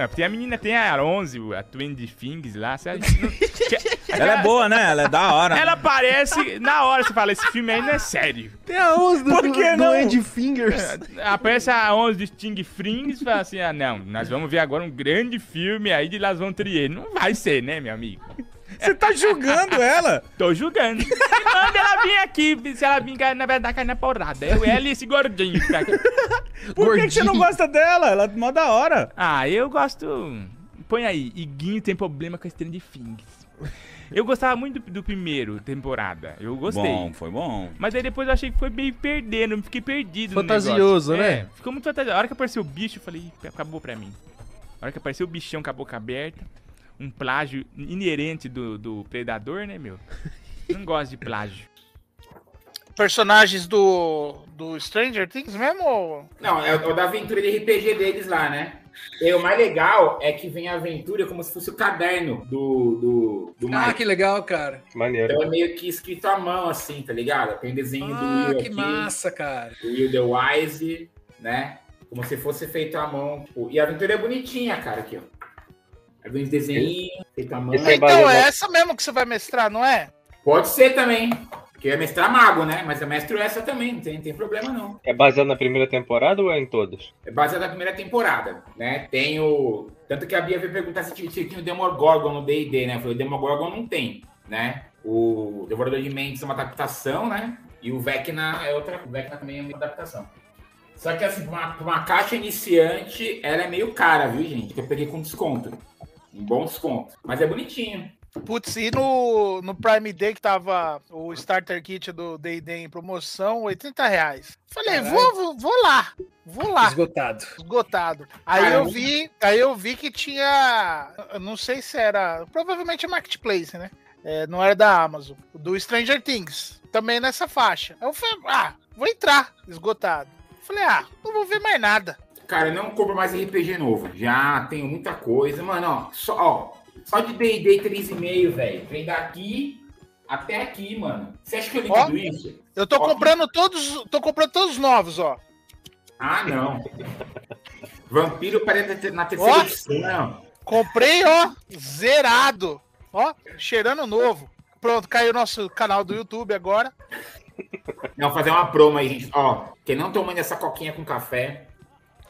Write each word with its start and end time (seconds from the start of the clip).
É, 0.00 0.06
tem 0.08 0.24
a 0.24 0.28
menina, 0.30 0.56
tem 0.56 0.74
a 0.74 1.04
11, 1.04 1.54
a 1.54 1.62
Twin 1.62 1.94
Things 1.94 2.54
lá. 2.54 2.78
Você, 2.78 2.94
não, 2.94 2.98
ela 4.08 4.32
é 4.32 4.42
boa, 4.42 4.66
né? 4.66 4.90
Ela 4.90 5.02
é 5.02 5.08
da 5.08 5.34
hora. 5.34 5.58
Ela 5.58 5.72
aparece 5.72 6.58
na 6.58 6.84
hora, 6.84 7.04
você 7.04 7.12
fala, 7.12 7.32
esse 7.32 7.46
filme 7.52 7.70
aí 7.70 7.82
não 7.82 7.90
é 7.90 7.98
sério. 7.98 8.50
Tem 8.64 8.78
a 8.78 8.94
11 8.94 9.24
do, 9.24 9.30
Por 9.30 9.52
que 9.52 9.70
do 9.72 9.76
não? 9.76 9.92
Andy 9.92 10.22
Fingers. 10.22 10.98
Aparece 11.22 11.70
a 11.70 11.94
11 11.94 12.16
do 12.16 12.26
Sting 12.26 12.64
Frings 12.64 13.20
e 13.20 13.24
fala 13.24 13.40
assim, 13.42 13.60
ah, 13.60 13.74
não, 13.74 13.98
nós 13.98 14.30
vamos 14.30 14.50
ver 14.50 14.60
agora 14.60 14.82
um 14.82 14.90
grande 14.90 15.38
filme 15.38 15.92
aí 15.92 16.08
de 16.08 16.18
Las 16.18 16.38
Von 16.38 16.54
Trier. 16.54 16.88
Não 16.88 17.12
vai 17.12 17.34
ser, 17.34 17.62
né, 17.62 17.78
meu 17.78 17.92
amigo? 17.92 18.22
Você 18.80 18.94
tá 18.94 19.12
julgando 19.12 19.76
ela? 19.76 20.22
Tô 20.38 20.52
julgando. 20.54 21.02
Manda 21.04 21.78
ela 21.78 22.02
vir 22.02 22.18
aqui, 22.18 22.58
se 22.74 22.84
ela 22.84 22.98
vir, 23.00 23.16
na 23.36 23.46
verdade, 23.46 23.74
cair 23.74 23.84
na 23.84 23.96
porrada. 23.96 24.44
Eu, 24.46 24.64
ela 24.64 24.88
e 24.88 24.90
esse 24.90 25.06
gordinho. 25.06 25.60
aqui. 25.76 25.98
Por 26.74 26.94
que, 26.96 27.02
que 27.02 27.10
você 27.10 27.20
não 27.20 27.34
Gordinho. 27.34 27.46
gosta 27.46 27.68
dela? 27.68 28.10
Ela 28.10 28.24
é 28.24 28.28
mó 28.28 28.50
da 28.50 28.70
hora. 28.72 29.10
Ah, 29.16 29.48
eu 29.48 29.68
gosto... 29.68 30.06
Põe 30.88 31.06
aí, 31.06 31.30
Iguinho 31.36 31.80
tem 31.80 31.94
problema 31.94 32.36
com 32.36 32.48
a 32.48 32.50
Stranger 32.50 32.82
Things. 32.92 33.46
Eu 34.10 34.24
gostava 34.24 34.56
muito 34.56 34.80
do, 34.80 34.90
do 34.90 35.02
primeiro 35.04 35.60
temporada. 35.60 36.34
Eu 36.40 36.56
gostei. 36.56 36.82
Bom, 36.82 37.12
foi 37.12 37.30
bom. 37.30 37.70
Mas 37.78 37.94
aí 37.94 38.02
depois 38.02 38.26
eu 38.26 38.34
achei 38.34 38.50
que 38.50 38.58
foi 38.58 38.70
meio 38.70 38.92
perdendo, 38.94 39.54
eu 39.54 39.62
fiquei 39.62 39.80
perdido 39.80 40.34
Fantasioso, 40.34 41.16
né? 41.16 41.32
É, 41.32 41.46
ficou 41.54 41.72
muito 41.72 41.84
fantasioso. 41.84 42.16
A 42.16 42.18
hora 42.18 42.26
que 42.26 42.32
apareceu 42.32 42.60
o 42.62 42.64
bicho, 42.64 42.98
eu 42.98 43.02
falei, 43.02 43.20
"Ih, 43.22 43.46
acabou 43.46 43.80
pra 43.80 43.94
mim. 43.94 44.12
A 44.82 44.86
hora 44.86 44.92
que 44.92 44.98
apareceu 44.98 45.24
o 45.26 45.30
bichão 45.30 45.62
com 45.62 45.70
a 45.70 45.72
boca 45.72 45.96
aberta, 45.96 46.44
um 47.00 47.10
plágio 47.10 47.64
inerente 47.76 48.48
do, 48.48 48.76
do 48.78 49.04
Predador, 49.08 49.66
né, 49.66 49.78
meu? 49.78 49.98
Não 50.68 50.84
gosto 50.84 51.10
de 51.12 51.16
plágio. 51.16 51.66
Personagens 52.96 53.66
do, 53.66 54.34
do 54.56 54.78
Stranger 54.78 55.26
Things 55.28 55.54
mesmo? 55.54 55.82
ou- 55.84 56.28
Não, 56.40 56.64
é 56.64 56.74
o 56.74 56.92
da 56.94 57.04
aventura 57.04 57.40
de 57.40 57.56
RPG 57.58 57.94
deles 57.94 58.26
lá, 58.26 58.50
né? 58.50 58.76
E 59.22 59.32
o 59.32 59.40
mais 59.40 59.56
legal 59.56 60.18
é 60.20 60.32
que 60.32 60.48
vem 60.48 60.68
a 60.68 60.74
aventura 60.74 61.24
como 61.26 61.42
se 61.42 61.52
fosse 61.54 61.70
o 61.70 61.74
caderno 61.76 62.44
do, 62.50 62.98
do, 63.00 63.54
do 63.68 63.74
Ah, 63.74 63.86
Mike. 63.86 63.94
que 63.98 64.04
legal, 64.04 64.42
cara. 64.42 64.82
Maneiro. 64.94 65.32
Então 65.32 65.46
é 65.46 65.48
meio 65.48 65.74
que 65.76 65.88
escrito 65.88 66.26
à 66.26 66.38
mão, 66.38 66.68
assim, 66.68 67.00
tá 67.00 67.12
ligado? 67.12 67.58
Tem 67.60 67.74
desenho 67.74 68.08
do 68.08 68.12
Ah, 68.14 68.46
Will 68.48 68.58
que 68.58 68.66
aqui, 68.66 68.74
massa, 68.76 69.30
cara. 69.30 69.72
do 69.80 69.88
Will 69.88 70.10
The 70.10 70.20
Wise, 70.20 71.08
né? 71.38 71.78
Como 72.10 72.22
se 72.24 72.36
fosse 72.36 72.66
feito 72.66 72.96
à 72.98 73.06
mão. 73.06 73.44
tipo, 73.44 73.68
E 73.70 73.80
a 73.80 73.84
aventura 73.84 74.14
é 74.14 74.18
bonitinha, 74.18 74.76
cara, 74.82 75.00
aqui, 75.00 75.16
ó. 75.16 75.39
É 76.24 76.28
bem 76.28 76.44
desenho, 76.44 77.08
feito 77.34 77.52
à 77.54 77.60
mão. 77.60 77.74
Então, 77.74 77.98
baseado- 77.98 78.30
é 78.30 78.40
essa 78.48 78.68
mesmo 78.68 78.96
que 78.96 79.02
você 79.02 79.12
vai 79.12 79.24
mestrar, 79.24 79.70
não 79.70 79.84
é? 79.84 80.10
Pode 80.44 80.68
ser 80.68 80.90
também. 80.94 81.30
Porque 81.72 81.88
é 81.88 81.96
mestrar 81.96 82.30
mago, 82.30 82.66
né? 82.66 82.82
Mas 82.86 83.00
eu 83.00 83.08
mestro 83.08 83.38
essa 83.38 83.62
também, 83.62 83.94
não 83.94 84.00
tem, 84.02 84.14
não 84.16 84.22
tem 84.22 84.34
problema 84.34 84.70
não. 84.70 85.00
É 85.02 85.14
baseado 85.14 85.46
na 85.46 85.56
primeira 85.56 85.88
temporada 85.88 86.42
ou 86.42 86.52
é 86.52 86.58
em 86.58 86.66
todas? 86.66 87.10
É 87.24 87.30
baseado 87.30 87.62
na 87.62 87.68
primeira 87.70 87.94
temporada, 87.94 88.62
né? 88.76 89.08
Tem 89.10 89.40
o. 89.40 89.88
Tanto 90.06 90.26
que 90.26 90.34
a 90.34 90.42
Bia 90.42 90.58
veio 90.58 90.70
perguntar 90.74 91.04
se 91.04 91.14
tinha, 91.14 91.30
se 91.30 91.46
tinha 91.46 91.58
o 91.58 91.62
Demogorgon 91.62 92.34
no 92.34 92.42
DD, 92.44 92.86
né? 92.86 92.96
Eu 92.96 93.00
falei, 93.00 93.14
o 93.14 93.18
Demogorgon 93.18 93.70
não 93.70 93.86
tem, 93.86 94.22
né? 94.46 94.82
O 95.02 95.64
Devorador 95.70 96.02
de 96.02 96.10
Mentes 96.10 96.42
é 96.42 96.44
uma 96.44 96.52
adaptação, 96.52 97.26
né? 97.26 97.56
E 97.80 97.90
o 97.90 97.98
Vecna 97.98 98.60
é 98.62 98.74
outra. 98.74 99.00
O 99.06 99.08
Vecna 99.10 99.38
também 99.38 99.60
é 99.60 99.62
uma 99.62 99.74
adaptação. 99.74 100.28
Só 100.94 101.16
que 101.16 101.24
assim, 101.24 101.46
uma, 101.46 101.68
pra 101.72 101.82
uma 101.82 102.00
caixa 102.04 102.36
iniciante, 102.36 103.40
ela 103.42 103.62
é 103.62 103.68
meio 103.68 103.92
cara, 103.94 104.26
viu, 104.28 104.42
gente? 104.44 104.74
Que 104.74 104.80
eu 104.80 104.86
peguei 104.86 105.06
com 105.06 105.22
desconto. 105.22 105.72
Um 106.34 106.44
bom 106.44 106.64
desconto. 106.64 107.14
Mas 107.24 107.40
é 107.40 107.46
bonitinho. 107.46 108.10
Putz, 108.46 108.76
e 108.76 108.90
no, 108.92 109.60
no 109.60 109.74
Prime 109.74 110.12
Day 110.12 110.34
que 110.34 110.40
tava 110.40 111.02
o 111.10 111.32
Starter 111.32 111.82
Kit 111.82 112.12
do 112.12 112.38
D&D 112.38 112.76
em 112.76 112.88
promoção, 112.88 113.62
80 113.62 114.06
reais. 114.06 114.56
Falei, 114.68 115.00
Caralho. 115.00 115.10
vou, 115.10 115.34
vou, 115.34 115.58
vou 115.58 115.82
lá, 115.82 116.12
vou 116.46 116.70
lá, 116.70 116.86
Esgotado. 116.86 117.44
esgotado. 117.58 118.28
Aí 118.46 118.62
Caramba. 118.62 118.88
eu 118.88 118.92
vi, 118.92 119.30
aí 119.42 119.58
eu 119.58 119.74
vi 119.74 119.96
que 119.96 120.12
tinha, 120.12 121.12
não 121.40 121.56
sei 121.56 121.82
se 121.82 121.98
era, 121.98 122.46
provavelmente 122.52 123.04
é 123.04 123.08
Marketplace, 123.08 123.76
né? 123.76 123.90
É, 124.22 124.46
não 124.46 124.62
era 124.62 124.76
da 124.76 125.02
Amazon, 125.02 125.36
do 125.52 125.78
Stranger 125.78 126.22
Things, 126.22 126.80
também 126.92 127.18
nessa 127.18 127.48
faixa. 127.48 127.96
Aí 128.00 128.06
eu 128.06 128.12
falei, 128.12 128.38
ah, 128.46 128.74
vou 128.96 129.08
entrar, 129.08 129.52
esgotado. 129.66 130.30
Falei, 130.62 130.84
ah, 130.84 131.04
não 131.24 131.32
vou 131.32 131.46
ver 131.46 131.58
mais 131.58 131.80
nada. 131.80 132.16
Cara, 132.50 132.72
não 132.72 132.90
compro 132.90 133.14
mais 133.14 133.32
RPG 133.32 133.78
novo. 133.78 134.10
Já 134.12 134.66
tenho 134.68 134.84
muita 134.84 135.14
coisa. 135.14 135.62
Mano, 135.62 135.86
ó, 135.86 136.10
só, 136.12 136.36
ó, 136.36 136.72
só 137.04 137.20
de 137.20 137.32
D&D 137.34 137.80
3,5, 137.88 138.50
velho. 138.50 138.86
Vem 138.86 139.04
daqui 139.04 139.80
até 140.28 140.60
aqui, 140.60 140.98
mano. 140.98 141.32
Você 141.44 141.58
acha 141.58 141.70
que 141.70 141.78
eu 141.78 141.84
Ó. 141.88 142.06
liquido 142.08 142.18
isso? 142.18 142.60
Eu 142.74 142.88
tô 142.88 142.96
Ó. 142.96 143.08
comprando 143.08 143.46
todos, 143.46 144.02
tô 144.10 144.20
comprando 144.20 144.50
todos 144.50 144.78
novos, 144.78 145.20
ó. 145.20 145.36
Ah, 146.18 146.42
não. 146.42 146.82
Vampiro 148.10 148.64
parece 148.64 149.12
na 149.12 149.26
terceira 149.26 149.56
Ó. 149.56 149.60
edição. 149.62 150.42
Comprei, 150.64 151.22
ó, 151.24 151.52
zerado. 151.78 152.80
Ó, 153.12 153.32
cheirando 153.58 154.08
novo. 154.08 154.50
Pronto, 154.80 155.08
caiu 155.08 155.30
o 155.30 155.34
nosso 155.34 155.70
canal 155.70 156.02
do 156.02 156.16
YouTube 156.16 156.52
agora. 156.52 156.92
Não, 158.16 158.34
fazer 158.34 158.50
uma 158.50 158.66
promo 158.72 158.98
aí, 158.98 159.08
gente. 159.08 159.30
Ó, 159.32 159.68
quem 159.84 159.94
não 159.94 160.10
tomando 160.10 160.38
essa 160.38 160.56
coquinha 160.56 160.92
com 160.92 161.04
café, 161.04 161.69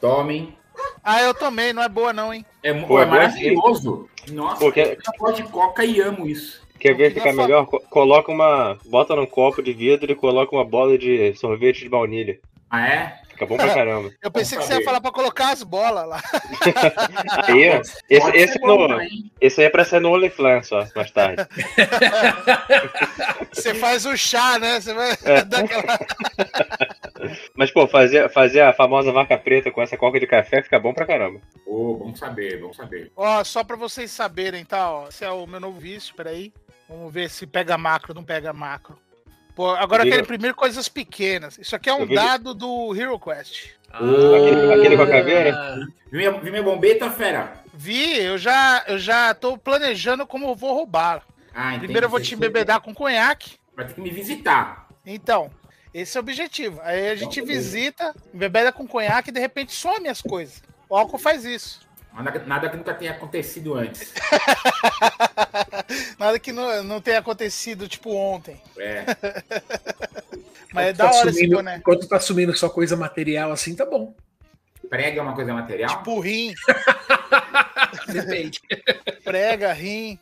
tomem. 0.01 0.57
Ah, 1.03 1.23
eu 1.23 1.35
também, 1.35 1.73
não 1.73 1.83
é 1.83 1.89
boa 1.89 2.13
não, 2.13 2.33
hein? 2.33 2.45
É, 2.63 2.73
Pô, 2.73 2.99
é 2.99 3.03
é 3.03 3.07
maravilhoso. 3.07 4.09
Nossa, 4.31 4.59
Pô, 4.59 4.71
quer- 4.73 4.97
eu 4.97 5.13
gosto 5.19 5.43
de 5.43 5.49
coca 5.51 5.85
e 5.85 6.01
amo 6.01 6.27
isso. 6.27 6.61
Quer 6.79 6.95
ver 6.95 7.13
ficar 7.13 7.33
melhor? 7.33 7.67
Co- 7.67 7.81
Coloca 7.91 8.33
uma. 8.33 8.79
Bota 8.87 9.15
num 9.15 9.27
copo 9.27 9.63
de 9.63 9.73
vidro 9.73 10.11
e 10.11 10.15
coloca 10.15 10.55
uma 10.55 10.65
bola 10.65 10.97
de 10.97 11.35
sorvete 11.35 11.81
de 11.81 11.89
baunilha. 11.91 12.39
Ah, 12.71 12.87
é? 12.89 13.20
Fica 13.41 13.47
bom 13.47 13.57
pra 13.57 13.69
caramba. 13.75 14.13
Eu 14.21 14.31
pensei 14.31 14.59
que 14.59 14.65
Vamos 14.65 14.75
você 14.75 14.81
ia 14.81 14.85
falar 14.85 15.01
pra 15.01 15.11
colocar 15.11 15.53
as 15.53 15.63
bolas 15.63 16.07
lá. 16.07 16.23
Aí, 17.49 17.81
esse, 18.11 18.37
esse, 18.37 18.59
bom, 18.59 18.87
no, 18.87 18.99
esse 19.41 19.61
aí 19.61 19.67
é 19.67 19.71
pra 19.71 19.85
ser 19.85 20.01
no 20.01 20.13
OnlyFans 20.13 20.69
só, 20.69 20.87
mais 20.95 21.11
tarde. 21.11 21.47
Você 23.53 23.75
faz 23.75 24.05
o 24.07 24.17
chá, 24.17 24.59
né? 24.59 24.81
Você 24.81 24.95
vai 24.95 25.13
É. 25.25 25.45
dar 25.45 25.65
aquela... 25.65 25.99
Mas, 27.55 27.71
pô, 27.71 27.87
fazer, 27.87 28.29
fazer 28.31 28.61
a 28.61 28.73
famosa 28.73 29.13
vaca 29.13 29.37
preta 29.39 29.71
com 29.71 29.83
essa 29.83 29.97
coca 29.97 30.19
de 30.21 30.27
café 30.27 30.63
fica 30.63 30.79
bom 30.79 30.93
pra 30.93 31.07
caramba. 31.07 31.41
Ô, 31.67 31.95
bom 31.95 32.15
saber, 32.15 32.61
bom 32.61 32.73
saber. 32.73 33.11
Ó, 33.17 33.43
só 33.45 33.65
pra 33.65 33.77
vocês 33.77 34.11
saberem, 34.11 34.65
tá? 34.65 34.91
Ó, 34.91 35.09
esse 35.09 35.25
é 35.25 35.31
o 35.31 35.47
meu 35.47 35.61
novo 35.61 35.79
vício, 35.81 36.15
peraí. 36.15 36.53
Vamos 36.89 37.13
ver 37.13 37.31
se 37.31 37.47
pega 37.47 37.79
macro, 37.79 38.15
não 38.15 38.25
pega 38.25 38.53
macro. 38.53 38.99
Pô, 39.61 39.73
agora 39.73 40.05
Diga- 40.05 40.17
quero 40.17 40.25
imprimir 40.25 40.55
coisas 40.55 40.89
pequenas. 40.89 41.59
Isso 41.59 41.77
aqui 41.77 41.91
é 41.91 41.93
um 41.95 42.07
vi- 42.07 42.15
dado 42.15 42.55
do 42.55 42.95
Hero 42.99 43.19
Quest. 43.21 43.73
Aquele- 43.93 44.73
aquele 44.73 44.97
com 44.97 45.03
a 45.03 45.07
caveira? 45.07 45.75
Viu 46.11 46.19
minha, 46.19 46.31
viu 46.41 46.51
minha 46.51 46.63
bombeta, 46.63 47.11
fera? 47.11 47.53
Vi, 47.75 48.17
eu 48.23 48.39
já, 48.39 48.83
eu 48.89 48.99
já 48.99 49.35
tô 49.35 49.59
planejando 49.59 50.27
como 50.27 50.47
eu 50.49 50.55
vou 50.55 50.73
roubar. 50.73 51.23
Ah. 51.55 51.75
Primeiro 51.77 52.07
eu 52.07 52.11
vou 52.11 52.19
te 52.23 52.35
embebedar 52.35 52.81
com 52.81 52.95
conhaque. 52.95 53.59
Vai 53.77 53.87
ter 53.87 53.93
que 53.93 54.01
me 54.01 54.09
visitar. 54.11 54.89
Então, 55.05 55.51
esse 55.93 56.17
é 56.17 56.21
o 56.21 56.23
objetivo. 56.25 56.81
Aí 56.83 57.11
a 57.11 57.15
gente 57.15 57.41
Então, 57.41 57.47
visita, 57.55 58.15
embebeda 58.33 58.73
com 58.73 58.87
conhaque 58.89 59.29
e 59.29 59.33
de 59.35 59.41
repente 59.41 59.75
some 59.75 60.09
as 60.09 60.23
coisas. 60.23 60.63
O 60.89 60.97
álcool 60.97 61.19
faz 61.19 61.45
isso. 61.45 61.81
Nada, 62.47 62.69
que 62.69 62.77
nunca 62.77 62.95
tenha 62.95 63.13
acontecido 63.13 63.75
antes. 63.75 64.13
Nada 66.19 66.39
que 66.39 66.53
não, 66.53 66.83
não 66.85 67.01
tenha 67.01 67.19
acontecido, 67.19 67.89
tipo, 67.89 68.13
ontem. 68.15 68.61
É. 68.79 69.05
Mas 70.73 70.89
é 70.89 70.93
da 70.93 71.09
tá 71.09 71.17
hora 71.17 71.31
esse 71.31 71.39
sumindo- 71.39 71.57
boné. 71.57 71.77
Enquanto 71.79 72.09
tá 72.09 72.21
sumindo 72.21 72.57
só 72.57 72.69
coisa 72.69 72.97
material 72.97 73.51
assim, 73.53 73.75
tá 73.75 73.85
bom. 73.87 74.15
Prega 74.89 75.21
é 75.21 75.23
uma 75.23 75.35
coisa 75.35 75.53
material? 75.55 75.99
Tipo, 75.99 76.21
rim, 76.21 76.53
Depende. 78.13 78.61
prega, 79.25 79.73
rim. 79.73 80.19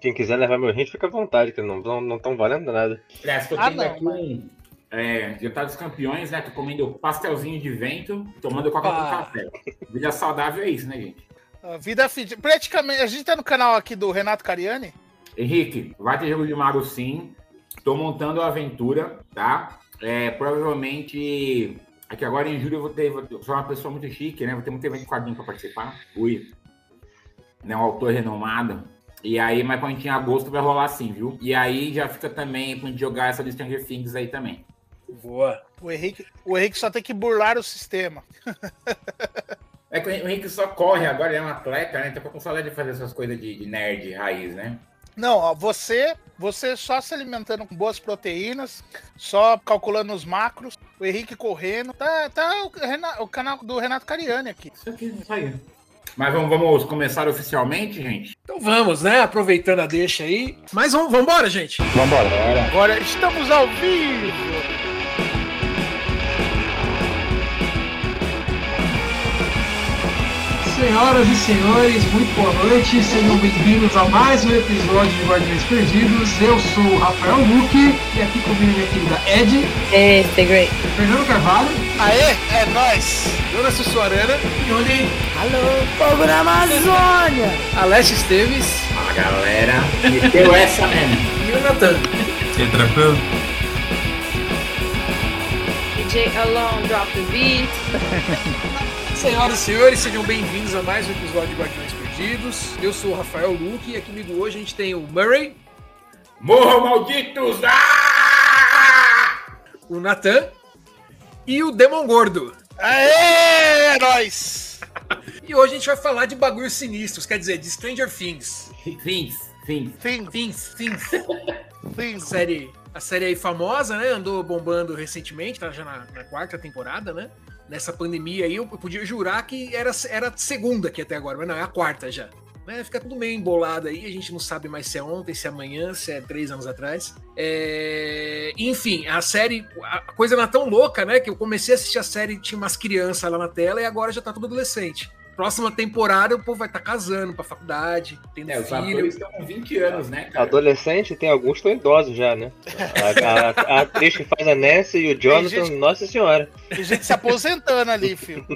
Quem 0.00 0.12
quiser 0.12 0.36
levar 0.36 0.58
meu 0.58 0.72
rim, 0.72 0.86
fica 0.86 1.06
à 1.06 1.10
vontade, 1.10 1.52
que 1.52 1.62
não 1.62 1.78
estão 1.78 2.00
não, 2.00 2.18
tão 2.18 2.36
valendo 2.36 2.72
nada. 2.72 3.00
Aliás, 3.22 3.48
tô 3.48 3.56
Ah, 3.56 3.68
tendo 3.70 3.76
não, 3.76 3.84
aqui 3.86 4.04
um. 4.06 4.50
É, 4.94 5.38
Jantar 5.40 5.64
dos 5.64 5.74
Campeões, 5.74 6.30
né? 6.30 6.42
Tô 6.42 6.50
comendo 6.50 6.86
pastelzinho 7.00 7.58
de 7.58 7.70
vento, 7.70 8.26
tomando 8.42 8.70
coca 8.70 8.88
com 8.90 8.94
Ah. 8.94 9.08
café. 9.24 9.48
Vida 9.90 10.12
saudável 10.12 10.62
é 10.62 10.68
isso, 10.68 10.86
né, 10.86 11.00
gente? 11.00 11.26
A 11.62 11.78
vida 11.78 12.06
fit. 12.10 12.36
Praticamente, 12.36 13.00
a 13.00 13.06
gente 13.06 13.24
tá 13.24 13.34
no 13.34 13.42
canal 13.42 13.74
aqui 13.74 13.96
do 13.96 14.10
Renato 14.10 14.44
Cariani. 14.44 14.92
Henrique, 15.36 15.94
vai 15.98 16.18
ter 16.18 16.28
jogo 16.28 16.46
de 16.46 16.54
mago 16.54 16.84
sim. 16.84 17.34
Tô 17.82 17.96
montando 17.96 18.42
a 18.42 18.48
aventura, 18.48 19.20
tá? 19.34 19.78
É, 20.00 20.30
provavelmente. 20.32 21.78
Aqui 22.06 22.22
agora 22.26 22.46
em 22.50 22.60
julho 22.60 22.76
eu 22.76 22.80
vou 22.82 22.90
ter. 22.90 23.10
Eu 23.10 23.42
sou 23.42 23.54
uma 23.54 23.64
pessoa 23.64 23.90
muito 23.90 24.06
chique, 24.12 24.44
né? 24.44 24.52
Vou 24.52 24.62
ter 24.62 24.70
muito 24.70 24.84
evento 24.84 25.00
de 25.00 25.06
quadrinho 25.06 25.34
pra 25.34 25.46
participar. 25.46 25.98
Ui. 26.14 26.52
Né, 27.64 27.74
um 27.74 27.80
autor 27.80 28.12
renomado. 28.12 28.84
E 29.24 29.38
aí, 29.38 29.62
mas 29.62 29.80
quando 29.80 29.94
gente 29.94 30.06
em 30.06 30.10
agosto 30.10 30.50
vai 30.50 30.60
rolar 30.60 30.84
assim, 30.84 31.12
viu? 31.12 31.38
E 31.40 31.54
aí 31.54 31.94
já 31.94 32.08
fica 32.08 32.28
também 32.28 32.78
pra 32.78 32.90
gente 32.90 33.00
jogar 33.00 33.28
essa 33.28 33.42
do 33.42 33.50
Stranger 33.50 33.86
Things 33.86 34.14
aí 34.14 34.26
também. 34.28 34.66
Boa. 35.22 35.60
O 35.80 35.90
Henrique, 35.90 36.24
o 36.44 36.56
Henrique 36.56 36.78
só 36.78 36.90
tem 36.90 37.02
que 37.02 37.12
burlar 37.12 37.58
o 37.58 37.62
sistema. 37.62 38.22
É 39.90 40.00
que 40.00 40.08
o 40.08 40.10
Henrique 40.10 40.48
só 40.48 40.68
corre 40.68 41.06
agora, 41.06 41.30
ele 41.30 41.38
é 41.38 41.42
um 41.42 41.48
atleta, 41.48 41.98
né? 42.00 42.08
Então 42.08 42.22
com 42.22 42.40
saudade 42.40 42.70
de 42.70 42.74
fazer 42.74 42.90
essas 42.90 43.12
coisas 43.12 43.38
de, 43.38 43.56
de 43.58 43.66
nerd 43.66 44.12
raiz, 44.14 44.54
né? 44.54 44.78
Não, 45.14 45.36
ó, 45.36 45.54
você, 45.54 46.14
você 46.38 46.74
só 46.74 46.98
se 47.02 47.12
alimentando 47.12 47.66
com 47.66 47.76
boas 47.76 47.98
proteínas, 47.98 48.82
só 49.16 49.58
calculando 49.58 50.14
os 50.14 50.24
macros, 50.24 50.78
o 50.98 51.04
Henrique 51.04 51.36
correndo. 51.36 51.92
Tá, 51.92 52.30
tá 52.30 52.64
o, 52.64 52.70
Rena- 52.70 53.20
o 53.20 53.28
canal 53.28 53.58
do 53.58 53.78
Renato 53.78 54.06
Cariani 54.06 54.48
aqui. 54.48 54.72
Isso 54.74 54.88
aqui, 54.88 55.14
isso 55.20 55.30
aí. 55.30 55.54
Mas 56.16 56.32
vamos, 56.32 56.48
vamos 56.48 56.84
começar 56.84 57.28
oficialmente, 57.28 58.02
gente? 58.02 58.34
Então 58.42 58.58
vamos, 58.58 59.02
né? 59.02 59.20
Aproveitando 59.20 59.80
a 59.80 59.86
deixa 59.86 60.24
aí. 60.24 60.58
Mas 60.72 60.92
vamos, 60.92 61.12
vamos 61.12 61.26
embora, 61.26 61.50
gente. 61.50 61.82
Vambora. 61.94 62.28
Agora 62.68 62.98
estamos 62.98 63.50
ao 63.50 63.66
vivo. 63.68 64.91
Senhoras 70.76 71.28
e 71.28 71.36
senhores, 71.36 72.02
muito 72.12 72.34
boa 72.34 72.52
noite, 72.64 73.02
sejam 73.02 73.36
bem-vindos 73.36 73.94
a 73.96 74.04
mais 74.06 74.44
um 74.44 74.50
episódio 74.56 75.10
de 75.12 75.22
Guardiões 75.24 75.62
Perdidos. 75.64 76.30
Eu 76.40 76.58
sou 76.58 76.82
o 76.82 76.98
Rafael 76.98 77.36
Luque 77.36 77.94
e 78.16 78.22
aqui 78.22 78.40
comigo 78.40 78.72
minha 78.72 78.86
querida 78.86 79.20
Ed, 79.26 79.64
Hey, 79.92 80.24
stay 80.32 80.46
great. 80.46 80.72
Fernando 80.96 81.26
Carvalho 81.26 81.68
Aê, 81.98 82.36
é 82.56 82.66
nóis. 82.72 83.28
Jonas 83.52 83.74
Sussuarana, 83.74 84.38
Yuri. 84.68 85.08
Alô, 85.40 85.86
fogo 85.98 86.24
na 86.24 86.40
Amazônia! 86.40 87.52
Alessio 87.76 88.16
Esteves 88.16 88.64
Fala, 88.94 89.12
galera. 89.12 89.74
Meteu 90.10 90.54
essa 90.54 90.86
mesmo. 90.86 91.16
e 91.48 91.52
o 91.52 91.60
Natan. 91.60 91.98
DJ 95.96 96.32
Alone, 96.36 96.88
drop 96.88 97.12
the 97.12 97.20
beat. 97.30 97.68
Senhoras 99.22 99.60
e 99.60 99.62
senhores, 99.62 99.98
sejam 100.00 100.24
bem-vindos 100.24 100.74
a 100.74 100.82
mais 100.82 101.06
um 101.06 101.12
episódio 101.12 101.54
de 101.54 101.54
Guardiões 101.54 101.92
Perdidos. 101.92 102.74
Eu 102.82 102.92
sou 102.92 103.12
o 103.12 103.14
Rafael 103.14 103.52
Luque 103.52 103.92
e 103.92 103.96
aqui 103.96 104.06
comigo 104.06 104.32
hoje 104.32 104.56
a 104.56 104.58
gente 104.58 104.74
tem 104.74 104.96
o 104.96 105.00
Murray, 105.02 105.56
Morram 106.40 106.80
malditos! 106.80 107.62
Ah! 107.62 109.60
o 109.88 110.00
Natan 110.00 110.48
e 111.46 111.62
o 111.62 111.70
Demon 111.70 112.04
Gordo. 112.04 112.52
Aê, 112.76 113.94
é 113.94 113.98
nóis. 114.00 114.80
E 115.46 115.54
hoje 115.54 115.74
a 115.74 115.76
gente 115.76 115.86
vai 115.86 115.96
falar 115.96 116.26
de 116.26 116.34
bagulhos 116.34 116.72
sinistros, 116.72 117.24
quer 117.24 117.38
dizer, 117.38 117.58
de 117.58 117.70
Stranger 117.70 118.10
Things. 118.10 118.72
Fins, 118.82 119.00
fins. 119.64 119.92
Fim, 120.00 120.26
Things, 120.26 120.74
Things. 120.76 121.10
fim. 121.94 122.16
A 122.16 122.20
série, 122.20 122.72
a 122.92 122.98
série 122.98 123.26
aí 123.26 123.36
famosa, 123.36 123.96
né? 123.96 124.08
Andou 124.08 124.42
bombando 124.42 124.96
recentemente, 124.96 125.60
tá 125.60 125.70
já 125.70 125.84
na, 125.84 126.06
na 126.12 126.24
quarta 126.24 126.58
temporada, 126.58 127.14
né? 127.14 127.30
Nessa 127.68 127.92
pandemia 127.92 128.44
aí, 128.44 128.56
eu 128.56 128.66
podia 128.66 129.04
jurar 129.04 129.46
que 129.46 129.74
era, 129.74 129.90
era 130.08 130.32
segunda 130.36 130.88
aqui 130.88 131.02
até 131.02 131.16
agora, 131.16 131.38
mas 131.38 131.48
não, 131.48 131.56
é 131.56 131.62
a 131.62 131.66
quarta 131.66 132.10
já. 132.10 132.28
Né? 132.66 132.84
Fica 132.84 133.00
tudo 133.00 133.16
meio 133.16 133.36
embolado 133.36 133.88
aí, 133.88 134.04
a 134.04 134.10
gente 134.10 134.30
não 134.30 134.38
sabe 134.38 134.68
mais 134.68 134.86
se 134.86 134.98
é 134.98 135.02
ontem, 135.02 135.34
se 135.34 135.46
é 135.46 135.50
amanhã, 135.50 135.92
se 135.94 136.12
é 136.12 136.20
três 136.20 136.50
anos 136.50 136.66
atrás. 136.66 137.14
É, 137.36 138.52
Enfim, 138.56 139.06
a 139.06 139.20
série, 139.20 139.66
a 139.82 140.00
coisa 140.12 140.40
é 140.40 140.46
tão 140.46 140.68
louca, 140.68 141.04
né? 141.04 141.18
Que 141.18 141.30
eu 141.30 141.36
comecei 141.36 141.74
a 141.74 141.76
assistir 141.76 141.98
a 141.98 142.02
série, 142.02 142.40
tinha 142.40 142.56
umas 142.56 142.76
crianças 142.76 143.30
lá 143.30 143.38
na 143.38 143.48
tela 143.48 143.80
e 143.80 143.84
agora 143.84 144.12
já 144.12 144.20
tá 144.20 144.32
tudo 144.32 144.46
adolescente. 144.46 145.10
Próxima 145.36 145.70
temporada, 145.72 146.34
o 146.36 146.38
povo 146.38 146.58
vai 146.58 146.68
estar 146.68 146.80
casando 146.80 147.32
pra 147.32 147.42
faculdade, 147.42 148.18
tendo 148.34 148.50
É, 148.50 148.58
os 148.60 148.66
filho. 148.68 148.78
atores 148.80 149.14
estão 149.14 149.30
com 149.32 149.44
20 149.46 149.78
anos, 149.78 150.10
né, 150.10 150.24
cara? 150.30 150.44
Adolescente, 150.44 151.16
tem 151.16 151.30
alguns 151.30 151.52
que 151.60 151.68
estão 151.68 151.72
idosos 151.72 152.14
já, 152.16 152.36
né? 152.36 152.52
A, 152.76 153.70
a- 153.72 153.76
a 153.78 153.80
atriz 153.82 154.16
que 154.16 154.24
faz 154.24 154.46
a 154.46 154.54
Nancy 154.54 154.98
e 154.98 155.14
o 155.14 155.18
Jonathan, 155.18 155.48
gente- 155.64 155.70
nossa 155.78 156.06
senhora. 156.06 156.48
Tem 156.68 156.84
gente 156.84 157.04
se 157.06 157.12
aposentando 157.12 157.90
ali, 157.90 158.14
filho. 158.14 158.46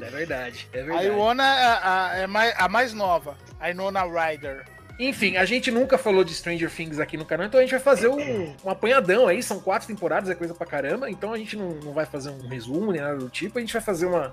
É 0.00 0.10
verdade, 0.10 0.68
é 0.72 0.80
A 0.80 0.84
verdade. 0.84 1.06
Iona 1.06 1.44
é, 1.44 2.24
a, 2.24 2.26
mais, 2.28 2.54
a 2.56 2.68
mais 2.68 2.92
nova. 2.94 3.36
A 3.60 3.70
Inona 3.70 4.02
Ryder. 4.04 4.64
Enfim, 4.98 5.36
a 5.36 5.44
gente 5.44 5.70
nunca 5.70 5.96
falou 5.98 6.22
de 6.22 6.32
Stranger 6.34 6.70
Things 6.70 7.00
aqui 7.00 7.16
no 7.16 7.24
canal, 7.24 7.46
então 7.46 7.58
a 7.58 7.62
gente 7.62 7.70
vai 7.72 7.80
fazer 7.80 8.08
um, 8.08 8.54
um 8.64 8.70
apanhadão 8.70 9.26
aí. 9.26 9.42
São 9.42 9.58
quatro 9.60 9.88
temporadas, 9.88 10.30
é 10.30 10.34
coisa 10.34 10.54
pra 10.54 10.66
caramba. 10.66 11.10
Então 11.10 11.32
a 11.32 11.38
gente 11.38 11.56
não, 11.56 11.70
não 11.70 11.92
vai 11.92 12.06
fazer 12.06 12.30
um 12.30 12.46
resumo 12.48 12.92
nem 12.92 13.00
nada 13.00 13.16
do 13.16 13.28
tipo. 13.28 13.58
A 13.58 13.60
gente 13.60 13.72
vai 13.72 13.82
fazer 13.82 14.06
uma. 14.06 14.32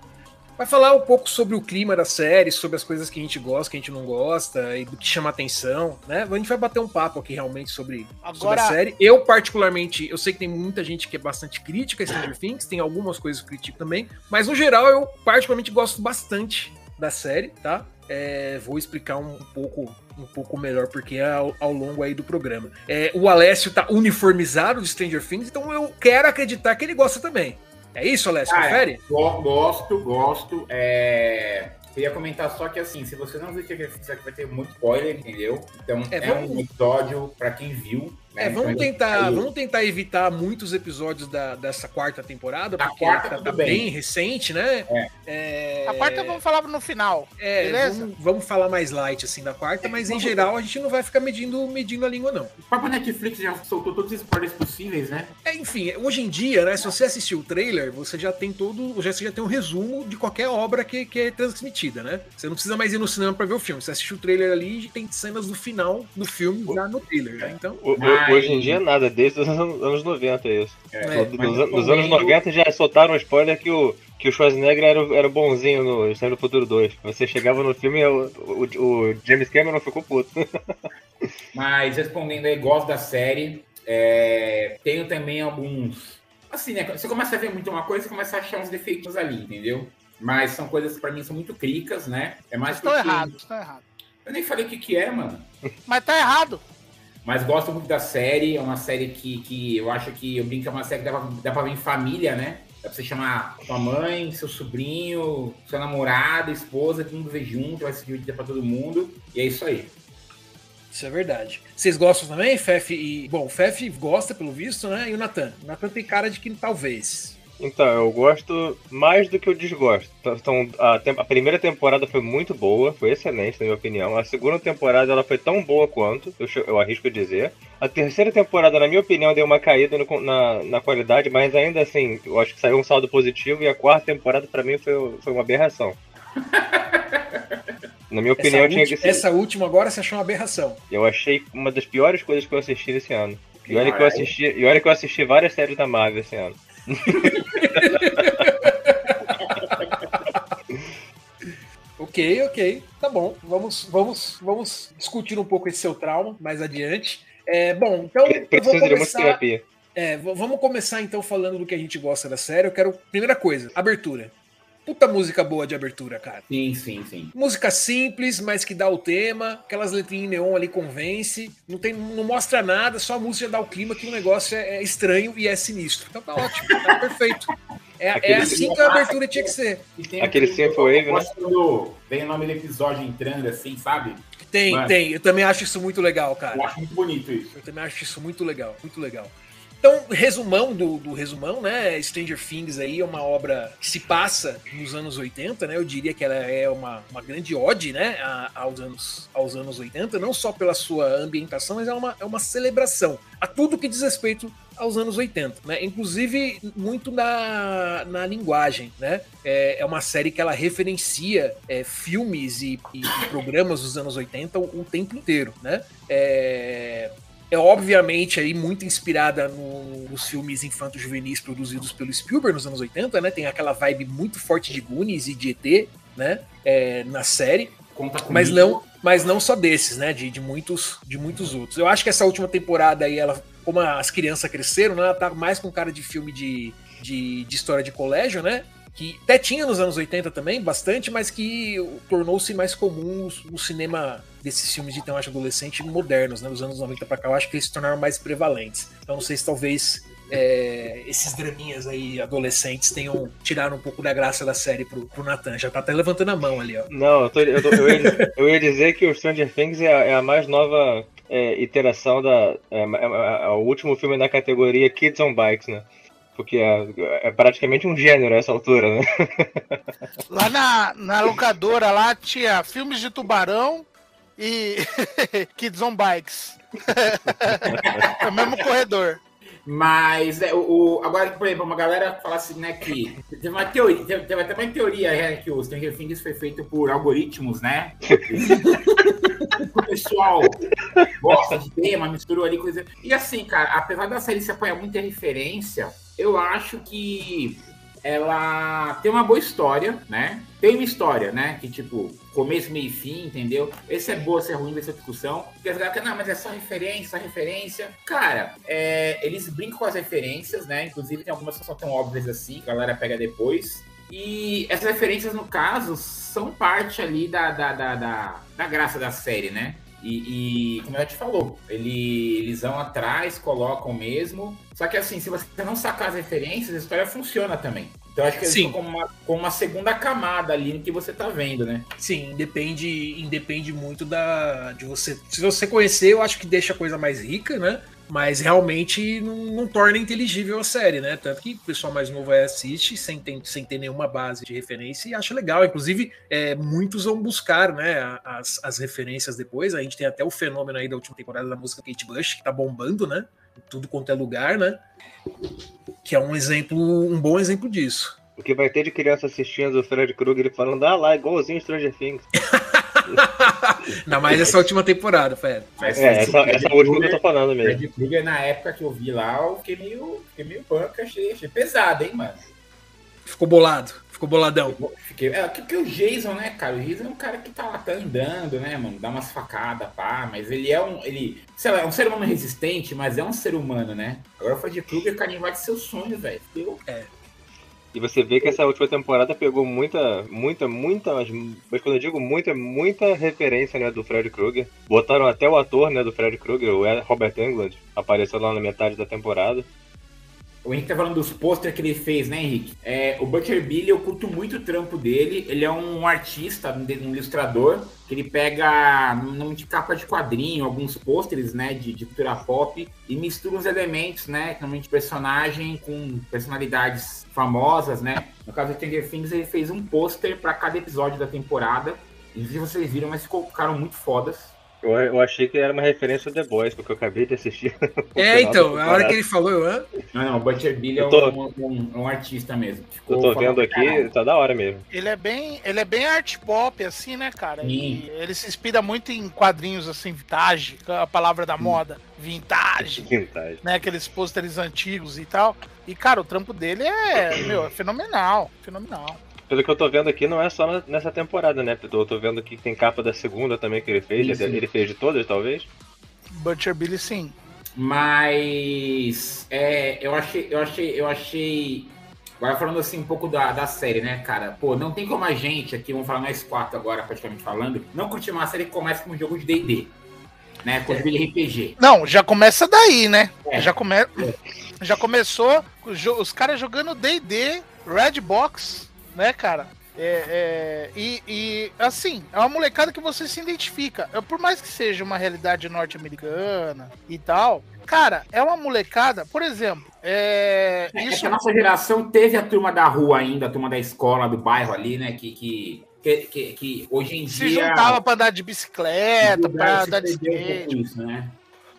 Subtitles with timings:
[0.59, 3.39] Vai falar um pouco sobre o clima da série, sobre as coisas que a gente
[3.39, 6.27] gosta, que a gente não gosta, e do que chama atenção, né?
[6.29, 8.93] A gente vai bater um papo aqui realmente sobre, sobre Agora- a série.
[8.99, 12.65] Eu, particularmente, eu sei que tem muita gente que é bastante crítica a Stranger Things,
[12.65, 17.09] tem algumas coisas que eu critico também, mas no geral eu particularmente gosto bastante da
[17.09, 17.85] série, tá?
[18.09, 22.13] É, vou explicar um, um pouco um pouco melhor porque é ao, ao longo aí
[22.13, 22.69] do programa.
[22.85, 27.21] É, o Alessio tá uniformizado de Stranger Things, então eu quero acreditar que ele gosta
[27.21, 27.57] também.
[27.95, 28.55] É isso, Alessio?
[28.55, 28.61] É.
[28.63, 29.01] Confere?
[29.09, 30.65] Go- Gosto, gosto.
[30.69, 31.69] É...
[31.97, 34.69] Eu ia comentar só que assim, se você não viu Things, aqui vai ter muito
[34.71, 35.59] spoiler, entendeu?
[35.83, 38.15] Então É, é, um episódio pra quem viu.
[38.45, 43.05] É, vamos tentar, aí- vamos tentar evitar muitos episódios da, dessa quarta temporada, Da porque
[43.05, 43.67] quarta, tá, tá bem.
[43.67, 44.85] bem recente, né?
[45.25, 47.27] É, A quarta vamos falar no final.
[47.39, 47.99] é, beleza?
[47.99, 51.03] Vamos, vamos falar mais light assim da quarta, mas em geral a gente não vai
[51.03, 52.43] ficar medindo, medindo a língua, não.
[52.43, 55.27] O próprio Netflix já soltou todos os spoilers possíveis, né?
[55.45, 59.01] É, enfim, hoje em dia, né, se você assistir o trailer, você já tem todo,
[59.01, 62.21] já, você já tem um resumo de qualquer obra que, que é transmitida, né?
[62.35, 63.81] Você não precisa mais ir no cinema pra ver o filme.
[63.81, 67.35] Você assiste o trailer ali e tem cenas do final do filme já no trailer,
[67.35, 67.53] né?
[67.55, 70.77] Então, O- o- Mas- Hoje em dia nada, desde os anos, anos 90 é isso.
[70.91, 73.95] É, É, mas dos, eu nos anos recomendo- 90 já soltaram um spoiler que o,
[74.17, 76.93] que o Schwarzenegger era, era bonzinho no Externo do Futuro 2.
[77.03, 80.29] Você chegava no filme e o, o, o James Cameron ficou puto.
[81.53, 83.63] Mas respondendo aí, gosto da série.
[83.85, 86.19] É, tenho também alguns.
[86.51, 86.83] Assim, né?
[86.83, 89.87] Você começa a ver muito uma coisa, você começa a achar uns defeitos ali, entendeu?
[90.19, 92.37] Mas são coisas que pra mim são muito críticas, né?
[92.51, 93.83] É mais Estão porque- errados, estão errados.
[94.25, 95.39] Eu nem falei o que, que é, mano.
[95.87, 96.59] Mas tá errado.
[97.25, 98.57] Mas gosto muito da série.
[98.57, 101.19] É uma série que, que eu acho que eu brinco é uma série que dá
[101.19, 102.59] pra, dá pra ver em família, né?
[102.81, 107.83] Dá pra você chamar sua mãe, seu sobrinho, sua namorada, esposa, todo mundo ver junto,
[107.83, 109.13] vai se divertir pra todo mundo.
[109.35, 109.87] E é isso aí.
[110.91, 111.61] isso é verdade.
[111.75, 113.27] Vocês gostam também, Fef e.
[113.27, 115.09] Bom, o Fef gosta, pelo visto, né?
[115.09, 115.53] E o Natan.
[115.63, 117.38] O Natan tem cara de que talvez.
[117.59, 120.09] Então, eu gosto mais do que eu desgosto.
[120.25, 124.17] Então, a, tem- a primeira temporada foi muito boa, foi excelente, na minha opinião.
[124.17, 127.51] A segunda temporada ela foi tão boa quanto, eu, eu arrisco dizer.
[127.81, 131.81] A terceira temporada, na minha opinião, deu uma caída no na, na qualidade, mas ainda
[131.81, 133.61] assim, eu acho que saiu um saldo positivo.
[133.61, 135.93] E a quarta temporada, pra mim, foi, foi uma aberração.
[138.09, 139.09] Na minha opinião, essa, tinha que ser.
[139.09, 140.75] essa última agora você achou uma aberração.
[140.91, 143.37] Eu achei uma das piores coisas que eu assisti esse ano.
[143.67, 144.07] E olha que eu Caralho.
[144.23, 146.55] assisti, e olha que eu assisti várias séries da Marvel esse ano.
[151.97, 153.35] Ok, ok, tá bom.
[153.43, 157.25] Vamos, vamos, vamos discutir um pouco esse seu trauma mais adiante.
[157.45, 159.19] É, bom, então eu vou Preciso de começar.
[159.21, 159.63] terapia.
[159.93, 162.67] É, vamos começar então falando do que a gente gosta da série.
[162.67, 164.31] Eu quero primeira coisa, abertura.
[164.89, 166.41] Puta música boa de abertura, cara.
[166.47, 167.31] Sim, sim, sim.
[167.35, 169.59] Música simples, mas que dá o tema.
[169.63, 171.51] Aquelas letrinhas em neon ali convence.
[171.67, 174.77] Não, tem, não mostra nada, só a música dá o clima que o negócio é,
[174.77, 176.07] é estranho e é sinistro.
[176.09, 177.45] Então tá ótimo, tá perfeito.
[177.99, 179.79] É, é assim que a abertura tinha que ser.
[180.09, 181.11] Tem Aquele Synthwave, né?
[181.11, 184.15] gosto Quando vem o nome do episódio entrando assim, sabe?
[184.49, 184.87] Tem, Mano.
[184.87, 185.11] tem.
[185.11, 186.57] Eu também acho isso muito legal, cara.
[186.57, 187.51] Eu acho muito bonito isso.
[187.55, 189.29] Eu também acho isso muito legal, muito legal.
[189.79, 192.01] Então, resumão do, do resumão, né?
[192.01, 195.77] Stranger Things aí é uma obra que se passa nos anos 80, né?
[195.77, 198.17] Eu diria que ela é uma, uma grande ode, né?
[198.21, 202.25] a- aos, anos, aos anos 80, não só pela sua ambientação, mas é uma, é
[202.25, 205.81] uma celebração a tudo que diz respeito aos anos 80, né?
[205.81, 209.21] Inclusive muito na, na linguagem, né?
[209.45, 214.59] É, é uma série que ela referencia é, filmes e, e- programas dos anos 80
[214.59, 215.83] o, o tempo inteiro, né?
[216.09, 217.11] É,
[217.51, 223.19] é obviamente aí muito inspirada no- nos filmes infanto-juvenis produzidos pelo Spielberg nos anos 80,
[223.21, 223.31] né?
[223.31, 226.41] Tem aquela vibe muito forte de Goonies e de ET, né?
[226.63, 227.69] É, na série.
[227.95, 228.33] Conta comigo.
[228.33, 230.13] Mas não, mas não só desses, né?
[230.13, 231.77] De, de muitos, de muitos outros.
[231.77, 235.01] Eu acho que essa última temporada aí, ela, como as crianças cresceram, né?
[235.03, 238.63] Ela tá mais com cara de filme de, de, de história de colégio, né?
[238.95, 241.75] Que até tinha nos anos 80 também, bastante, mas que
[242.09, 246.49] tornou-se mais comum no cinema desses filmes de temática adolescente modernos, né?
[246.49, 248.89] Dos anos 90 pra cá, eu acho que eles se tornaram mais prevalentes.
[249.03, 254.13] Então não sei se talvez é, esses draminhas aí adolescentes tenham tirado um pouco da
[254.13, 255.57] graça da série pro, pro Nathan.
[255.57, 256.83] Já tá até levantando a mão ali, ó.
[256.89, 259.93] Não, eu, tô- eu tô- eu ia, eu ia dizer que o Stranger Things é
[259.93, 262.55] a, é a mais nova é, iteração da.
[262.71, 265.83] É, é- é o último filme da categoria Kids on Bikes, né?
[266.39, 269.01] Porque é, é praticamente um gênero a essa altura, né?
[270.31, 273.85] Lá na, na locadora lá tinha filmes de tubarão
[274.37, 274.77] e
[275.57, 276.57] Kids on Bikes.
[278.21, 279.19] é o mesmo corredor.
[279.65, 280.59] Mas é, o,
[280.99, 284.41] o- agora, por exemplo, uma galera fala assim, né, que teve uma teoria, teve, teve
[284.41, 287.97] até uma teoria né, que o Stranger Things foi feito por algoritmos, né?
[289.75, 290.39] o pessoal
[291.21, 292.85] gosta de tema, misturou ali coisa.
[293.03, 297.57] E assim, cara, apesar da série se apoiar muito em referência, eu acho que
[298.03, 300.43] ela tem uma boa história, né?
[300.59, 301.57] Tem uma história, né?
[301.61, 303.71] Que tipo, começo, meio e fim, entendeu?
[303.89, 305.45] Esse é boa, esse é ruim, essa discussão.
[305.53, 307.89] Porque as galera, não, mas é só referência, só referência.
[308.05, 310.87] Cara, é, eles brincam com as referências, né?
[310.87, 313.83] Inclusive tem algumas que são tão óbvias assim, que a galera pega depois.
[314.11, 319.11] E essas referências, no caso, são parte ali da, da, da, da, da graça da
[319.11, 319.75] série, né?
[320.01, 324.57] E, e, como a gente falou, ele, eles vão atrás, colocam mesmo.
[324.73, 327.89] Só que assim, se você não sacar as referências, a história funciona também.
[328.11, 328.65] Então acho que eles Sim.
[328.67, 331.83] estão como uma, como uma segunda camada ali no que você tá vendo, né?
[331.97, 335.17] Sim, independe, independe muito da de você.
[335.29, 337.81] Se você conhecer, eu acho que deixa a coisa mais rica, né?
[338.09, 341.15] Mas realmente não, não torna inteligível a série, né?
[341.15, 344.53] Tanto que o pessoal mais novo aí assiste sem ter, sem ter nenhuma base de
[344.53, 345.63] referência e acha legal.
[345.63, 349.75] Inclusive, é, muitos vão buscar né, as, as referências depois.
[349.75, 352.43] A gente tem até o fenômeno aí da última temporada da música Kate Bush, que
[352.43, 353.25] tá bombando, né?
[353.69, 354.79] Tudo quanto é lugar, né?
[356.03, 358.19] Que é um exemplo, um bom exemplo disso.
[358.35, 361.61] O que vai ter de criança assistindo o Fred Krueger e falando, ah lá, igualzinho
[361.61, 362.23] Stranger Things.
[364.05, 365.65] Ainda mais essa última temporada, Fred.
[365.79, 367.63] Mas É, essa, Fred essa última que eu tô falando mesmo.
[367.77, 371.31] Fred Krueger, na época que eu vi lá, eu fiquei meio, fiquei meio banca, achei,
[371.31, 372.33] achei pesado, hein, mano?
[373.25, 374.75] Ficou bolado, ficou boladão.
[375.05, 376.75] Fiquei, é, porque o Jason, né, cara?
[376.75, 378.97] O Jason é um cara que tá lá, tá andando, né, mano?
[378.99, 381.03] Dá umas facadas, pá, mas ele é um.
[381.05, 384.17] Ele, sei lá, é um ser humano resistente, mas é um ser humano, né?
[384.39, 386.41] Agora o Fred Krueger, cara, invade seu sonho, velho.
[386.55, 386.79] Eu-
[387.93, 391.29] E você vê que essa última temporada pegou muita, muita, muita, mas
[391.71, 394.67] mas quando eu digo muita, muita referência, né, do Fred Krueger.
[394.87, 398.95] Botaram até o ator, né, do Fred Krueger, o Robert Englund, apareceu lá na metade
[398.95, 399.63] da temporada.
[400.69, 402.77] O Henrique tá falando dos pôster que ele fez, né, Henrique?
[402.83, 405.43] É, o Butcher Billy, eu curto muito o trampo dele.
[405.49, 410.95] Ele é um artista, um ilustrador, que ele pega nome de capa de quadrinho, alguns
[410.95, 417.25] pôsteres, né, de, de cultura pop, e mistura os elementos, né, normalmente personagem com personalidades
[417.33, 418.27] famosas, né?
[418.45, 421.95] No caso do Stranger Things, ele fez um pôster para cada episódio da temporada.
[422.35, 424.37] E se vocês viram, mas ficaram muito fodas.
[424.81, 427.75] Eu, eu achei que era uma referência ao The Boys, porque eu acabei de assistir.
[428.15, 429.85] É, então, a hora que ele falou, eu?
[430.13, 432.83] Não, não, o Butcher Billy é Eu tô- um, um- um artista mesmo.
[432.89, 434.09] Eu Ficou tô foda vendo aqui, caralho.
[434.11, 434.81] tá da hora mesmo.
[434.91, 437.61] Ele é bem, ele é bem art pop, assim, né, cara?
[437.61, 437.67] Sim.
[437.69, 443.59] E ele se inspira muito em quadrinhos assim, vintage, a palavra da moda, vintage, Vintage.
[443.63, 443.75] né?
[443.75, 445.55] Aqueles pôsteres antigos e tal.
[445.87, 449.17] E, cara, o trampo dele é, meu, é fenomenal, fenomenal.
[449.49, 451.75] Pelo que eu tô vendo aqui, não é só nessa temporada, né?
[451.81, 454.27] Eu tô, vendo aqui que tem capa da segunda também que ele fez.
[454.27, 454.43] Sim, sim.
[454.43, 455.67] Ele, fez de todas, talvez.
[456.43, 457.33] Butcher Billy, sim.
[457.75, 461.87] Mas é, eu achei, eu achei, eu achei.
[462.37, 464.55] Agora falando assim um pouco da, da série, né, cara?
[464.59, 468.07] Pô, não tem como a gente aqui, vamos falar nós quatro agora, praticamente falando, não
[468.07, 469.87] curtir uma série que começa com um jogo de DD.
[470.63, 470.81] Né?
[470.81, 471.75] Com de RPG.
[471.79, 473.31] Não, já começa daí, né?
[473.47, 473.61] É.
[473.61, 473.95] Já, come...
[474.81, 478.88] já começou os, os caras jogando D&D Red Box,
[479.19, 479.67] né, cara?
[479.97, 484.09] É, é, e, e, assim, é uma molecada que você se identifica.
[484.13, 489.41] É, Por mais que seja uma realidade norte-americana e tal, cara, é uma molecada, por
[489.41, 493.69] exemplo, é, É, isso a nossa geração teve a turma da rua ainda, a turma
[493.69, 495.11] da escola, do bairro ali, né?
[495.11, 497.67] Que, que, que, que, hoje em se dia.
[497.67, 500.81] juntava pra andar de bicicleta, pra se andar de perdeu um skate.
[500.81, 501.29] isso, né?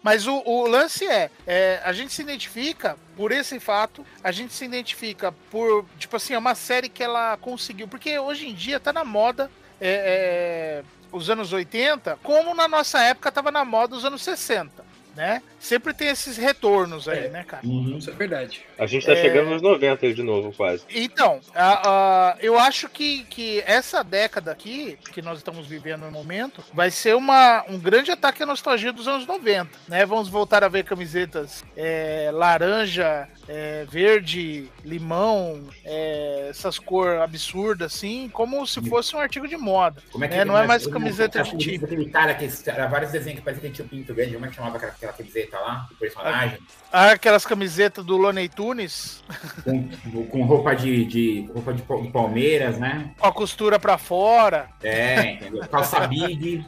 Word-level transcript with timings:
Mas 0.03 0.27
o, 0.27 0.43
o 0.47 0.67
lance 0.67 1.07
é, 1.07 1.31
é, 1.47 1.81
a 1.85 1.93
gente 1.93 2.13
se 2.13 2.23
identifica 2.23 2.97
por 3.17 3.33
esse 3.33 3.61
fato, 3.61 4.05
a 4.25 4.33
gente 4.33 4.55
se 4.55 4.65
identifica 4.65 5.33
por, 5.51 5.85
tipo 5.99 6.17
assim, 6.17 6.33
é 6.33 6.39
uma 6.39 6.55
série 6.55 6.89
que 6.89 7.03
ela 7.03 7.37
conseguiu, 7.37 7.87
porque 7.87 8.19
hoje 8.19 8.49
em 8.49 8.55
dia 8.55 8.81
tá 8.81 8.93
na 8.93 9.05
moda 9.05 9.51
é, 9.81 10.83
é, 10.83 10.85
os 11.13 11.29
anos 11.29 11.53
80, 11.53 12.19
como 12.23 12.55
na 12.55 12.67
nossa 12.67 13.03
época 13.03 13.31
tava 13.31 13.51
na 13.51 13.65
moda 13.65 13.95
os 13.95 14.05
anos 14.05 14.23
60, 14.23 14.85
né? 15.21 15.43
Sempre 15.59 15.93
tem 15.93 16.09
esses 16.09 16.39
retornos 16.39 17.07
aí, 17.07 17.27
É. 17.27 17.29
né, 17.29 17.45
cara? 17.45 17.67
Uhum. 17.67 17.99
Isso 17.99 18.09
é 18.09 18.13
verdade. 18.15 18.63
A 18.79 18.87
gente 18.87 19.05
tá 19.05 19.13
É. 19.13 19.17
chegando 19.17 19.51
nos 19.51 19.61
90 19.61 20.07
aí 20.07 20.15
de 20.15 20.23
novo, 20.23 20.51
quase. 20.57 20.83
Então, 20.89 21.41
a- 21.55 21.89
a- 22.31 22.37
eu 22.41 22.59
acho 22.59 22.89
que, 22.89 23.25
que 23.25 23.63
essa 23.67 24.03
década 24.03 24.51
aqui, 24.51 24.97
que 25.13 25.21
nós 25.21 25.37
estamos 25.37 25.67
vivendo 25.67 26.07
no 26.07 26.11
momento, 26.11 26.65
vai 26.73 26.91
ser 26.91 27.15
uma, 27.15 27.63
um 27.69 27.79
grande 27.79 28.11
ataque 28.11 28.43
à 28.43 28.47
nostalgia 28.47 28.93
dos 28.95 29.07
anos 29.07 29.27
90. 29.27 29.69
Né? 29.87 30.07
Vamos 30.07 30.29
voltar 30.31 30.65
a 30.65 30.69
ver 30.69 30.85
camisetas 30.85 31.63
é, 31.77 32.31
laranja, 32.33 33.29
é, 33.53 33.85
verde, 33.91 34.71
limão, 34.85 35.61
é, 35.85 36.47
essas 36.51 36.79
cores 36.79 37.21
absurdas, 37.21 37.93
assim, 37.93 38.29
como 38.33 38.65
se 38.65 38.81
fosse 38.89 39.17
um 39.17 39.19
artigo 39.19 39.49
de 39.49 39.57
moda. 39.57 40.01
Como 40.13 40.25
é 40.25 40.29
que 40.29 40.35
É, 40.35 40.45
não 40.45 40.57
é 40.57 40.65
mais 40.65 40.87
camiseta 40.87 41.43
de 41.43 41.59
time. 41.59 41.85
Aquele 41.85 42.09
cara 42.09 42.33
que 42.35 42.49
era 42.67 42.87
vários 42.87 43.11
desenhos 43.11 43.41
que 43.41 43.45
parecia 43.45 43.69
que 43.69 43.75
tinha 43.75 43.85
o 43.85 43.89
pinto 43.89 44.15
grande. 44.15 44.35
Como 44.35 44.47
é 44.47 44.49
que 44.49 44.55
chamava 44.55 44.77
aquela, 44.77 44.93
aquela 44.93 45.13
camiseta 45.13 45.59
lá? 45.59 45.89
O 45.91 45.97
personagem? 45.97 46.59
Ah, 46.93 47.11
aquelas 47.11 47.45
camisetas 47.45 48.05
do 48.05 48.17
Loney 48.17 48.49
Tunes, 48.49 49.25
Com, 49.65 50.27
com 50.27 50.43
roupa 50.45 50.75
de, 50.77 51.05
de 51.05 51.51
roupa 51.53 51.75
de 51.75 51.83
Palmeiras, 52.13 52.79
né? 52.79 53.11
com 53.19 53.27
a 53.27 53.33
costura 53.33 53.81
pra 53.81 53.99
fora. 53.99 54.69
É, 54.81 55.33
entendeu? 55.33 55.67
Calça 55.69 56.07
big. 56.07 56.65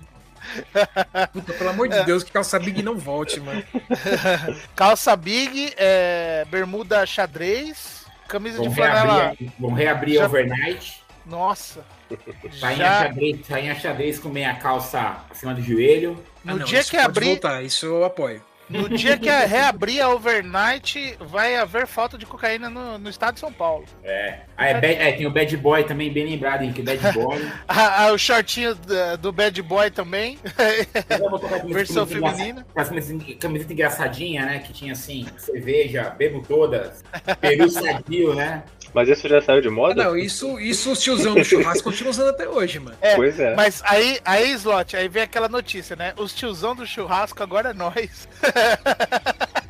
Puta, 1.33 1.53
pelo 1.53 1.71
amor 1.71 1.89
de 1.89 2.03
Deus, 2.05 2.23
que 2.23 2.31
calça 2.33 2.59
big 2.59 2.83
não 2.83 2.97
volte, 2.97 3.41
mano. 3.41 3.63
Calça 4.77 5.15
big, 5.17 5.73
é, 5.77 6.45
bermuda 6.51 7.05
xadrez, 7.07 8.05
camisa 8.29 8.59
Vão 8.59 8.69
de 8.69 8.75
flanela. 8.75 9.35
vão 9.59 9.73
reabrir 9.73 10.15
Já- 10.17 10.27
overnight. 10.27 11.03
Nossa. 11.25 11.85
Sainha 12.61 12.77
Já, 12.77 13.03
xadrez, 13.07 13.47
sainha 13.47 13.75
xadrez 13.75 14.19
com 14.19 14.29
meia 14.29 14.55
calça 14.55 15.17
acima 15.31 15.55
do 15.55 15.63
joelho. 15.63 16.13
no 16.45 16.53
Ah, 16.53 16.57
não, 16.57 16.65
dia 16.67 16.83
que 16.85 16.97
abrir, 16.97 17.27
voltar, 17.27 17.63
isso 17.63 17.87
eu 17.87 18.05
apoio. 18.05 18.43
No 18.69 18.89
dia 18.89 19.19
que 19.19 19.29
reabrir 19.31 20.01
a 20.01 20.09
overnight, 20.09 21.17
vai 21.21 21.57
haver 21.57 21.87
falta 21.87 22.17
de 22.17 22.25
cocaína 22.25 22.71
no, 22.71 22.99
no 22.99 23.11
estado 23.11 23.35
de 23.35 23.41
São 23.41 23.53
Paulo. 23.53 23.85
É. 24.03 24.41
Ah, 24.57 24.69
é, 24.69 24.75
bad- 24.75 24.85
é, 25.01 25.13
tem 25.13 25.27
o 25.27 25.31
Bad 25.31 25.57
Boy 25.57 25.85
também, 25.85 26.13
bem 26.13 26.25
lembrado, 26.25 26.63
Henrique. 26.63 26.83
Bad 26.83 27.01
Boy. 27.13 27.45
Ah, 27.69 28.05
ah, 28.05 28.13
o 28.13 28.19
shortinho 28.19 28.75
da- 28.75 29.17
do 29.17 29.33
Bad 29.33 29.61
Boy 29.63 29.91
também, 29.91 30.39
versão 31.69 32.07
feminina. 32.07 32.67
com 32.73 32.81
as 32.81 32.89
camiseta, 32.89 33.35
camiseta 33.41 33.73
engraçadinha, 33.73 34.47
né? 34.47 34.59
Que 34.61 34.73
tinha 34.73 34.93
assim, 34.93 35.27
cerveja, 35.37 36.11
bebo 36.17 36.43
todas, 36.47 37.03
peru 37.41 37.69
sadio, 37.69 38.35
né? 38.35 38.63
Mas 38.95 39.09
isso 39.09 39.27
já 39.29 39.41
saiu 39.41 39.61
de 39.63 39.69
Ah, 39.69 39.71
moda? 39.71 40.05
não, 40.05 40.17
isso, 40.17 40.61
isso 40.61 40.93
os 40.93 41.01
tiozão 41.01 41.35
do 41.35 41.43
churrasco 41.45 41.85
continuam 41.85 42.11
usando 42.11 42.29
até 42.29 42.47
hoje, 42.49 42.79
mano. 42.79 42.97
É, 43.01 43.15
Pois 43.17 43.41
é. 43.41 43.55
Mas 43.55 43.81
aí, 43.85 44.21
aí, 44.25 44.51
Slot, 44.53 44.95
aí 44.97 45.09
vem 45.09 45.23
aquela 45.23 45.49
notícia, 45.49 45.97
né? 45.97 46.13
Os 46.19 46.35
tiozão 46.35 46.75
do 46.77 46.87
churrasco 46.87 47.43
agora 47.43 47.71
é 47.71 47.73
nós. 47.73 48.29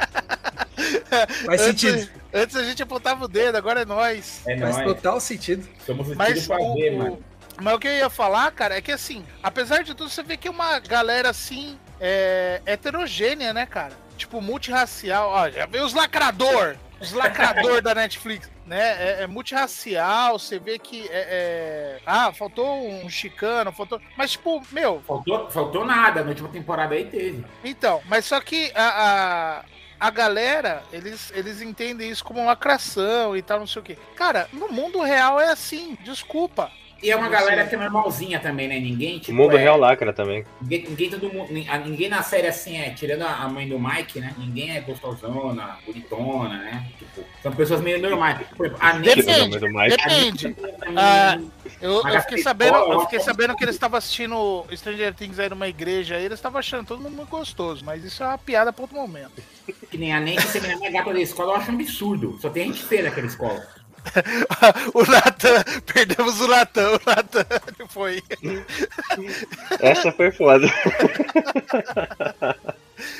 Faz 1.47 1.61
antes, 1.63 1.81
sentido. 1.93 2.11
antes 2.33 2.57
a 2.57 2.65
gente 2.65 2.83
apontava 2.83 3.25
o 3.25 3.29
dedo, 3.29 3.57
agora 3.57 3.83
é 3.83 3.85
nós. 3.85 4.43
É 4.47 4.59
Faz 4.59 4.77
nóis. 4.79 4.89
total 4.89 5.21
sentido. 5.21 5.69
Somos 5.87 6.09
o 6.11 6.17
Mas 6.17 6.47
ver, 6.47 6.55
o- 6.93 6.99
mano. 6.99 7.23
mas 7.61 7.75
o 7.75 7.79
que 7.79 7.87
eu 7.89 7.93
ia 7.93 8.11
falar, 8.11 8.51
cara, 8.53 8.77
é 8.77 8.81
que 8.81 8.91
assim, 8.91 9.25
apesar 9.43 9.83
de 9.83 9.95
tudo, 9.95 10.11
você 10.11 10.23
vê 10.23 10.37
que 10.37 10.49
é 10.49 10.51
uma 10.51 10.79
galera 10.81 11.29
assim, 11.31 11.79
é, 12.01 12.61
heterogênea, 12.67 13.53
né, 13.53 13.67
cara? 13.67 13.93
Tipo, 14.17 14.41
multirracial. 14.41 15.29
Ó, 15.29 15.51
já 15.51 15.67
veio 15.67 15.85
os 15.85 15.93
lacrador, 15.95 16.77
os 17.01 17.13
lacrador 17.13 17.81
da 17.83 17.95
Netflix, 17.95 18.49
né? 18.67 19.21
É, 19.21 19.23
é 19.23 19.27
multirracial, 19.27 20.39
você 20.39 20.59
vê 20.59 20.79
que 20.79 21.07
é, 21.09 21.99
é- 21.99 22.01
Ah, 22.07 22.33
faltou 22.33 22.89
um 22.89 23.09
chicano, 23.09 23.73
faltou. 23.73 24.01
Mas, 24.17 24.33
tipo, 24.33 24.63
meu, 24.71 25.03
Faltou, 25.07 25.51
faltou 25.51 25.85
nada, 25.85 26.23
na 26.23 26.31
última 26.31 26.49
temporada 26.49 26.95
aí 26.95 27.05
teve. 27.07 27.45
então, 27.65 28.01
mas 28.07 28.25
só 28.25 28.41
que 28.41 28.71
a, 28.75 29.63
a, 30.01 30.07
a 30.07 30.11
galera, 30.11 30.83
eles, 30.93 31.31
eles 31.35 31.61
entendem 31.61 32.11
isso 32.11 32.25
como 32.25 32.45
lacração 32.45 33.37
e 33.37 33.43
tal, 33.43 33.59
não 33.61 33.67
sei 33.67 33.81
o 33.81 33.85
quê. 33.85 33.99
Cara, 34.17 34.49
no 34.53 34.69
mundo 34.69 35.01
real 35.01 35.41
é 35.41 35.49
assim, 35.51 35.97
desculpa. 36.03 36.71
E 37.03 37.11
é 37.11 37.17
uma 37.17 37.27
Você- 37.27 37.33
galera 37.33 37.67
que 37.67 37.75
é 37.75 37.79
normalzinha 37.79 38.39
também, 38.39 38.69
né? 38.69 38.79
Ninguém, 38.79 39.17
O 39.17 39.21
tipo, 39.21 39.33
mundo 39.37 39.57
é- 39.57 39.61
real 39.61 39.77
lacra 39.77 40.13
também. 40.13 40.45
Ninguém, 40.61 40.85
ninguém, 40.89 41.11
todo 41.11 41.33
mundo, 41.33 41.53
nin- 41.53 41.69
a- 41.69 41.79
ninguém 41.79 42.09
na 42.09 42.23
série 42.23 42.47
assim 42.47 42.77
é, 42.79 42.91
tirando 42.91 43.23
a 43.23 43.33
a 43.43 43.49
mãe 43.49 43.69
do 43.69 43.77
Mike, 43.79 44.21
né? 44.21 44.33
Ninguém 44.39 44.77
é 44.77 44.81
gostosona, 44.81 45.79
bonitona, 45.85 46.59
né? 46.59 46.87
Tipo, 46.99 47.25
são 47.43 47.51
pessoas 47.53 47.81
meio 47.81 48.01
normais. 48.01 48.39
Por 48.57 48.67
exemplo, 48.67 48.85
a 48.85 48.93
Depende, 48.93 49.59
do 49.59 49.69
Mike. 49.69 49.97
depende. 49.97 50.55
também- 50.55 50.95
Ah, 50.97 51.39
Eu, 51.81 52.01
Mas 52.05 52.13
eu 52.15 52.19
a 52.21 52.23
fiquei 52.23 52.39
sabendo, 52.39 52.77
eu 52.77 52.93
eu 52.93 53.01
fiquei 53.01 53.19
sabendo 53.19 53.57
que 53.57 53.65
eles 53.65 53.75
estavam 53.75 53.99
assistindo 53.99 54.65
Stranger 54.73 55.13
Things 55.15 55.41
aí 55.41 55.49
numa 55.49 55.67
igreja 55.67 56.15
aí, 56.15 56.25
eles 56.25 56.39
estavam 56.39 56.61
achando 56.61 56.87
todo 56.87 57.03
mundo 57.03 57.17
muito 57.17 57.29
gostoso, 57.29 57.85
mas 57.85 58.05
isso 58.05 58.23
é 58.23 58.27
uma 58.29 58.39
piada 58.39 58.73
para 58.73 58.83
outro 58.83 58.97
momento. 58.97 59.43
Que 59.91 59.99
nem 59.99 60.13
a 60.15 60.21
Nancy 60.21 60.47
ser 60.61 60.71
a 60.71 60.79
mais 60.79 60.93
gata 60.93 61.13
da 61.13 61.21
escola, 61.21 61.55
eu 61.55 61.57
acho 61.57 61.73
um 61.73 61.75
absurdo. 61.75 62.39
Só 62.41 62.49
tem 62.51 62.67
gente 62.69 62.85
feia 62.85 63.03
naquela 63.03 63.27
escola. 63.27 63.67
o 64.95 65.05
Natan, 65.05 65.63
perdemos 65.87 66.41
o 66.41 66.49
Natan, 66.49 66.91
o 66.91 67.01
Natan 67.07 67.47
foi. 67.89 68.23
Essa 69.81 70.13
foi 70.13 70.31
foda. 70.31 70.67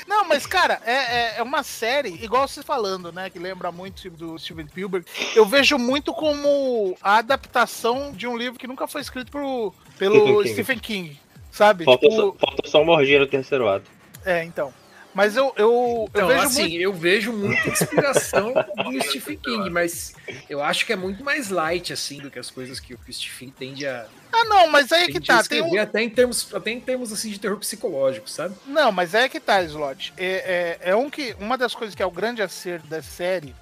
Não, 0.07 0.23
mas 0.25 0.45
cara, 0.45 0.79
é, 0.85 0.93
é, 0.93 1.33
é 1.37 1.43
uma 1.43 1.61
série, 1.63 2.09
igual 2.23 2.47
você 2.47 2.63
falando, 2.63 3.11
né, 3.11 3.29
que 3.29 3.37
lembra 3.39 3.71
muito 3.71 4.09
do 4.11 4.37
Steven 4.39 4.67
Spielberg. 4.67 5.05
Eu 5.35 5.45
vejo 5.45 5.77
muito 5.77 6.13
como 6.13 6.95
a 7.01 7.17
adaptação 7.17 8.11
de 8.13 8.25
um 8.27 8.37
livro 8.37 8.57
que 8.57 8.67
nunca 8.67 8.87
foi 8.87 9.01
escrito 9.01 9.29
pro, 9.31 9.73
pelo 9.97 10.17
Stephen 10.17 10.43
King. 10.43 10.53
Stephen 10.53 10.79
King, 10.79 11.19
sabe? 11.51 11.83
Falta, 11.83 12.07
Tipo, 12.07 12.15
só, 12.15 12.31
falta 12.33 12.69
só 12.69 12.81
uma 12.81 12.93
orgia 12.93 13.19
no 13.19 13.27
terceiro 13.27 13.67
ato. 13.67 13.89
é, 14.23 14.43
então. 14.43 14.73
Mas 15.13 15.35
eu, 15.35 15.53
eu, 15.57 15.65
eu 15.67 16.09
Então, 16.09 16.27
vejo 16.27 16.41
assim, 16.41 16.61
muito. 16.61 16.81
eu 16.81 16.93
vejo 16.93 17.33
muita 17.33 17.69
inspiração 17.69 18.53
do 18.53 19.03
Stephen 19.03 19.37
King, 19.37 19.69
mas 19.69 20.15
eu 20.49 20.61
acho 20.63 20.85
que 20.85 20.93
é 20.93 20.95
muito 20.95 21.23
mais 21.23 21.49
light, 21.49 21.93
assim, 21.93 22.19
do 22.19 22.31
que 22.31 22.39
as 22.39 22.49
coisas 22.49 22.79
que 22.79 22.93
o 22.93 22.99
Stephen 23.11 23.49
tende 23.49 23.85
a, 23.85 24.05
Ah, 24.31 24.43
não, 24.45 24.67
mas 24.67 24.91
aí 24.91 25.03
é 25.03 25.07
que 25.07 25.19
tá. 25.19 25.43
Tem 25.43 25.61
um, 25.61 25.79
até, 25.79 26.01
em 26.01 26.09
termos, 26.09 26.53
até 26.53 26.71
em 26.71 26.79
termos, 26.79 27.11
assim, 27.13 27.29
de 27.29 27.39
terror 27.39 27.57
psicológico, 27.57 28.29
sabe? 28.29 28.55
Não, 28.65 28.91
mas 28.91 29.13
é 29.13 29.29
que 29.29 29.39
tá, 29.39 29.61
Slot. 29.63 30.13
É, 30.17 30.79
é, 30.83 30.89
é 30.91 30.95
um 30.95 31.09
que, 31.09 31.35
uma 31.39 31.57
das 31.57 31.75
coisas 31.75 31.93
que 31.95 32.01
é 32.01 32.05
o 32.05 32.11
grande 32.11 32.41
acerto 32.41 32.87
da 32.87 33.01
série. 33.01 33.53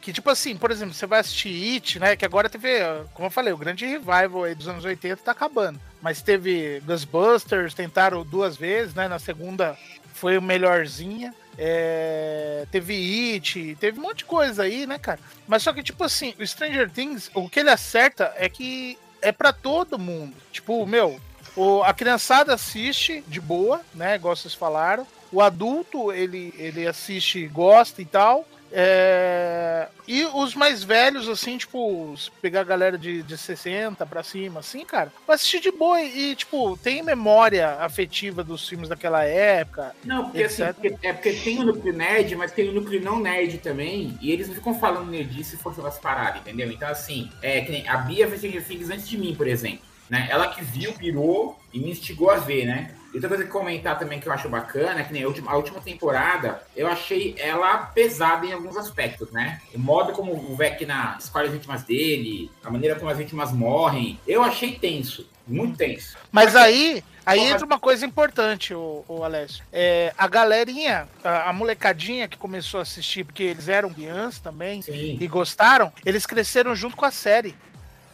Que, 0.00 0.12
tipo 0.12 0.28
assim, 0.30 0.56
por 0.56 0.72
exemplo, 0.72 0.92
você 0.94 1.06
vai 1.06 1.20
assistir 1.20 1.74
It, 1.74 2.00
né? 2.00 2.16
Que 2.16 2.24
agora 2.24 2.48
teve, 2.48 2.68
como 3.14 3.26
eu 3.26 3.30
falei, 3.30 3.52
o 3.52 3.56
grande 3.56 3.86
revival 3.86 4.42
aí 4.44 4.52
dos 4.54 4.66
anos 4.66 4.84
80 4.84 5.22
tá 5.22 5.30
acabando. 5.30 5.80
Mas 6.00 6.20
teve 6.20 6.80
Ghostbusters, 6.84 7.72
tentaram 7.72 8.24
duas 8.24 8.56
vezes, 8.56 8.94
né? 8.94 9.06
Na 9.06 9.20
segunda 9.20 9.78
foi 10.12 10.38
o 10.38 10.42
melhorzinha. 10.42 11.34
É, 11.58 12.66
teve 12.70 13.34
It, 13.34 13.76
teve 13.78 13.98
um 13.98 14.02
monte 14.02 14.18
de 14.18 14.24
coisa 14.24 14.62
aí, 14.62 14.86
né, 14.86 14.98
cara? 14.98 15.20
Mas 15.46 15.62
só 15.62 15.72
que, 15.72 15.82
tipo 15.82 16.02
assim, 16.02 16.34
o 16.38 16.46
Stranger 16.46 16.90
Things, 16.90 17.30
o 17.34 17.48
que 17.48 17.60
ele 17.60 17.70
acerta 17.70 18.32
é 18.36 18.48
que 18.48 18.98
é 19.20 19.30
pra 19.30 19.52
todo 19.52 19.98
mundo. 19.98 20.34
Tipo, 20.50 20.86
meu, 20.86 21.20
o, 21.54 21.82
a 21.82 21.92
criançada 21.92 22.54
assiste 22.54 23.22
de 23.28 23.40
boa, 23.40 23.80
né? 23.94 24.16
Igual 24.16 24.34
vocês 24.34 24.54
falaram. 24.54 25.06
O 25.30 25.40
adulto, 25.40 26.12
ele, 26.12 26.54
ele 26.58 26.86
assiste, 26.86 27.46
gosta 27.46 28.02
e 28.02 28.04
tal. 28.04 28.46
É, 28.74 29.88
E 30.08 30.24
os 30.24 30.54
mais 30.54 30.82
velhos, 30.82 31.28
assim, 31.28 31.56
tipo, 31.56 32.14
pegar 32.40 32.60
a 32.62 32.64
galera 32.64 32.98
de, 32.98 33.22
de 33.22 33.38
60 33.38 34.04
pra 34.06 34.22
cima, 34.22 34.60
assim, 34.60 34.84
cara, 34.84 35.12
vai 35.26 35.36
assistir 35.36 35.60
de 35.60 35.70
boa 35.70 36.00
e, 36.02 36.34
tipo, 36.34 36.76
tem 36.78 37.02
memória 37.02 37.76
afetiva 37.80 38.42
dos 38.42 38.68
filmes 38.68 38.88
daquela 38.88 39.24
época. 39.24 39.94
Não, 40.04 40.24
porque 40.24 40.42
assim, 40.42 40.62
Etc. 40.62 40.74
porque- 40.74 41.06
é 41.06 41.12
porque 41.12 41.32
tem 41.34 41.60
o 41.60 41.64
núcleo 41.64 41.92
nerd, 41.92 42.34
mas 42.36 42.50
tem 42.52 42.68
o 42.68 42.72
núcleo 42.72 43.00
não 43.00 43.20
nerd 43.20 43.58
também, 43.58 44.16
e 44.20 44.32
eles 44.32 44.48
não 44.48 44.54
ficam 44.54 44.78
falando 44.78 45.10
nerdice 45.10 45.54
e 45.54 45.58
forçando 45.58 45.86
as 45.86 45.98
paradas, 45.98 46.40
entendeu? 46.40 46.70
Então, 46.70 46.88
assim, 46.88 47.30
é 47.40 47.60
que 47.60 47.70
nem 47.70 47.88
a 47.88 47.98
Bia 47.98 48.26
fez 48.28 48.40
Stranger 48.40 48.64
Things 48.66 48.90
antes 48.90 49.08
de 49.08 49.16
mim, 49.16 49.34
por 49.34 49.46
exemplo, 49.46 49.80
né? 50.10 50.26
Ela 50.30 50.48
que 50.48 50.62
viu, 50.62 50.92
pirou 50.94 51.58
e 51.72 51.78
me 51.78 51.90
instigou 51.90 52.30
a 52.30 52.36
ver, 52.36 52.66
né? 52.66 52.90
E 53.12 53.16
outra 53.16 53.28
coisa 53.28 53.44
que 53.44 53.50
comentar 53.50 53.98
também 53.98 54.18
que 54.18 54.26
eu 54.26 54.32
acho 54.32 54.48
bacana 54.48 55.00
é 55.00 55.04
que 55.04 55.12
nem 55.12 55.22
a 55.22 55.26
última, 55.26 55.52
a 55.52 55.56
última 55.56 55.80
temporada, 55.80 56.62
eu 56.74 56.86
achei 56.86 57.34
ela 57.38 57.76
pesada 57.78 58.46
em 58.46 58.52
alguns 58.52 58.76
aspectos, 58.76 59.30
né? 59.30 59.60
O 59.74 59.78
modo 59.78 60.12
como 60.12 60.32
o 60.32 60.56
Vecna 60.56 61.16
escolhe 61.20 61.48
as 61.48 61.52
vítimas 61.52 61.82
dele, 61.82 62.50
a 62.64 62.70
maneira 62.70 62.98
como 62.98 63.10
as 63.10 63.18
vítimas 63.18 63.52
morrem, 63.52 64.18
eu 64.26 64.42
achei 64.42 64.72
tenso, 64.72 65.28
muito 65.46 65.76
tenso. 65.76 66.16
Mas 66.30 66.56
aí, 66.56 67.04
aí 67.26 67.40
entra 67.40 67.66
uma 67.66 67.78
coisa 67.78 68.06
importante, 68.06 68.72
o, 68.72 69.04
o 69.06 69.22
Alessio. 69.22 69.62
É, 69.70 70.14
a 70.16 70.26
galerinha, 70.26 71.06
a, 71.22 71.50
a 71.50 71.52
molecadinha 71.52 72.26
que 72.26 72.38
começou 72.38 72.80
a 72.80 72.82
assistir, 72.82 73.24
porque 73.24 73.42
eles 73.42 73.68
eram 73.68 73.92
crianças 73.92 74.40
também 74.40 74.80
Sim. 74.80 75.18
e 75.20 75.26
gostaram, 75.28 75.92
eles 76.06 76.24
cresceram 76.24 76.74
junto 76.74 76.96
com 76.96 77.04
a 77.04 77.10
série. 77.10 77.54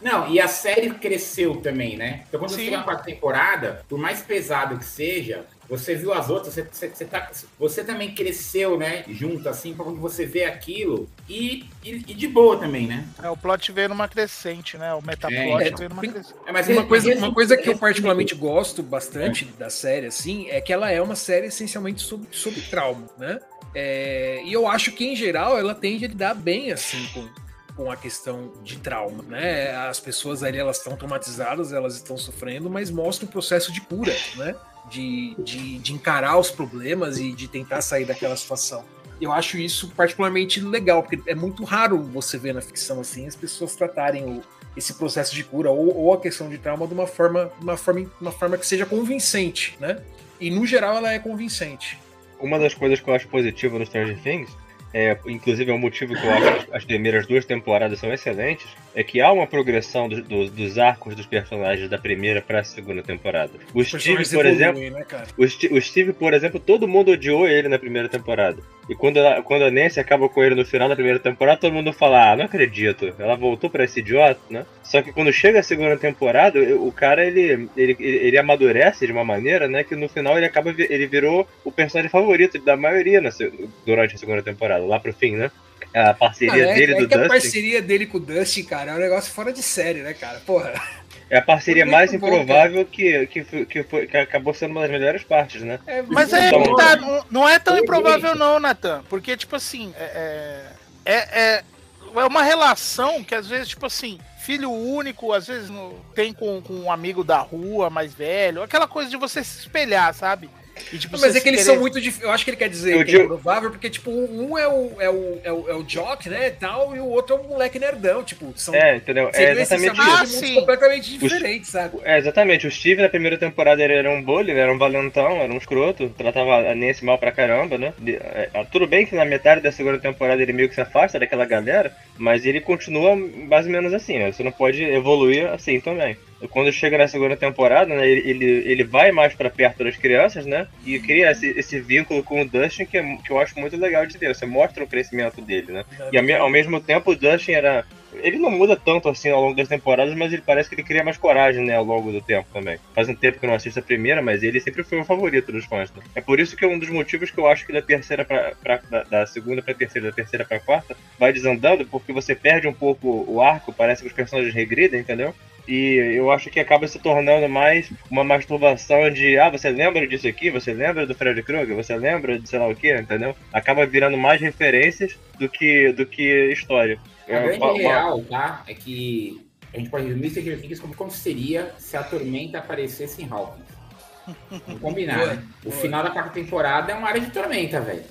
Não, 0.01 0.29
e 0.29 0.39
a 0.39 0.47
série 0.47 0.91
cresceu 0.91 1.57
também, 1.57 1.97
né? 1.97 2.23
Então 2.27 2.39
quando 2.39 2.51
você 2.51 2.57
Sim. 2.57 2.65
chega 2.65 2.77
na 2.77 2.83
quarta 2.83 3.03
temporada, 3.03 3.83
por 3.89 3.99
mais 3.99 4.21
pesado 4.21 4.77
que 4.77 4.85
seja, 4.85 5.45
você 5.67 5.93
viu 5.95 6.13
as 6.13 6.29
outras, 6.29 6.53
você, 6.53 6.63
você, 6.63 6.89
você 6.89 7.05
tá, 7.05 7.29
você 7.59 7.83
também 7.83 8.15
cresceu, 8.15 8.77
né? 8.77 9.03
Junto, 9.09 9.47
assim, 9.49 9.73
pra 9.73 9.83
quando 9.85 9.99
você 9.99 10.25
vê 10.25 10.45
aquilo. 10.45 11.07
E, 11.27 11.65
e, 11.83 11.91
e 12.07 12.13
de 12.13 12.27
boa 12.27 12.57
também, 12.57 12.87
né? 12.87 13.05
É, 13.21 13.29
o 13.29 13.37
plot 13.37 13.71
veio 13.71 13.89
numa 13.89 14.07
crescente, 14.07 14.77
né? 14.77 14.93
O 14.93 15.01
metaplot 15.05 15.63
É, 15.63 15.69
veio 15.75 15.89
numa 15.89 16.01
crescente. 16.01 16.33
É, 16.45 16.51
mas 16.51 16.67
Uma 16.67 16.75
mas 16.77 16.87
coisa, 16.87 17.09
esse- 17.11 17.19
uma 17.21 17.33
coisa 17.33 17.57
que 17.57 17.69
eu 17.69 17.77
particularmente 17.77 18.33
gosto 18.33 18.81
bastante 18.81 19.45
da 19.45 19.69
série, 19.69 20.07
assim, 20.07 20.47
é 20.49 20.59
que 20.61 20.73
ela 20.73 20.89
é 20.91 21.01
uma 21.01 21.15
série 21.15 21.47
essencialmente 21.47 22.01
sobre, 22.01 22.27
sobre 22.31 22.61
trauma, 22.61 23.07
né? 23.17 23.39
É, 23.75 24.41
e 24.45 24.51
eu 24.53 24.67
acho 24.67 24.91
que, 24.93 25.05
em 25.05 25.15
geral, 25.15 25.57
ela 25.59 25.75
tende 25.75 26.05
a 26.05 26.07
lidar 26.07 26.33
bem, 26.33 26.71
assim, 26.71 27.05
com, 27.13 27.27
com 27.79 27.89
a 27.89 27.95
questão 27.95 28.51
de 28.61 28.77
trauma, 28.77 29.23
né? 29.23 29.73
As 29.87 30.01
pessoas 30.01 30.43
ali, 30.43 30.57
elas 30.57 30.79
estão 30.79 30.97
traumatizadas, 30.97 31.71
elas 31.71 31.95
estão 31.95 32.17
sofrendo, 32.17 32.69
mas 32.69 32.91
mostra 32.91 33.25
o 33.25 33.29
processo 33.29 33.71
de 33.71 33.79
cura, 33.79 34.13
né? 34.35 34.53
De, 34.89 35.33
de, 35.39 35.79
de 35.79 35.93
encarar 35.93 36.37
os 36.37 36.51
problemas 36.51 37.17
e 37.19 37.31
de 37.31 37.47
tentar 37.47 37.81
sair 37.81 38.03
daquela 38.03 38.35
situação. 38.35 38.83
Eu 39.21 39.31
acho 39.31 39.57
isso 39.57 39.93
particularmente 39.95 40.59
legal, 40.59 41.03
porque 41.03 41.21
é 41.25 41.33
muito 41.33 41.63
raro 41.63 42.03
você 42.03 42.37
ver 42.37 42.53
na 42.53 42.59
ficção, 42.59 42.99
assim, 42.99 43.25
as 43.25 43.35
pessoas 43.35 43.73
tratarem 43.77 44.25
o, 44.25 44.43
esse 44.75 44.95
processo 44.95 45.33
de 45.33 45.45
cura 45.45 45.71
ou, 45.71 45.95
ou 45.95 46.13
a 46.13 46.19
questão 46.19 46.49
de 46.49 46.57
trauma 46.57 46.85
de 46.85 46.93
uma 46.93 47.07
forma, 47.07 47.49
uma 47.61 47.77
forma, 47.77 48.11
uma 48.19 48.31
forma 48.33 48.57
que 48.57 48.67
seja 48.67 48.85
convincente, 48.85 49.77
né? 49.79 50.01
E 50.37 50.51
no 50.51 50.65
geral 50.65 50.97
ela 50.97 51.13
é 51.13 51.19
convincente. 51.19 51.97
Uma 52.41 52.59
das 52.59 52.73
coisas 52.73 52.99
que 52.99 53.09
eu 53.09 53.13
acho 53.13 53.29
positiva 53.29 53.79
no 53.79 53.85
Stranger 53.85 54.21
Things, 54.21 54.49
é, 54.93 55.17
inclusive 55.27 55.69
é 55.69 55.73
o 55.73 55.77
motivo 55.77 56.13
que 56.15 56.25
eu 56.25 56.31
acho 56.31 56.65
que 56.65 56.75
as 56.75 56.83
primeiras 56.85 57.25
duas 57.27 57.45
temporadas 57.45 57.99
são 57.99 58.11
excelentes, 58.13 58.67
é 58.95 59.03
que 59.03 59.21
há 59.21 59.31
uma 59.31 59.45
progressão 59.47 60.09
do- 60.09 60.21
do- 60.23 60.49
dos 60.49 60.77
arcos 60.79 61.15
dos 61.15 61.25
personagens 61.25 61.89
da 61.89 61.97
primeira 61.97 62.41
para 62.41 62.59
a 62.59 62.63
segunda 62.63 63.01
temporada. 63.03 63.51
O 63.73 63.83
Steve, 63.83 64.23
por 64.35 64.45
exemplo, 64.45 64.81
né, 64.81 65.05
o, 65.37 65.47
Sti- 65.47 65.67
o 65.73 65.81
Steve, 65.81 66.13
por 66.13 66.33
exemplo, 66.33 66.59
todo 66.59 66.87
mundo 66.87 67.11
odiou 67.11 67.47
ele 67.47 67.67
na 67.67 67.77
primeira 67.79 68.09
temporada. 68.09 68.57
E 68.89 68.95
quando, 68.95 69.17
ela- 69.17 69.43
quando 69.43 69.63
a 69.65 69.69
Nancy 69.69 69.99
acaba 69.99 70.27
com 70.27 70.43
ele 70.43 70.55
no 70.55 70.65
final 70.65 70.89
da 70.89 70.95
primeira 70.95 71.19
temporada, 71.19 71.59
todo 71.61 71.71
mundo 71.73 71.93
fala: 71.93 72.31
Ah, 72.31 72.35
não 72.35 72.45
acredito, 72.45 73.13
ela 73.19 73.35
voltou 73.35 73.69
pra 73.69 73.83
esse 73.83 73.99
idiota, 73.99 74.39
né? 74.49 74.65
Só 74.83 75.03
que 75.03 75.11
quando 75.13 75.31
chega 75.31 75.59
a 75.59 75.63
segunda 75.63 75.95
temporada, 75.95 76.59
o 76.75 76.91
cara 76.91 77.23
ele, 77.23 77.69
ele, 77.77 77.95
ele, 77.99 78.37
amadurece 78.39 79.05
de 79.05 79.11
uma 79.11 79.23
maneira, 79.23 79.67
né? 79.67 79.83
Que 79.83 79.95
no 79.95 80.09
final 80.09 80.35
ele 80.37 80.47
acaba 80.47 80.73
ele 80.77 81.05
virou 81.05 81.47
o 81.63 81.71
personagem 81.71 82.09
favorito 82.09 82.57
da 82.59 82.75
maioria 82.75 83.21
na 83.21 83.29
durante 83.85 84.15
a 84.15 84.17
segunda 84.17 84.41
temporada, 84.41 84.78
lá 84.87 84.99
pro 84.99 85.13
fim, 85.13 85.35
né? 85.35 85.51
A 85.93 86.13
parceria 86.13 86.53
Cara, 86.53 86.71
é, 86.71 86.75
dele 86.75 86.93
é 86.93 86.95
do 86.99 87.07
que 87.07 87.13
a 87.13 87.17
Dustin 87.17 87.29
parceria 87.29 87.81
dele 87.81 88.05
com 88.05 88.17
o 88.17 88.21
Dustin, 88.21 88.63
cara, 88.63 88.91
é 88.91 88.95
um 88.95 88.99
negócio 88.99 89.31
fora 89.33 89.51
de 89.51 89.63
série, 89.63 90.01
né, 90.01 90.13
cara? 90.13 90.39
Porra. 90.45 90.73
é 91.29 91.37
a 91.37 91.41
parceria 91.41 91.85
mais 91.85 92.11
bom, 92.11 92.17
improvável 92.17 92.85
que, 92.85 93.25
que, 93.27 93.43
foi- 93.43 93.65
que, 93.65 93.83
foi, 93.83 94.05
que 94.07 94.15
acabou 94.17 94.53
sendo 94.53 94.71
uma 94.71 94.81
das 94.81 94.91
melhores 94.91 95.23
partes, 95.23 95.61
né? 95.63 95.79
É 95.87 96.03
Mas 96.03 96.31
aí 96.33 96.47
Então- 96.47 96.61
que 96.63 96.75
tá, 96.75 96.95
não, 96.95 97.25
não 97.31 97.49
é 97.49 97.57
tão 97.57 97.77
improvável 97.77 98.35
não, 98.35 98.59
Nathan. 98.59 99.03
Porque, 99.09 99.35
tipo 99.35 99.55
assim, 99.55 99.91
é, 99.97 100.61
é, 101.05 101.15
é, 101.15 101.63
é 102.15 102.25
uma 102.25 102.43
relação 102.43 103.23
que 103.23 103.33
às 103.33 103.47
vezes, 103.47 103.69
tipo 103.69 103.85
assim, 103.87 104.19
filho 104.43 104.71
único, 104.71 105.33
às 105.33 105.47
vezes 105.47 105.71
tem 106.13 106.33
com, 106.33 106.61
com 106.61 106.73
um 106.73 106.91
amigo 106.91 107.23
da 107.23 107.39
rua 107.39 107.89
mais 107.89 108.13
velho, 108.13 108.61
aquela 108.61 108.87
coisa 108.87 109.09
de 109.09 109.17
você 109.17 109.43
se 109.43 109.59
espelhar, 109.61 110.13
sabe? 110.13 110.49
E, 110.93 110.97
tipo, 110.97 111.17
Mas 111.19 111.35
é 111.35 111.39
que 111.41 111.47
eles 111.49 111.61
querer- 111.61 111.73
são 111.73 111.79
muito 111.79 111.99
dif... 112.01 112.21
Eu 112.21 112.31
acho 112.31 112.43
que 112.43 112.51
ele 112.51 112.57
quer 112.57 112.69
dizer 112.69 112.93
Eu 112.93 112.99
que 112.99 113.05
digo- 113.05 113.21
é 113.21 113.25
improvável, 113.25 113.69
porque, 113.71 113.89
tipo, 113.89 114.09
um 114.11 114.57
é 114.57 114.67
o, 114.67 114.91
é 114.99 115.09
o, 115.09 115.39
é 115.43 115.51
o, 115.51 115.69
é 115.69 115.73
o 115.75 115.83
jock, 115.83 116.29
né, 116.29 116.47
e 116.47 116.51
tal, 116.51 116.95
e 116.95 116.99
o 116.99 117.05
outro 117.05 117.35
é 117.35 117.39
o 117.39 117.43
moleque 117.43 117.79
nerdão, 117.79 118.23
tipo, 118.23 118.51
são 118.55 118.73
É, 118.75 118.95
entendeu? 118.97 119.29
É 119.33 119.51
exatamente 119.51 119.99
isso. 119.99 120.09
Ah, 120.11 120.25
sim. 120.25 120.55
completamente 120.55 121.17
diferentes, 121.17 121.69
sabe? 121.69 121.97
É, 122.03 122.17
exatamente. 122.17 122.67
O 122.67 122.71
Steve 122.71 123.01
na 123.01 123.09
primeira 123.09 123.37
temporada 123.37 123.83
ele 123.83 123.93
era 123.93 124.09
um 124.09 124.21
bully, 124.21 124.51
ele 124.51 124.59
era 124.59 124.71
um 124.73 124.77
valentão, 124.77 125.37
era 125.37 125.51
um 125.51 125.57
escroto, 125.57 126.09
tratava 126.17 126.69
a 126.71 126.75
Nancy 126.75 127.03
mal 127.05 127.17
pra 127.17 127.31
caramba, 127.31 127.77
né? 127.77 127.93
De- 127.97 128.15
é, 128.15 128.49
é, 128.53 128.63
tudo 128.65 128.87
bem 128.87 129.05
que 129.05 129.15
na 129.15 129.25
metade 129.25 129.61
da 129.61 129.71
segunda 129.71 129.97
temporada 129.99 130.41
ele 130.41 130.53
meio 130.53 130.69
que 130.69 130.75
se 130.75 130.81
afasta 130.81 131.19
daquela 131.19 131.45
galera, 131.45 131.91
mas 132.17 132.45
ele 132.45 132.61
continua 132.61 133.15
mais 133.15 133.65
ou 133.65 133.71
menos 133.71 133.93
assim, 133.93 134.19
né? 134.19 134.31
Você 134.31 134.43
não 134.43 134.51
pode 134.51 134.83
evoluir 134.83 135.47
assim 135.47 135.79
também. 135.79 136.17
Quando 136.47 136.71
chega 136.71 136.97
na 136.97 137.07
segunda 137.07 137.35
temporada, 137.35 137.93
né, 137.93 138.07
ele, 138.07 138.45
ele, 138.65 138.83
vai 138.83 139.11
mais 139.11 139.33
pra 139.33 139.49
perto 139.49 139.83
das 139.83 139.97
crianças, 139.97 140.45
né? 140.45 140.67
E 140.85 140.97
cria 140.99 141.31
esse, 141.31 141.47
esse 141.57 141.79
vínculo 141.79 142.23
com 142.23 142.41
o 142.41 142.45
Dustin 142.47 142.85
que, 142.85 142.97
é- 142.97 143.17
que 143.17 143.31
eu 143.31 143.39
acho 143.39 143.59
muito 143.59 143.75
legal 143.75 144.05
de 144.05 144.17
ver. 144.17 144.33
Você 144.33 144.45
mostra 144.45 144.83
o 144.83 144.87
crescimento 144.87 145.41
dele, 145.41 145.71
né? 145.71 145.83
E 146.11 146.17
ao 146.35 146.49
mesmo 146.49 146.79
tempo 146.79 147.11
o 147.11 147.15
Dustin 147.15 147.51
era. 147.51 147.85
Ele 148.13 148.37
não 148.39 148.49
muda 148.51 148.75
tanto 148.75 149.07
assim 149.09 149.29
ao 149.29 149.41
longo 149.41 149.55
das 149.55 149.67
temporadas, 149.67 150.15
mas 150.15 150.33
ele 150.33 150.41
parece 150.45 150.67
que 150.69 150.75
ele 150.75 150.83
cria 150.83 151.03
mais 151.03 151.17
coragem, 151.17 151.63
né, 151.65 151.75
ao 151.75 151.83
longo 151.83 152.11
do 152.11 152.21
tempo 152.21 152.47
também. 152.51 152.77
Faz 152.95 153.07
um 153.07 153.15
tempo 153.15 153.39
que 153.39 153.45
eu 153.45 153.49
não 153.49 153.55
assisto 153.55 153.79
a 153.79 153.83
primeira, 153.83 154.21
mas 154.21 154.41
ele 154.43 154.59
sempre 154.59 154.83
foi 154.83 154.99
o 154.99 155.05
favorito 155.05 155.51
dos 155.51 155.65
fãs. 155.65 155.91
Né? 155.93 156.01
É 156.15 156.21
por 156.21 156.39
isso 156.39 156.55
que 156.55 156.65
é 156.65 156.67
um 156.67 156.79
dos 156.79 156.89
motivos 156.89 157.29
que 157.31 157.37
eu 157.37 157.47
acho 157.47 157.65
que 157.65 157.73
da 157.73 157.81
terceira 157.81 158.25
pra, 158.25 158.53
pra- 158.61 158.81
da, 158.89 159.03
da 159.03 159.25
segunda 159.27 159.61
pra 159.61 159.73
terceira, 159.73 160.07
da 160.09 160.13
terceira 160.13 160.45
pra 160.45 160.59
quarta, 160.59 160.95
vai 161.17 161.31
desandando, 161.31 161.85
porque 161.85 162.11
você 162.11 162.33
perde 162.35 162.67
um 162.67 162.73
pouco 162.73 163.25
o 163.27 163.41
arco, 163.41 163.71
parece 163.73 164.01
que 164.01 164.07
os 164.07 164.13
personagens 164.13 164.53
regridem, 164.53 164.99
entendeu? 165.01 165.33
E 165.67 166.15
eu 166.15 166.31
acho 166.31 166.49
que 166.49 166.59
acaba 166.59 166.87
se 166.87 166.97
tornando 166.97 167.47
mais 167.47 167.91
uma 168.09 168.23
masturbação 168.23 169.07
de 169.11 169.37
ah, 169.37 169.49
você 169.51 169.69
lembra 169.69 170.07
disso 170.07 170.27
aqui? 170.27 170.49
Você 170.49 170.73
lembra 170.73 171.05
do 171.05 171.13
Fred 171.13 171.43
Krueger? 171.43 171.75
Você 171.75 171.95
lembra 171.95 172.39
de 172.39 172.49
sei 172.49 172.57
lá 172.57 172.67
o 172.67 172.75
que, 172.75 172.91
entendeu? 172.91 173.35
Acaba 173.53 173.85
virando 173.85 174.17
mais 174.17 174.41
referências 174.41 175.15
do 175.37 175.47
que, 175.47 175.91
do 175.91 176.07
que 176.07 176.51
história. 176.51 176.97
A 177.29 177.33
É, 177.33 177.43
grande 177.43 177.57
uma- 177.59 177.71
uma- 177.73 177.77
real, 177.77 178.21
tá? 178.23 178.63
É 178.67 178.73
que 178.73 179.45
a 179.73 179.77
gente 179.77 179.89
pode 179.89 180.07
resumir 180.07 180.29
Stranger 180.31 180.59
Things 180.61 180.79
como, 180.79 180.95
como 180.95 181.11
seria 181.11 181.73
se 181.77 181.95
a 181.95 182.03
Tormenta 182.03 182.57
aparecesse 182.59 183.21
em 183.21 183.27
Hawkins. 183.29 183.65
Vamos 184.49 184.79
combinar, 184.81 185.17
Boa, 185.17 185.33
né? 185.33 185.43
O 185.65 185.69
boa. 185.69 185.81
final 185.81 186.03
da 186.03 186.11
quarta 186.11 186.29
temporada 186.31 186.91
é 186.91 186.95
uma 186.95 187.07
área 187.07 187.21
de 187.21 187.31
Tormenta, 187.31 187.79
velho. 187.81 188.03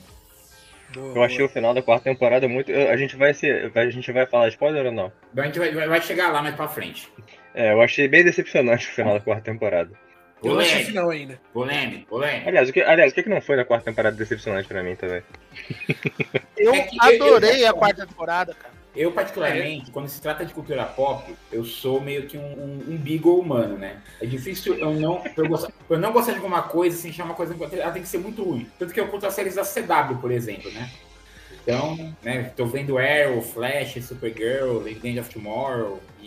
Eu 0.97 1.23
achei 1.23 1.45
o 1.45 1.49
final 1.51 1.75
da 1.75 1.83
quarta 1.83 2.05
temporada 2.05 2.49
muito. 2.49 2.73
A 2.73 2.97
gente 2.97 3.15
vai 3.15 3.35
ser. 3.35 3.71
A 3.75 3.91
gente 3.91 4.11
vai 4.11 4.25
falar 4.27 4.49
spoiler 4.49 4.87
ou 4.87 4.93
não? 4.93 5.13
A 5.37 5.43
gente 5.43 5.59
vai, 5.59 5.71
vai- 5.87 6.01
chegar 6.01 6.33
lá 6.33 6.41
mais 6.43 6.55
pra 6.55 6.67
frente. 6.67 7.13
É, 7.55 7.73
eu 7.73 7.83
achei 7.83 8.09
bem 8.09 8.25
decepcionante 8.25 8.87
o 8.87 8.91
final 8.93 9.13
da 9.15 9.21
quarta 9.21 9.43
temporada. 9.43 9.91
Eu 10.43 10.53
não 10.55 10.61
achei 10.61 10.71
o 10.71 10.87
Polêmico, 10.87 10.87
final 10.91 11.11
ainda. 11.11 11.41
polêmico, 11.53 12.07
polêmico. 12.09 12.49
Aliás, 12.49 12.69
o 12.71 12.73
que, 12.73 12.81
aliás, 12.81 13.13
o 13.13 13.15
que 13.15 13.23
que 13.25 13.29
não 13.29 13.41
foi 13.43 13.57
na 13.57 13.65
quarta 13.67 13.85
temporada 13.91 14.17
decepcionante 14.17 14.67
pra 14.69 14.83
mim 14.83 14.95
também? 14.97 15.23
Eu 16.57 16.75
É 16.75 16.89
adorei 17.01 17.67
a 17.67 17.73
quarta 17.75 18.07
temporada, 18.07 18.55
cara. 18.55 18.73
Eu, 18.99 19.13
particularmente, 19.13 19.93
quando 19.93 20.09
se 20.09 20.21
trata 20.21 20.45
de 20.45 20.53
cultura 20.53 20.85
pop, 20.85 21.33
eu 21.53 21.65
sou 21.65 22.01
meio 22.01 22.27
que 22.27 22.37
um, 22.37 22.41
um, 22.43 22.85
um 22.89 22.97
beagle 22.97 23.39
humano, 23.39 23.79
né? 23.79 24.03
É 24.21 24.27
difícil 24.27 24.75
eu 24.75 24.93
não, 24.93 25.23
eu, 25.37 25.49
gostar, 25.49 25.73
eu 25.89 25.99
não 26.01 26.13
gostar 26.13 26.33
de 26.33 26.39
alguma 26.39 26.63
coisa, 26.63 26.99
assim, 26.99 27.13
chamar 27.13 27.31
uma 27.31 27.37
coisa, 27.37 27.55
ela 27.77 27.93
tem 27.93 28.03
que 28.03 28.09
ser 28.09 28.19
muito 28.19 28.43
ruim. 28.43 28.69
Tanto 28.77 28.93
que 28.93 28.99
eu 28.99 29.07
curto 29.07 29.25
as 29.25 29.35
séries 29.35 29.55
da 29.55 29.63
CW, 29.63 30.17
por 30.21 30.33
exemplo, 30.33 30.69
né? 30.73 30.91
Então, 31.69 32.15
né, 32.23 32.51
tô 32.57 32.65
vendo 32.65 32.97
Arrow, 32.97 33.43
Flash, 33.43 34.03
Supergirl, 34.03 34.79
Legend 34.79 35.21
of 35.21 35.29
Tomorrow 35.29 36.01
e, 36.19 36.25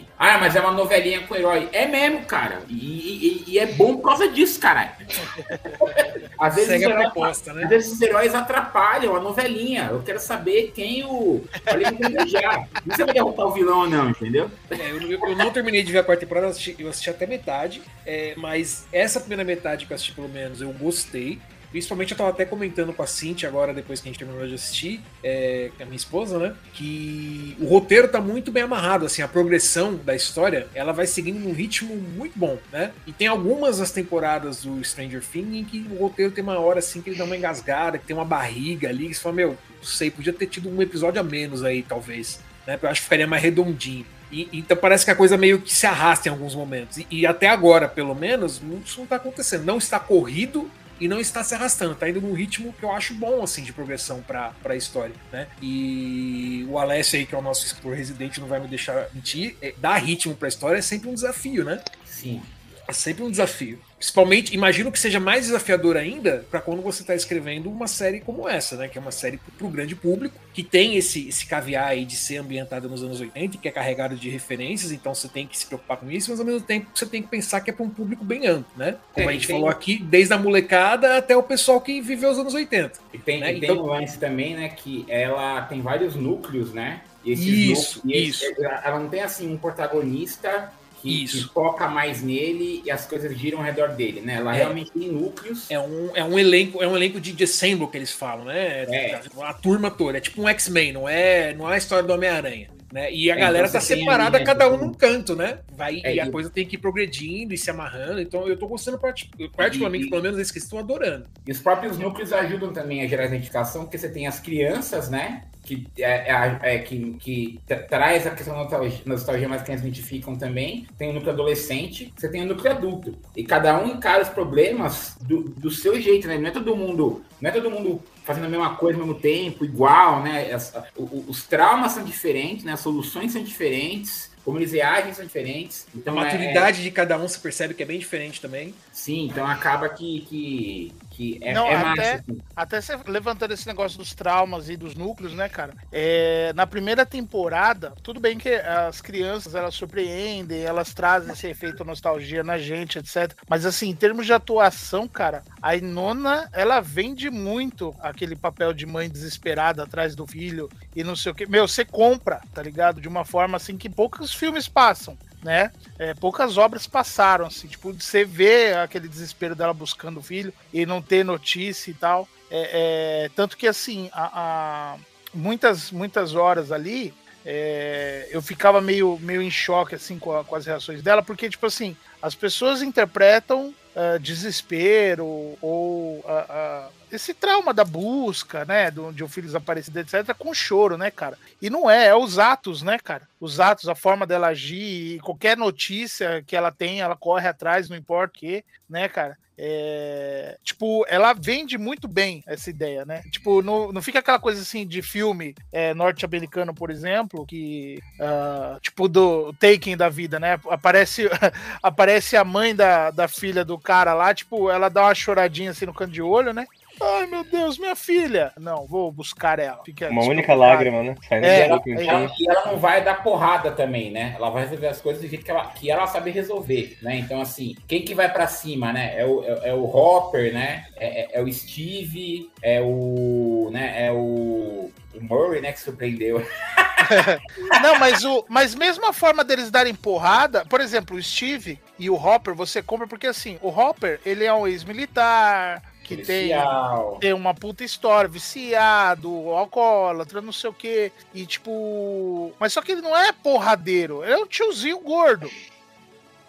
e- 0.00 0.04
Ah, 0.18 0.36
mas 0.36 0.54
é 0.54 0.60
uma 0.60 0.70
novelinha 0.72 1.22
com 1.22 1.34
herói. 1.34 1.70
É 1.72 1.86
mesmo, 1.86 2.26
cara. 2.26 2.60
E, 2.68 2.74
e- 2.74 3.44
e 3.54 3.58
é 3.58 3.64
bom 3.64 3.96
por 3.96 4.02
causa 4.10 4.28
disso, 4.28 4.60
caralho. 4.60 4.90
Às 6.38 6.54
vezes, 6.56 6.70
Segue 6.70 6.84
os 6.86 6.90
a 6.90 6.94
heróis- 6.94 7.12
proposta, 7.12 7.52
né? 7.54 7.64
às 7.64 7.68
vezes 7.70 7.92
os 7.92 8.00
heróis 8.02 8.34
atrapalham 8.34 9.14
a 9.16 9.20
novelinha. 9.20 9.88
Eu 9.90 10.02
quero 10.02 10.18
saber 10.20 10.72
quem 10.74 11.04
o. 11.04 11.42
Olha 11.66 11.92
que 11.92 12.28
já. 12.28 12.66
Não 12.84 12.96
sei 12.96 13.04
vai 13.06 13.14
derrotar 13.14 13.46
o 13.46 13.52
vilão 13.52 13.80
ou 13.80 13.86
não, 13.90 14.10
entendeu? 14.10 14.50
É, 14.70 14.90
eu, 14.90 15.00
eu- 15.10 15.20
eu 15.26 15.36
não 15.36 15.50
terminei 15.50 15.82
de 15.82 15.90
ver 15.92 15.98
a 15.98 16.02
quarta 16.04 16.20
temporada, 16.20 16.46
eu 16.46 16.50
assisti, 16.50 16.76
eu 16.78 16.88
assisti 16.88 17.08
até 17.10 17.26
metade, 17.26 17.80
é, 18.06 18.34
mas 18.38 18.86
essa 18.92 19.20
primeira 19.20 19.44
metade 19.44 19.84
que 19.86 19.92
eu 19.92 19.94
assisti, 19.94 20.12
pelo 20.12 20.28
menos, 20.30 20.60
eu 20.62 20.70
gostei. 20.72 21.38
Principalmente 21.70 22.12
eu 22.12 22.18
tava 22.18 22.30
até 22.30 22.44
comentando 22.44 22.92
com 22.92 23.02
a 23.02 23.06
Cintia 23.06 23.48
agora, 23.48 23.72
depois 23.72 24.00
que 24.00 24.08
a 24.08 24.10
gente 24.10 24.18
terminou 24.18 24.46
de 24.46 24.54
assistir, 24.54 25.00
é, 25.22 25.70
a 25.80 25.84
minha 25.84 25.96
esposa, 25.96 26.38
né? 26.38 26.54
Que 26.74 27.56
o 27.60 27.66
roteiro 27.66 28.08
tá 28.08 28.20
muito 28.20 28.50
bem 28.50 28.64
amarrado, 28.64 29.06
assim, 29.06 29.22
a 29.22 29.28
progressão 29.28 29.94
da 29.94 30.14
história, 30.14 30.66
ela 30.74 30.92
vai 30.92 31.06
seguindo 31.06 31.38
num 31.38 31.52
ritmo 31.52 31.94
muito 31.96 32.36
bom, 32.36 32.58
né? 32.72 32.92
E 33.06 33.12
tem 33.12 33.28
algumas 33.28 33.78
das 33.78 33.92
temporadas 33.92 34.62
do 34.62 34.82
Stranger 34.82 35.22
Things 35.22 35.54
em 35.54 35.64
que 35.64 35.86
o 35.92 35.96
roteiro 35.96 36.32
tem 36.32 36.42
uma 36.42 36.58
hora, 36.58 36.80
assim, 36.80 37.00
que 37.00 37.10
ele 37.10 37.18
dá 37.18 37.24
uma 37.24 37.36
engasgada, 37.36 37.98
que 37.98 38.06
tem 38.06 38.16
uma 38.16 38.24
barriga 38.24 38.88
ali, 38.88 39.08
que 39.08 39.14
você 39.14 39.20
fala, 39.20 39.36
meu, 39.36 39.50
não 39.76 39.84
sei, 39.84 40.10
podia 40.10 40.32
ter 40.32 40.46
tido 40.46 40.68
um 40.68 40.82
episódio 40.82 41.20
a 41.20 41.24
menos 41.24 41.62
aí, 41.62 41.82
talvez, 41.82 42.40
né? 42.66 42.78
Eu 42.82 42.88
acho 42.88 43.00
que 43.00 43.04
ficaria 43.04 43.26
mais 43.26 43.42
redondinho. 43.42 44.06
E, 44.32 44.48
então 44.52 44.76
parece 44.76 45.04
que 45.04 45.10
a 45.10 45.16
coisa 45.16 45.36
meio 45.36 45.60
que 45.60 45.72
se 45.72 45.86
arrasta 45.86 46.28
em 46.28 46.32
alguns 46.32 46.54
momentos. 46.54 46.98
E, 46.98 47.06
e 47.10 47.26
até 47.26 47.48
agora, 47.48 47.88
pelo 47.88 48.14
menos, 48.14 48.60
isso 48.84 49.00
não 49.00 49.06
tá 49.06 49.16
acontecendo. 49.16 49.64
Não 49.64 49.78
está 49.78 49.98
corrido 49.98 50.70
e 51.00 51.08
não 51.08 51.18
está 51.18 51.42
se 51.42 51.54
arrastando. 51.54 51.94
Tá 51.94 52.08
indo 52.08 52.20
num 52.20 52.34
ritmo 52.34 52.72
que 52.72 52.82
eu 52.82 52.92
acho 52.92 53.14
bom, 53.14 53.42
assim, 53.42 53.62
de 53.62 53.72
progressão 53.72 54.22
pra, 54.22 54.50
pra 54.62 54.76
história, 54.76 55.14
né? 55.32 55.48
E 55.62 56.66
o 56.68 56.78
Alessio 56.78 57.18
aí, 57.18 57.26
que 57.26 57.34
é 57.34 57.38
o 57.38 57.42
nosso 57.42 57.64
escritor 57.64 57.96
residente, 57.96 58.40
não 58.40 58.46
vai 58.46 58.60
me 58.60 58.68
deixar 58.68 59.08
mentir. 59.14 59.56
É, 59.62 59.74
dar 59.78 59.96
ritmo 59.96 60.34
pra 60.34 60.48
história 60.48 60.78
é 60.78 60.82
sempre 60.82 61.08
um 61.08 61.14
desafio, 61.14 61.64
né? 61.64 61.82
Sim. 62.04 62.42
É 62.86 62.92
sempre 62.92 63.22
um 63.22 63.30
desafio. 63.30 63.80
Principalmente, 64.00 64.54
imagino 64.54 64.90
que 64.90 64.98
seja 64.98 65.20
mais 65.20 65.44
desafiador 65.44 65.94
ainda 65.94 66.42
para 66.50 66.58
quando 66.58 66.80
você 66.80 67.02
está 67.02 67.14
escrevendo 67.14 67.68
uma 67.70 67.86
série 67.86 68.18
como 68.20 68.48
essa, 68.48 68.74
né? 68.76 68.88
Que 68.88 68.96
é 68.96 69.00
uma 69.00 69.12
série 69.12 69.36
para 69.58 69.66
o 69.66 69.70
grande 69.70 69.94
público, 69.94 70.34
que 70.54 70.62
tem 70.62 70.96
esse, 70.96 71.28
esse 71.28 71.44
caviar 71.44 71.88
aí 71.88 72.06
de 72.06 72.16
ser 72.16 72.38
ambientada 72.38 72.88
nos 72.88 73.02
anos 73.02 73.20
80, 73.20 73.58
que 73.58 73.68
é 73.68 73.70
carregado 73.70 74.16
de 74.16 74.30
referências, 74.30 74.90
então 74.90 75.14
você 75.14 75.28
tem 75.28 75.46
que 75.46 75.56
se 75.58 75.66
preocupar 75.66 75.98
com 75.98 76.10
isso, 76.10 76.30
mas 76.30 76.40
ao 76.40 76.46
mesmo 76.46 76.62
tempo 76.62 76.86
você 76.94 77.04
tem 77.04 77.20
que 77.20 77.28
pensar 77.28 77.60
que 77.60 77.68
é 77.68 77.74
para 77.74 77.84
um 77.84 77.90
público 77.90 78.24
bem 78.24 78.46
amplo, 78.46 78.72
né? 78.74 78.96
Como 79.12 79.28
É, 79.28 79.30
a 79.30 79.34
gente 79.34 79.46
tem- 79.46 79.56
falou 79.56 79.68
aqui, 79.68 79.98
desde 80.02 80.32
a 80.32 80.38
molecada 80.38 81.18
até 81.18 81.36
o 81.36 81.42
pessoal 81.42 81.78
que 81.78 82.00
viveu 82.00 82.30
os 82.30 82.38
anos 82.38 82.54
80. 82.54 82.98
E 83.12 83.18
tem, 83.18 83.40
Né? 83.40 83.52
e 83.54 83.60
tem 83.60 83.70
Então- 83.70 83.84
um 83.84 83.86
lance 83.86 84.18
também, 84.18 84.54
né, 84.56 84.70
que 84.70 85.04
ela 85.10 85.60
tem 85.62 85.82
vários 85.82 86.14
núcleos, 86.16 86.72
né? 86.72 87.02
E 87.22 87.32
Isso, 87.70 87.98
núcleos- 88.02 88.28
isso. 88.42 88.44
ela 88.82 88.98
não 88.98 89.10
tem, 89.10 89.20
assim, 89.20 89.52
um 89.52 89.58
protagonista 89.58 90.72
que, 91.00 91.24
Isso. 91.24 91.48
que 91.48 91.54
foca 91.54 91.88
mais 91.88 92.22
nele 92.22 92.82
e 92.84 92.90
as 92.90 93.06
coisas 93.06 93.36
giram 93.36 93.58
ao 93.58 93.64
redor 93.64 93.88
dele, 93.90 94.20
né? 94.20 94.34
Ela 94.36 94.54
É. 94.54 94.58
realmente 94.58 94.90
tem 94.90 95.08
núcleos. 95.08 95.70
É 95.70 95.78
um, 95.78 96.10
é 96.14 96.24
um 96.24 96.38
elenco, 96.38 96.82
é 96.82 96.86
um 96.86 96.96
elenco 96.96 97.20
de 97.20 97.42
ensemble 97.42 97.86
que 97.88 97.96
eles 97.96 98.12
falam, 98.12 98.44
né? 98.44 98.84
É. 98.88 99.20
A, 99.42 99.54
turma 99.54 99.90
toda. 99.90 100.18
É 100.18 100.20
tipo 100.20 100.42
um 100.42 100.48
X-Men, 100.48 100.92
não 100.92 101.08
é, 101.08 101.54
não 101.54 101.70
é 101.70 101.74
a 101.74 101.78
história 101.78 102.04
do 102.06 102.12
Homem-Aranha. 102.12 102.68
Né? 102.92 103.12
E 103.12 103.30
a 103.30 103.36
É, 103.36 103.38
galera 103.38 103.68
então 103.68 103.80
tá 103.80 103.86
separada, 103.86 104.36
ali, 104.36 104.44
né, 104.44 104.52
cada 104.52 104.68
um 104.68 104.72
tipo- 104.72 104.84
num 104.86 104.92
canto, 104.94 105.36
né? 105.36 105.60
Vai, 105.76 106.00
É, 106.02 106.14
e 106.16 106.20
a 106.20 106.26
e- 106.26 106.30
coisa 106.30 106.50
tem 106.50 106.66
que 106.66 106.74
ir 106.74 106.78
progredindo 106.78 107.54
e 107.54 107.58
se 107.58 107.70
amarrando. 107.70 108.20
Então 108.20 108.48
eu 108.48 108.56
tô 108.58 108.66
gostando, 108.66 108.98
parti- 108.98 109.30
particularmente, 109.56 110.06
E- 110.06 110.10
pelo 110.10 110.22
menos 110.22 110.38
esse 110.38 110.52
que 110.52 110.58
estou 110.58 110.78
adorando. 110.78 111.26
E 111.46 111.52
os 111.52 111.60
próprios 111.60 111.96
núcleos 111.98 112.32
ajudam 112.32 112.72
também 112.72 113.02
a 113.02 113.06
gerar 113.06 113.26
identificação, 113.26 113.82
porque 113.84 113.96
você 113.98 114.08
tem 114.08 114.26
as 114.26 114.40
crianças, 114.40 115.08
né? 115.08 115.44
Que, 115.64 115.86
é, 115.98 116.32
é- 116.32 116.58
é- 116.62 116.78
que, 116.78 117.12
que 117.20 117.60
tra- 117.66 117.82
traz 117.82 118.26
a 118.26 118.30
questão 118.30 118.54
da 118.56 118.62
nostalgia, 118.62 118.98
nostalgia, 119.06 119.48
mas 119.48 119.62
que 119.62 119.70
eles 119.70 119.82
identificam 119.82 120.34
também. 120.34 120.86
Tem 120.98 121.10
o 121.10 121.12
núcleo 121.12 121.32
adolescente, 121.32 122.12
você 122.16 122.28
tem 122.28 122.42
o 122.42 122.46
núcleo 122.46 122.72
adulto. 122.72 123.16
E 123.36 123.44
cada 123.44 123.78
um 123.80 123.86
encara 123.86 124.22
os 124.22 124.28
problemas 124.30 125.16
do, 125.20 125.42
do 125.44 125.70
seu 125.70 126.00
jeito, 126.00 126.26
né? 126.26 126.38
Não 126.38 126.48
é 126.48 126.50
todo 126.50 126.74
mundo, 126.74 127.22
não 127.40 127.50
é 127.50 127.52
todo 127.52 127.70
mundo 127.70 128.02
fazendo 128.30 128.46
a 128.46 128.48
mesma 128.48 128.76
coisa 128.76 128.98
ao 128.98 129.06
mesmo 129.06 129.20
tempo, 129.20 129.64
igual, 129.64 130.22
né? 130.22 130.52
As- 130.52 130.72
o- 130.96 131.24
os 131.28 131.42
traumas 131.44 131.92
são 131.92 132.04
diferentes, 132.04 132.64
né? 132.64 132.72
As 132.72 132.80
soluções 132.80 133.32
são 133.32 133.42
diferentes. 133.42 134.30
Como 134.44 134.56
eles 134.58 134.72
reagem 134.72 135.12
são 135.12 135.24
diferentes. 135.24 135.86
A 135.94 135.98
Então, 135.98 136.14
é- 136.18 136.24
maturidade 136.24 136.82
de 136.82 136.90
cada 136.90 137.18
um 137.18 137.28
se 137.28 137.38
percebe 137.38 137.74
que 137.74 137.82
é 137.82 137.86
bem 137.86 137.98
diferente 137.98 138.40
também. 138.40 138.74
sim, 138.90 139.26
então 139.26 139.46
acaba 139.46 139.88
que, 139.90 140.20
que, 140.28 140.92
que 141.20 141.38
é, 141.42 141.52
Não, 141.52 141.66
é 141.66 141.74
até- 141.76 141.84
massa. 141.84 142.14
assim. 142.14 142.40
Até 142.56 142.80
você 142.80 142.98
levantando 143.06 143.52
esse 143.52 143.66
negócio 143.66 143.98
dos 143.98 144.14
traumas 144.14 144.70
e 144.70 144.76
dos 144.76 144.94
núcleos, 144.94 145.34
né, 145.34 145.50
cara? 145.50 145.74
É, 145.92 146.50
na 146.54 146.66
primeira 146.66 147.04
temporada, 147.04 147.92
tudo 148.02 148.18
bem 148.18 148.38
que 148.38 148.48
as 148.48 149.02
crianças 149.02 149.54
elas 149.54 149.74
surpreendem, 149.74 150.62
elas 150.62 150.94
trazem 150.94 151.32
esse 151.34 151.46
efeito 151.46 151.84
nostalgia 151.84 152.42
na 152.42 152.56
gente, 152.56 152.98
etc. 152.98 153.34
Mas 153.46 153.66
assim, 153.66 153.90
em 153.90 153.94
termos 153.94 154.24
de 154.24 154.32
atuação, 154.32 155.06
cara, 155.06 155.42
a 155.60 155.76
Inona, 155.76 156.48
ela 156.54 156.80
vende 156.80 157.28
muito 157.28 157.94
aquele 158.00 158.34
papel 158.34 158.72
de 158.72 158.86
mãe 158.86 159.06
desesperada 159.10 159.82
atrás 159.82 160.16
do 160.16 160.26
filho 160.26 160.70
e 160.96 161.04
não 161.04 161.14
sei 161.14 161.32
o 161.32 161.34
que. 161.34 161.44
Meu, 161.46 161.68
você 161.68 161.84
compra, 161.84 162.40
tá 162.54 162.62
ligado? 162.62 162.98
De 162.98 163.08
uma 163.08 163.26
forma 163.26 163.58
assim 163.58 163.76
que 163.76 163.90
poucos 163.90 164.32
filmes 164.32 164.68
passam. 164.68 165.18
Né? 165.42 165.70
É, 165.98 166.12
poucas 166.12 166.58
obras 166.58 166.86
passaram, 166.86 167.46
assim, 167.46 167.66
tipo, 167.66 167.92
você 167.94 168.24
vê 168.24 168.74
aquele 168.74 169.08
desespero 169.08 169.54
dela 169.54 169.72
buscando 169.72 170.18
o 170.20 170.22
filho 170.22 170.52
e 170.72 170.84
não 170.84 171.00
ter 171.00 171.24
notícia 171.24 171.90
e 171.90 171.94
tal. 171.94 172.28
É, 172.50 173.24
é, 173.24 173.30
tanto 173.34 173.56
que, 173.56 173.66
assim, 173.66 174.10
a, 174.12 174.94
a- 174.94 174.96
muitas, 175.32 175.90
muitas 175.90 176.34
horas 176.34 176.70
ali, 176.70 177.14
é, 177.46 178.28
eu 178.30 178.42
ficava 178.42 178.82
meio, 178.82 179.18
meio 179.22 179.40
em 179.40 179.50
choque, 179.50 179.94
assim, 179.94 180.18
com, 180.18 180.36
a- 180.36 180.44
com 180.44 180.54
as 180.56 180.66
reações 180.66 181.00
dela, 181.02 181.22
porque, 181.22 181.48
tipo 181.48 181.64
assim, 181.64 181.96
as 182.20 182.34
pessoas 182.34 182.82
interpretam 182.82 183.74
ah, 183.96 184.18
desespero 184.18 185.56
ou 185.60 186.24
ah, 186.28 186.46
ah, 186.48 186.88
esse 187.12 187.34
trauma 187.34 187.72
da 187.74 187.84
busca, 187.84 188.64
né, 188.64 188.90
de 188.90 189.24
um 189.24 189.28
filho 189.28 189.46
desaparecido, 189.46 189.98
etc., 190.00 190.34
com 190.36 190.54
choro, 190.54 190.96
né, 190.96 191.10
cara? 191.10 191.36
E 191.60 191.68
não 191.68 191.90
é, 191.90 192.06
é 192.06 192.14
os 192.14 192.38
atos, 192.38 192.82
né, 192.82 192.98
cara? 192.98 193.28
Os 193.40 193.60
atos, 193.60 193.88
a 193.88 193.94
forma 193.94 194.26
dela 194.26 194.48
agir, 194.48 195.20
qualquer 195.20 195.56
notícia 195.56 196.42
que 196.46 196.56
ela 196.56 196.70
tem, 196.70 197.00
ela 197.00 197.16
corre 197.16 197.48
atrás, 197.48 197.88
não 197.88 197.96
importa 197.96 198.36
o 198.36 198.40
quê, 198.40 198.64
né, 198.88 199.08
cara? 199.08 199.36
É, 199.62 200.56
tipo, 200.64 201.04
ela 201.06 201.34
vende 201.34 201.76
muito 201.76 202.08
bem 202.08 202.42
essa 202.46 202.70
ideia, 202.70 203.04
né? 203.04 203.22
Tipo, 203.30 203.60
não, 203.60 203.92
não 203.92 204.00
fica 204.00 204.20
aquela 204.20 204.38
coisa 204.38 204.62
assim 204.62 204.86
de 204.86 205.02
filme 205.02 205.54
é, 205.70 205.92
norte-americano, 205.92 206.72
por 206.72 206.90
exemplo, 206.90 207.44
que 207.44 208.00
ah, 208.18 208.78
tipo 208.80 209.06
do 209.06 209.52
Taking 209.60 209.98
da 209.98 210.08
vida, 210.08 210.40
né? 210.40 210.58
Aparece, 210.70 211.28
aparece 211.82 212.38
a 212.38 212.44
mãe 212.44 212.74
da, 212.74 213.10
da 213.10 213.28
filha 213.28 213.62
do 213.62 213.78
cara 213.78 214.14
lá, 214.14 214.32
tipo, 214.32 214.70
ela 214.70 214.88
dá 214.88 215.02
uma 215.02 215.14
choradinha 215.14 215.72
assim 215.72 215.84
no 215.84 215.92
canto 215.92 216.12
de 216.12 216.22
olho, 216.22 216.54
né? 216.54 216.66
Ai, 217.02 217.26
meu 217.26 217.42
Deus, 217.44 217.78
minha 217.78 217.96
filha! 217.96 218.52
Não, 218.58 218.86
vou 218.86 219.10
buscar 219.10 219.58
ela. 219.58 219.82
Fica 219.84 220.10
Uma 220.10 220.22
única 220.24 220.54
lágrima, 220.54 221.02
né? 221.02 221.14
Saindo 221.28 221.46
É, 221.46 221.58
E 221.58 221.62
ela, 221.62 221.82
e 221.86 222.08
ela- 222.08 222.32
e 222.38 222.50
ela 222.50 222.66
não 222.66 222.76
vai 222.78 223.02
dar 223.02 223.22
porrada 223.22 223.70
também, 223.72 224.10
né? 224.10 224.34
Ela 224.36 224.50
vai 224.50 224.64
resolver 224.64 224.88
as 224.88 225.00
coisas 225.00 225.22
do 225.22 225.28
jeito 225.28 225.44
que 225.44 225.50
ela, 225.50 225.64
que 225.68 225.90
ela 225.90 226.06
sabe 226.06 226.30
resolver, 226.30 226.98
né? 227.00 227.16
Então, 227.16 227.40
assim, 227.40 227.74
quem 227.88 228.02
que 228.02 228.14
vai 228.14 228.30
pra 228.30 228.46
cima, 228.46 228.92
né? 228.92 229.14
É 229.18 229.24
o, 229.24 229.42
é, 229.44 229.70
é 229.70 229.74
o 229.74 229.84
Hopper, 229.84 230.52
né? 230.52 230.86
É, 230.96 231.22
é- 231.22 231.40
é 231.40 231.42
o 231.42 231.50
Steve, 231.52 232.50
é 232.62 232.80
o, 232.82 233.70
né? 233.72 234.06
É 234.06 234.12
o, 234.12 234.90
o 235.14 235.20
Murray, 235.22 235.60
né? 235.62 235.72
Que 235.72 235.80
surpreendeu. 235.80 236.44
Não, 237.82 237.98
mas, 237.98 238.24
o, 238.24 238.44
mas 238.48 238.74
mesmo 238.74 239.06
a 239.06 239.12
forma 239.12 239.42
deles 239.42 239.70
darem 239.70 239.94
porrada, 239.94 240.64
por 240.66 240.80
exemplo, 240.80 241.16
o 241.16 241.22
Steve 241.22 241.78
e 241.98 242.08
o 242.10 242.14
Hopper, 242.14 242.54
você 242.54 242.82
compra 242.82 243.06
porque 243.06 243.26
assim, 243.26 243.58
o 243.62 243.68
Hopper, 243.68 244.20
ele 244.24 244.44
é 244.44 244.52
um 244.52 244.66
ex-militar, 244.66 245.82
que 246.16 246.24
tem, 246.24 246.48
Policial. 246.48 247.18
tem 247.20 247.32
uma 247.32 247.54
puta 247.54 247.84
história, 247.84 248.28
viciado, 248.28 249.30
alcoólatra, 249.50 250.40
não 250.40 250.52
sei 250.52 250.70
o 250.70 250.74
quê. 250.74 251.12
E 251.32 251.46
tipo. 251.46 252.52
Mas 252.58 252.72
só 252.72 252.82
que 252.82 252.92
ele 252.92 253.00
não 253.00 253.16
é 253.16 253.32
porradeiro, 253.32 254.24
ele 254.24 254.32
é 254.32 254.38
um 254.38 254.46
tiozinho 254.46 254.98
gordo. 255.00 255.50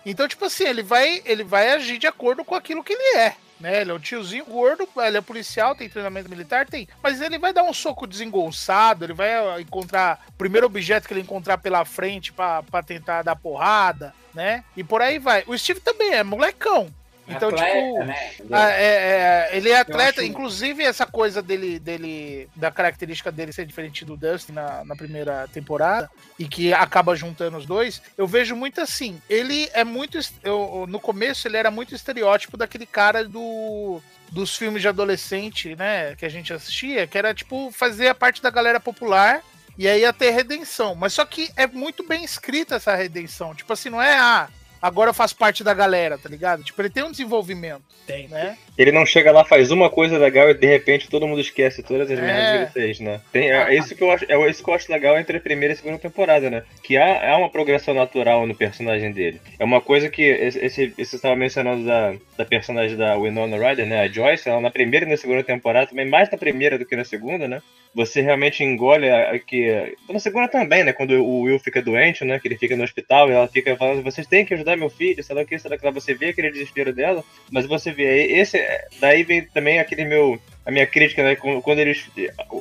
Então, 0.05 0.27
tipo 0.27 0.45
assim, 0.45 0.63
ele 0.63 0.81
vai, 0.81 1.21
ele 1.25 1.43
vai 1.43 1.71
agir 1.71 1.99
de 1.99 2.07
acordo 2.07 2.43
com 2.43 2.55
aquilo 2.55 2.83
que 2.83 2.93
ele 2.93 3.17
é. 3.19 3.35
Né? 3.59 3.81
Ele 3.81 3.91
é 3.91 3.93
um 3.93 3.99
tiozinho 3.99 4.43
gordo, 4.45 4.89
ele 4.97 5.17
é 5.17 5.21
policial, 5.21 5.75
tem 5.75 5.87
treinamento 5.87 6.27
militar, 6.27 6.65
tem. 6.65 6.87
Mas 7.03 7.21
ele 7.21 7.37
vai 7.37 7.53
dar 7.53 7.61
um 7.61 7.71
soco 7.71 8.07
desengonçado, 8.07 9.05
ele 9.05 9.13
vai 9.13 9.61
encontrar 9.61 10.25
o 10.29 10.31
primeiro 10.31 10.65
objeto 10.65 11.07
que 11.07 11.13
ele 11.13 11.21
encontrar 11.21 11.59
pela 11.59 11.85
frente 11.85 12.33
pra 12.33 12.63
tentar 12.83 13.21
dar 13.21 13.35
porrada, 13.35 14.15
né? 14.33 14.63
E 14.75 14.83
por 14.83 15.03
aí 15.03 15.19
vai. 15.19 15.43
O 15.45 15.55
Steve 15.55 15.79
também 15.79 16.13
é 16.13 16.23
molecão. 16.23 16.91
Então, 17.35 17.49
Atleta, 17.49 17.73
tipo. 17.73 18.03
né? 18.03 18.31
Ah, 18.51 18.71
é, 18.71 18.85
é, 18.85 19.49
ele 19.57 19.69
é 19.69 19.79
atleta, 19.79 20.21
acho- 20.21 20.29
inclusive 20.29 20.83
essa 20.83 21.05
coisa 21.05 21.41
dele, 21.41 21.79
dele, 21.79 22.49
da 22.55 22.71
característica 22.71 23.31
dele 23.31 23.51
ser 23.53 23.65
diferente 23.65 24.03
do 24.05 24.17
Dustin 24.17 24.53
na, 24.53 24.83
na 24.85 24.95
primeira 24.95 25.47
temporada, 25.53 26.09
e 26.37 26.47
que 26.47 26.73
acaba 26.73 27.15
juntando 27.15 27.57
os 27.57 27.65
dois, 27.65 28.01
eu 28.17 28.27
vejo 28.27 28.55
muito 28.55 28.79
assim. 28.81 29.21
Ele 29.29 29.69
é 29.73 29.83
muito. 29.83 30.19
Eu, 30.43 30.85
no 30.87 30.99
começo, 30.99 31.47
ele 31.47 31.57
era 31.57 31.71
muito 31.71 31.95
estereótipo 31.95 32.57
daquele 32.57 32.85
cara 32.85 33.23
do. 33.27 34.01
Dos 34.31 34.55
filmes 34.55 34.81
de 34.81 34.87
adolescente, 34.87 35.75
né? 35.75 36.15
Que 36.15 36.25
a 36.25 36.29
gente 36.29 36.53
assistia, 36.53 37.05
que 37.05 37.17
era 37.17 37.33
tipo 37.33 37.69
fazer 37.69 38.07
a 38.07 38.15
parte 38.15 38.41
da 38.41 38.49
galera 38.49 38.79
popular 38.79 39.41
e 39.77 39.89
aí 39.89 40.01
ia 40.01 40.13
ter 40.13 40.29
redenção. 40.31 40.95
Mas 40.95 41.11
só 41.11 41.25
que 41.25 41.51
é 41.57 41.67
muito 41.67 42.07
bem 42.07 42.23
escrita 42.23 42.75
essa 42.75 42.95
redenção. 42.95 43.53
Tipo 43.53 43.73
assim, 43.73 43.89
não 43.89 44.01
é, 44.01 44.17
ah, 44.17 44.47
agora 44.81 45.09
eu 45.09 45.13
faço 45.13 45.35
parte 45.35 45.63
da 45.63 45.73
galera, 45.73 46.17
tá 46.17 46.27
ligado? 46.27 46.63
Tipo, 46.63 46.81
ele 46.81 46.89
tem 46.89 47.03
um 47.03 47.11
desenvolvimento, 47.11 47.83
Tem. 48.07 48.27
né? 48.27 48.57
Ele 48.77 48.91
não 48.91 49.05
chega 49.05 49.31
lá, 49.31 49.45
faz 49.45 49.69
uma 49.69 49.89
coisa 49.89 50.17
legal 50.17 50.49
e 50.49 50.53
de 50.53 50.65
repente 50.65 51.09
todo 51.09 51.27
mundo 51.27 51.41
esquece 51.41 51.83
todas 51.83 52.09
as 52.09 52.17
É. 52.17 52.21
merdas 52.21 52.49
que 52.49 52.57
ele 52.57 52.87
fez, 52.87 52.99
né? 52.99 53.21
Tem, 53.31 53.51
é, 53.51 53.75
isso 53.75 53.95
que 53.95 54.01
eu 54.03 54.11
acho, 54.11 54.25
é 54.27 54.49
isso 54.49 54.63
que 54.63 54.69
eu 54.69 54.73
acho 54.73 54.91
legal 54.91 55.17
entre 55.19 55.37
a 55.37 55.41
primeira 55.41 55.73
e 55.73 55.75
a 55.75 55.77
segunda 55.77 55.99
temporada, 55.99 56.49
né? 56.49 56.63
Que 56.81 56.97
há, 56.97 57.31
há 57.31 57.37
uma 57.37 57.49
progressão 57.49 57.93
natural 57.93 58.47
no 58.47 58.55
personagem 58.55 59.11
dele. 59.11 59.39
É 59.59 59.63
uma 59.63 59.81
coisa 59.81 60.09
que 60.09 60.23
esse, 60.23 60.93
esse, 60.97 61.15
estava 61.15 61.35
mencionando 61.35 61.85
da, 61.85 62.13
da 62.37 62.45
personagem 62.45 62.97
da 62.97 63.15
Winona 63.17 63.57
Ryder, 63.57 63.85
né? 63.85 64.01
A 64.01 64.07
Joyce, 64.07 64.49
ela 64.49 64.61
na 64.61 64.71
primeira 64.71 65.05
e 65.05 65.09
na 65.09 65.17
segunda 65.17 65.43
temporada, 65.43 65.87
também 65.87 66.07
mais 66.09 66.29
na 66.31 66.37
primeira 66.37 66.77
do 66.77 66.85
que 66.85 66.95
na 66.95 67.03
segunda, 67.03 67.47
né? 67.47 67.61
Você 67.93 68.21
realmente 68.21 68.63
engole 68.63 69.09
a, 69.09 69.31
a 69.31 69.39
que. 69.39 69.95
Na 70.09 70.19
segunda 70.19 70.47
também, 70.47 70.83
né? 70.83 70.93
Quando 70.93 71.11
o 71.21 71.41
Will 71.41 71.59
fica 71.59 71.81
doente, 71.81 72.23
né? 72.23 72.39
Que 72.39 72.47
ele 72.47 72.57
fica 72.57 72.75
no 72.75 72.83
hospital 72.83 73.29
e 73.29 73.33
ela 73.33 73.47
fica 73.49 73.75
falando, 73.75 74.01
vocês 74.01 74.25
têm 74.25 74.45
que 74.45 74.53
ajudar 74.53 74.70
meu 74.75 74.89
filho, 74.89 75.23
sei 75.23 75.35
que, 75.45 75.55
o 75.55 75.59
que. 75.59 75.91
Você 75.91 76.13
vê 76.13 76.29
aquele 76.29 76.51
desespero 76.51 76.93
dela, 76.93 77.23
mas 77.51 77.65
você 77.65 77.91
vê 77.91 78.25
esse. 78.33 78.59
Daí 78.99 79.23
vem 79.23 79.43
também 79.43 79.79
aquele 79.79 80.05
meu. 80.05 80.39
A 80.65 80.71
minha 80.71 80.85
crítica, 80.85 81.23
né? 81.23 81.35
Quando 81.35 81.79
eles. 81.79 82.05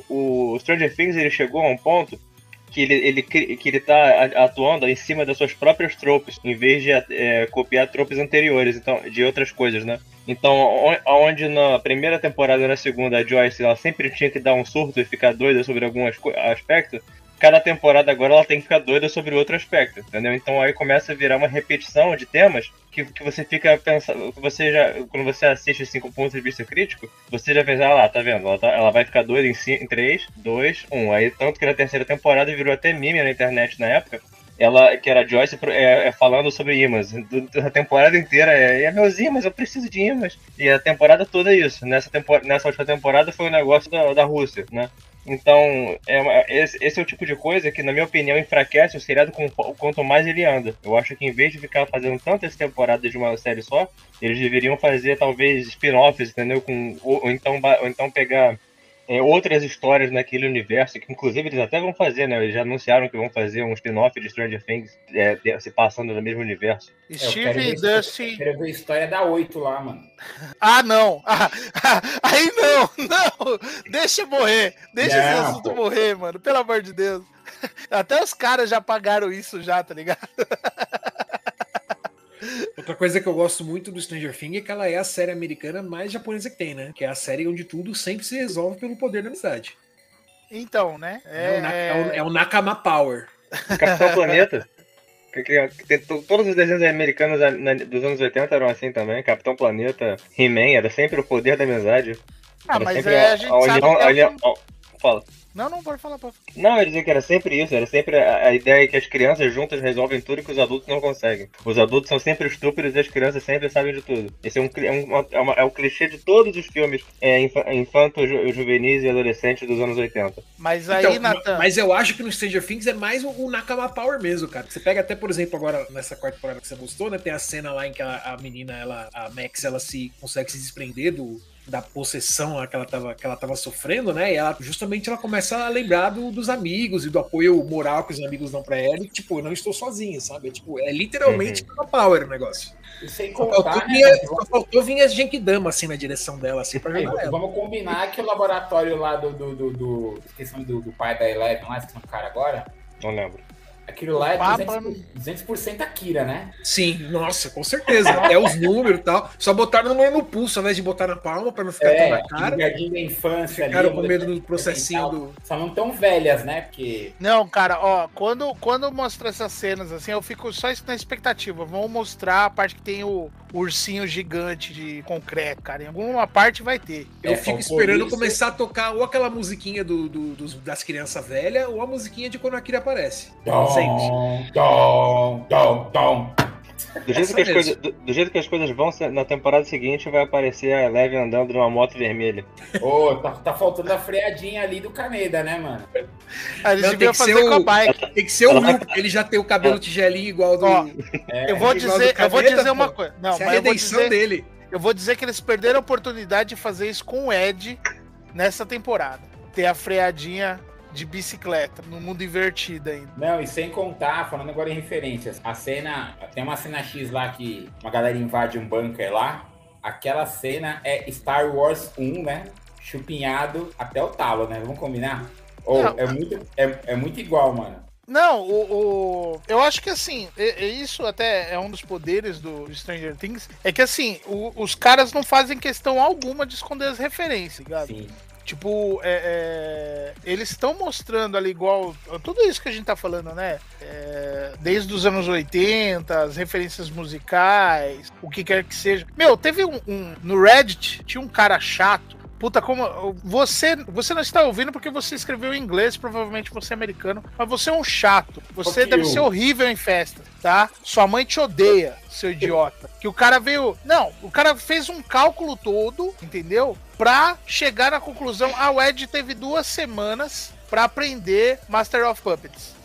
O 0.09 0.57
Stranger 0.59 0.95
Things 0.95 1.15
ele 1.15 1.29
chegou 1.29 1.61
a 1.61 1.69
um 1.69 1.77
ponto 1.77 2.19
que 2.71 2.81
ele, 2.81 2.93
ele, 2.93 3.21
que 3.21 3.67
ele 3.69 3.79
tá 3.81 4.23
atuando 4.35 4.87
em 4.87 4.95
cima 4.95 5.25
das 5.25 5.37
suas 5.37 5.53
próprias 5.53 5.93
tropes, 5.95 6.39
em 6.43 6.55
vez 6.55 6.81
de 6.81 6.91
é, 6.91 7.45
copiar 7.51 7.91
tropes 7.91 8.17
anteriores, 8.17 8.77
então, 8.77 9.01
de 9.09 9.23
outras 9.23 9.51
coisas, 9.51 9.83
né? 9.83 9.99
Então, 10.25 10.55
on- 10.55 10.97
onde 11.05 11.49
na 11.49 11.79
primeira 11.79 12.17
temporada 12.17 12.63
e 12.63 12.67
na 12.67 12.77
segunda 12.77 13.17
a 13.17 13.23
Joyce 13.23 13.61
ela 13.61 13.75
sempre 13.75 14.09
tinha 14.09 14.29
que 14.29 14.39
dar 14.39 14.53
um 14.53 14.63
surto 14.63 15.01
e 15.01 15.05
ficar 15.05 15.33
doida 15.33 15.63
sobre 15.65 15.83
algum 15.83 16.07
aspecto, 16.07 17.01
cada 17.41 17.59
temporada 17.59 18.11
agora 18.11 18.33
ela 18.35 18.45
tem 18.45 18.57
que 18.57 18.63
ficar 18.63 18.79
doida 18.79 19.09
sobre 19.09 19.35
outro 19.35 19.55
aspecto, 19.55 19.99
entendeu? 19.99 20.33
Então 20.33 20.61
aí 20.61 20.71
começa 20.73 21.11
a 21.11 21.15
virar 21.15 21.37
uma 21.37 21.47
repetição 21.47 22.15
de 22.15 22.25
temas 22.25 22.71
que, 22.91 23.03
que 23.05 23.23
você 23.23 23.43
fica 23.43 23.77
pensando, 23.77 24.31
você 24.33 24.71
já, 24.71 24.93
quando 25.09 25.23
você 25.25 25.45
assiste 25.47 25.85
cinco 25.85 26.11
pontos 26.11 26.33
de 26.33 26.41
vista 26.41 26.63
crítico, 26.63 27.09
você 27.29 27.53
já 27.53 27.63
pensa, 27.63 27.85
ah 27.87 27.93
lá, 27.95 28.09
tá 28.09 28.21
vendo? 28.21 28.47
Ela, 28.47 28.59
tá- 28.59 28.71
ela 28.71 28.91
vai 28.91 29.03
ficar 29.03 29.23
doida 29.23 29.47
em, 29.47 29.53
ci- 29.53 29.73
em 29.81 29.87
3, 29.87 30.27
2, 30.37 30.85
1. 30.91 31.11
Aí 31.13 31.31
tanto 31.31 31.59
que 31.59 31.65
na 31.65 31.73
terceira 31.73 32.05
temporada 32.05 32.55
virou 32.55 32.73
até 32.73 32.93
meme 32.93 33.23
na 33.23 33.31
internet 33.31 33.79
na 33.79 33.87
época. 33.87 34.21
Ela, 34.59 34.95
que 34.95 35.09
era 35.09 35.27
Joyce, 35.27 35.57
é, 35.69 36.09
é 36.09 36.11
falando 36.11 36.51
sobre 36.51 36.75
imãs. 36.79 37.11
A 37.65 37.69
temporada 37.71 38.15
inteira 38.15 38.51
é, 38.53 38.83
é 38.83 38.91
meus 38.91 39.17
imãs, 39.17 39.43
eu 39.43 39.51
preciso 39.51 39.89
de 39.89 40.01
imãs. 40.01 40.37
E 40.57 40.69
a 40.69 40.77
temporada 40.77 41.25
toda 41.25 41.51
é 41.51 41.57
isso. 41.57 41.83
Nessa, 41.85 42.11
tempo, 42.11 42.37
nessa 42.45 42.67
última 42.67 42.85
temporada 42.85 43.31
foi 43.31 43.47
o 43.47 43.51
negócio 43.51 43.89
da, 43.89 44.13
da 44.13 44.23
Rússia, 44.23 44.65
né? 44.71 44.89
Então, 45.25 45.97
é 46.07 46.19
uma- 46.19 46.43
esse, 46.49 46.77
esse 46.81 46.99
é 46.99 47.03
o 47.03 47.05
tipo 47.05 47.25
de 47.25 47.35
coisa 47.35 47.71
que, 47.71 47.83
na 47.83 47.91
minha 47.91 48.05
opinião, 48.05 48.37
enfraquece 48.37 48.97
o 48.97 49.01
seriado 49.01 49.31
com, 49.31 49.47
quanto 49.49 50.03
mais 50.03 50.25
ele 50.25 50.43
anda. 50.43 50.75
Eu 50.83 50.97
acho 50.97 51.15
que 51.15 51.25
em 51.25 51.31
vez 51.31 51.51
de 51.51 51.59
ficar 51.59 51.85
fazendo 51.85 52.19
tantas 52.19 52.55
temporadas 52.55 53.11
de 53.11 53.17
uma 53.17 53.37
série 53.37 53.61
só, 53.61 53.87
eles 54.21 54.39
deveriam 54.39 54.77
fazer 54.77 55.17
talvez 55.17 55.67
spin-offs, 55.67 56.29
entendeu? 56.31 56.59
Com, 56.61 56.97
ou, 57.03 57.25
ou 57.25 57.31
então, 57.31 57.59
ou 57.81 57.87
então 57.87 58.09
pegar 58.09 58.57
é, 59.11 59.21
outras 59.21 59.61
histórias 59.61 60.09
naquele 60.09 60.47
universo, 60.47 60.97
que 60.97 61.11
inclusive 61.11 61.49
eles 61.49 61.59
até 61.59 61.81
vão 61.81 61.93
fazer, 61.93 62.27
né? 62.27 62.41
Eles 62.41 62.53
já 62.53 62.61
anunciaram 62.61 63.09
que 63.09 63.17
vão 63.17 63.29
fazer 63.29 63.61
um 63.61 63.73
spin-off 63.73 64.17
de 64.17 64.29
Stranger 64.29 64.63
Things 64.63 64.97
é, 65.13 65.37
se 65.59 65.69
passando 65.69 66.13
no 66.13 66.21
mesmo 66.21 66.39
universo. 66.39 66.93
É, 67.09 67.17
Steve 67.17 67.75
Dusty. 67.75 68.37
Quero 68.37 68.57
ver 68.57 68.67
a 68.67 68.69
história 68.69 69.07
da 69.09 69.23
8 69.23 69.59
lá, 69.59 69.81
mano. 69.81 70.01
Ah, 70.61 70.81
não! 70.81 71.21
Ah, 71.27 72.01
aí 72.23 72.49
não! 72.55 72.89
Não! 73.09 73.59
Deixa 73.89 74.25
morrer! 74.25 74.75
Deixa 74.93 75.17
esse 75.17 75.31
Não, 75.35 75.45
assunto 75.47 75.69
pô. 75.71 75.75
morrer, 75.75 76.15
mano. 76.15 76.39
Pelo 76.39 76.59
amor 76.59 76.81
de 76.81 76.93
Deus. 76.93 77.25
Até 77.91 78.23
os 78.23 78.33
caras 78.33 78.69
já 78.69 78.79
pagaram 78.79 79.31
isso 79.31 79.61
já, 79.61 79.83
tá 79.83 79.93
ligado? 79.93 80.19
Outra 82.81 82.95
coisa 82.95 83.21
que 83.21 83.27
eu 83.27 83.33
gosto 83.35 83.63
muito 83.63 83.91
do 83.91 84.01
Stranger 84.01 84.35
Things 84.35 84.57
é 84.57 84.61
que 84.61 84.71
ela 84.71 84.87
é 84.89 84.97
a 84.97 85.03
série 85.03 85.29
americana 85.31 85.83
mais 85.83 86.11
japonesa 86.11 86.49
que 86.49 86.57
tem, 86.57 86.73
né? 86.73 86.91
Que 86.95 87.05
é 87.05 87.07
a 87.07 87.13
série 87.13 87.47
onde 87.47 87.63
tudo 87.63 87.93
sempre 87.93 88.25
se 88.25 88.35
resolve 88.35 88.79
pelo 88.79 88.95
poder 88.95 89.21
da 89.21 89.29
amizade. 89.29 89.77
Então, 90.49 90.97
né? 90.97 91.21
É, 91.25 91.57
o, 91.57 91.61
Na- 91.61 91.73
é 91.73 91.93
o- 91.93 92.11
é 92.15 92.23
o 92.23 92.29
Nakama 92.31 92.75
Power. 92.75 93.27
Capitão 93.79 94.11
Planeta. 94.13 94.67
que- 95.31 95.43
que- 95.43 95.67
que 95.67 95.97
todos 96.23 96.47
os 96.47 96.55
desenhos 96.55 96.81
americanos 96.81 97.39
na- 97.39 97.51
na- 97.51 97.73
dos 97.75 98.03
anos 98.03 98.19
80 98.19 98.55
eram 98.55 98.67
assim 98.67 98.91
também. 98.91 99.21
Capitão 99.21 99.55
Planeta, 99.55 100.17
He-Man, 100.37 100.75
era 100.75 100.89
sempre 100.89 101.19
o 101.19 101.23
poder 101.23 101.55
da 101.57 101.63
amizade. 101.63 102.17
Ah, 102.67 102.75
Era 102.77 102.83
mas 102.85 103.05
é, 103.05 103.31
a 103.31 103.35
gente 103.35 103.51
união- 103.51 103.65
sabe 103.67 103.79
que 103.79 103.85
é 103.85 104.03
a 104.03 104.07
união- 104.09 104.35
o- 104.43 104.47
ó, 104.49 104.55
Fala. 104.99 105.23
Não, 105.53 105.69
não, 105.69 105.83
pode 105.83 106.01
falar, 106.01 106.17
pode 106.17 106.35
falar. 106.37 106.61
Não, 106.63 106.75
eu 106.75 106.79
ia 106.79 106.85
dizer 106.85 107.03
que 107.03 107.11
era 107.11 107.21
sempre 107.21 107.61
isso, 107.61 107.75
era 107.75 107.85
sempre 107.85 108.17
a, 108.17 108.47
a 108.47 108.55
ideia 108.55 108.87
que 108.87 108.95
as 108.95 109.05
crianças 109.05 109.53
juntas 109.53 109.81
resolvem 109.81 110.21
tudo 110.21 110.41
que 110.43 110.51
os 110.51 110.57
adultos 110.59 110.87
não 110.87 111.01
conseguem. 111.01 111.49
Os 111.65 111.77
adultos 111.77 112.07
são 112.09 112.17
sempre 112.19 112.47
estúpidos 112.47 112.95
e 112.95 112.99
as 112.99 113.07
crianças 113.07 113.43
sempre 113.43 113.69
sabem 113.69 113.93
de 113.93 114.01
tudo. 114.01 114.33
Esse 114.43 114.59
é 114.59 114.61
um, 114.61 114.69
é 114.77 114.91
um, 114.91 115.25
é 115.31 115.39
uma- 115.39 115.53
é 115.53 115.63
um 115.63 115.69
clichê 115.69 116.07
de 116.07 116.17
todos 116.19 116.55
os 116.55 116.65
filmes 116.67 117.03
é, 117.19 117.41
infa- 117.41 117.73
infantos, 117.73 118.29
ju- 118.29 118.51
juvenis 118.53 119.03
e 119.03 119.09
adolescentes 119.09 119.67
dos 119.67 119.79
anos 119.79 119.97
80. 119.97 120.41
Mas 120.57 120.89
aí, 120.89 121.05
Então, 121.05 121.19
Natan. 121.19 121.57
mas 121.57 121.77
eu 121.77 121.91
acho 121.91 122.15
que 122.15 122.23
no 122.23 122.31
Stranger 122.31 122.65
Things 122.65 122.87
é 122.87 122.93
mais 122.93 123.23
o, 123.23 123.29
o 123.29 123.49
Nakama 123.51 123.89
Power 123.89 124.21
mesmo, 124.21 124.47
cara. 124.47 124.65
Você 124.69 124.79
pega 124.79 125.01
até, 125.01 125.15
por 125.15 125.29
exemplo, 125.29 125.57
agora 125.57 125.85
nessa 125.89 126.15
quarta 126.15 126.37
temporada 126.37 126.61
que 126.61 126.67
você 126.67 126.75
mostrou, 126.75 127.09
né? 127.09 127.17
Tem 127.17 127.33
a 127.33 127.39
cena 127.39 127.73
lá 127.73 127.85
em 127.87 127.91
que 127.91 128.01
a, 128.01 128.17
a 128.33 128.37
menina, 128.37 128.73
ela, 128.77 129.09
a 129.13 129.29
Max, 129.31 129.63
ela 129.65 129.79
se 129.79 130.11
consegue 130.21 130.51
se 130.51 130.57
desprender 130.57 131.13
do, 131.13 131.41
da 131.71 131.81
possessão 131.81 132.65
que 132.67 132.75
ela, 132.75 132.85
tava, 132.85 133.15
que 133.15 133.25
ela 133.25 133.35
tava 133.37 133.55
sofrendo, 133.55 134.13
né? 134.13 134.33
E 134.33 134.35
ela 134.35 134.55
justamente 134.59 135.09
ela 135.09 135.17
começa 135.17 135.57
a 135.65 135.69
lembrar 135.69 136.09
do- 136.09 136.29
dos 136.31 136.49
amigos 136.49 137.05
e 137.05 137.09
do 137.09 137.17
apoio 137.17 137.63
moral 137.63 138.03
que 138.03 138.11
os 138.13 138.21
amigos 138.21 138.51
dão 138.51 138.61
pra 138.61 138.77
ela. 138.77 138.97
E, 138.97 139.07
tipo, 139.07 139.39
eu 139.39 139.43
não 139.43 139.51
estou 139.53 139.71
sozinha, 139.73 140.19
sabe? 140.19 140.49
É, 140.49 140.51
tipo, 140.51 140.79
é 140.79 140.91
literalmente 140.91 141.65
Nakama 141.65 141.87
Power 141.87 142.23
o 142.25 142.27
negócio. 142.29 142.71
E 143.01 143.07
sem 143.09 143.31
Só 143.31 143.37
faltou, 143.39 143.63
contar, 143.63 143.87
né? 143.87 144.15
só 144.17 144.45
faltou 144.45 144.83
vir 144.83 145.01
as 145.01 145.13
Genkidama, 145.13 145.69
assim, 145.69 145.87
na 145.87 145.95
direção 145.95 146.37
dela, 146.37 146.61
assim, 146.61 146.77
pra 146.77 146.93
Aí, 146.93 147.03
jogar 147.03 147.21
ela. 147.23 147.31
vamos 147.31 147.55
combinar 147.55 148.11
que 148.11 148.21
o 148.21 148.25
laboratório 148.25 148.95
lá 148.97 149.15
do. 149.15 149.31
do, 149.31 149.55
do, 149.55 149.71
do 149.71 150.19
esqueci 150.25 150.51
o 150.53 150.57
nome 150.57 150.65
do, 150.65 150.81
do 150.81 150.91
pai 150.91 151.17
da 151.17 151.27
Eleven 151.27 151.63
lá, 151.67 151.77
esqueci 151.79 151.97
o 151.97 152.07
cara 152.07 152.27
agora. 152.27 152.65
Não 153.01 153.09
lembro. 153.15 153.39
Aquilo 153.91 154.17
lá 154.17 154.33
é 154.33 154.37
Papa 154.37 154.63
200%, 154.63 154.97
200% 155.19 155.81
Akira, 155.81 156.23
né? 156.23 156.51
Sim, 156.63 156.97
nossa, 157.09 157.49
com 157.49 157.63
certeza. 157.63 158.09
Até 158.09 158.37
os 158.37 158.55
números 158.55 158.99
e 158.99 159.03
tal. 159.03 159.29
Só 159.37 159.53
botaram 159.53 159.93
no 159.93 160.11
no 160.11 160.23
pulso, 160.23 160.59
ao 160.59 160.63
invés 160.63 160.75
de 160.75 160.81
botar 160.81 161.07
na 161.07 161.15
palma, 161.15 161.51
pra 161.51 161.63
não 161.63 161.71
ficar 161.71 161.89
tão 161.89 161.95
É, 161.97 162.09
na 162.09 162.15
aquele 162.17 162.39
cara. 162.41 162.57
jardim 162.59 162.89
da 162.91 162.99
infância 162.99 163.65
ali. 163.65 163.73
Ficaram 163.73 163.89
a 163.89 163.93
com 163.93 164.01
medo 164.01 164.25
do 164.25 164.41
processinho 164.41 165.09
do. 165.09 165.33
Só 165.43 165.57
não 165.57 165.69
tão 165.69 165.91
velhas, 165.91 166.43
né? 166.43 166.61
Porque. 166.61 167.13
Não, 167.19 167.47
cara, 167.47 167.79
ó, 167.79 168.07
quando, 168.15 168.53
quando 168.55 168.91
mostra 168.91 169.29
essas 169.29 169.51
cenas 169.51 169.91
assim, 169.91 170.11
eu 170.11 170.21
fico 170.21 170.51
só 170.51 170.67
na 170.87 170.95
expectativa. 170.95 171.63
Vão 171.65 171.87
mostrar 171.87 172.45
a 172.45 172.49
parte 172.49 172.75
que 172.75 172.81
tem 172.81 173.03
o 173.03 173.29
ursinho 173.53 174.07
gigante 174.07 174.73
de 174.73 175.03
concreto, 175.03 175.61
cara. 175.61 175.83
Em 175.83 175.87
alguma 175.87 176.25
parte 176.25 176.63
vai 176.63 176.79
ter. 176.79 177.05
Eu 177.21 177.33
É, 177.33 177.35
fico 177.35 177.59
esperando 177.59 178.01
isso. 178.07 178.09
começar 178.15 178.47
a 178.47 178.51
tocar 178.51 178.91
ou 178.91 179.03
aquela 179.03 179.29
musiquinha 179.29 179.83
do, 179.83 180.07
do- 180.09 180.33
dos- 180.35 180.53
das 180.55 180.83
crianças 180.83 181.25
velhas 181.27 181.67
ou 181.67 181.81
a 181.81 181.85
musiquinha 181.87 182.29
de 182.29 182.39
quando 182.39 182.55
a 182.55 182.61
Kira 182.61 182.77
aparece. 182.77 183.29
Sempre. 183.81 184.51
Dom, 184.53 185.45
dom, 185.49 185.89
dom. 185.91 186.33
Do 187.05 187.13
jeito, 187.13 187.33
coisas, 187.33 187.75
do, 187.77 187.91
do 187.91 188.13
jeito 188.13 188.31
que 188.31 188.37
as 188.37 188.47
coisas 188.47 188.69
vão, 188.71 188.89
na 189.11 189.23
temporada 189.23 189.63
seguinte 189.63 190.09
vai 190.09 190.23
aparecer 190.23 190.73
a 190.73 190.83
Eleven 190.83 191.19
andando 191.19 191.53
numa 191.53 191.69
moto 191.69 191.97
vermelha. 191.97 192.43
Ô, 192.81 193.15
tá, 193.15 193.31
tá 193.31 193.53
faltando 193.53 193.93
a 193.93 193.97
freadinha 193.97 194.61
ali 194.63 194.81
do 194.81 194.89
Caneda, 194.89 195.41
né, 195.41 195.57
mano? 195.57 195.81
Deviam 195.93 196.89
tem 196.97 197.11
que 197.11 197.13
fazer 197.17 197.33
ser 197.33 197.41
com 197.47 197.53
a 197.53 197.57
o- 197.57 197.63
bike. 197.63 198.13
Tem 198.13 198.25
que 198.25 198.31
ser 198.31 198.47
o 198.47 198.59
vai- 198.59 198.73
Hulk, 198.73 198.99
ele 198.99 199.09
já 199.09 199.23
tem 199.23 199.39
o 199.39 199.43
cabelo 199.43 199.79
tigelinho 199.79 200.27
igual 200.27 200.57
do. 200.57 200.65
Ó, 200.65 200.85
É, 201.29 201.43
Eu 201.51 201.55
vou 201.57 201.71
igual 201.71 201.73
do 201.73 201.79
dizer, 201.79 202.15
eu 202.19 202.29
vou 202.29 202.41
dizer 202.43 202.69
uma 202.71 202.89
coisa. 202.89 203.13
Não, 203.21 203.29
Essa 203.31 203.43
é 203.43 203.45
a 203.45 203.47
mas 203.47 203.55
eu 203.55 203.61
vou 203.63 203.71
redenção 203.71 203.97
dizer, 203.99 204.09
dele. 204.09 204.45
eu 204.71 204.79
vou 204.79 204.93
dizer 204.93 205.15
que 205.15 205.23
eles 205.25 205.39
perderam 205.39 205.77
a 205.77 205.79
oportunidade 205.79 206.49
de 206.49 206.55
fazer 206.57 206.89
isso 206.89 207.05
com 207.05 207.27
o 207.27 207.33
Ed 207.33 207.79
nessa 208.33 208.65
temporada. 208.65 209.21
Ter 209.53 209.65
a 209.65 209.73
freadinha 209.73 210.59
de 210.93 211.05
bicicleta 211.05 211.81
no 211.87 211.99
mundo 212.01 212.23
invertido 212.23 212.89
ainda. 212.89 213.11
Não, 213.17 213.39
e 213.41 213.47
sem 213.47 213.69
contar, 213.69 214.29
falando 214.29 214.49
agora 214.49 214.69
em 214.69 214.73
referências, 214.73 215.39
a 215.43 215.53
cena, 215.53 216.15
tem 216.33 216.43
uma 216.43 216.57
cena 216.57 216.83
X 216.83 217.09
lá 217.11 217.29
que 217.29 217.69
uma 217.81 217.91
galera 217.91 218.17
invade 218.17 218.57
um 218.59 218.67
bunker 218.67 219.11
lá. 219.13 219.47
Aquela 219.81 220.25
cena 220.25 220.79
é 220.83 221.09
Star 221.11 221.55
Wars 221.55 221.91
1, 221.97 222.23
né? 222.23 222.43
Chupinhado 222.79 223.73
até 223.79 224.03
o 224.03 224.09
talo, 224.09 224.47
né? 224.47 224.59
Vamos 224.59 224.77
combinar? 224.79 225.25
Ou 225.65 225.83
Não. 225.83 225.95
é 225.97 226.05
muito 226.07 226.39
é, 226.57 226.79
é 226.87 226.95
muito 226.95 227.19
igual, 227.19 227.53
mano. 227.53 227.81
Não, 228.07 228.41
o, 228.41 228.73
o- 229.35 229.41
eu 229.47 229.61
acho 229.61 229.81
que 229.81 229.89
assim, 229.89 230.27
e 230.37 230.81
isso 230.81 231.05
até 231.05 231.53
é 231.53 231.57
um 231.59 231.69
dos 231.69 231.81
poderes 231.81 232.41
do 232.41 232.67
Stranger 232.75 233.15
Things, 233.15 233.47
é 233.63 233.71
que 233.71 233.81
assim, 233.81 234.19
o- 234.25 234.51
os 234.61 234.75
caras 234.75 235.13
não 235.13 235.23
fazem 235.23 235.57
questão 235.57 236.01
alguma 236.01 236.45
de 236.45 236.55
esconder 236.55 236.87
as 236.89 236.97
referências, 236.97 237.65
ligado? 237.65 237.87
Sim. 237.87 238.07
Tipo, 238.43 238.99
é- 239.03 240.13
é, 240.25 240.31
eles 240.31 240.49
estão 240.51 240.73
mostrando 240.73 241.37
ali 241.37 241.49
igual 241.51 241.95
tudo 242.23 242.41
isso 242.41 242.61
que 242.61 242.69
a 242.69 242.71
gente 242.71 242.85
tá 242.85 242.95
falando, 242.95 243.33
né? 243.33 243.59
É, 243.81 244.53
desde 244.59 244.93
os 244.93 245.05
anos 245.05 245.27
80, 245.27 246.23
as 246.23 246.35
referências 246.37 246.89
musicais, 246.89 248.11
o 248.21 248.29
que 248.29 248.43
quer 248.43 248.63
que 248.63 248.75
seja. 248.75 249.05
Meu, 249.15 249.37
teve 249.37 249.63
um, 249.63 249.79
um- 249.87 250.15
no 250.23 250.41
Reddit 250.41 251.03
tinha 251.05 251.21
um 251.21 251.27
cara 251.27 251.59
chato. 251.59 252.20
Puta, 252.41 252.59
como 252.59 253.13
você, 253.23 253.75
você 253.75 254.15
não 254.15 254.21
está 254.23 254.41
ouvindo 254.41 254.71
porque 254.71 254.89
você 254.89 255.13
escreveu 255.13 255.53
em 255.53 255.61
inglês, 255.61 255.95
provavelmente 255.95 256.49
você 256.51 256.73
é 256.73 256.75
americano, 256.75 257.23
mas 257.37 257.47
você 257.47 257.69
é 257.69 257.73
um 257.73 257.83
chato. 257.83 258.41
Você 258.55 258.83
deve 258.83 259.05
ser 259.05 259.19
horrível 259.19 259.69
em 259.69 259.75
festa, 259.75 260.23
tá? 260.41 260.67
Sua 260.83 261.05
mãe 261.05 261.23
te 261.23 261.39
odeia, 261.39 261.95
seu 262.09 262.31
idiota. 262.31 262.89
Que 262.99 263.07
o 263.07 263.13
cara 263.13 263.39
veio, 263.39 263.77
não, 263.85 264.11
o 264.23 264.31
cara 264.31 264.55
fez 264.55 264.89
um 264.89 265.03
cálculo 265.03 265.55
todo, 265.55 266.15
entendeu? 266.19 266.75
Pra 266.97 267.37
chegar 267.45 267.91
na 267.91 267.99
conclusão, 267.99 268.51
ah, 268.57 268.71
o 268.71 268.81
Ed 268.81 269.05
teve 269.05 269.35
duas 269.35 269.67
semanas 269.67 270.51
pra 270.67 270.85
aprender 270.85 271.59
Master 271.69 272.09
of 272.09 272.23
Puppets. 272.23 272.80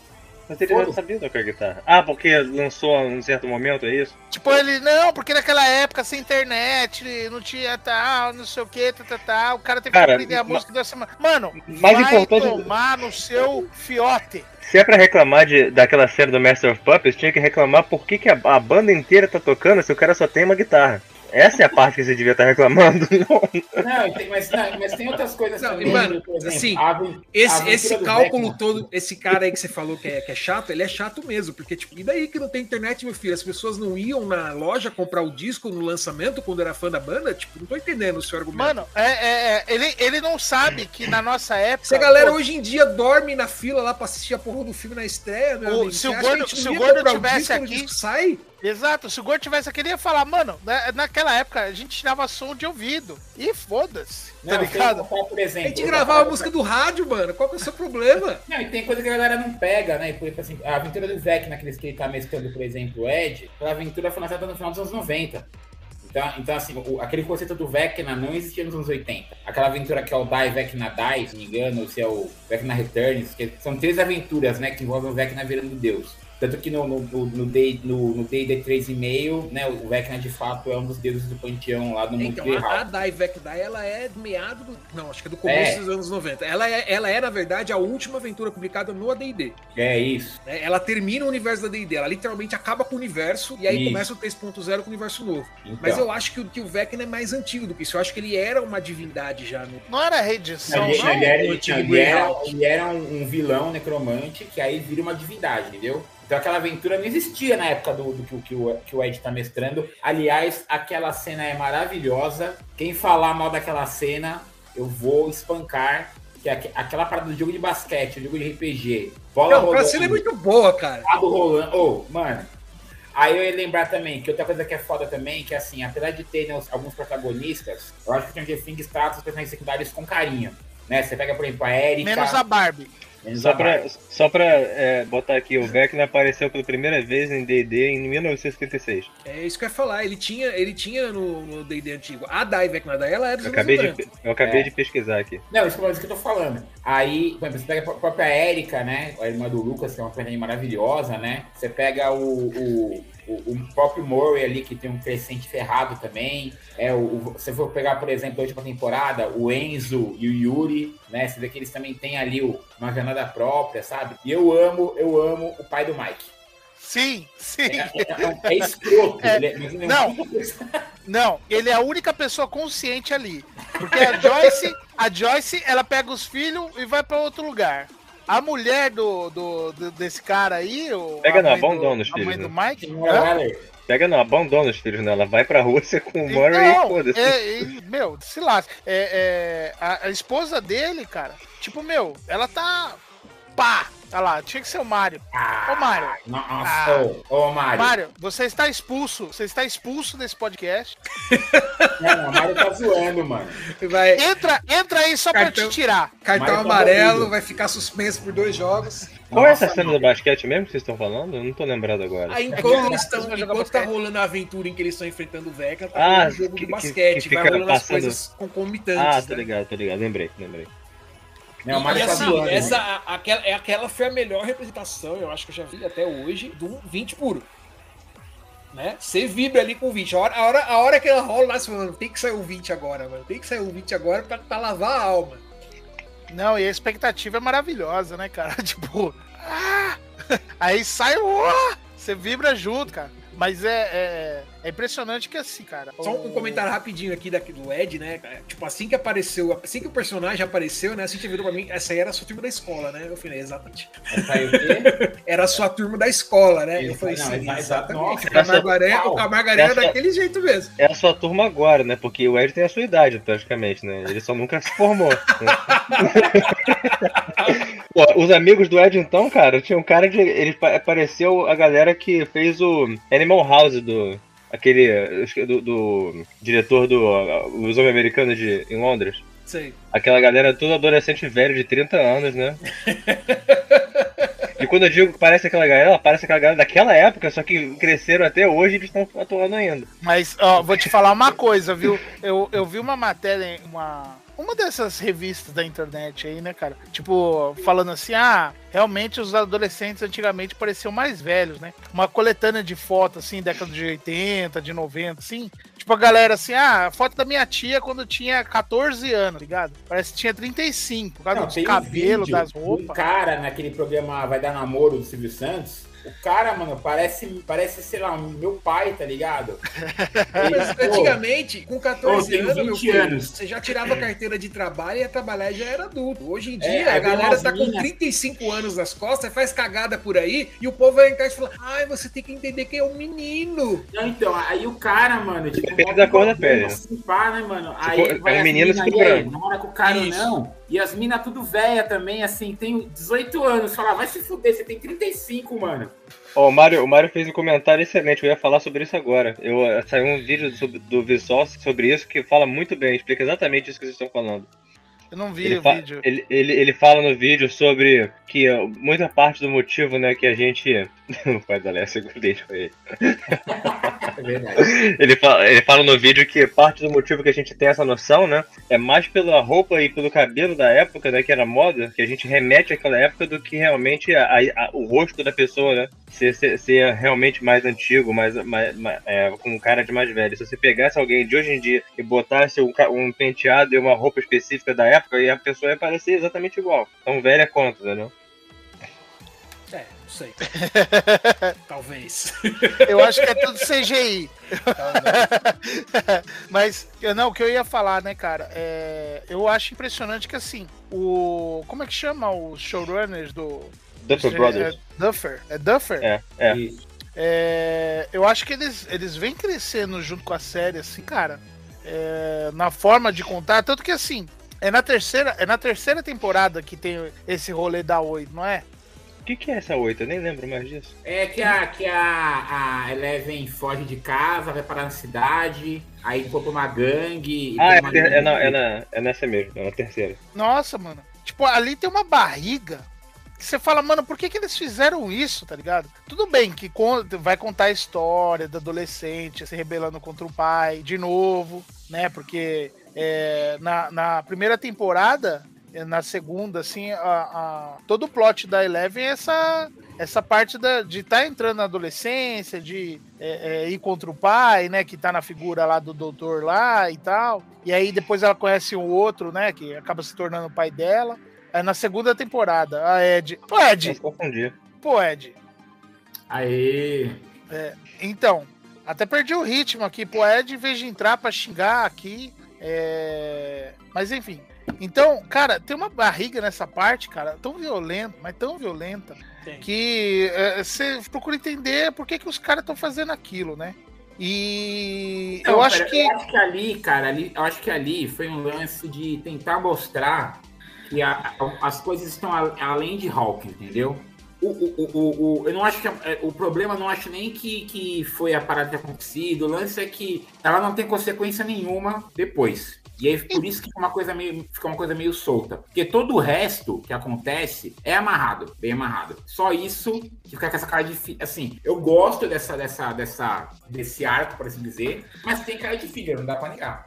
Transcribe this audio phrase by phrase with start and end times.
[0.49, 1.83] Mas ele já sabia tocar guitarra.
[1.85, 4.15] Ah, porque lançou em um certo momento, é isso?
[4.29, 8.93] Tipo, ele, não, porque naquela época, sem internet, não tinha tal, não sei o que,
[8.93, 9.55] tal, tal, tal.
[9.57, 11.11] O cara teve Cara, que aprender a música da semana.
[11.19, 14.43] Mano, Mais vai importante- tomar no seu fiote.
[14.61, 18.05] Se é pra reclamar de, daquela série do Master of Puppets, tinha que reclamar por
[18.05, 21.01] que, que a, a banda inteira tá tocando se o cara só tem uma guitarra.
[21.37, 23.07] Essa é a parte que você devia estar reclamando.
[23.11, 25.87] Não, mas, não, mas tem outras coisas Não, também.
[25.91, 29.67] mano, exemplo, assim, a aven- a Esse, esse cálculo todo, esse cara aí que você
[29.67, 32.39] falou que é, que é chato, ele é chato mesmo, porque, tipo, e daí que
[32.39, 33.33] não tem internet, meu filho?
[33.33, 36.99] As pessoas não iam na loja comprar o disco no lançamento quando era fã da
[36.99, 37.33] banda?
[37.33, 38.57] Tipo, não tô entendendo o seu argumento.
[38.57, 41.87] Mano, é, é, é, ele, ele não sabe que na nossa época.
[41.87, 44.63] se a galera pô, hoje em dia dorme na fila lá pra assistir a porra
[44.65, 47.65] do filme na estreia, meu O- amigo, se o gordo- se o gordo tivesse aqui-
[47.67, 48.39] disco sai?
[48.63, 51.97] Exato, se o Gordo tivesse aqui, ele ia falar, mano, na- naquela época a gente
[51.97, 53.17] tirava som de ouvido.
[53.37, 55.03] E foda-se, tá tem ligado?
[55.05, 55.69] contar, por A exemplo.
[55.69, 57.33] gente outra gravava a música do rádio, mano.
[57.35, 58.39] Qual que é o seu problema?
[58.49, 60.13] Não, e tem coisa que a galera não pega, né?
[60.13, 63.09] Por exemplo, assim, a aventura do Vec, naqueles que ele tá mesclando, por exemplo, o
[63.09, 65.45] Ed, a aventura foi lançada no final dos anos 90.
[66.09, 69.35] Então, então assim, o- aquele conceito do Vecna não existia nos anos 80.
[69.45, 72.07] Aquela aventura que é o Die Vecna Die, se não me engano, ou se é
[72.07, 76.15] o Vecna Returns, que são três aventuras, né, que envolvem o Vecna virando Deus.
[76.39, 80.29] Tanto que no, no, no, no Day, no, no D&D 3,5, né, o Vecna de
[80.29, 82.63] fato é um dos deuses do panteão lá do mundo Então, real.
[82.63, 84.77] a, a Dai Vec Dai, ela é do meado do...
[84.93, 85.79] Não, acho que é do começo É.
[85.79, 86.45] dos anos 90.
[86.45, 89.51] Ela é, ela é, na verdade, a última aventura publicada no AD&D.
[89.75, 90.39] É isso.
[90.45, 90.61] né?
[90.61, 93.85] Ela termina o universo da D&D, ela literalmente acaba com o universo e aí Isso.
[93.91, 95.47] começa o 3.0 com o universo novo.
[95.65, 97.97] Então, Mas eu acho que, o- que o Vecna é mais antigo do que isso.
[97.97, 99.81] Eu acho que ele era uma divindade já no...
[99.89, 101.09] Não era redição, Não, ele, não?
[101.13, 105.01] ele era, ele, antigo ele era, ele era um, um vilão necromante que aí vira
[105.01, 106.05] uma divindade, entendeu?
[106.27, 109.01] Então aquela aventura não existia na época do, do que, o- que, o, que o
[109.03, 109.87] Ed tá mestrando.
[110.03, 112.55] Aliás, aquela cena é maravilhosa.
[112.75, 114.41] Quem falar mal daquela cena,
[114.75, 116.11] eu vou espancar.
[116.43, 119.13] Que é aque- aquela parada do jogo de basquete, o jogo de RPG.
[119.33, 121.01] Bola Não, a cena é muito boa, cara.
[121.01, 121.75] dado rolando.
[121.77, 122.45] Ô, mano.
[123.15, 126.11] Aí eu ia lembrar também que outra coisa que é foda também, que assim, apesar
[126.11, 129.91] de ter né, alguns protagonistas, eu acho que o Stranger Things trata os personagens secundários
[129.91, 130.55] com carinho.
[130.87, 131.01] Né?
[131.01, 132.09] Você pega, por exemplo, a Erika.
[132.15, 132.87] Menos a Barbie.
[133.35, 137.89] Só pra, só pra é, botar aqui, o Vecna apareceu pela primeira vez em D&D
[137.89, 139.05] em 1956.
[139.25, 140.05] É isso que eu ia falar.
[140.05, 142.25] Ele tinha, ele tinha no D&D antigo.
[142.29, 143.93] A Dai Vecna Dai, ela é dos Eu acabei, 90.
[144.03, 144.63] de, eu acabei É.
[144.63, 145.39] de pesquisar aqui.
[145.51, 146.63] Não, isso que eu- isso que eu tô falando.
[146.83, 149.15] Aí, por exemplo, você pega a própria Erika, né?
[149.19, 151.45] A irmã do Lucas, que é uma personagem maravilhosa, né?
[151.53, 156.53] Você pega o, o, o, o próprio Murray ali, que tem um crescente ferrado também.
[156.77, 160.95] É, o, se for pegar, por exemplo, a última temporada, o Enzo e o Yuri,
[161.09, 161.27] né?
[161.27, 162.41] Você vê que eles também têm ali
[162.79, 164.15] uma jornada própria, sabe?
[164.23, 166.37] E eu amo, eu amo o pai do Mike.
[166.79, 167.63] Sim, sim.
[167.63, 169.19] É, é, é escroto.
[169.25, 169.51] É, ele é-
[169.83, 170.15] é não.
[171.07, 173.43] Não, ele é a única pessoa consciente ali.
[173.71, 177.87] Porque a Joyce, a Joyce, ela pega os filhos e vai pra outro lugar.
[178.27, 182.25] A mulher do, do, do- desse cara aí, o, Pega não, abandona os a mãe
[182.25, 182.69] filhos, do né?
[182.69, 182.87] Mike.
[183.87, 185.13] Pega não, abandona os filhos, né?
[185.13, 187.19] Ela vai pra Rússia com o Murray e Não, foda-se.
[187.19, 188.73] é, é, meu, se lasca.
[188.85, 192.93] É, é, a, a esposa dele, cara, tipo, meu, ela tá.
[193.55, 193.87] Pá!
[194.11, 195.21] Olha lá, tinha que ser o Mário.
[195.33, 196.07] Ah, Ô, Mário.
[196.27, 196.45] Nossa,
[196.91, 197.01] Ah.
[197.29, 197.83] ô, ô, Mário.
[197.83, 199.27] Mário, você está expulso.
[199.27, 200.97] Você está expulso desse podcast.
[201.99, 203.47] Não, o Mário tá zoando, mano.
[203.89, 205.67] Vai, Entra, entra aí só pra Cartão.
[205.69, 206.11] te tirar.
[206.23, 207.29] cartão tá amarelo, banido.
[207.29, 209.09] vai ficar suspenso por dois jogos.
[209.29, 211.35] Qual é essa Nossa, cena do basquete mesmo que vocês estão falando?
[211.35, 212.33] Eu não tô lembrado agora.
[212.33, 213.93] Aí, É que enquanto, ela eles tão, vai jogar enquanto tá basquete.
[213.93, 216.49] rolando a aventura em que eles estão enfrentando o Vecna, tá Ah, rolando o jogo
[216.55, 219.01] que- de que- basquete, que vai fica rolando as passando- coisas concomitantes.
[219.05, 219.35] Ah, tô né?
[219.35, 219.99] ligado, tô ligado.
[219.99, 220.65] Lembrei, lembrei.
[221.67, 225.29] Não, o Mário e assim, essa, a- aquela, é aquela foi a melhor representação, eu
[225.29, 227.43] acho que eu já vi até hoje, do 20 puro.
[228.73, 228.95] Né?
[228.99, 230.15] Você vibra ali com o 20.
[230.15, 232.19] A hora, a hora, a hora que ela rola lá, você fala, mano, tem que
[232.19, 233.23] sair o 20 agora, mano.
[233.25, 235.37] Tem que sair o 20 agora pra, pra lavar a alma.
[236.33, 238.55] Não, e a expectativa é maravilhosa, né, cara?
[238.61, 239.97] Tipo, ah!
[240.59, 241.45] aí sai o.
[241.45, 241.77] ah!
[241.95, 243.09] Você vibra junto, cara.
[243.35, 245.93] Mas é, é, é impressionante que assim, cara.
[246.01, 248.19] Só um comentário rapidinho aqui daqui do Ed, né?
[248.47, 251.03] Tipo, assim que apareceu, assim que o personagem apareceu, né?
[251.03, 253.05] Assim que virou pra mim, essa aí era a sua turma da escola, né?
[253.07, 253.89] Eu falei, exatamente.
[254.13, 255.11] Essa aí o quê?
[255.27, 256.77] Era a sua turma da escola, né?
[256.83, 258.01] Eu Isso, falei, não, sim, exa- exatamente.
[258.01, 260.73] nossa, o Camargaré, essa- o Camargaré era essa- daquele jeito mesmo.
[260.77, 261.95] É a sua turma agora, né?
[261.95, 264.03] Porque o Ed tem a sua idade, praticamente, né?
[264.07, 265.09] Ele só nunca se formou.
[265.09, 265.17] né?
[267.93, 270.19] Pô, os amigos do Ed, então, cara, tinha um cara de.
[270.19, 274.19] Ele pa- apareceu a galera que fez o Animal House do.
[274.51, 275.25] Aquele.
[275.45, 277.01] Do, do diretor do.
[277.01, 279.15] uh, Os Homens Americanos de, em Londres.
[279.45, 279.73] Sei.
[279.93, 282.55] Aquela galera toda adolescente velho de 30 anos, né?
[284.59, 287.75] E quando eu digo que parece aquela galera, parece aquela galera daquela época, só que
[287.75, 289.85] cresceram até hoje e eles estão atuando ainda.
[290.01, 291.99] Mas, ó, vou te falar uma coisa, viu?
[292.23, 296.77] Eu, eu vi uma matéria, em uma, uma dessas revistas da internet aí, né, cara?
[296.91, 301.73] Tipo, falando assim, ah, realmente os adolescentes antigamente pareciam mais velhos, né?
[301.93, 305.49] Uma coletânea de fotos, assim, década de 80, de 90, assim.
[305.77, 309.73] Tipo, a galera assim, ah, foto da minha tia quando tinha 14 anos, ligado?
[309.87, 311.67] Parece que tinha 35, por causa Não, dos tem um
[312.25, 312.95] das de Um roupas.
[312.95, 315.86] cara naquele programa Vai Dar Namoro do Silvio Santos.
[316.07, 319.59] O cara, mano, parece, parece, sei lá, meu pai, tá ligado?
[320.33, 323.29] Ele, Mas, pô, Antigamente, com 14 Pô, tenho anos, meu 20 filho, anos.
[323.29, 326.31] você já tirava a carteira de trabalho e ia trabalhar e já era adulto.
[326.31, 329.97] Hoje em dia, É, a galera tá com minas- 35 anos nas costas, faz cagada
[329.97, 332.77] por aí, e o povo vai entrar e fala: ai, você tem que entender que
[332.77, 333.85] é um menino.
[333.93, 336.65] Não, então, aí o cara, mano, tipo, Depende da cor da pele, né?
[336.67, 337.75] Assim, pá, né, mano?
[337.83, 339.31] Se Aí for- vai é menino, e branco.
[339.31, 340.17] namora com o cara Isso.
[340.17, 340.56] não.
[340.69, 343.73] E as minas tudo velha também, assim, tem 18 anos.
[343.75, 345.89] Fala, vai se fuder, você tem 35, mano.
[346.35, 349.33] Ó, o Mário, o Mário fez um comentário excelente, eu ia falar sobre isso agora.
[349.41, 353.23] Eu eh, saiu um vídeo sobre- do Vsauce sobre isso que fala muito bem, explica
[353.23, 354.45] exatamente isso que vocês estão falando.
[355.09, 356.01] Eu não vi Ele, o fa- vídeo.
[356.03, 360.27] ele, ele, ele fala no vídeo sobre que ó, muita parte do motivo, né, que
[360.27, 360.85] a gente.
[361.25, 362.71] O pai da Alessia, deixa ele.
[364.17, 364.95] É verdade.
[364.99, 367.85] Ele fala, ele fala no vídeo que parte do motivo que a gente tem essa
[367.85, 368.43] noção, né?
[368.69, 371.21] É mais pela roupa e pelo cabelo da época, né?
[371.23, 374.85] Que era moda, que a gente remete àquela época do que realmente a- a- o
[374.85, 375.87] rosto da pessoa, né?
[376.09, 380.35] Ser, ser, ser realmente mais antigo, mais, mais, mais- é, com cara de mais velho.
[380.35, 383.93] Se você pegasse alguém de hoje em dia e botasse um, um penteado e uma
[383.95, 386.87] roupa específica da época, e a pessoa ia parecer exatamente igual.
[387.05, 388.07] Tão velha quanto, né?
[390.07, 390.33] Não sei.
[391.67, 392.33] Talvez.
[392.87, 394.29] Eu acho que é tudo CGI.
[396.49, 398.49] Mas, não, o que eu ia falar, né, cara?
[398.53, 401.61] é, eu acho impressionante que, assim, o.
[401.67, 403.69] Como é que chama os showrunners do.
[404.03, 404.75] Duffer Brothers.
[404.75, 405.41] É Duffer.
[405.49, 406.01] É Duffer?
[406.01, 406.55] É, é.
[407.13, 411.39] É, eu acho que eles, eles vêm crescendo junto com a série, assim, cara.
[411.83, 413.61] é, na forma de contar.
[413.63, 414.25] Tanto que, assim,
[414.61, 418.63] é na terceira, é na terceira temporada que tem esse rolê da Oi, não é?
[419.27, 420.03] O que, que é essa oito?
[420.03, 420.95] Eu nem lembro mais disso.
[421.03, 426.29] É que a, que a, a Eleven foge de casa, vai parar na cidade, aí
[426.29, 427.55] foi pra uma gangue.
[427.55, 428.45] e Ah, é, uma ter- é, na- gangue.
[428.45, 430.15] é, na, é nessa mesmo, é na terceira.
[430.33, 431.01] Nossa, mano.
[431.25, 432.79] Tipo, ali tem uma barriga
[433.37, 435.89] que você fala, mano, por que, que eles fizeram isso, tá ligado?
[436.07, 436.71] Tudo bem que
[437.19, 442.07] vai contar a história do adolescente se rebelando contra o pai de novo, né?
[442.07, 448.47] Porque é, na, na primeira temporada, é, na segunda, assim, a, a- todo o plot
[448.47, 453.69] da Eleven é essa, essa parte da, de estar entrando na adolescência, de é, é,
[453.69, 454.83] ir contra o pai, né?
[454.83, 457.43] Que tá na figura lá do doutor lá e tal.
[457.65, 459.51] E aí depois ela conhece o outro, né?
[459.51, 461.17] Que acaba se tornando o pai dela.
[461.53, 463.37] Aí na segunda temporada, a Ed.
[463.47, 463.95] Pô, Eu Ed!
[463.99, 464.53] confundi.
[464.81, 465.33] Pô, Ed.
[466.29, 467.11] Aê!
[468.01, 468.45] Então,
[468.85, 470.05] até perdi o ritmo aqui.
[470.05, 472.33] Pô, Ed, em vez de entrar pra xingar aqui.
[472.59, 474.41] é, Mas enfim.
[474.79, 479.59] Então, cara, tem uma barriga nessa parte, cara, tão violenta, mas tão violenta, Tem.
[479.59, 483.73] que é, você procura entender por que, que os caras estão fazendo aquilo, né?
[484.19, 485.97] E eu acho pera, que.
[486.01, 489.59] Eu acho que ali, cara, ali, eu acho que ali foi um lance de tentar
[489.59, 490.41] mostrar
[490.89, 493.95] que a- a- as coisas estão a- além de Hulk, entendeu?
[494.39, 497.31] O, o, o, o- eu não acho que a- é, o problema não acho nem
[497.31, 499.45] que, que foi a parada ter acontecido.
[499.45, 502.79] O lance é que ela não tem consequência nenhuma depois.
[502.99, 505.57] E aí por isso que fica uma coisa meio, fica uma coisa meio solta.
[505.57, 509.15] Porque todo o resto que acontece é amarrado, bem amarrado.
[509.25, 514.03] Só isso que fica com essa cara de assim, eu gosto dessa dessa dessa desse
[514.03, 516.85] arco, por assim dizer, mas tem cara de filha, não dá pra negar.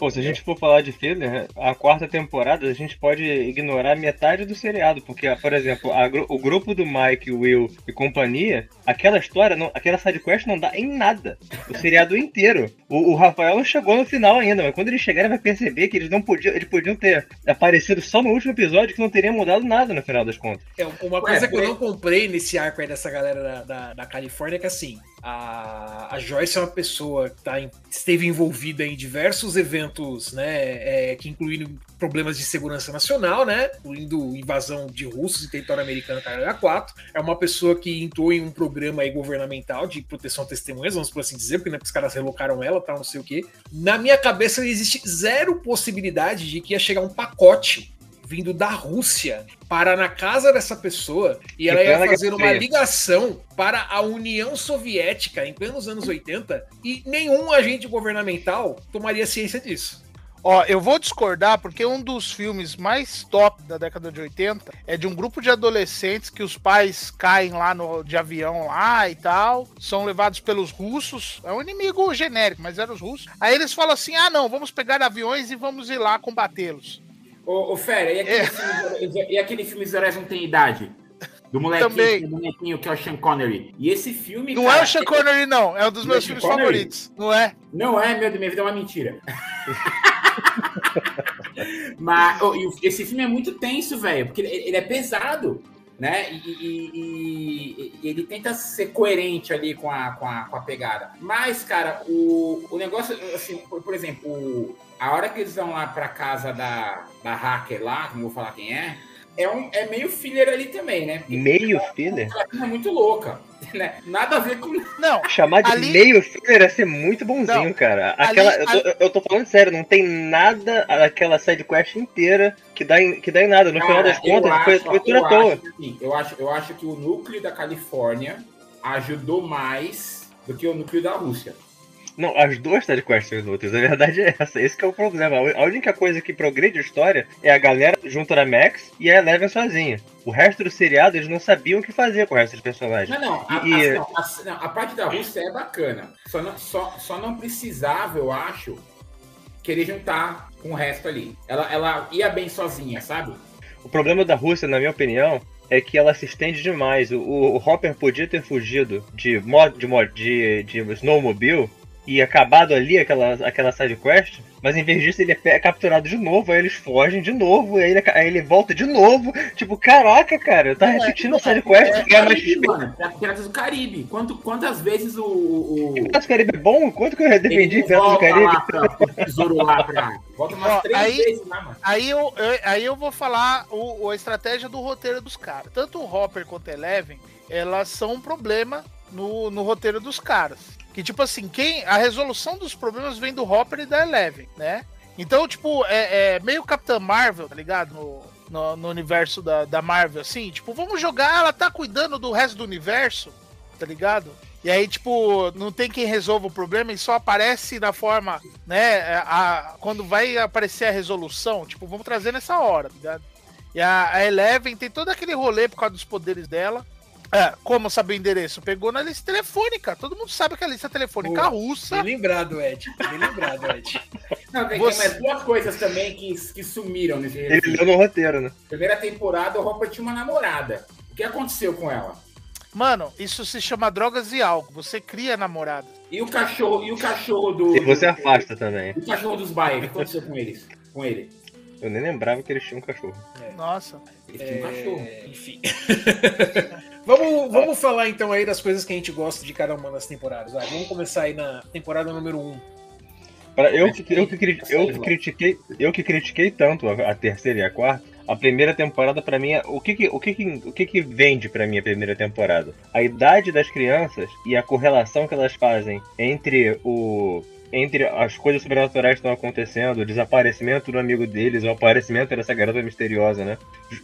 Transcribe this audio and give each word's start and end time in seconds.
Pô, 0.00 0.10
se 0.10 0.18
a 0.18 0.22
gente 0.22 0.40
for 0.40 0.58
falar 0.58 0.80
de 0.80 0.92
filler, 0.92 1.46
a 1.54 1.74
quarta 1.74 2.08
temporada 2.08 2.66
a 2.66 2.72
gente 2.72 2.96
pode 2.96 3.22
ignorar 3.22 3.94
metade 3.94 4.46
do 4.46 4.54
seriado, 4.54 5.02
porque, 5.02 5.28
por 5.36 5.52
exemplo, 5.52 5.92
a 5.92 6.10
o 6.26 6.38
grupo 6.38 6.74
do 6.74 6.86
Mike, 6.86 7.30
Will 7.30 7.70
e 7.86 7.92
companhia, 7.92 8.66
aquela 8.86 9.18
história, 9.18 9.54
não, 9.54 9.70
aquela 9.74 9.98
sidequest 9.98 10.46
não 10.46 10.58
dá 10.58 10.72
em 10.74 10.86
nada. 10.86 11.36
O 11.68 11.76
seriado 11.76 12.16
inteiro. 12.16 12.72
O, 12.88 13.12
o 13.12 13.14
Rafael 13.14 13.56
não 13.56 13.64
chegou 13.64 13.94
no 13.94 14.06
final 14.06 14.38
ainda, 14.38 14.62
mas 14.62 14.74
quando 14.74 14.88
ele 14.88 14.96
chegar 14.96 15.20
ele 15.20 15.28
vai 15.28 15.38
perceber 15.38 15.88
que 15.88 15.98
eles 15.98 16.08
não 16.08 16.22
podiam, 16.22 16.54
eles 16.54 16.66
podiam 16.66 16.96
ter 16.96 17.28
aparecido 17.46 18.00
só 18.00 18.22
no 18.22 18.30
último 18.30 18.54
episódio 18.54 18.94
que 18.94 19.02
não 19.02 19.10
teria 19.10 19.30
mudado 19.30 19.62
nada 19.66 19.92
no 19.92 20.02
final 20.02 20.24
das 20.24 20.38
contas. 20.38 20.62
É, 20.78 20.86
uma 21.02 21.20
coisa 21.20 21.46
que 21.46 21.54
eu 21.54 21.62
não 21.62 21.76
comprei 21.76 22.26
nesse 22.26 22.56
arco 22.56 22.80
aí 22.80 22.86
dessa 22.86 23.10
galera 23.10 23.42
da, 23.42 23.62
da, 23.64 23.92
da 23.92 24.06
Califórnia 24.06 24.56
é 24.56 24.60
que 24.60 24.66
assim, 24.66 24.98
a, 25.22 26.14
a 26.14 26.18
Joyce 26.18 26.56
é 26.56 26.60
uma 26.60 26.66
pessoa 26.66 27.30
que 27.30 27.42
tá 27.42 27.60
esteve 27.90 28.26
envolvida 28.26 28.84
em 28.84 28.96
diversos 28.96 29.56
eventos, 29.56 30.32
né, 30.32 31.10
é, 31.12 31.16
que 31.16 31.28
incluíram 31.28 31.70
problemas 31.98 32.38
de 32.38 32.44
segurança 32.44 32.90
nacional, 32.90 33.44
né, 33.44 33.70
incluindo 33.78 34.34
invasão 34.34 34.86
de 34.86 35.04
russos 35.04 35.44
em 35.44 35.48
território 35.48 35.82
americano, 35.82 36.22
caralho, 36.22 36.58
4. 36.58 36.94
É 37.12 37.20
uma 37.20 37.36
pessoa 37.36 37.76
que 37.76 38.02
entrou 38.02 38.32
em 38.32 38.40
um 38.40 38.50
programa 38.50 39.02
aí 39.02 39.10
governamental 39.10 39.86
de 39.86 40.00
proteção 40.02 40.44
a 40.44 40.46
testemunhas, 40.46 40.94
vamos 40.94 41.10
por 41.10 41.20
assim 41.20 41.36
dizer, 41.36 41.58
porque, 41.58 41.70
né, 41.70 41.78
os 41.82 41.90
caras 41.90 42.14
relocaram 42.14 42.62
ela, 42.62 42.80
tal, 42.80 42.96
não 42.96 43.04
sei 43.04 43.20
o 43.20 43.24
quê. 43.24 43.44
Na 43.70 43.98
minha 43.98 44.16
cabeça 44.16 44.64
existe 44.66 45.02
zero 45.06 45.60
possibilidade 45.60 46.50
de 46.50 46.60
que 46.60 46.72
ia 46.72 46.78
chegar 46.78 47.02
um 47.02 47.08
pacote 47.08 47.92
vindo 48.30 48.54
da 48.54 48.68
Rússia 48.68 49.44
para 49.68 49.96
na 49.96 50.08
casa 50.08 50.52
dessa 50.52 50.76
pessoa 50.76 51.40
e 51.58 51.68
ela 51.68 51.82
ia 51.82 51.98
fazer 51.98 52.30
Guerra 52.30 52.36
uma 52.36 52.52
ligação 52.52 53.40
para 53.56 53.88
a 53.90 54.00
União 54.00 54.54
Soviética 54.54 55.44
em 55.44 55.52
plenos 55.52 55.88
anos 55.88 56.06
80 56.06 56.64
e 56.84 57.02
nenhum 57.04 57.50
agente 57.50 57.88
governamental 57.88 58.78
tomaria 58.92 59.26
ciência 59.26 59.58
disso. 59.58 60.08
Ó, 60.44 60.62
eu 60.64 60.80
vou 60.80 60.98
discordar 61.00 61.58
porque 61.58 61.84
um 61.84 62.00
dos 62.00 62.30
filmes 62.30 62.76
mais 62.76 63.24
top 63.24 63.62
da 63.64 63.76
década 63.76 64.12
de 64.12 64.20
80 64.20 64.72
é 64.86 64.96
de 64.96 65.08
um 65.08 65.14
grupo 65.14 65.42
de 65.42 65.50
adolescentes 65.50 66.30
que 66.30 66.44
os 66.44 66.56
pais 66.56 67.10
caem 67.10 67.50
lá 67.50 67.74
no, 67.74 68.04
de 68.04 68.16
avião 68.16 68.68
lá 68.68 69.10
e 69.10 69.16
tal, 69.16 69.66
são 69.78 70.04
levados 70.04 70.38
pelos 70.38 70.70
russos, 70.70 71.40
é 71.42 71.52
um 71.52 71.60
inimigo 71.60 72.14
genérico, 72.14 72.62
mas 72.62 72.78
eram 72.78 72.94
os 72.94 73.00
russos. 73.00 73.26
Aí 73.40 73.54
eles 73.54 73.74
falam 73.74 73.92
assim: 73.92 74.14
ah, 74.14 74.30
não, 74.30 74.48
vamos 74.48 74.70
pegar 74.70 75.02
aviões 75.02 75.50
e 75.50 75.56
vamos 75.56 75.90
ir 75.90 75.98
lá 75.98 76.18
combatê-los. 76.18 77.02
Ô, 77.50 77.72
ô 77.72 77.76
Fera, 77.76 78.12
e 78.12 78.20
aquele, 78.20 78.36
É. 78.38 78.46
filme, 78.46 79.26
e 79.32 79.36
aquele 79.38 79.64
filme 79.64 79.84
Heróis 79.84 80.14
Não 80.14 80.22
Tem 80.24 80.44
Idade? 80.44 80.92
Do 81.50 81.60
molequinho, 81.60 81.90
Também. 81.90 82.20
do 82.20 82.28
bonequinho 82.28 82.78
que 82.78 82.88
é 82.88 82.92
o 82.92 82.96
Sean 82.96 83.16
Connery. 83.16 83.74
E 83.76 83.90
esse 83.90 84.12
filme, 84.14 84.54
Não 84.54 84.66
cara, 84.66 84.78
é 84.78 84.82
o 84.84 84.86
Sean 84.86 85.02
Connery, 85.02 85.46
não, 85.46 85.76
é 85.76 85.88
um 85.88 85.90
dos 85.90 86.04
é 86.04 86.08
meus 86.08 86.24
filmes 86.24 86.44
Connery? 86.44 86.60
favoritos, 86.60 87.12
não 87.18 87.32
é? 87.32 87.56
Não 87.72 88.00
é, 88.00 88.10
meu 88.12 88.20
Deus, 88.28 88.38
minha 88.38 88.50
vida 88.50 88.62
é 88.62 88.64
uma 88.64 88.70
mentira. 88.72 89.18
Mas 91.98 92.40
ô, 92.40 92.54
e 92.54 92.66
o- 92.68 92.74
esse 92.84 93.04
filme 93.04 93.24
é 93.24 93.26
muito 93.26 93.54
tenso, 93.54 93.98
velho, 93.98 94.26
porque 94.26 94.42
ele, 94.42 94.76
é 94.76 94.80
pesado. 94.80 95.60
né? 95.98 96.32
E, 96.32 96.36
e- 96.48 96.90
e- 96.94 97.92
e 98.02 98.08
ele 98.08 98.22
tenta 98.22 98.54
ser 98.54 98.86
coerente 98.86 99.52
ali 99.52 99.74
com 99.74 99.90
a, 99.90 100.12
com 100.12 100.26
a, 100.26 100.44
com 100.44 100.56
a 100.56 100.60
pegada. 100.62 101.10
Mas, 101.20 101.62
cara, 101.62 102.00
o, 102.08 102.64
o 102.70 102.78
negócio, 102.78 103.14
assim, 103.34 103.58
por, 103.58 103.82
por 103.82 103.92
exemplo, 103.92 104.30
o- 104.32 104.74
a 105.00 105.12
hora 105.14 105.28
que 105.30 105.40
eles 105.40 105.54
vão 105.54 105.70
lá 105.70 105.86
pra 105.86 106.08
casa 106.08 106.52
da, 106.52 107.04
da 107.24 107.34
hacker 107.34 107.82
lá, 107.82 108.08
que 108.08 108.14
não 108.16 108.24
vou 108.24 108.30
falar 108.30 108.52
quem 108.52 108.72
é, 108.76 108.98
é, 109.36 109.48
um, 109.48 109.70
é 109.72 109.86
meio 109.86 110.08
filler 110.10 110.48
ali 110.48 110.66
também, 110.66 111.06
né? 111.06 111.20
Porque 111.20 111.36
Meio 111.36 111.80
filler? 111.94 112.28
ela 112.30 112.46
é 112.64 112.66
muito 112.66 112.90
louca, 112.90 113.40
né? 113.72 113.94
Nada 114.04 114.36
a 114.36 114.40
ver 114.40 114.58
com 114.58 114.68
Não, 114.98 115.22
Chamar 115.28 115.62
de 115.62 115.72
Ali- 115.72 115.90
meio 115.90 116.20
filler 116.20 116.60
é 116.62 116.68
ser 116.68 116.84
muito 116.84 117.24
bonzinho, 117.24 117.64
Não, 117.64 117.72
cara. 117.72 118.14
ali- 118.18 118.30
Aquela, 118.30 118.54
eu, 118.56 118.66
tô, 118.66 119.04
eu 119.04 119.10
tô 119.10 119.20
falando 119.22 119.46
sério, 119.46 119.72
não 119.72 119.84
tem 119.84 120.02
nada 120.02 120.84
daquela 120.84 121.38
sidequest 121.38 121.96
inteira 121.96 122.54
que 122.74 122.84
dá 122.84 123.00
em, 123.00 123.20
que 123.20 123.30
dá 123.30 123.42
em 123.42 123.46
nada. 123.48 123.72
No 123.72 123.80
final 123.80 123.96
Cara, 123.98 124.08
das 124.08 124.18
contas, 124.18 124.52
eu 124.52 124.60
foi, 124.64 124.74
acho- 124.74 124.84
foi 124.84 125.00
tudo 125.00 125.16
eu 125.16 125.24
à 125.24 125.28
toa. 125.28 125.52
acho 125.54 125.62
que, 125.62 125.68
assim, 125.68 125.98
eu, 126.00 126.14
acho, 126.14 126.34
eu 126.38 126.50
acho 126.50 126.74
que 126.74 126.84
o 126.86 126.94
núcleo 126.96 127.40
da 127.40 127.52
Califórnia 127.52 128.44
ajudou 128.82 129.40
mais 129.42 130.28
do 130.46 130.54
que 130.54 130.66
o 130.66 130.74
núcleo 130.74 131.02
da 131.02 131.12
Rússia. 131.12 131.54
Não, 132.16 132.36
as 132.36 132.58
duas 132.58 132.84
sidequests 132.84 133.28
são 133.30 133.38
inúteis. 133.38 133.74
A 133.74 133.80
verdade 133.80 134.20
é 134.20 134.34
essa. 134.38 134.60
Esse 134.60 134.76
que 134.76 134.84
é 134.84 134.88
o 134.88 134.92
problema. 134.92 135.36
A 135.36 135.62
única 135.64 135.92
coisa 135.92 136.20
que 136.20 136.32
progride 136.32 136.78
a 136.78 136.82
história 136.82 137.26
é 137.42 137.50
a 137.50 137.58
galera 137.58 137.98
junto 138.04 138.34
na 138.34 138.44
Max 138.44 138.92
e 139.00 139.10
a 139.10 139.16
Eleven 139.18 139.48
sozinha. 139.48 140.00
O 140.24 140.30
resto 140.30 140.62
do 140.64 140.70
seriado, 140.70 141.16
eles 141.16 141.28
não 141.28 141.40
sabiam 141.40 141.80
o 141.80 141.82
que 141.82 141.92
fazer 141.92 142.26
com 142.26 142.34
o 142.34 142.38
resto 142.38 142.52
dos 142.54 142.62
personagens. 142.62 143.08
Não, 143.18 143.20
não, 143.20 143.46
a, 143.48 143.66
E- 143.66 143.90
a- 143.90 143.94
não, 143.94 144.02
a- 144.02 144.44
não, 144.44 144.52
a 144.54 144.68
parte 144.68 144.94
da 144.94 145.06
Rússia 145.06 145.40
é 145.40 145.50
bacana. 145.52 146.12
Só 146.26 146.42
não, 146.42 146.58
só, 146.58 146.90
só 146.98 147.18
não 147.18 147.36
precisava, 147.36 148.18
eu 148.18 148.30
acho, 148.30 148.78
querer 149.62 149.86
juntar 149.86 150.48
com 150.62 150.70
o 150.72 150.74
resto 150.74 151.08
ali. 151.08 151.36
Ela, 151.48 151.72
ela 151.72 152.08
ia 152.12 152.28
bem 152.28 152.48
sozinha, 152.48 153.00
sabe? 153.00 153.32
O 153.82 153.88
problema 153.88 154.24
da 154.24 154.34
Rússia, 154.34 154.68
na 154.68 154.78
minha 154.78 154.90
opinião, 154.90 155.40
é 155.70 155.80
que 155.80 155.96
ela 155.96 156.12
se 156.12 156.24
estende 156.26 156.62
demais. 156.62 157.10
O, 157.12 157.18
o 157.20 157.56
Hopper 157.56 157.94
podia 157.94 158.26
ter 158.26 158.42
fugido 158.42 159.02
de 159.14 159.40
mod, 159.40 159.78
de, 159.78 159.86
mod, 159.86 160.12
de, 160.12 160.62
de 160.64 160.80
snowmobile 160.94 161.70
e 162.10 162.20
acabado 162.20 162.74
ali 162.74 162.98
aquela, 162.98 163.34
aquela 163.34 163.70
side 163.70 163.94
quest, 163.94 164.40
mas 164.62 164.76
em 164.76 164.82
vez 164.82 165.00
disso 165.02 165.22
ele 165.22 165.30
é 165.32 165.34
pe- 165.36 165.58
capturado 165.60 166.08
de 166.08 166.16
novo, 166.18 166.50
aí 166.50 166.58
eles 166.58 166.72
fogem 166.74 167.22
de 167.22 167.32
novo, 167.32 167.76
aí 167.76 167.92
ele, 167.92 168.02
aí 168.12 168.26
ele 168.26 168.42
volta 168.42 168.74
de 168.74 168.84
novo. 168.84 169.32
Tipo, 169.54 169.76
caraca, 169.76 170.36
cara, 170.38 170.74
tá 170.74 170.86
repetindo 170.86 171.36
a 171.36 171.38
side 171.38 171.62
quest, 171.62 171.92
É, 171.94 172.02
ganha 172.04 172.24
mais 172.24 172.38
Caribe, 172.40 172.66
mano. 172.66 172.92
Pira- 172.96 173.10
Piratas 173.10 173.44
do 173.44 173.50
Caribe. 173.50 174.04
Quanto, 174.10 174.36
quantas 174.38 174.80
vezes 174.80 175.16
o. 175.16 175.24
o, 175.24 175.90
o 175.90 175.94
Piratas 175.94 176.24
do 176.24 176.28
Caribe 176.28 176.50
é 176.56 176.58
bom? 176.58 176.90
Quanto 176.90 177.16
que 177.16 177.22
eu 177.22 177.30
defendi 177.40 177.82
Piratas 177.84 178.10
do 178.12 178.18
Caribe? 178.18 178.44
lá 178.44 178.60
pra, 178.60 178.88
tesouro 179.24 179.54
lá 179.54 179.84
pra. 179.84 180.18
Volta 180.36 180.56
umas 180.56 180.72
Ó, 180.72 180.80
três 180.80 180.98
aí- 180.98 181.16
vezes 181.16 181.46
lá, 181.46 181.62
mano. 181.62 181.76
Aí 181.82 182.10
eu, 182.10 182.18
eu- 182.36 182.58
aí 182.64 182.84
eu 182.84 182.96
vou 182.96 183.12
falar 183.12 183.66
o, 183.70 184.06
o- 184.06 184.10
a 184.10 184.16
estratégia 184.16 184.68
do 184.68 184.80
roteiro 184.80 185.20
dos 185.20 185.36
caras. 185.36 185.72
Tanto 185.72 185.98
o 186.00 186.12
Hopper 186.12 186.44
quanto 186.44 186.68
a 186.70 186.72
Eleven, 186.74 187.18
elas 187.48 187.88
são 187.88 188.14
um 188.14 188.20
problema 188.20 188.84
no, 189.12 189.50
no 189.50 189.62
roteiro 189.62 190.00
dos 190.00 190.18
caras. 190.20 190.58
Que, 190.92 191.02
tipo 191.02 191.22
assim, 191.22 191.48
quem 191.48 191.84
a 191.84 191.96
resolução 191.96 192.58
dos 192.58 192.74
problemas 192.74 193.18
vem 193.18 193.32
do 193.32 193.50
Hopper 193.50 193.80
e 193.80 193.86
da 193.86 194.02
Eleven, 194.02 194.48
né? 194.56 194.84
Então, 195.16 195.46
tipo, 195.46 195.84
é, 195.86 196.36
é 196.36 196.40
meio 196.40 196.64
Capitã 196.64 196.98
Marvel, 196.98 197.48
tá 197.48 197.54
ligado? 197.54 197.94
No, 197.94 198.22
no, 198.50 198.76
no 198.76 198.88
universo 198.88 199.40
da, 199.40 199.64
da 199.64 199.80
Marvel, 199.80 200.20
assim. 200.20 200.50
Tipo, 200.50 200.74
vamos 200.74 201.00
jogar, 201.00 201.40
ela 201.40 201.52
tá 201.52 201.70
cuidando 201.70 202.18
do 202.18 202.32
resto 202.32 202.56
do 202.56 202.64
universo, 202.64 203.32
tá 203.78 203.86
ligado? 203.86 204.30
E 204.62 204.70
aí, 204.70 204.86
tipo, 204.86 205.50
não 205.52 205.72
tem 205.72 205.90
quem 205.90 206.04
resolva 206.04 206.48
o 206.48 206.50
problema 206.50 206.92
e 206.92 206.98
só 206.98 207.14
aparece 207.14 207.80
na 207.80 207.92
forma, 207.92 208.42
né? 208.66 209.16
A, 209.24 209.74
quando 209.80 210.04
vai 210.04 210.36
aparecer 210.36 210.86
a 210.86 210.90
resolução, 210.90 211.64
tipo, 211.64 211.86
vamos 211.86 212.04
trazer 212.04 212.32
nessa 212.32 212.58
hora, 212.58 212.88
tá 212.90 212.94
ligado? 212.94 213.22
E 213.74 213.80
a, 213.80 214.10
a 214.12 214.24
Eleven 214.24 214.76
tem 214.76 214.90
todo 214.90 215.08
aquele 215.08 215.34
rolê 215.34 215.68
por 215.68 215.76
causa 215.76 215.94
dos 215.94 216.04
poderes 216.04 216.46
dela. 216.46 216.84
É, 217.32 217.54
como 217.62 217.88
saber 217.88 218.14
o 218.14 218.16
endereço? 218.16 218.60
Pegou 218.60 218.90
na 218.90 219.02
lista 219.02 219.24
telefônica. 219.24 219.94
Todo 219.94 220.16
mundo 220.16 220.28
sabe 220.30 220.56
que 220.56 220.64
a 220.64 220.66
lista 220.66 220.88
telefônica 220.88 221.34
Boa. 221.42 221.48
russa. 221.48 222.02
Bem 222.02 222.16
lembrado, 222.16 222.60
Ed. 222.60 222.92
Bem 222.98 223.18
lembrado, 223.18 223.70
Ed. 223.70 224.00
Não, 224.52 224.68
tem, 224.68 224.78
Você- 224.80 225.08
mais 225.08 225.18
duas 225.20 225.42
coisas 225.44 225.76
também 225.76 226.14
que, 226.16 226.34
que 226.52 226.64
sumiram 226.64 227.20
nesse 227.20 227.38
Ele 227.38 227.76
leu 227.76 227.86
no 227.86 227.96
roteiro, 227.96 228.40
né? 228.40 228.50
Primeira 228.68 228.96
temporada, 228.96 229.60
o 229.60 229.66
Hopper 229.66 229.88
tinha 229.90 230.02
uma 230.02 230.12
namorada. 230.12 230.84
O 231.12 231.14
que 231.14 231.22
aconteceu 231.22 231.72
com 231.72 231.88
ela? 231.88 232.16
Mano, 232.74 233.12
isso 233.18 233.44
se 233.46 233.60
chama 233.60 233.90
drogas 233.90 234.32
e 234.32 234.42
álcool. 234.42 234.72
Você 234.74 235.00
cria 235.00 235.36
namorada. 235.36 235.86
E 236.10 236.20
o 236.22 236.26
cachorro, 236.26 236.82
e 236.84 236.90
o 236.90 236.96
cachorro 236.98 237.52
do. 237.52 237.76
E 237.76 237.80
você 237.80 238.06
do- 238.06 238.10
afasta 238.12 238.56
também. 238.56 238.92
E 238.96 239.00
o 239.00 239.06
cachorro 239.06 239.36
dos 239.36 239.50
Bayer, 239.52 239.78
o 239.78 239.80
que 239.82 239.86
aconteceu 239.86 240.22
com 240.22 240.36
eles? 240.36 240.66
Com 240.92 241.04
ele? 241.04 241.30
Eu 241.80 241.88
nem 241.90 242.02
lembrava 242.02 242.42
que 242.42 242.52
eles 242.52 242.62
tinham 242.64 242.78
um 242.78 242.82
cachorro. 242.82 243.14
Nossa. 243.56 244.00
Eles 244.28 244.40
tinham 244.42 244.58
um 244.58 244.62
cachorro. 244.62 245.06
É, 245.06 245.26
enfim. 245.26 245.60
vamos, 247.16 247.52
vamos 247.52 247.78
falar 247.80 248.08
então 248.08 248.32
aí 248.32 248.44
das 248.44 248.60
coisas 248.60 248.84
que 248.84 248.92
a 248.92 248.96
gente 248.96 249.12
gosta 249.12 249.44
de 249.44 249.52
cada 249.52 249.74
uma 249.74 249.90
das 249.90 250.06
temporadas. 250.06 250.52
Vai, 250.52 250.66
vamos 250.66 250.86
começar 250.88 251.22
aí 251.22 251.34
na 251.34 251.62
temporada 251.72 252.12
número 252.12 252.38
1. 252.38 252.60
Pra- 253.54 253.70
Eu, 253.70 253.92
que- 253.92 254.00
eu, 254.02 254.26
que, 254.26 254.40
eu 254.70 254.86
que 254.92 254.98
critiquei, 255.00 255.58
eu 255.78 255.92
que 255.92 256.02
critiquei 256.02 256.50
tanto 256.50 256.88
a, 256.88 257.10
a 257.10 257.14
terceira 257.14 257.58
e 257.58 257.62
a 257.62 257.70
quarta. 257.70 258.04
A 258.28 258.36
primeira 258.36 258.72
temporada 258.72 259.20
pra 259.20 259.40
mim 259.40 259.52
é 259.52 259.62
o 259.66 259.80
que 259.80 259.92
que, 259.94 260.08
o 260.08 260.20
que 260.20 260.32
que, 260.34 260.62
o 260.64 260.72
que 260.72 260.86
que 260.86 261.00
vende 261.00 261.48
pra 261.48 261.66
mim 261.66 261.78
a 261.78 261.82
primeira 261.82 262.14
temporada? 262.14 262.72
A 262.94 263.02
idade 263.02 263.50
das 263.50 263.68
crianças 263.68 264.30
e 264.46 264.56
a 264.56 264.62
correlação 264.62 265.26
que 265.26 265.34
elas 265.34 265.52
fazem 265.54 266.00
entre 266.16 266.78
o 266.84 267.42
entre 267.72 268.04
as 268.04 268.36
coisas 268.36 268.62
sobrenaturais 268.62 269.14
que 269.14 269.18
estão 269.20 269.32
acontecendo, 269.32 270.00
o 270.00 270.06
desaparecimento 270.06 270.90
do 270.90 270.98
amigo 270.98 271.26
deles, 271.26 271.62
o 271.64 271.70
aparecimento 271.70 272.34
dessa 272.34 272.54
garota 272.54 272.82
misteriosa, 272.82 273.44
né? 273.44 273.58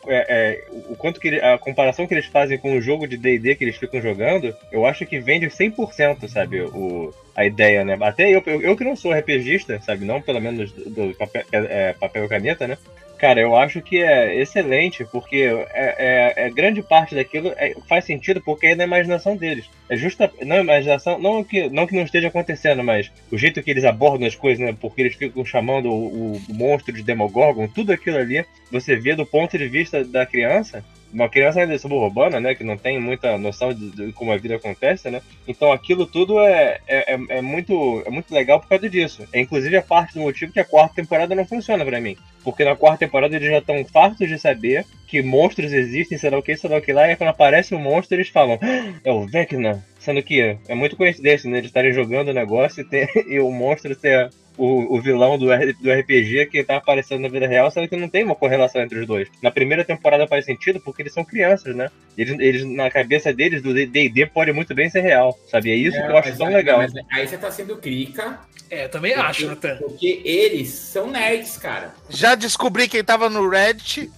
É, 0.06 0.26
é, 0.28 0.64
o 0.88 0.96
quanto 0.96 1.20
que 1.20 1.28
ele- 1.28 1.40
a 1.40 1.58
comparação 1.58 2.06
que 2.06 2.14
eles 2.14 2.26
fazem 2.26 2.58
com 2.58 2.76
o 2.76 2.80
jogo 2.80 3.06
de 3.06 3.16
D&D 3.16 3.56
que 3.56 3.64
eles 3.64 3.76
ficam 3.76 4.00
jogando, 4.00 4.54
eu 4.70 4.86
acho 4.86 5.04
que 5.04 5.18
vende 5.18 5.50
100%, 5.50 6.28
sabe? 6.28 6.60
O, 6.60 7.12
a 7.36 7.44
ideia, 7.44 7.84
né? 7.84 7.98
Até 8.00 8.30
eu, 8.34 8.42
eu, 8.46 8.62
eu 8.62 8.76
que 8.76 8.82
não 8.82 8.96
sou 8.96 9.12
RPGista, 9.12 9.78
sabe? 9.82 10.06
Não 10.06 10.22
pelo 10.22 10.40
menos 10.40 10.72
do, 10.72 11.08
do 11.08 11.14
papel, 11.14 11.42
é, 11.52 11.92
papel 11.92 12.24
e 12.24 12.28
caneta, 12.28 12.66
né? 12.66 12.78
Cara, 13.18 13.40
eu 13.40 13.56
acho 13.56 13.80
que 13.80 14.02
é 14.02 14.40
excelente, 14.40 15.04
porque 15.10 15.50
é, 15.72 16.34
é- 16.36 16.46
é 16.46 16.50
grande 16.50 16.82
parte 16.82 17.14
daquilo 17.14 17.52
é- 17.56 17.74
faz 17.88 18.04
sentido 18.04 18.42
porque 18.42 18.68
é 18.68 18.74
na 18.74 18.84
imaginação 18.84 19.36
deles. 19.36 19.66
É 19.88 19.96
justa. 19.96 20.30
Não, 20.42 20.60
imaginação, 20.60 21.18
não 21.18 21.42
que, 21.42 21.68
não 21.70 21.86
que 21.86 21.94
não 21.94 22.02
esteja 22.02 22.28
acontecendo, 22.28 22.82
mas 22.82 23.10
o 23.30 23.38
jeito 23.38 23.62
que 23.62 23.70
eles 23.70 23.84
abordam 23.84 24.26
as 24.26 24.34
coisas, 24.34 24.64
né? 24.64 24.76
Porque 24.78 25.00
eles 25.02 25.14
ficam 25.14 25.44
chamando 25.44 25.90
o, 25.90 26.36
o 26.36 26.54
monstro 26.54 26.94
de 26.94 27.02
Demogorgon, 27.02 27.68
tudo 27.68 27.92
aquilo 27.92 28.18
ali, 28.18 28.44
você 28.70 28.96
vê 28.96 29.14
do 29.14 29.24
ponto 29.24 29.56
de 29.56 29.68
vista 29.68 30.04
da 30.04 30.26
criança, 30.26 30.84
uma 31.12 31.28
criança 31.28 31.60
ainda 31.60 31.78
suburbana, 31.78 32.40
né? 32.40 32.54
Que 32.54 32.64
não 32.64 32.76
tem 32.76 33.00
muita 33.00 33.38
noção 33.38 33.72
de, 33.72 33.90
de 33.90 34.12
como 34.12 34.32
a 34.32 34.36
vida 34.36 34.56
acontece, 34.56 35.10
né? 35.10 35.22
Então 35.46 35.72
aquilo 35.72 36.06
tudo 36.06 36.40
é, 36.40 36.78
é, 36.86 37.14
é- 37.14 37.38
é 37.38 37.40
muito, 37.42 38.02
é 38.06 38.10
muito 38.10 38.32
legal 38.34 38.60
por 38.60 38.68
causa 38.68 38.88
disso. 38.88 39.26
É 39.32 39.40
inclusive 39.40 39.76
a 39.76 39.82
parte 39.82 40.14
do 40.14 40.20
motivo 40.20 40.52
que 40.52 40.60
a 40.60 40.64
quarta 40.64 40.94
temporada 40.96 41.34
não 41.34 41.46
funciona 41.46 41.84
pra 41.84 42.00
mim. 42.00 42.16
Porque 42.44 42.64
na 42.64 42.76
quarta 42.76 42.98
temporada 43.04 43.34
eles 43.34 43.48
já 43.50 43.58
estão 43.58 43.84
fartos 43.84 44.28
de 44.28 44.38
saber 44.38 44.84
que 45.08 45.22
monstros 45.22 45.72
existem, 45.72 46.18
sei 46.18 46.30
lá 46.30 46.38
o 46.38 46.42
que, 46.42 46.56
sei 46.56 46.70
lá 46.70 46.76
o 46.78 46.82
que 46.82 46.92
lá, 46.92 47.10
e 47.10 47.16
quando 47.16 47.30
aparece 47.30 47.74
um 47.74 47.78
monstro 47.80 48.16
eles 48.16 48.28
falam, 48.28 48.58
"Ah, 48.60 48.92
é 49.04 49.10
o 49.12 49.26
Vecna. 49.26 49.84
Sendo 49.98 50.22
que 50.22 50.56
é 50.68 50.74
muito 50.74 50.96
coincidência, 50.96 51.50
né? 51.50 51.58
Eles 51.58 51.68
estarem 51.70 51.92
jogando 51.92 52.28
o 52.28 52.34
negócio 52.34 52.80
e, 52.82 52.84
ter, 52.84 53.08
e 53.28 53.40
o 53.40 53.50
monstro 53.50 53.94
ser 53.94 54.30
o, 54.56 54.96
o 54.96 55.00
vilão 55.00 55.38
do, 55.38 55.52
R- 55.52 55.72
do 55.74 55.92
RPG 55.92 56.46
que 56.46 56.64
tá 56.64 56.76
aparecendo 56.76 57.20
na 57.22 57.28
vida 57.28 57.46
real, 57.46 57.70
sendo 57.70 57.88
que 57.88 57.96
não 57.96 58.08
tem 58.08 58.24
uma 58.24 58.34
correlação 58.34 58.82
entre 58.82 58.98
os 58.98 59.06
dois. 59.06 59.28
Na 59.42 59.50
primeira 59.50 59.84
temporada 59.84 60.26
faz 60.26 60.44
sentido 60.44 60.80
porque 60.80 61.02
eles 61.02 61.12
são 61.12 61.24
crianças, 61.24 61.74
né? 61.74 61.90
Eles, 62.16 62.38
eles 62.38 62.64
na 62.64 62.90
cabeça 62.90 63.32
deles, 63.32 63.62
do 63.62 63.74
D&D 63.74 64.26
pode 64.26 64.52
muito 64.52 64.74
bem 64.74 64.88
ser 64.88 65.00
real, 65.00 65.38
sabe? 65.50 65.70
É 65.70 65.74
isso 65.74 65.96
que 65.96 66.10
eu 66.10 66.16
acho 66.16 66.36
tão 66.36 66.48
legal. 66.48 66.78
mas 66.78 66.92
aí 67.12 67.26
você 67.28 67.36
tá 67.36 67.50
sendo 67.50 67.76
crica. 67.76 68.40
É, 68.68 68.84
eu 68.84 68.88
também 68.88 69.14
acho, 69.14 69.46
Natan. 69.46 69.76
Porque 69.76 70.20
eles 70.24 70.70
são 70.70 71.08
nerds, 71.10 71.56
cara. 71.56 71.94
Já 72.10 72.34
descobri 72.34 72.88
quem 72.88 73.04
tava 73.04 73.30
no 73.30 73.48
Reddit. 73.48 74.10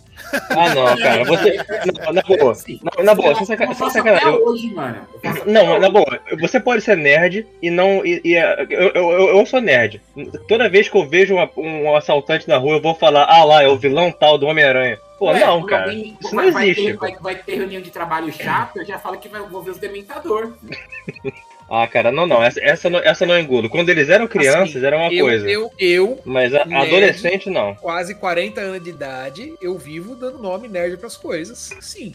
Ah, 0.50 0.74
não, 0.74 0.96
cara, 0.98 1.24
você. 1.24 1.56
Não, 2.04 2.12
na 2.12 2.22
boa, 2.22 2.56
na, 2.96 3.02
na 3.04 3.14
boa, 3.14 3.34
sem 3.34 3.46
saca- 3.46 3.68
Eu 4.22 4.44
hoje, 4.46 4.72
mano. 4.74 4.96
Não, 5.46 5.78
na 5.78 5.88
boa, 5.88 6.20
você 6.38 6.60
pode 6.60 6.82
ser 6.82 6.96
nerd 6.96 7.46
e 7.62 7.70
não. 7.70 8.04
E, 8.04 8.20
e, 8.24 8.34
é, 8.36 8.66
eu, 8.68 8.90
eu, 8.90 9.10
eu, 9.38 9.46
sou 9.46 9.60
nerd. 9.60 10.02
Toda 10.48 10.68
vez 10.68 10.88
que 10.88 10.96
eu 10.96 11.06
vejo 11.06 11.34
uma- 11.34 11.50
um 11.56 11.96
assaltante 11.96 12.48
na 12.48 12.56
rua, 12.56 12.76
eu 12.76 12.82
vou 12.82 12.94
falar, 12.94 13.24
ah 13.24 13.44
lá, 13.44 13.62
é 13.62 13.68
o 13.68 13.76
vilão 13.76 14.10
tal 14.12 14.36
do 14.36 14.46
Homem-Aranha. 14.46 14.98
Pô, 15.18 15.32
não, 15.32 15.66
cara. 15.66 15.84
alguém 15.86 16.16
Isso 16.20 16.34
não 16.34 16.44
vai, 16.44 16.52
vai 16.52 16.64
existe. 16.70 16.84
ter, 16.92 16.96
vai, 16.96 17.16
vai 17.16 17.34
ter 17.34 17.56
reunião 17.56 17.82
de 17.82 17.90
trabalho 17.90 18.32
chato, 18.32 18.76
eu 18.78 18.84
já 18.84 18.98
falo 18.98 19.18
que 19.18 19.28
vai 19.28 19.40
envolver 19.42 19.70
os 19.70 19.78
dementador. 19.78 20.52
Ah, 21.70 21.86
cara, 21.86 22.10
não, 22.10 22.26
não. 22.26 22.42
Essa, 22.42 22.60
essa, 22.60 22.88
não, 22.90 22.98
essa 23.00 23.26
não 23.26 23.38
engulo. 23.38 23.68
Quando 23.68 23.90
eles 23.90 24.08
eram 24.08 24.26
crianças, 24.26 24.76
Assim, 24.76 24.86
era 24.86 24.96
uma 24.96 25.12
eu, 25.12 25.24
coisa. 25.26 25.50
Eu, 25.50 25.70
eu, 25.78 26.20
Mas 26.24 26.54
a, 26.54 26.64
nerd- 26.64 26.86
adolescente, 26.88 27.50
não. 27.50 27.74
quase 27.74 28.14
40 28.14 28.60
anos 28.60 28.82
de 28.82 28.90
idade, 28.90 29.54
eu 29.60 29.76
vivo 29.76 30.14
dando 30.14 30.38
nome 30.38 30.66
nerd 30.68 30.96
pras 30.96 31.16
coisas. 31.16 31.58
Sim. 31.80 32.14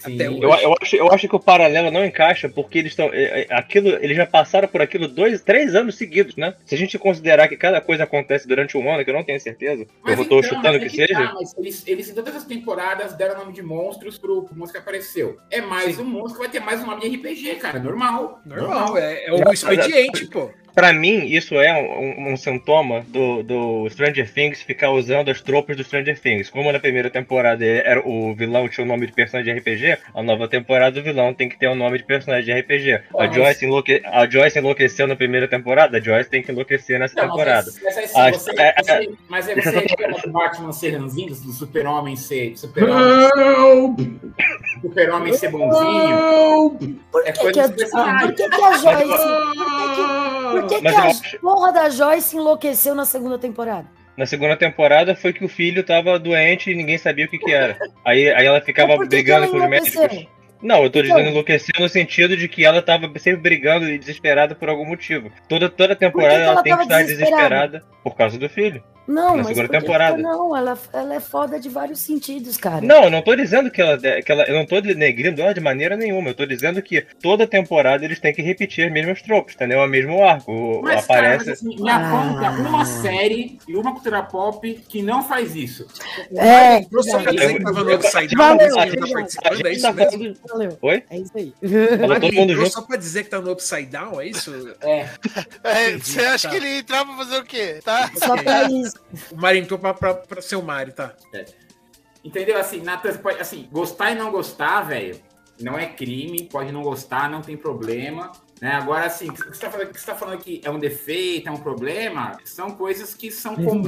Sim. 0.00 0.20
Eu, 0.20 0.42
eu, 0.42 0.74
acho, 0.80 0.96
eu 0.96 1.12
acho 1.12 1.28
que 1.28 1.36
o 1.36 1.40
paralelo 1.40 1.90
não 1.90 2.04
encaixa 2.04 2.48
porque 2.48 2.78
eles 2.78 2.92
estão. 2.92 3.10
é, 3.12 3.42
é, 3.42 3.46
Aquilo, 3.50 3.88
eles 4.02 4.16
já 4.16 4.26
passaram 4.26 4.68
por 4.68 4.80
aquilo 4.80 5.06
dois, 5.06 5.42
três 5.42 5.74
anos 5.74 5.96
seguidos, 5.96 6.36
né? 6.36 6.54
Se 6.64 6.74
a 6.74 6.78
gente 6.78 6.98
considerar 6.98 7.48
que 7.48 7.56
cada 7.56 7.80
coisa 7.80 8.04
acontece 8.04 8.48
durante 8.48 8.76
um 8.76 8.90
ano, 8.92 9.04
que 9.04 9.10
eu 9.10 9.14
não 9.14 9.24
tenho 9.24 9.40
certeza, 9.40 9.86
Mas 10.02 10.18
eu 10.18 10.24
tô 10.24 10.38
então, 10.38 10.48
chutando 10.50 10.78
mas 10.78 10.92
que 10.92 11.02
é 11.02 11.06
tá, 11.06 11.14
seja. 11.14 11.32
mas 11.34 11.58
eles, 11.58 11.84
eles, 11.86 12.08
em 12.10 12.14
todas 12.14 12.34
as 12.34 12.44
temporadas, 12.44 13.12
deram 13.14 13.38
nome 13.38 13.52
de 13.52 13.62
monstros 13.62 14.18
pro, 14.18 14.44
pro 14.44 14.56
monstro 14.56 14.80
que 14.80 14.88
apareceu. 14.88 15.38
É 15.50 15.60
mais 15.60 15.98
um 15.98 16.04
monstro 16.04 16.34
que 16.34 16.38
vai 16.38 16.48
ter 16.48 16.60
mais 16.60 16.82
um 16.82 16.86
nome 16.86 17.02
de 17.02 17.16
RPG, 17.16 17.56
cara. 17.56 17.78
Normal. 17.78 18.40
Normal, 18.44 18.96
é, 18.96 19.26
é 19.26 19.32
o 19.32 19.52
expediente, 19.52 20.26
pô. 20.26 20.50
Pra 20.74 20.92
mim, 20.92 21.26
isso 21.26 21.54
é 21.60 21.72
um, 21.72 22.00
um- 22.28 22.32
um 22.32 22.36
sintoma 22.36 23.04
do, 23.08 23.42
do 23.42 23.88
Stranger 23.90 24.30
Things 24.32 24.62
ficar 24.62 24.90
usando 24.90 25.30
as 25.30 25.40
tropas 25.40 25.76
do 25.76 25.84
Stranger 25.84 26.18
Things. 26.18 26.48
Como 26.50 26.70
na 26.72 26.78
primeira 26.78 27.10
temporada 27.10 27.64
era, 27.64 28.00
o 28.06 28.34
vilão 28.34 28.68
tinha 28.68 28.84
o 28.84 28.88
nome 28.88 29.06
de 29.06 29.12
personagem 29.12 29.54
de 29.54 29.60
RPG, 29.60 29.98
a 30.14 30.22
nova 30.22 30.48
temporada 30.48 30.98
o 30.98 31.02
vilão 31.02 31.34
tem 31.34 31.48
que 31.48 31.58
ter 31.58 31.66
o 31.68 31.74
nome 31.74 31.98
de 31.98 32.04
personagem 32.04 32.54
de 32.54 32.60
RPG. 32.60 33.00
A 33.18 33.26
Joyce, 33.28 33.64
enlouque... 33.64 34.00
a 34.04 34.28
Joyce 34.28 34.58
enlouqueceu 34.58 35.06
na 35.06 35.16
primeira 35.16 35.48
temporada, 35.48 35.98
a 35.98 36.00
Joyce 36.00 36.30
tem 36.30 36.42
que 36.42 36.52
enlouquecer 36.52 36.98
nessa 36.98 37.14
Não, 37.20 37.28
temporada. 37.30 37.70
Mas, 37.82 37.94
você, 38.36 38.52
é- 38.58 38.74
você- 38.82 39.10
mas 39.28 39.48
aí 39.48 39.54
você 39.60 39.80
do 40.24 40.30
Batman 40.32 40.72
ser 40.72 40.90
ranzinho, 40.96 41.28
do 41.34 41.52
super-homem 41.52 42.16
ser, 42.16 42.56
super 42.56 42.84
super 44.80 45.34
ser 45.34 45.50
bonzinho. 45.50 46.98
Por 47.10 47.26
É 47.26 47.32
que, 47.32 47.40
coisa 47.40 47.52
que, 47.52 47.60
a, 47.60 47.66
de 47.66 47.84
ah, 47.94 48.18
por 48.20 48.34
que, 48.34 48.48
que 48.48 48.62
a 48.62 48.72
Joyce. 48.78 49.26
Por 50.50 50.59
que, 50.59 50.59
que, 50.59 50.59
por 50.62 50.68
que, 50.68 50.80
que 50.80 50.88
a 50.88 51.02
acho- 51.04 51.38
porra 51.40 51.72
da 51.72 51.90
Joyce 51.90 52.36
enlouqueceu 52.36 52.94
na 52.94 53.04
segunda 53.04 53.38
temporada? 53.38 53.86
Na 54.16 54.26
segunda 54.26 54.56
temporada 54.56 55.14
foi 55.16 55.32
que 55.32 55.44
o 55.44 55.48
filho 55.48 55.82
tava 55.82 56.18
doente 56.18 56.70
e 56.70 56.74
ninguém 56.74 56.98
sabia 56.98 57.24
o 57.24 57.28
que 57.28 57.38
que 57.38 57.52
era. 57.52 57.78
Aí, 58.04 58.28
aí 58.28 58.44
ela 58.46 58.60
ficava 58.60 58.96
brigando 58.96 59.44
ela 59.44 59.48
com 59.52 59.56
os 59.58 59.68
médicos. 59.68 60.26
Não, 60.62 60.82
eu 60.84 60.90
tô 60.90 61.00
Então- 61.00 61.16
dizendo 61.16 61.30
enlouquecer 61.30 61.74
no 61.78 61.88
sentido 61.88 62.36
de 62.36 62.48
que 62.48 62.64
ela 62.64 62.82
tava 62.82 63.10
sempre 63.18 63.40
brigando 63.40 63.88
e 63.88 63.98
desesperada 63.98 64.54
por 64.54 64.68
algum 64.68 64.84
motivo. 64.84 65.30
Toda, 65.48 65.68
toda 65.68 65.96
temporada 65.96 66.34
que 66.36 66.42
ela, 66.42 66.52
ela 66.52 66.62
tem 66.62 66.76
que 66.76 66.82
estar 66.82 67.02
desesperada? 67.02 67.38
desesperada 67.78 67.82
por 68.04 68.16
causa 68.16 68.38
do 68.38 68.48
filho. 68.48 68.82
Não, 69.08 69.30
Na 69.30 69.42
mas 69.42 69.48
segunda 69.48 69.68
temporada. 69.68 70.16
não, 70.18 70.56
ela, 70.56 70.78
ela 70.92 71.14
é 71.16 71.18
foda 71.18 71.58
de 71.58 71.68
vários 71.68 71.98
sentidos, 71.98 72.56
cara. 72.56 72.80
Não, 72.80 73.04
eu 73.04 73.10
não 73.10 73.20
tô 73.22 73.34
dizendo 73.34 73.68
que 73.68 73.80
ela, 73.82 73.98
que 73.98 74.30
ela. 74.30 74.44
Eu 74.44 74.54
não 74.54 74.64
tô 74.64 74.80
denegrindo 74.80 75.42
ela 75.42 75.52
de 75.52 75.58
maneira 75.58 75.96
nenhuma. 75.96 76.28
Eu 76.30 76.34
tô 76.34 76.46
dizendo 76.46 76.80
que 76.80 77.04
toda 77.20 77.44
temporada 77.44 78.04
eles 78.04 78.20
têm 78.20 78.32
que 78.32 78.40
repetir 78.40 78.86
as 78.86 78.92
mesmas 78.92 79.20
tropas, 79.20 79.54
entendeu? 79.56 79.80
É 79.80 79.84
o 79.84 79.88
mesmo 79.88 80.22
arco. 80.22 80.80
Mas, 80.84 81.06
cara, 81.08 81.34
aparece. 81.34 81.46
mas, 81.48 81.58
assim, 81.58 81.82
me 81.82 81.90
Ah. 81.90 81.96
aponta 82.36 82.68
uma 82.68 82.84
série 82.84 83.58
e 83.66 83.74
uma 83.74 83.92
cultura 83.92 84.22
pop 84.22 84.80
que 84.88 85.02
não 85.02 85.24
faz 85.24 85.56
isso. 85.56 85.88
É, 86.36 86.82
só 87.02 87.18
pra 87.20 87.32
dizer 87.32 87.54
que 87.56 87.64
tava 87.64 87.82
no 87.82 87.98
tá 87.98 88.10
participando, 88.12 88.60
é 88.60 88.70
gente 89.56 89.72
isso 89.72 89.82
tá 89.82 89.92
falando. 89.94 90.34
Valeu. 90.50 90.78
Oi? 90.82 91.04
É 91.08 91.18
isso 91.18 91.32
aí. 91.34 91.54
Falou 91.98 92.20
todo 92.20 92.32
mundo 92.34 92.54
junto. 92.54 92.70
só 92.70 92.82
pra 92.82 92.96
dizer 92.96 93.24
que 93.24 93.30
tá 93.30 93.40
no 93.40 93.52
Upside 93.52 93.86
Down, 93.86 94.20
é 94.20 94.26
isso? 94.26 94.74
É. 94.80 95.08
É, 95.62 95.88
Entendi, 95.90 96.04
você 96.04 96.20
acha 96.20 96.48
tá. 96.48 96.54
que 96.54 96.60
ele 96.60 96.68
ia 96.68 96.78
entrar 96.78 97.04
pra 97.04 97.16
fazer 97.16 97.38
o 97.38 97.44
quê? 97.44 97.80
Tá? 97.84 98.10
Só 98.16 98.36
pra 98.36 98.70
isso. 98.70 98.96
O 99.30 99.36
Mário 99.36 99.60
entrou 99.60 99.78
pra, 99.78 99.94
pra, 99.94 100.14
pra 100.14 100.42
ser 100.42 100.56
o 100.56 100.62
Mário, 100.62 100.92
tá? 100.92 101.14
Entendeu? 102.24 102.58
Assim, 102.58 102.80
Nathan, 102.82 103.16
pode, 103.16 103.40
assim, 103.40 103.68
gostar 103.72 104.12
e 104.12 104.14
não 104.14 104.30
gostar, 104.30 104.82
velho, 104.82 105.18
não 105.60 105.78
é 105.78 105.86
crime, 105.86 106.48
pode 106.50 106.70
não 106.72 106.82
gostar, 106.82 107.30
não 107.30 107.40
tem 107.40 107.56
problema. 107.56 108.32
Né? 108.60 108.72
Agora, 108.72 109.06
assim, 109.06 109.30
o 109.30 109.32
que 109.32 109.42
você 109.42 109.50
está 109.50 109.70
falando, 109.70 109.88
o 109.88 109.92
que 109.92 110.00
você 110.00 110.06
tá 110.06 110.14
falando 110.14 110.38
que 110.38 110.60
é 110.62 110.70
um 110.70 110.78
defeito, 110.78 111.48
é 111.48 111.52
um 111.52 111.56
problema, 111.56 112.38
são 112.44 112.72
coisas 112.72 113.14
que 113.14 113.30
são 113.30 113.56
comuns 113.56 113.86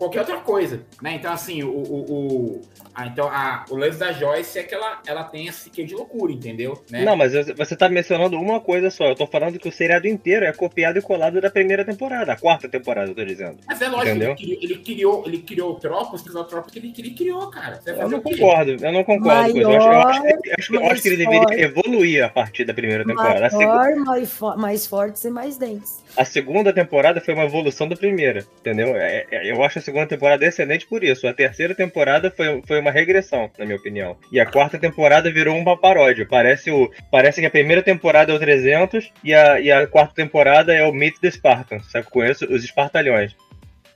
qualquer 0.00 0.20
outra 0.20 0.38
coisa. 0.38 0.80
Né? 1.02 1.14
Então, 1.16 1.30
assim, 1.30 1.62
o, 1.62 1.68
o, 1.68 2.04
o, 2.10 2.60
a, 2.94 3.06
então, 3.06 3.28
a, 3.28 3.66
o 3.68 3.76
lance 3.76 3.98
da 3.98 4.12
Joyce 4.12 4.58
é 4.58 4.62
que 4.62 4.74
ela, 4.74 4.98
ela 5.06 5.24
tem 5.24 5.46
esse 5.46 5.68
quê 5.68 5.84
de 5.84 5.94
loucura, 5.94 6.32
entendeu? 6.32 6.82
Né? 6.90 7.04
Não, 7.04 7.14
mas 7.16 7.32
você 7.56 7.76
tá 7.76 7.88
mencionando 7.88 8.40
uma 8.40 8.60
coisa 8.60 8.90
só. 8.90 9.04
Eu 9.08 9.14
tô 9.14 9.26
falando 9.26 9.58
que 9.58 9.68
o 9.68 9.72
seriado 9.72 10.08
inteiro 10.08 10.46
é 10.46 10.52
copiado 10.52 10.98
e 10.98 11.02
colado 11.02 11.38
da 11.40 11.50
primeira 11.50 11.84
temporada, 11.84 12.32
a 12.32 12.36
quarta 12.36 12.66
temporada, 12.68 13.10
eu 13.10 13.14
tô 13.14 13.24
dizendo. 13.24 13.58
Mas 13.66 13.80
é 13.82 13.88
lógico, 13.88 14.08
Entendeu? 14.16 14.34
que 14.34 14.44
ele, 14.44 14.56
criou- 14.56 14.62
ele 14.62 14.78
criou, 14.82 15.22
ele 15.26 15.38
criou 15.42 15.74
tropos, 15.74 16.22
criou 16.22 16.44
tropos 16.44 16.72
que 16.72 16.78
ele, 16.78 16.92
que 16.92 17.02
ele 17.02 17.10
criou, 17.10 17.50
cara. 17.50 17.78
Eu 17.86 18.08
não 18.08 18.20
concordo, 18.22 18.70
eu 18.82 18.92
não 18.92 19.04
concordo 19.04 19.52
com 19.52 19.58
isso. 19.58 19.70
Eu 19.70 19.80
acho, 19.82 20.24
eu 20.24 20.54
acho 20.58 20.74
eu 20.76 20.86
acho 20.86 21.02
que 21.02 21.08
ele 21.08 21.16
deveria 21.18 21.60
evoluir 21.62 22.24
a 22.24 22.28
partir 22.30 22.64
da 22.64 22.72
primeira 22.72 23.04
temporada. 23.04 23.48
Maior, 23.54 23.96
mais, 23.96 24.32
fo- 24.32 24.56
mais 24.56 24.86
fortes 24.86 25.24
e 25.24 25.30
mais 25.30 25.56
dentes. 25.58 26.02
a 26.16 26.24
segunda 26.24 26.72
temporada 26.72 27.20
foi 27.20 27.34
uma 27.34 27.44
evolução 27.44 27.86
da 27.88 27.96
primeira, 27.96 28.46
entendeu? 28.60 28.96
É- 28.96 29.26
é- 29.30 29.50
eu 29.52 29.62
acho 29.62 29.78
a 29.78 29.82
segunda 29.90 30.06
temporada 30.06 30.46
excelente 30.46 30.86
por 30.86 31.02
isso. 31.02 31.26
A 31.26 31.34
terceira 31.34 31.74
temporada 31.74 32.30
foi, 32.30 32.62
foi 32.66 32.80
uma 32.80 32.90
regressão, 32.90 33.50
na 33.58 33.64
minha 33.64 33.76
opinião. 33.76 34.16
E 34.30 34.38
a 34.38 34.46
quarta 34.46 34.78
temporada 34.78 35.30
virou 35.30 35.56
uma 35.56 35.76
paródia. 35.76 36.26
Parece, 36.28 36.70
o, 36.70 36.90
parece 37.10 37.40
que 37.40 37.46
a 37.46 37.50
primeira 37.50 37.82
temporada 37.82 38.32
é 38.32 38.34
o 38.34 38.38
300 38.38 39.12
e 39.24 39.34
a, 39.34 39.60
e 39.60 39.70
a 39.70 39.86
quarta 39.86 40.14
temporada 40.14 40.72
é 40.72 40.84
o 40.84 40.92
Meet 40.92 41.18
the 41.20 41.30
Spartans, 41.30 41.90
sabe? 41.90 42.06
Conheço 42.08 42.46
os 42.46 42.64
espartalhões. 42.64 43.34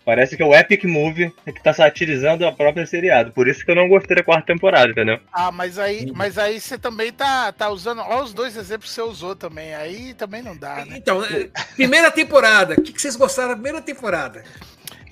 Parece 0.05 0.37
que 0.37 0.43
é 0.43 0.47
o 0.47 0.55
Epic 0.55 0.85
Movie 0.85 1.33
que 1.47 1.63
tá 1.63 1.73
satirizando 1.73 2.47
a 2.47 2.53
própria 2.53 2.85
seriado. 2.85 3.33
Por 3.33 3.49
isso 3.49 3.65
que 3.65 3.71
eu 3.71 3.75
não 3.75 3.89
gostei 3.89 4.17
da 4.17 4.23
quarta 4.23 4.53
temporada, 4.53 4.91
entendeu? 4.91 5.19
Ah, 5.33 5.51
mas 5.51 5.79
aí, 5.79 6.13
mas 6.15 6.37
aí 6.37 6.61
você 6.61 6.77
também 6.77 7.11
tá, 7.11 7.51
tá 7.53 7.71
usando. 7.71 8.03
Olha 8.03 8.23
os 8.23 8.35
dois 8.35 8.55
exemplos 8.55 8.91
que 8.91 8.95
você 8.95 9.01
usou 9.01 9.35
também. 9.35 9.75
Aí 9.75 10.13
também 10.13 10.43
não 10.43 10.55
dá, 10.55 10.85
né? 10.85 10.97
Então, 10.99 11.25
é, 11.25 11.49
primeira 11.75 12.11
temporada. 12.11 12.75
O 12.75 12.83
que, 12.83 12.93
que 12.93 13.01
vocês 13.01 13.17
gostaram 13.17 13.51
da 13.51 13.55
primeira 13.55 13.81
temporada? 13.81 14.45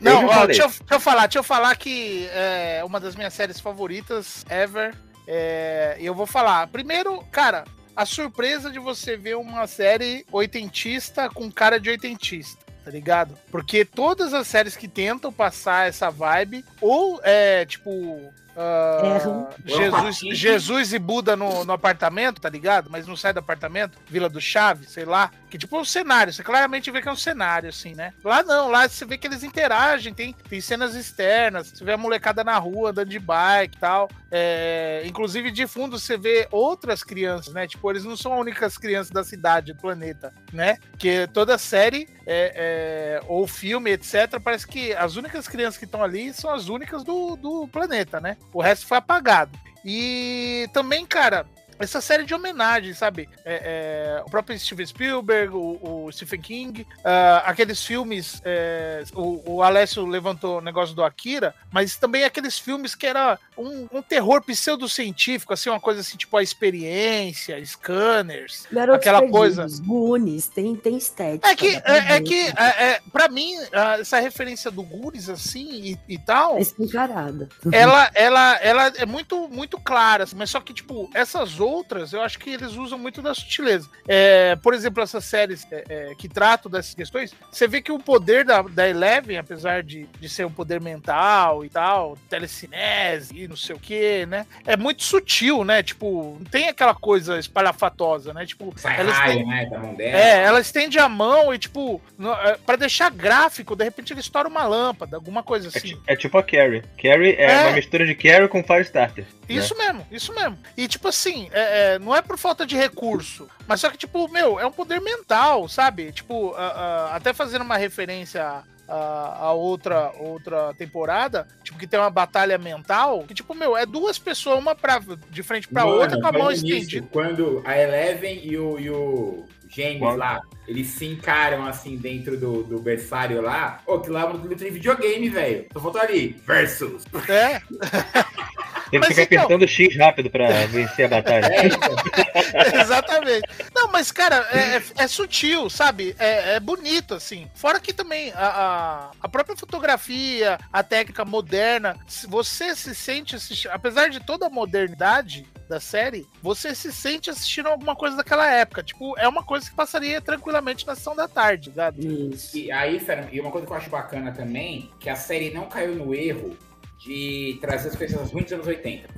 Não, 0.03 0.27
ó, 0.27 0.47
deixa, 0.47 0.63
eu, 0.63 0.69
deixa 0.69 0.85
eu 0.91 1.01
falar, 1.01 1.27
deixa 1.27 1.39
eu 1.39 1.43
falar 1.45 1.77
que 1.77 2.29
é 2.33 2.83
uma 2.85 2.99
das 2.99 3.15
minhas 3.15 3.33
séries 3.33 3.61
favoritas 3.61 4.45
ever. 4.51 4.95
É, 5.27 5.97
E 6.01 6.07
eu 6.07 6.15
vou 6.15 6.27
falar. 6.27 6.67
Primeiro, 6.67 7.23
cara, 7.31 7.65
a 7.97 8.05
surpresa 8.05 8.71
de 8.71 8.79
você 8.79 9.17
ver 9.17 9.37
uma 9.37 9.67
série 9.67 10.27
oitentista 10.33 11.29
com 11.31 11.51
cara 11.51 11.79
de 11.79 11.91
oitentista. 11.91 12.63
Tá 12.85 12.91
ligado? 12.91 13.39
Porque 13.51 13.85
todas 13.85 14.35
as 14.35 14.49
séries 14.49 14.77
que 14.77 14.89
tentam 14.89 15.33
passar 15.33 15.87
essa 15.89 16.11
vibe, 16.11 16.65
ou 16.81 17.21
é 17.23 17.65
tipo. 17.65 18.35
Erram. 18.57 19.49
Jesus, 19.65 20.19
Jesus 20.39 20.93
e 20.93 20.99
Buda 20.99 21.35
no, 21.37 21.65
no 21.65 21.73
apartamento, 21.73 22.41
tá 22.41 22.49
ligado? 22.49 22.91
Mas 22.91 23.07
não 23.07 23.17
sai 23.17 23.33
do 23.33 23.39
apartamento, 23.39 23.99
Vila 24.09 24.29
do 24.29 24.41
Chaves, 24.41 24.91
sei 24.91 25.05
lá. 25.05 25.31
Que 25.49 25.59
tipo 25.59 25.77
é 25.77 25.81
um 25.81 25.85
cenário, 25.85 26.33
você 26.33 26.43
claramente 26.43 26.91
vê 26.91 27.03
que 27.03 27.09
é 27.09 27.13
um 27.13 27.17
cenário, 27.17 27.69
assim, 27.69 27.95
né? 27.95 28.13
Lá 28.25 28.43
não, 28.43 28.71
lá 28.71 28.89
você 28.89 29.05
vê 29.05 29.19
que 29.19 29.27
eles 29.27 29.43
interagem, 29.43 30.15
tem, 30.15 30.35
tem 30.49 30.61
cenas 30.61 30.95
externas, 30.95 31.69
você 31.69 31.85
vê 31.85 31.93
a 31.93 31.99
molecada 31.99 32.43
na 32.43 32.57
rua 32.59 32.91
andando 32.91 33.09
de 33.09 33.19
bike 33.19 33.77
e 33.77 33.81
tal. 33.81 34.09
É, 34.31 35.03
inclusive, 35.05 35.51
de 35.51 35.67
fundo, 35.67 35.99
você 35.99 36.17
vê 36.17 36.49
outras 36.51 37.05
crianças, 37.05 37.53
né? 37.53 37.67
Tipo, 37.67 37.91
eles 37.91 38.05
não 38.05 38.17
são 38.17 38.33
as 38.33 38.41
únicas 38.41 38.79
crianças 38.79 39.11
da 39.11 39.23
cidade, 39.23 39.75
do 39.75 39.79
planeta, 39.79 40.33
né? 40.51 40.79
Que 40.99 41.27
toda 41.27 41.59
série 41.59 42.09
é, 42.27 43.21
é, 43.21 43.23
ou 43.27 43.47
filme, 43.47 43.91
etc., 43.91 44.41
parece 44.43 44.67
que 44.67 44.95
as 44.95 45.17
únicas 45.17 45.47
crianças 45.47 45.77
que 45.77 45.85
estão 45.85 46.03
ali 46.03 46.33
são 46.33 46.51
as 46.51 46.69
únicas 46.69 47.05
do, 47.05 47.37
do 47.37 47.69
planeta, 47.69 48.21
né? 48.21 48.39
O 48.53 48.61
resto 48.61 48.87
foi 48.87 48.99
apagado. 48.99 49.59
E 49.85 50.69
também, 50.73 51.05
cara, 51.05 51.47
essa 51.85 52.01
série 52.01 52.25
de 52.25 52.35
homenagem, 52.35 52.93
sabe? 52.95 53.29
É, 53.45 54.17
é, 54.19 54.23
o 54.25 54.31
próprio 54.31 54.59
Steven 54.59 54.87
Spielberg, 54.87 55.55
o, 55.55 56.07
o 56.07 56.13
Stephen 56.13 56.41
King, 56.41 56.87
ah, 57.05 57.43
aqueles 57.47 57.85
filmes. 57.85 58.41
é, 58.45 59.03
o, 59.15 59.55
o 59.57 59.63
Alessio 59.63 60.07
levantou 60.07 60.59
o 60.59 60.61
negócio 60.61 60.95
do 60.95 61.03
Akira, 61.05 61.55
mas 61.73 61.97
também 61.97 62.25
aqueles 62.25 62.59
filmes 62.59 62.95
que 62.95 63.07
era 63.07 63.39
um, 63.57 63.89
um 63.93 64.03
terror 64.03 64.43
pseudocientífico, 64.43 65.53
assim, 65.53 65.71
uma 65.71 65.81
coisa 65.81 66.01
assim, 66.01 66.17
tipo 66.17 66.37
a 66.37 66.43
experiência, 66.43 67.65
scanners. 67.65 68.67
Garotos 68.71 69.01
Aquela 69.01 69.19
Perdidos, 69.21 69.39
coisa. 69.39 69.67
Goonies, 69.85 70.47
tem, 70.49 70.75
tem 70.77 70.97
estética. 70.97 71.49
É 71.51 71.55
que, 71.57 71.77
é, 71.85 72.17
é 72.17 72.21
que 72.21 72.41
é, 72.57 72.85
é, 72.93 73.01
pra 73.13 73.29
mim, 73.29 73.55
ah, 73.73 73.99
essa 74.01 74.19
referência 74.21 74.71
do 74.71 74.83
Goonies, 74.83 75.29
assim, 75.29 75.69
e, 75.73 75.99
e 76.09 76.19
tal, 76.19 76.57
É 76.59 76.61
escancarada. 76.61 77.49
ela, 77.73 78.11
ela, 78.15 78.57
ela 78.57 78.87
é 78.97 79.07
muito, 79.07 79.49
muito 79.49 79.79
clara, 79.81 80.25
assim, 80.25 80.37
mas 80.37 80.51
só 80.51 80.61
que, 80.61 80.73
tipo, 80.75 81.11
essas 81.15 81.59
outras, 81.61 81.72
eu 82.13 82.23
acho 82.23 82.39
que 82.39 82.51
eles 82.51 82.75
usam 82.75 82.99
muito 82.99 83.23
da 83.23 83.35
sutileza. 83.35 83.89
É, 84.07 84.57
por 84.57 84.75
exemplo, 84.75 85.03
essas 85.03 85.25
séries 85.25 85.67
é, 85.71 85.85
é, 85.89 86.15
que 86.15 86.29
tratam 86.29 86.71
dessas 86.71 86.95
questões, 86.95 87.35
você 87.51 87.67
vê 87.67 87.81
que 87.81 87.91
o 87.93 87.99
poder 87.99 88.45
da, 88.45 88.63
da 88.63 88.89
Eleven, 88.89 89.39
apesar 89.39 89.83
de, 89.83 90.07
de 90.21 90.29
ser 90.29 90.45
um 90.47 90.51
poder 90.51 90.81
mental 90.81 91.65
e 91.65 91.69
tal, 91.69 92.17
telecinese 92.29 93.37
e 93.39 93.49
não 93.49 93.57
sei 93.57 93.75
o 93.75 93.79
que, 93.79 94.27
né, 94.27 94.47
é 94.67 94.77
muito 94.77 95.03
sutil, 95.03 95.65
né, 95.65 95.83
tipo, 95.83 96.37
não 96.39 96.45
tem 96.47 96.69
aquela 96.69 96.95
coisa 96.95 97.39
espalhafatosa, 97.39 98.33
né, 98.33 98.45
tipo, 98.47 98.73
Sai 98.77 99.01
elas 99.01 99.17
têm- 99.19 99.23
raio, 99.45 99.47
né? 99.47 99.67
Da 99.67 99.79
mão 99.79 99.95
dela. 99.95 100.17
é, 100.19 100.43
ela 100.45 100.61
estende 100.61 100.99
a 100.99 101.09
mão 101.09 101.55
e, 101.55 101.59
tipo, 101.59 102.01
é, 102.45 102.57
pra 102.67 102.77
deixar 102.77 103.11
gráfico, 103.11 103.75
de 103.77 103.85
repente 103.85 104.13
ele 104.13 104.21
estoura 104.21 104.49
uma 104.49 104.65
lâmpada, 104.65 105.17
alguma 105.17 105.43
coisa 105.43 105.69
É, 105.69 105.69
assim. 105.69 105.89
ti- 105.89 106.01
é 106.07 106.17
tipo 106.17 106.37
a 106.39 106.43
Carrie. 106.43 106.83
Carrie 107.01 107.33
é, 107.37 107.45
É. 107.53 107.61
uma 107.67 107.73
mistura 107.73 108.05
de 108.07 108.15
Carrie 108.15 108.49
com 108.49 108.63
Firestarter. 108.63 109.25
né? 109.25 109.31
Isso 109.49 109.77
mesmo, 109.77 110.07
isso 110.11 110.35
mesmo. 110.35 110.59
E, 110.77 110.89
tipo 110.89 111.09
assim, 111.09 111.49
é, 111.53 111.95
é, 111.95 111.99
não 111.99 112.15
é 112.15 112.23
por 112.23 112.39
falta 112.39 112.67
de 112.67 112.77
recurso, 112.77 113.49
mas 113.67 113.81
só 113.81 113.91
que, 113.91 113.99
tipo, 113.99 114.29
meu, 114.29 114.59
é 114.59 114.67
um 114.67 114.73
poder 114.73 115.01
mental, 115.01 115.69
sabe? 115.69 116.13
Tipo, 116.13 116.55
ah, 116.57 116.73
ah, 117.13 117.17
até 117.17 117.33
fazendo 117.33 117.63
uma 117.63 117.77
referência 117.77 118.43
a, 118.43 118.65
a, 118.89 119.39
a 119.47 119.53
outra, 119.53 120.13
outra 120.19 120.75
temporada, 120.75 121.47
tipo, 121.63 121.79
que 121.79 121.87
tem 121.87 121.99
uma 121.99 122.11
batalha 122.11 122.59
mental, 122.59 123.25
que, 123.27 123.35
tipo, 123.35 123.55
meu, 123.55 123.77
é 123.77 123.87
duas 123.87 124.19
pessoas, 124.19 124.59
uma 124.59 124.75
pra, 124.75 125.01
de 125.31 125.43
frente 125.43 125.69
pra 125.69 125.85
Mano, 125.85 125.99
outra, 125.99 126.21
com 126.21 126.27
a 126.27 126.33
mão 126.33 126.51
estendida. 126.51 127.07
Quando 127.11 127.63
a 127.65 127.79
Eleven 127.79 128.41
e 128.45 128.57
o, 128.57 128.79
e 128.79 128.91
o 128.91 129.47
James 129.69 129.99
Qual? 129.99 130.17
lá, 130.17 130.41
eles 130.69 130.89
se 130.89 131.07
encaram 131.07 131.65
assim 131.65 131.97
dentro 131.97 132.37
do, 132.37 132.63
do 132.63 132.79
berçário 132.79 133.41
lá. 133.41 133.81
Ô, 133.87 133.99
que 133.99 134.11
lá 134.11 134.31
é 134.31 134.55
de 134.55 134.71
videogame, 134.71 135.29
velho. 135.29 135.67
Só 135.73 135.81
faltou 135.81 136.01
ali, 136.01 136.37
versus. 136.47 137.05
É, 137.29 137.61
Ele 138.93 139.01
Mas 139.01 139.09
fica 139.09 139.23
então- 139.23 139.45
apertando 139.47 139.67
X 139.67 139.97
rápido 139.97 140.29
pra 140.31 140.47
vencer 140.69 141.07
a 141.07 141.09
batalha. 141.09 141.47
É, 141.47 141.67
então. 141.67 141.97
Exatamente. 142.81 143.49
Não, 143.75 143.89
mas, 143.91 144.13
cara, 144.13 144.47
é, 144.53 144.77
é- 144.77 144.83
é 145.05 145.07
sutil, 145.07 145.69
sabe? 145.71 146.15
É, 146.19 146.55
é 146.57 146.61
bonito, 146.61 147.15
assim. 147.15 147.51
Fora 147.55 147.81
que 147.81 147.93
também 147.93 148.33
a, 148.35 148.47
a, 148.47 149.11
a 149.21 149.29
própria 149.29 149.57
fotografia, 149.57 150.59
a 150.73 150.83
técnica 150.83 151.25
moderna, 151.25 151.97
você 152.29 152.75
se 152.77 152.95
sente 152.95 153.35
assistindo, 153.35 153.71
apesar 153.73 154.09
de 154.11 154.21
toda 154.21 154.47
a 154.47 154.51
modernidade 154.51 155.47
da 155.69 155.81
série, 155.81 156.27
você 156.43 156.75
se 156.75 156.93
sente 156.93 157.31
assistindo 157.31 157.69
alguma 157.69 157.97
coisa 157.97 158.17
daquela 158.17 158.47
época. 158.51 158.83
Tipo, 158.83 159.19
é 159.19 159.27
uma 159.27 159.43
coisa 159.43 159.71
que 159.71 159.75
passaria 159.75 160.21
tranquilamente 160.21 160.87
na 160.87 160.95
sessão 160.95 161.17
da 161.17 161.27
tarde, 161.27 161.73
sabe? 161.75 162.07
Isso. 162.35 162.59
E 162.59 162.71
aí, 162.71 163.01
Fera, 163.01 163.27
e 163.33 163.41
uma 163.41 163.51
coisa 163.51 163.67
que 163.67 163.73
eu 163.73 163.77
acho 163.77 163.89
bacana 163.89 164.33
também, 164.33 164.91
que 165.01 165.09
a 165.09 165.17
série 165.17 165.51
não 165.51 165.67
caiu 165.67 165.95
no 165.95 166.15
erro 166.15 166.57
de 167.05 167.59
trazer 167.61 167.89
as 167.89 167.97
coisas 167.97 168.31
ruins 168.31 168.45
dos 168.45 168.53
anos 168.53 168.67
80. 168.67 169.09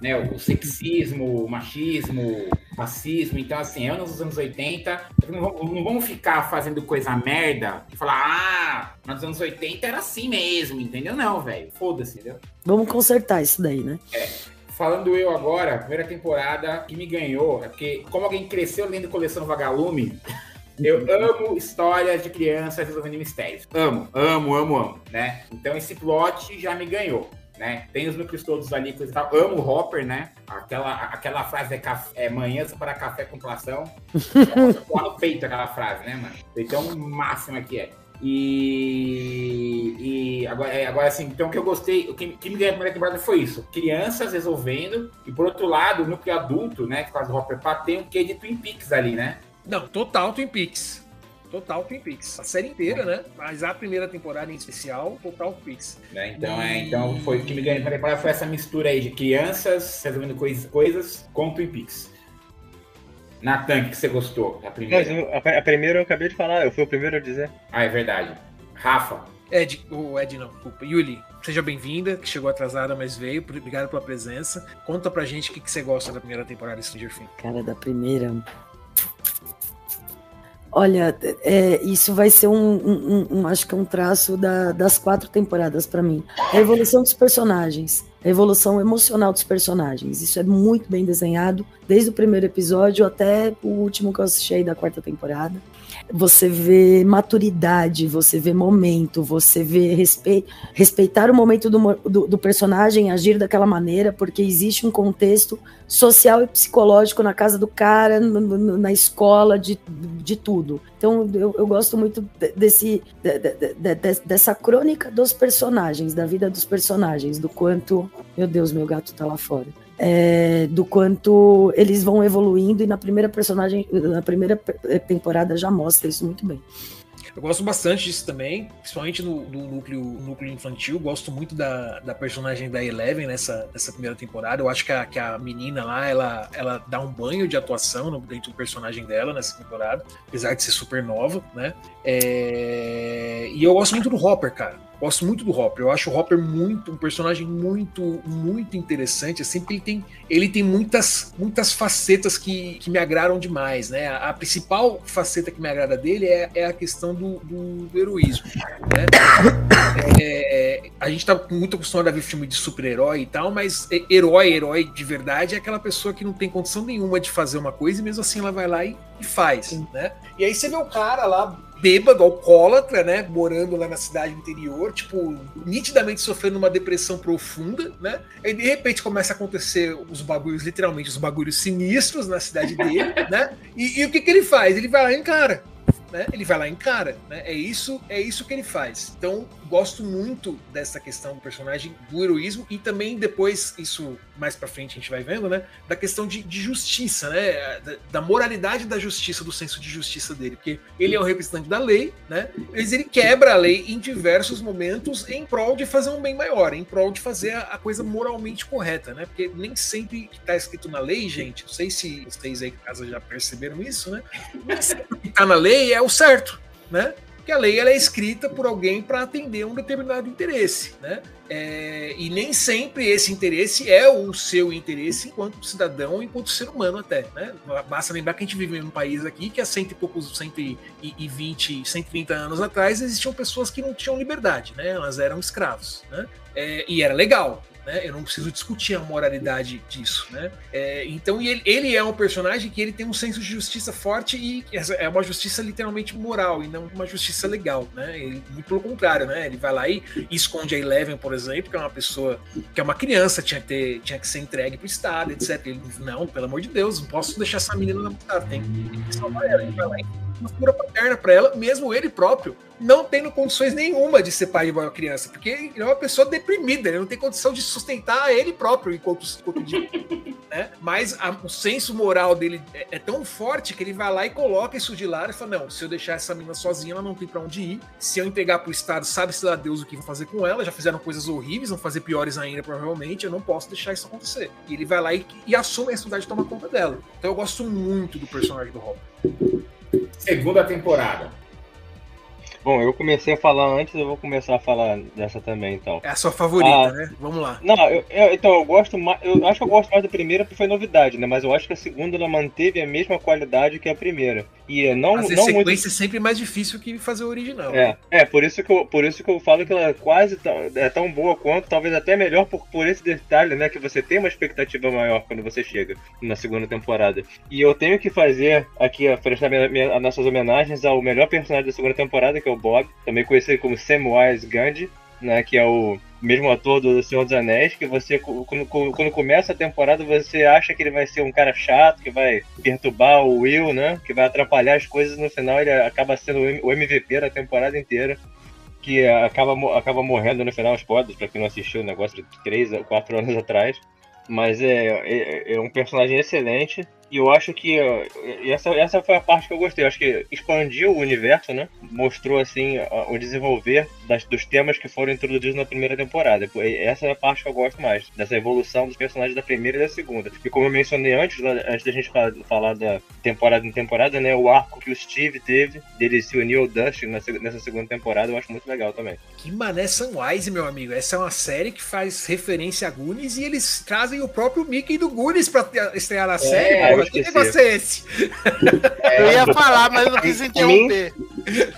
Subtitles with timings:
[0.00, 5.82] Né, o sexismo, o machismo, o racismo, então assim, é anos dos anos 80, não
[5.82, 11.16] vamos, ficar fazendo coisa merda e falar, ah, nos anos 80 era assim mesmo, entendeu?
[11.16, 12.38] Não, velho, foda-se, entendeu?
[12.64, 13.98] Vamos consertar isso daí, né?
[14.68, 19.44] Falando eu agora, primeira temporada que me ganhou, é porque como alguém cresceu lendo coleção
[19.44, 20.16] Vagalume,
[20.82, 23.66] eu amo histórias de crianças resolvendo mistérios.
[23.74, 25.44] Amo, amo, amo, amo, né?
[25.52, 27.30] Então esse plot já me ganhou.
[27.58, 27.88] Né?
[27.92, 29.34] Tem os núcleos todos ali, coisa e tal.
[29.34, 30.30] Amo o Hopper, né?
[30.46, 33.82] Aquela, aquela frase é, café, é manhãs para café com plação.
[34.88, 36.34] No peito aquela frase, né, mano?
[36.56, 37.90] Então, máxima que é.
[38.20, 42.56] E, e agora, é, agora, assim, então o que eu gostei, o que, que me
[42.56, 46.86] ganhou a primeira temporada foi isso: crianças resolvendo, e por outro lado, o núcleo adulto,
[46.86, 49.38] né, que faz o Hopper Pá, tem um quê de Twin Peaks ali, né?
[49.68, 51.06] Não, total Twin Peaks.
[51.50, 52.40] Total Twin Peaks.
[52.40, 53.24] A série inteira, né?
[53.36, 55.98] Mas a primeira temporada em especial, total Twin Peaks.
[56.12, 56.32] Né?
[56.36, 59.10] Então, é, então foi o que me ganhou a temporada foi essa mistura aí de
[59.10, 62.10] crianças resolvendo coisas, coisas com Twin Peaks.
[63.40, 65.12] Natan, o que você gostou da Mas primeira?
[65.12, 67.48] eu- a, a primeira eu acabei de falar, eu fui o primeiro a dizer.
[67.70, 68.34] Ah, é verdade.
[68.74, 70.84] Rafa, Ed, o Ed não, desculpa.
[70.84, 73.40] Yuli, seja bem-vinda, que chegou atrasada, mas veio.
[73.40, 74.66] Obrigado pela presença.
[74.84, 77.30] Conta pra gente o que, que você gosta da primeira temporada de Stranger Things.
[77.40, 78.34] Cara, da primeira.
[80.70, 84.72] Olha, é, isso vai ser um, um- um- um- acho que é um traço da-
[84.72, 86.22] das quatro temporadas pra mim.
[86.52, 90.20] A evolução dos personagens, a evolução emocional dos personagens.
[90.20, 94.62] Isso é muito bem desenhado, desde o primeiro episódio até o último que eu assisti
[94.62, 95.54] da quarta temporada.
[96.10, 101.78] Você vê maturidade, você vê momento, você vê respe- respeitar o momento do,
[102.08, 107.58] do- do personagem, agir daquela maneira, porque existe um contexto social e psicológico na casa
[107.58, 109.78] do cara, na escola, de,
[110.22, 110.80] de tudo.
[110.96, 116.14] Então eu, eu gosto muito de- desse, de- de- de- de- dessa crônica dos personagens,
[116.14, 118.10] da vida dos personagens, do quanto.
[118.36, 119.66] Meu Deus, meu gato tá lá fora.
[119.98, 125.70] É, do quanto eles vão evoluindo e na primeira personagem, na primeira pe- temporada já
[125.70, 126.62] mostra isso muito bem.
[127.36, 130.98] Eu gosto bastante disso também, principalmente no, do núcleo, núcleo infantil.
[130.98, 134.60] Gosto muito da, da personagem da Eleven nessa, nessa primeira temporada.
[134.60, 138.10] Eu acho que a, que a menina lá, ela, ela dá um banho de atuação
[138.10, 141.74] no- dentro do personagem dela nessa temporada, apesar de ser super nova, né?
[142.04, 144.87] É, E eu gosto muito do Hopper, cara.
[145.00, 145.84] Gosto muito do Hopper.
[145.84, 149.42] Eu acho o Hopper muito um personagem muito, muito interessante.
[149.42, 154.08] Assim, porque ele tem, ele tem muitas, muitas facetas que, que me agradam demais, né?
[154.08, 157.98] A, a principal faceta que me agrada dele é, é a questão do, do, do
[157.98, 158.46] heroísmo,
[158.94, 159.06] né?
[160.20, 164.02] É, a gente tá muito acostumado a ver filme de super-herói e tal, mas é,
[164.10, 167.72] herói, herói de verdade é aquela pessoa que não tem condição nenhuma de fazer uma
[167.72, 170.12] coisa e mesmo assim ela vai lá e, e faz, né?
[170.38, 173.26] E aí você vê o cara lá bêbado, alcoólatra, né?
[173.28, 178.20] Morando lá na cidade interior, tipo, nitidamente sofrendo uma depressão profunda, né?
[178.44, 183.14] Aí de repente começa a acontecer os bagulhos, literalmente, os bagulhos sinistros na cidade dele,
[183.30, 183.52] né?
[183.76, 184.76] E, e o que, que ele faz?
[184.76, 185.62] Ele vai lá e encara.
[186.10, 186.26] Né?
[186.32, 187.42] Ele vai lá e encara, né?
[187.44, 189.12] É isso, é isso que ele faz.
[189.16, 194.66] Então, gosto muito dessa questão do personagem, do heroísmo e também depois, isso mais pra
[194.66, 195.64] frente a gente vai vendo, né?
[195.86, 197.80] Da questão de, de justiça, né?
[197.80, 200.56] Da, da moralidade da justiça, do senso de justiça dele.
[200.56, 202.48] Porque ele é o representante da lei, né?
[202.70, 206.72] Mas ele quebra a lei em diversos momentos em prol de fazer um bem maior,
[206.72, 209.26] em prol de fazer a, a coisa moralmente correta, né?
[209.26, 212.84] Porque nem sempre que tá escrito na lei, gente, não sei se vocês aí em
[212.84, 214.22] casa já perceberam isso, né?
[214.64, 217.14] Nem sempre que tá na lei é o certo, né?
[217.36, 221.22] Porque a lei ela é escrita por alguém para atender um determinado interesse, né?
[221.48, 226.98] É, e nem sempre esse interesse é o seu interesse enquanto cidadão, enquanto ser humano
[226.98, 227.54] até, né?
[227.88, 231.88] Basta lembrar que a gente vive num país aqui que há cento e poucos, 120,
[231.88, 234.88] 130 anos atrás existiam pessoas que não tinham liberdade, né?
[234.88, 236.26] Elas eram escravos, né?
[236.54, 238.06] É, e era legal, né?
[238.06, 240.52] Eu não preciso discutir a moralidade disso, né?
[240.70, 244.36] É, então, ele, ele é um personagem que ele tem um senso de justiça forte
[244.36, 244.62] e
[244.98, 248.18] é uma justiça literalmente moral e não uma justiça legal, né?
[248.18, 249.46] Ele, muito pelo contrário, né?
[249.46, 252.38] Ele vai lá e, esconde a Eleven, por exemplo, que é uma pessoa
[252.74, 255.66] que é uma criança, tinha que, ter, tinha que ser entregue pro Estado, etc.
[255.66, 259.46] Ele, não, pelo amor de Deus, não posso deixar essa menina na tem, que salvar
[259.46, 259.62] ela.
[259.62, 264.22] Ele vai lá e figura paterna para ela, mesmo ele próprio não tendo condições nenhuma
[264.22, 267.18] de ser pai de uma criança, porque ele é uma pessoa deprimida, ele não tem
[267.18, 269.58] condição de sustentar ele próprio enquanto, enquanto
[270.48, 270.70] né?
[270.80, 274.30] Mas a- o senso moral dele é, é tão forte que ele vai lá e
[274.30, 277.14] coloca isso de lado e fala: não, se eu deixar essa menina sozinha, ela não
[277.14, 277.80] tem pra onde ir.
[277.98, 280.70] Se eu entregar pro Estado, sabe-se lá Deus o que vão fazer com ela, já
[280.70, 284.52] fizeram coisas horríveis, vão fazer piores ainda, provavelmente, eu não posso deixar isso acontecer.
[284.68, 286.98] E ele vai lá e, e assume a responsabilidade de tomar conta dela.
[287.18, 289.00] Então eu gosto muito do personagem do Robin.
[290.18, 291.30] Segunda temporada.
[292.64, 296.00] Bom, eu comecei a falar antes, eu vou começar a falar dessa também, então.
[296.02, 296.92] É a sua favorita, Ah.
[296.92, 297.10] né?
[297.20, 297.58] Vamos lá.
[297.62, 299.18] Não, eu, eu- então eu gosto mais.
[299.22, 301.26] Eu acho que eu gosto mais da primeira porque foi novidade, né?
[301.26, 304.44] Mas eu acho que a segunda ela manteve a mesma qualidade que a primeira.
[304.68, 305.86] E é não, Fazer não sequência muito.
[305.86, 307.74] é sempre mais difícil que fazer o original.
[307.74, 310.36] É, é por, isso que eu, por isso que eu falo que ela é quase
[310.36, 313.68] tão, é tão boa quanto, talvez até melhor por, por esse detalhe, né?
[313.68, 317.22] Que você tem uma expectativa maior quando você chega na segunda temporada.
[317.50, 321.66] E eu tenho que fazer aqui, prestar minha, minha, as nossas homenagens ao melhor personagem
[321.66, 324.90] da segunda temporada, que é o Bob, também conhecido como Samwise Gandhi,
[325.20, 325.42] né?
[325.42, 329.56] Que é o mesmo ator do Senhor dos Anéis, que você, quando, quando começa a
[329.56, 333.72] temporada, você acha que ele vai ser um cara chato, que vai perturbar o Will,
[333.72, 334.00] né?
[334.04, 338.18] Que vai atrapalhar as coisas, no final ele acaba sendo o MVP da temporada inteira.
[338.80, 342.74] Que acaba, acaba morrendo no final, spoilers, pra quem não assistiu o negócio de 3
[342.74, 343.78] a 4 anos atrás.
[344.28, 346.86] Mas é, é, é um personagem excelente.
[347.10, 347.78] E eu acho que
[348.50, 349.84] essa, essa foi a parte que eu gostei.
[349.84, 351.68] Eu acho que expandiu o universo, né?
[351.82, 352.78] Mostrou assim
[353.08, 356.50] o desenvolver das- dos temas que foram introduzidos na primeira temporada.
[356.56, 359.80] Essa é a parte que eu gosto mais, dessa evolução dos personagens da primeira e
[359.80, 360.30] da segunda.
[360.44, 364.20] E como eu mencionei antes, lá- antes da gente falar, falar da temporada em temporada,
[364.20, 364.34] né?
[364.34, 368.36] O arco que o Steve teve dele se unir ao Dustin nessa, segunda temporada, eu
[368.36, 369.16] acho muito legal também.
[369.38, 370.92] Que mané Sunwise, meu amigo.
[370.92, 374.98] Essa é uma série que faz referência a Goonies e eles trazem o próprio Mickey
[374.98, 376.97] do Goonies pra estrear na série.
[376.98, 377.10] Porra.
[377.10, 378.04] Que negócio é esse?
[379.18, 381.12] Eu ia falar, mas eu não quis interromper.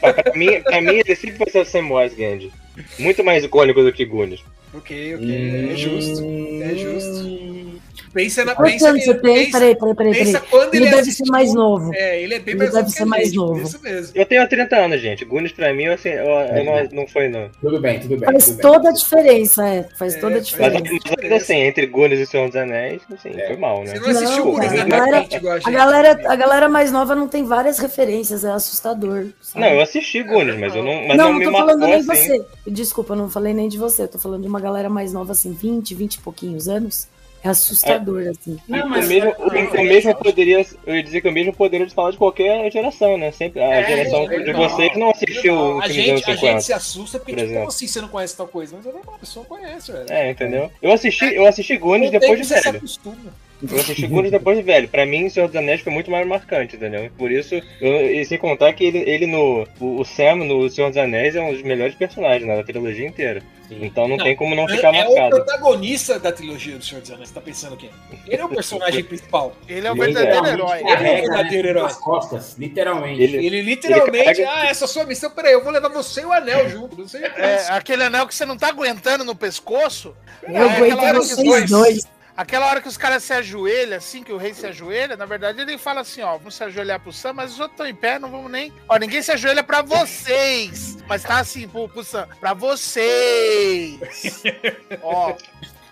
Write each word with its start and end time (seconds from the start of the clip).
Pra 0.00 0.32
mim, 0.34 0.60
pra 0.62 0.80
mim 0.80 0.96
ele 0.96 1.16
sempre 1.16 1.38
vai 1.38 1.50
ser 1.50 1.60
o 1.60 1.64
Samwise 1.64 2.16
Gandhi. 2.16 2.52
Muito 2.98 3.22
mais 3.22 3.44
icônico 3.44 3.82
do 3.82 3.92
que 3.92 4.04
Goonies. 4.04 4.40
Ok, 4.72 5.14
ok. 5.16 5.70
É 5.72 5.76
justo. 5.76 6.22
É 6.62 6.74
justo. 6.74 7.69
Pensa 8.12 8.44
na. 8.44 8.54
Quantos 8.54 8.72
Pensa, 8.72 8.88
anos 8.88 9.04
você 9.04 9.14
tem? 9.14 9.22
pensa, 9.44 9.58
Peraí, 9.58 9.76
peraí, 9.76 9.94
peraí. 9.94 10.12
pensa 10.14 10.32
peraí. 10.40 10.48
quando 10.50 10.74
Ele 10.74 10.76
ele 10.84 10.90
deve 10.90 11.00
assistiu- 11.02 11.26
ser 11.26 11.30
mais 11.32 11.54
novo. 11.54 11.94
É, 11.94 12.22
ele 12.22 12.34
é 12.34 12.38
bem 12.40 12.52
Ele 12.54 12.58
mais 12.58 12.70
deve 12.72 12.82
novo 12.82 12.96
ser 12.96 13.04
mais 13.04 13.24
gente, 13.26 13.36
novo. 13.36 13.62
Isso 13.62 13.80
mesmo. 13.82 14.12
Eu 14.14 14.26
tenho 14.26 14.48
30 14.48 14.76
anos, 14.76 15.00
gente. 15.00 15.24
Goonies 15.24 15.52
pra 15.52 15.72
mim, 15.72 15.86
assim, 15.86 16.08
eu, 16.08 16.24
eu 16.26 16.64
não, 16.64 16.88
não 17.02 17.06
foi 17.06 17.28
não. 17.28 17.48
Tudo 17.61 17.80
bem, 17.80 18.00
tudo 18.00 18.16
bem. 18.16 18.30
Faz 18.32 18.44
tudo 18.46 18.56
bem. 18.56 18.62
toda 18.72 18.88
a 18.88 18.92
diferença, 18.92 19.68
é. 19.68 19.88
Faz 19.96 20.14
É, 20.14 20.18
toda 20.18 20.34
a 20.34 20.38
Mas, 20.38 20.46
diferença. 20.48 20.80
mas 20.82 21.22
ainda 21.22 21.36
assim, 21.36 21.56
entre 21.56 21.86
Goonies 21.86 22.20
e 22.20 22.26
Senhor 22.26 22.46
dos 22.48 22.56
Anéis, 22.56 23.02
assim, 23.12 23.30
É. 23.30 23.46
foi 23.46 23.56
mal, 23.56 23.84
né? 23.84 23.94
Você 23.94 23.98
não 24.00 24.08
assistiu 24.11 24.44
Não, 24.46 24.54
cara, 24.56 24.70
né? 24.72 24.80
a 24.80 24.84
galera- 24.86 25.26
a 25.64 25.70
galera, 25.70 26.20
a 26.32 26.36
galera 26.36 26.68
mais 26.68 26.90
nova 26.90 27.14
não 27.14 27.28
tem 27.28 27.44
várias 27.44 27.78
referências, 27.78 28.44
é 28.44 28.50
assustador. 28.50 29.26
sabe? 29.40 29.64
Não, 29.64 29.72
eu 29.74 29.80
assisti 29.80 30.22
Goonies, 30.22 30.58
mas 30.58 30.74
eu 30.74 30.82
não, 30.82 31.06
mas 31.06 31.16
não, 31.16 31.24
não, 31.26 31.32
não 31.32 31.38
me 31.38 31.44
tô 31.44 31.50
marcou 31.52 31.68
falando 31.70 31.86
nem 31.86 31.94
assim. 31.94 32.06
você. 32.06 32.44
Desculpa, 32.66 33.12
eu 33.12 33.18
não 33.18 33.30
falei 33.30 33.54
nem 33.54 33.68
de 33.68 33.78
você. 33.78 34.02
Eu 34.02 34.08
tô 34.08 34.18
falando 34.18 34.42
de 34.42 34.48
uma 34.48 34.61
galera 34.61 34.88
mais 34.90 35.12
nova, 35.12 35.32
assim, 35.32 35.52
20, 35.52 35.94
20 35.94 36.14
e 36.16 36.20
pouquinhos 36.20 36.68
anos. 36.68 37.06
É 37.43 37.49
assustador, 37.49 38.22
assim. 38.28 38.59
Não, 38.68 38.84
o 38.86 38.91
mas- 38.91 39.09
mesmo, 39.09 39.30
o, 39.38 39.49
o 39.49 39.82
mesmo 39.84 40.14
poderia, 40.16 40.66
eu 40.86 40.97
ia 40.97 41.03
dizer 41.03 41.22
que 41.22 41.28
o 41.28 41.32
mesmo 41.32 41.55
poderia 41.55 41.88
falar 41.88 42.11
de 42.11 42.18
qualquer 42.18 42.70
geração, 42.70 43.16
né? 43.16 43.32
Sempre, 43.32 43.62
a 43.62 43.66
É, 43.76 43.86
geração 43.86 44.30
é, 44.30 44.38
de 44.41 44.53
não. 44.53 44.68
vocês 44.68 44.97
não 44.99 45.11
assistiu 45.11 45.55
o 45.55 45.80
a 45.80 45.84
filme 45.88 46.03
dos 46.03 46.09
anos 46.11 46.20
gente, 46.20 46.30
a 46.30 46.34
50. 46.34 46.53
gente 46.53 46.64
se 46.64 46.72
assusta 46.74 47.18
porque, 47.18 47.34
por 47.34 47.47
tipo, 47.47 47.68
assim 47.68 47.86
você 47.86 48.01
não 48.03 48.09
conhece 48.09 48.36
tal 48.36 48.47
coisa? 48.47 48.76
Mas 48.76 48.84
é 48.86 48.93
normal, 48.93 49.14
a 49.14 49.18
pessoa 49.18 49.47
conhece, 49.47 49.91
velho. 49.91 50.07
É, 50.12 50.30
entendeu? 50.30 50.70
Eu 50.82 50.93
assisti, 50.93 51.34
eu 51.34 51.47
assisti 51.47 51.76
Goonies 51.78 52.11
depois 52.11 52.38
de 52.38 52.45
você 52.47 52.59
se 52.59 52.64
velho. 52.64 52.76
acostuma. 52.76 53.16
Eu 53.68 53.78
assisti 53.78 54.06
Goonies 54.06 54.30
depois 54.32 54.56
de 54.56 54.62
velho. 54.62 54.88
Pra 54.88 55.04
mim, 55.04 55.28
Senhor 55.28 55.46
dos 55.46 55.56
Anéis 55.56 55.80
foi 55.80 55.92
muito 55.92 56.11
mais 56.11 56.26
marcante, 56.26 56.76
entendeu? 56.76 57.11
Por 57.18 57.30
isso, 57.30 57.54
eu, 57.80 58.11
e 58.12 58.24
sem 58.24 58.38
contar 58.38 58.72
que 58.72 58.84
ele, 58.84 58.98
ele 58.98 59.26
no. 59.26 59.66
O, 59.78 60.00
o 60.00 60.04
Sam 60.04 60.36
no 60.36 60.68
Senhor 60.70 60.88
dos 60.88 60.96
Anéis 60.96 61.36
é 61.36 61.40
um 61.42 61.52
dos 61.52 61.62
melhores 61.62 61.94
personagens 61.94 62.46
né, 62.46 62.56
da 62.56 62.64
trilogia 62.64 63.06
inteira. 63.06 63.42
Então 63.72 64.08
não, 64.08 64.16
Não, 64.16 64.24
tem 64.24 64.34
como 64.34 64.52
não 64.56 64.64
É, 64.68 64.74
ficar 64.74 64.92
é 64.92 65.06
o 65.06 65.14
marcado. 65.14 65.36
protagonista 65.36 66.18
da 66.18 66.32
trilogia 66.32 66.76
do 66.76 66.84
Senhor 66.84 67.00
dos 67.02 67.11
Anéis. 67.12 67.28
Você 67.28 67.34
tá 67.36 67.40
pensando 67.40 67.76
quem? 67.76 67.88
Ele 68.26 68.42
é 68.42 68.44
o 68.44 68.48
personagem 68.48 69.04
principal. 69.04 69.54
Ele 69.68 69.86
é 69.86 69.92
o 69.92 69.94
Ele 69.94 70.12
verdadeiro 70.12 70.44
literalmente 70.44 70.61
herói. 70.61 70.78
Ele 70.80 71.08
é 71.08 71.12
o 71.12 71.20
verdadeiro 71.20 71.68
herói. 71.68 71.82
nas 71.84 71.96
costas, 71.96 72.56
literalmente. 72.58 73.22
Ele- 73.22 73.46
Ele 73.46 73.62
literalmente, 73.62 74.24
carrega- 74.42 74.50
ah, 74.52 74.66
essa 74.66 74.86
é 74.86 74.88
sua 74.88 75.04
missão, 75.04 75.30
peraí, 75.30 75.52
eu 75.52 75.62
vou 75.62 75.72
levar 75.72 75.88
você 75.88 76.22
e 76.22 76.24
o 76.24 76.32
anel 76.32 76.68
junto. 76.68 76.98
Não 76.98 77.06
sei 77.06 77.22
É, 77.22 77.66
aquele 77.68 78.02
anel 78.02 78.26
que 78.26 78.34
você 78.34 78.44
não 78.44 78.56
tá 78.56 78.68
aguentando 78.68 79.22
no 79.24 79.36
pescoço. 79.36 80.16
Eu 80.42 80.56
É, 80.56 80.61
aguento 80.62 81.14
vocês 81.14 81.44
dois- 81.44 81.70
dois. 81.70 82.00
Aquela 82.41 82.68
hora 82.68 82.80
que 82.80 82.88
os 82.88 82.97
caras 82.97 83.22
se 83.22 83.34
ajoelham, 83.34 83.99
assim, 83.99 84.22
que 84.22 84.32
o 84.32 84.38
rei 84.38 84.55
se 84.55 84.66
ajoelha, 84.66 85.14
na 85.14 85.26
verdade 85.26 85.61
ele 85.61 85.76
fala 85.76 86.01
assim, 86.01 86.22
ó, 86.22 86.38
vamos 86.38 86.55
se 86.55 86.64
ajoelhar 86.64 86.99
pro 86.99 87.12
Sam, 87.12 87.34
mas 87.34 87.53
os 87.53 87.61
outros 87.61 87.74
estão 87.74 87.86
em 87.86 87.95
pé, 87.95 88.18
não 88.18 88.30
vamos 88.30 88.51
nem... 88.51 88.72
Ó, 88.88 88.97
ninguém 88.97 89.20
se 89.20 89.30
ajoelha 89.30 89.62
pra 89.62 89.82
vocês, 89.82 90.97
mas 91.07 91.22
tá 91.22 91.41
assim, 91.41 91.68
pro, 91.68 91.86
pro 91.86 92.03
Sam, 92.03 92.26
pra 92.41 92.55
vocês. 92.55 94.01
ó, 95.05 95.36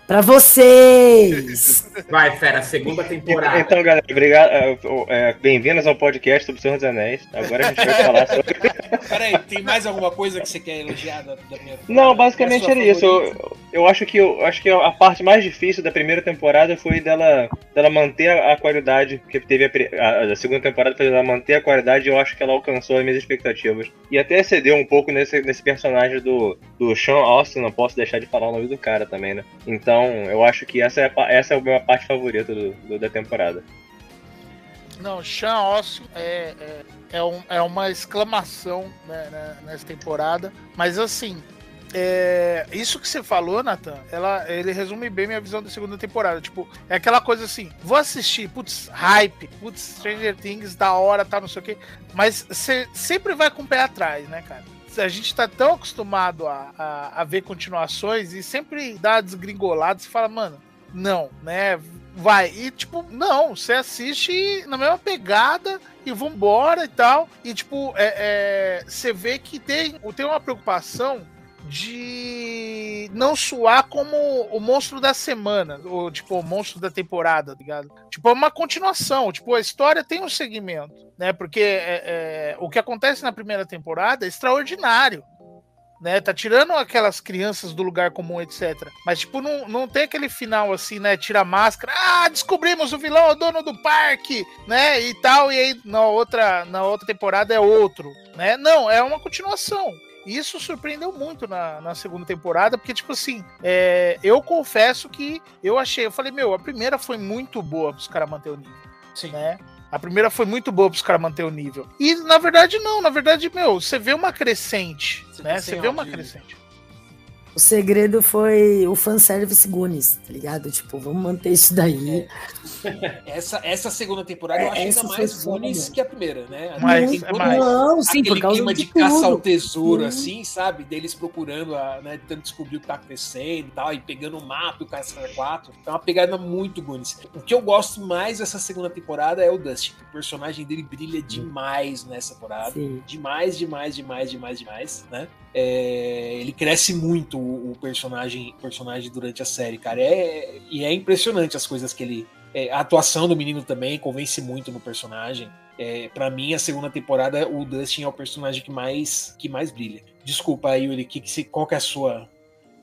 Pra 0.09 0.21
vocês! 0.21 1.87
Vai, 2.09 2.35
fera, 2.37 2.63
segunda 2.63 3.03
temporada. 3.03 3.59
Então, 3.59 3.83
galera, 3.83 4.03
obrigado. 4.09 4.49
é, 4.49 4.77
é, 5.07 5.33
Bem-vindos 5.39 5.85
ao 5.85 5.93
podcast 5.95 6.47
sobre 6.47 6.57
o 6.57 6.61
Senhor 6.63 6.77
dos 6.77 6.83
Anéis. 6.83 7.27
Agora 7.31 7.65
a 7.67 7.67
gente 7.69 7.85
vai 7.85 7.93
falar 7.93 8.25
sobre. 8.27 8.55
Peraí, 9.07 9.37
tem 9.47 9.61
mais 9.61 9.85
alguma 9.85 10.09
coisa 10.09 10.41
que 10.41 10.49
você 10.49 10.59
quer 10.59 10.79
elogiar 10.79 11.21
da, 11.21 11.35
da 11.35 11.57
minha 11.63 11.75
Não, 11.87 12.15
basicamente 12.15 12.65
era 12.65 12.73
sua 12.73 12.83
isso. 12.83 12.99
favorita? 13.01 13.37
Eu, 13.41 13.57
eu 13.71 13.87
acho 13.87 14.05
que 14.07 14.17
eu 14.17 14.43
acho 14.45 14.61
que 14.63 14.69
a 14.69 14.91
parte 14.91 15.21
mais 15.21 15.43
difícil 15.43 15.83
da 15.83 15.91
primeira 15.91 16.23
temporada 16.23 16.75
foi 16.75 16.99
dela, 16.99 17.47
dela 17.75 17.89
manter 17.91 18.29
a, 18.29 18.53
a 18.53 18.57
qualidade 18.57 19.21
que 19.29 19.39
teve 19.39 19.65
a, 19.65 20.03
a- 20.03 20.31
a 20.31 20.35
segunda 20.35 20.59
temporada 20.61 20.95
foi 20.97 21.07
dela 21.07 21.21
manter 21.23 21.53
a 21.55 21.61
qualidade. 21.61 22.07
e 22.07 22.11
Eu 22.11 22.17
acho 22.19 22.35
que 22.35 22.41
ela 22.41 22.53
alcançou 22.53 22.97
as 22.97 23.03
minhas 23.03 23.17
expectativas 23.19 23.87
e 24.11 24.17
até 24.17 24.39
excedeu 24.39 24.75
um 24.75 24.85
pouco 24.85 25.11
nesse, 25.11 25.39
nesse 25.43 25.61
personagem 25.61 26.19
do, 26.19 26.57
do 26.79 26.95
Sean 26.95 27.17
Austin. 27.21 27.59
Não 27.59 27.71
posso 27.71 27.95
deixar 27.95 28.17
de 28.19 28.25
falar 28.25 28.49
o 28.49 28.53
nome 28.53 28.67
do 28.67 28.77
cara 28.77 29.05
também, 29.05 29.35
né? 29.35 29.43
Então 29.67 29.98
eu 30.05 30.43
acho 30.43 30.65
que 30.65 30.81
essa 30.81 31.01
é 31.01 31.11
a, 31.15 31.31
essa 31.31 31.53
é 31.53 31.57
a 31.57 31.61
minha 31.61 31.79
parte 31.79 32.05
favorita 32.07 32.53
do, 32.53 32.71
do- 32.73 32.99
da 32.99 33.09
temporada. 33.09 33.63
não, 34.99 35.23
Sean 35.23 35.53
Austin 35.53 36.03
é, 36.15 36.53
é, 36.59 36.81
é, 37.17 37.23
um- 37.23 37.43
é 37.49 37.61
uma 37.61 37.89
exclamação 37.89 38.91
né, 39.07 39.27
né, 39.31 39.57
nessa 39.63 39.85
temporada, 39.85 40.51
mas 40.75 40.97
assim... 40.99 41.41
é, 41.93 42.67
isso 42.71 42.99
que 42.99 43.07
você 43.07 43.23
falou, 43.23 43.63
Nathan, 43.63 43.97
ela, 44.11 44.45
ele 44.47 44.71
resume 44.71 45.09
bem 45.09 45.25
minha 45.25 45.41
visão 45.41 45.63
da 45.63 45.69
segunda 45.71 45.97
temporada. 45.97 46.39
Tipo, 46.41 46.67
é 46.87 46.95
aquela 46.95 47.19
coisa 47.21 47.45
assim, 47.45 47.71
vou 47.81 47.97
assistir, 47.97 48.47
putz, 48.49 48.89
hype, 48.93 49.47
putz, 49.59 49.95
Stranger 49.97 50.35
Things, 50.35 50.75
da 50.75 50.93
hora, 50.93 51.25
tá, 51.25 51.39
não 51.41 51.47
sei 51.47 51.61
o 51.61 51.65
quê. 51.65 51.77
Mas 52.13 52.45
você 52.47 52.87
sempre 52.93 53.33
vai 53.33 53.49
com 53.49 53.63
o 53.63 53.67
pé 53.67 53.79
atrás, 53.81 54.27
né, 54.29 54.43
cara? 54.47 54.63
A 54.97 55.07
gente 55.07 55.35
tá 55.35 55.47
tão 55.47 55.73
acostumado 55.73 56.47
a, 56.47 56.73
a, 56.77 57.21
a 57.21 57.23
ver 57.23 57.41
continuações 57.41 58.33
e 58.33 58.41
sempre 58.41 58.93
dá 58.97 59.21
desgringolado, 59.21 60.01
você 60.01 60.09
fala, 60.09 60.27
mano, 60.27 60.61
não, 60.93 61.29
né? 61.43 61.79
Vai. 62.15 62.49
E, 62.49 62.71
tipo, 62.71 63.05
não, 63.09 63.55
você 63.55 63.73
assiste 63.73 64.65
na 64.67 64.77
mesma 64.77 64.97
pegada 64.97 65.79
e 66.05 66.11
vambora 66.11 66.83
e 66.83 66.87
tal. 66.87 67.29
E, 67.43 67.53
tipo, 67.53 67.93
é, 67.95 68.81
é, 68.81 68.83
você 68.85 69.13
vê 69.13 69.37
que 69.37 69.59
tem, 69.59 69.99
tem 70.15 70.25
uma 70.25 70.39
preocupação 70.39 71.25
de 71.69 73.09
não 73.13 73.35
suar 73.35 73.83
como 73.83 74.15
o 74.51 74.59
monstro 74.59 74.99
da 74.99 75.13
semana, 75.13 75.79
ou 75.85 76.11
tipo, 76.11 76.37
o 76.39 76.43
monstro 76.43 76.79
da 76.79 76.89
temporada, 76.89 77.53
tá 77.53 77.59
ligado? 77.59 77.89
Tipo, 78.09 78.29
é 78.29 78.33
uma 78.33 78.51
continuação, 78.51 79.31
tipo, 79.31 79.53
a 79.53 79.59
história 79.59 80.03
tem 80.03 80.23
um 80.23 80.29
segmento, 80.29 80.93
né? 81.17 81.31
Porque 81.31 81.59
é, 81.59 82.03
é, 82.05 82.57
o 82.59 82.69
que 82.69 82.79
acontece 82.79 83.23
na 83.23 83.31
primeira 83.31 83.65
temporada 83.65 84.25
é 84.25 84.27
extraordinário. 84.27 85.23
Né, 86.01 86.21
tá 86.21 86.33
tirando 86.33 86.71
aquelas 86.71 87.19
crianças 87.19 87.73
do 87.73 87.83
lugar 87.83 88.11
comum, 88.11 88.39
etc. 88.39 88.73
Mas, 89.05 89.19
tipo, 89.19 89.41
não, 89.41 89.67
não 89.67 89.85
tem 89.85 90.03
aquele 90.03 90.29
final 90.29 90.71
assim, 90.71 90.97
né? 90.97 91.17
Tira 91.17 91.41
a 91.41 91.43
máscara, 91.43 91.91
ah, 91.93 92.29
descobrimos 92.29 92.93
o 92.93 92.97
vilão, 92.97 93.31
o 93.31 93.35
dono 93.35 93.61
do 93.61 93.77
parque, 93.81 94.45
né? 94.65 95.01
E 95.01 95.13
tal, 95.15 95.51
e 95.51 95.59
aí 95.59 95.81
na 95.83 96.05
outra, 96.05 96.63
na 96.63 96.83
outra 96.83 97.05
temporada 97.05 97.53
é 97.53 97.59
outro, 97.59 98.09
né? 98.37 98.55
Não, 98.55 98.89
é 98.89 99.03
uma 99.03 99.19
continuação. 99.19 99.93
Isso 100.29 100.59
surpreendeu 100.59 101.11
muito 101.11 101.47
na, 101.47 101.81
na 101.81 101.95
segunda 101.95 102.23
temporada, 102.23 102.77
porque, 102.77 102.93
tipo 102.93 103.13
assim, 103.13 103.43
é, 103.63 104.19
eu 104.21 104.41
confesso 104.43 105.09
que 105.09 105.41
eu 105.63 105.79
achei, 105.79 106.05
eu 106.05 106.11
falei, 106.11 106.31
meu, 106.31 106.53
a 106.53 106.59
primeira 106.59 106.99
foi 106.99 107.17
muito 107.17 107.63
boa 107.63 107.91
pros 107.91 108.07
caras 108.07 108.29
manter 108.29 108.51
o 108.51 108.57
nível. 108.57 108.73
Sim. 109.15 109.31
Né? 109.31 109.57
A 109.91 109.97
primeira 109.97 110.29
foi 110.29 110.45
muito 110.45 110.71
boa 110.71 110.87
pros 110.87 111.01
caras 111.01 111.19
manter 111.19 111.43
o 111.43 111.49
nível. 111.49 111.87
E 111.99 112.13
na 112.13 112.37
verdade, 112.37 112.77
não. 112.77 113.01
Na 113.01 113.09
verdade, 113.09 113.49
meu, 113.53 113.81
você 113.81 113.97
vê 113.97 114.13
uma 114.13 114.31
crescente. 114.31 115.25
Você 115.31 115.41
né? 115.41 115.55
vê 115.55 115.61
Você 115.61 115.79
vê 115.79 115.87
uma 115.87 116.05
crescente. 116.05 116.55
O 117.55 117.59
segredo 117.59 118.21
foi 118.21 118.87
o 118.87 118.95
fanservice 118.95 119.67
Goonies, 119.67 120.19
tá 120.25 120.31
ligado? 120.31 120.71
Tipo, 120.71 120.97
vamos 120.99 121.21
manter 121.21 121.49
isso 121.51 121.73
daí. 121.73 122.27
Essa, 123.25 123.59
essa 123.63 123.89
segunda 123.89 124.23
temporada 124.23 124.61
eu 124.61 124.67
É, 124.67 124.69
acho 124.69 124.77
ainda 124.77 124.89
essa 124.89 125.07
foi 125.07 125.17
mais 125.17 125.43
Goonies 125.43 125.89
que 125.89 125.99
a 125.99 126.05
primeira, 126.05 126.45
né? 126.47 126.77
Mas- 126.79 127.11
Tem 127.11 127.21
é 127.27 127.33
mais. 127.33 127.59
Não, 127.59 128.01
sim, 128.01 128.19
aquele 128.19 128.35
por 128.35 128.41
causa 128.41 128.55
clima 128.55 128.73
de, 128.73 128.85
de, 128.85 128.93
caça 128.93 129.25
ao 129.25 129.39
tesouro, 129.39 130.03
Sim. 130.03 130.07
assim, 130.07 130.43
sabe? 130.45 130.83
Deles 130.85 131.13
procurando, 131.13 131.75
a, 131.75 131.99
né? 132.01 132.17
Tentando 132.17 132.41
descobrir 132.43 132.77
o 132.77 132.79
que 132.79 132.87
tá 132.87 132.93
acontecendo 132.93 133.67
e 133.67 133.71
tal, 133.71 133.93
e 133.93 133.99
pegando 133.99 134.37
o 134.37 134.45
mapa 134.45 134.77
e 134.79 134.83
o 134.83 134.87
Caça 134.87 135.15
4. 135.35 135.73
É 135.85 135.89
uma 135.89 135.99
pegada 135.99 136.37
muito 136.37 136.81
Goonies. 136.81 137.19
O 137.35 137.41
que 137.41 137.53
eu 137.53 137.61
gosto 137.61 137.99
mais 137.99 138.37
dessa 138.37 138.59
segunda 138.59 138.89
temporada 138.89 139.43
é 139.43 139.51
o 139.51 139.57
Dustin. 139.57 139.93
O 140.09 140.11
personagem 140.13 140.65
dele 140.65 140.83
brilha 140.83 141.21
demais 141.21 142.05
nessa 142.05 142.33
temporada. 142.33 142.71
Sim. 142.71 143.03
Demais, 143.05 143.57
demais, 143.57 143.95
demais, 143.95 144.31
demais, 144.31 144.59
demais, 144.59 145.05
né? 145.11 145.27
É, 145.53 146.37
ele 146.39 146.51
cresce 146.51 146.93
muito 146.93 147.37
o, 147.39 147.75
personagem, 147.81 148.53
personagem 148.61 149.11
durante 149.11 149.41
a 149.41 149.45
série, 149.45 149.77
cara. 149.77 150.01
É, 150.01 150.59
e 150.69 150.83
é 150.83 150.93
impressionante 150.93 151.57
as 151.57 151.65
coisas 151.65 151.93
que 151.93 152.03
ele. 152.03 152.27
é, 152.53 152.71
a 152.71 152.79
atuação 152.79 153.27
do 153.27 153.35
menino 153.35 153.63
também 153.63 153.97
convence 153.97 154.41
muito 154.41 154.71
no 154.71 154.79
personagem. 154.79 155.49
É, 155.77 156.09
para 156.13 156.29
mim, 156.29 156.53
a 156.53 156.59
segunda 156.59 156.89
temporada, 156.89 157.47
o 157.47 157.63
Dustin 157.63 158.03
é 158.03 158.07
o 158.07 158.11
personagem 158.11 158.61
que 158.61 158.69
mais, 158.69 159.33
que 159.39 159.47
mais 159.47 159.71
brilha. 159.71 160.03
Desculpa, 160.25 160.75
Yuri, 160.75 161.05
que, 161.05 161.21
que, 161.21 161.43
qual 161.45 161.65
que 161.65 161.73
é 161.73 161.77
a 161.77 161.81
sua. 161.81 162.27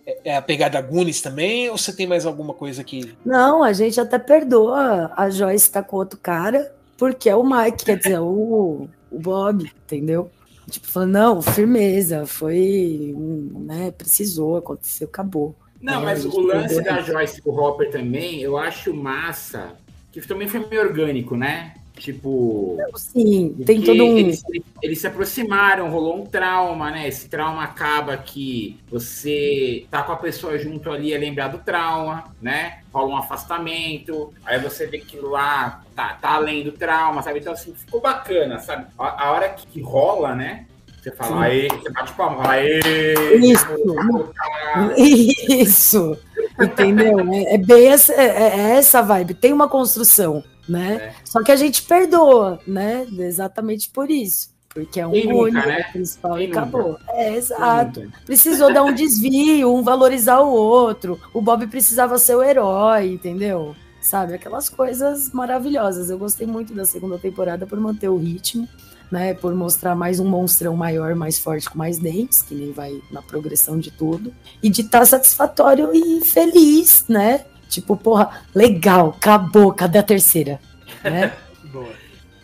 É, 0.07 0.31
é 0.31 0.37
a 0.37 0.41
pegada 0.41 0.81
Goonies 0.81 1.21
também? 1.21 1.69
Ou 1.69 1.77
você 1.77 1.95
tem 1.95 2.07
mais 2.07 2.25
alguma 2.25 2.55
coisa 2.55 2.83
que. 2.83 3.15
Não, 3.25 3.63
a 3.63 3.73
gente 3.75 4.01
até 4.01 4.19
perdoa 4.19 5.13
a 5.15 5.29
Joyce 5.29 5.71
tá 5.71 5.83
com 5.83 5.97
outro 5.97 6.19
cara, 6.19 6.75
porque 6.97 7.29
é 7.29 7.37
o 7.37 7.45
Mike, 7.45 7.85
quer 7.85 7.99
dizer, 7.99 8.19
o, 8.19 8.89
o 9.11 9.19
Bob, 9.19 9.71
entendeu? 9.85 10.31
Tipo, 10.69 10.87
falando, 10.89 11.13
não, 11.13 11.43
firmeza, 11.43 12.27
foi, 12.27 13.15
né, 13.55 13.93
precisou, 13.93 14.57
aconteceu, 14.57 15.07
acabou. 15.07 15.55
Não, 15.81 16.01
É, 16.01 16.05
mas 16.05 16.25
o 16.25 16.41
lance 16.41 16.83
da. 16.83 17.01
Joyce 17.03 17.41
com 17.41 17.51
o 17.51 17.61
Hopper 17.61 17.91
também, 17.91 18.41
eu 18.43 18.57
acho 18.57 18.93
massa, 18.93 19.77
que 20.11 20.21
também 20.23 20.49
foi 20.49 20.67
meio 20.67 20.83
orgânico, 20.83 21.37
né? 21.37 21.75
Tipo. 21.97 22.77
Sim, 22.95 23.57
tem 23.65 23.81
todo 23.81 24.05
um... 24.05 24.19
Eles, 24.19 24.43
eles 24.83 24.99
se 25.01 25.07
aproximaram, 25.07 25.91
rolou 25.91 26.21
um 26.21 26.27
trauma, 26.27 26.91
né? 26.91 27.09
Esse 27.09 27.29
trauma 27.29 27.65
acaba 27.65 28.17
que 28.19 28.79
você 28.89 29.87
tá 29.91 30.03
com 30.03 30.13
a 30.13 30.17
pessoa 30.17 30.59
junto 30.59 30.91
ali, 30.91 31.15
é 31.15 31.19
lembrar 31.19 31.49
do 31.49 31.59
trauma, 31.59 32.25
né? 32.41 32.81
Rola 32.93 33.15
um 33.15 33.17
afastamento, 33.17 34.33
aí 34.45 34.61
você 34.61 34.87
vê 34.87 34.99
que 34.99 35.19
lá 35.19 35.83
tá, 35.95 36.15
tá 36.21 36.35
além 36.35 36.63
do 36.63 36.73
trauma, 36.73 37.23
sabe? 37.23 37.39
Então, 37.39 37.55
assim, 37.55 37.75
ficou 37.75 38.01
bacana, 38.01 38.59
sabe? 38.59 38.87
A, 38.99 39.27
a 39.27 39.33
hora 39.33 39.49
que, 39.49 39.67
que 39.67 39.81
rola, 39.81 40.35
né? 40.35 40.67
Você 41.07 41.13
fala, 41.13 41.45
aê, 41.45 41.69
você 41.69 41.91
bate 41.91 42.13
palma, 42.15 42.43
fala, 42.43 42.55
aê! 42.55 43.37
Isso. 43.37 43.67
Isso, 44.99 46.19
entendeu? 46.61 47.21
É, 47.33 47.55
é 47.55 47.59
bem 47.59 47.87
essa, 47.87 48.13
é, 48.13 48.27
é 48.27 48.71
essa 48.77 49.01
vibe. 49.03 49.35
Tem 49.35 49.53
uma 49.53 49.69
construção, 49.69 50.43
né? 50.69 50.95
É. 50.97 51.15
Só 51.25 51.43
que 51.43 51.53
a 51.53 51.57
gente 51.57 51.83
perdoa, 51.83 52.61
né? 52.67 53.07
Exatamente 53.19 53.91
por 53.91 54.11
isso. 54.11 54.55
Porque 54.69 55.01
é 55.01 55.07
um 55.07 55.13
Quem 55.13 55.27
nunca, 55.27 55.43
único 55.43 55.67
né? 55.67 55.83
principal 55.91 56.37
Quem 56.37 56.49
e 56.49 56.51
acabou. 56.51 56.99
É, 57.09 57.35
exato. 57.35 58.13
Precisou 58.27 58.73
dar 58.73 58.83
um 58.83 58.93
desvio, 58.93 59.75
um 59.75 59.83
valorizar 59.83 60.41
o 60.41 60.53
outro. 60.53 61.19
O 61.33 61.41
Bob 61.41 61.67
precisava 61.67 62.19
ser 62.19 62.35
o 62.35 62.43
herói, 62.43 63.13
entendeu? 63.13 63.75
Sabe? 64.03 64.35
Aquelas 64.35 64.69
coisas 64.69 65.33
maravilhosas. 65.33 66.11
Eu 66.11 66.19
gostei 66.19 66.47
muito 66.47 66.75
da 66.75 66.85
segunda 66.85 67.19
temporada 67.19 67.67
por 67.67 67.81
manter 67.81 68.11
o 68.11 68.19
ritmo 68.19 68.69
né, 69.11 69.35
por 69.35 69.55
mostrar 69.55 69.95
mais 69.95 70.19
um 70.21 70.25
monstrão 70.25 70.77
maior, 70.77 71.15
mais 71.15 71.39
forte, 71.39 71.69
com 71.71 71.79
mais 71.79 71.99
dentes, 71.99 72.43
que 72.43 72.55
nem 72.55 72.73
vai 72.73 73.01
na 73.11 73.23
progressão 73.23 73.79
de 73.79 73.91
tudo, 73.91 74.33
e 74.63 74.69
de 74.69 74.83
estar 74.83 75.05
satisfatório 75.07 75.91
e 75.95 76.25
feliz, 76.25 77.05
né? 77.09 77.45
Tipo, 77.69 77.97
porra, 77.97 78.43
legal, 78.55 79.15
acabou, 79.17 79.73
cadê 79.73 79.99
a 79.99 80.03
terceira? 80.03 80.61
Né? 81.03 81.33
Boa. 81.65 81.93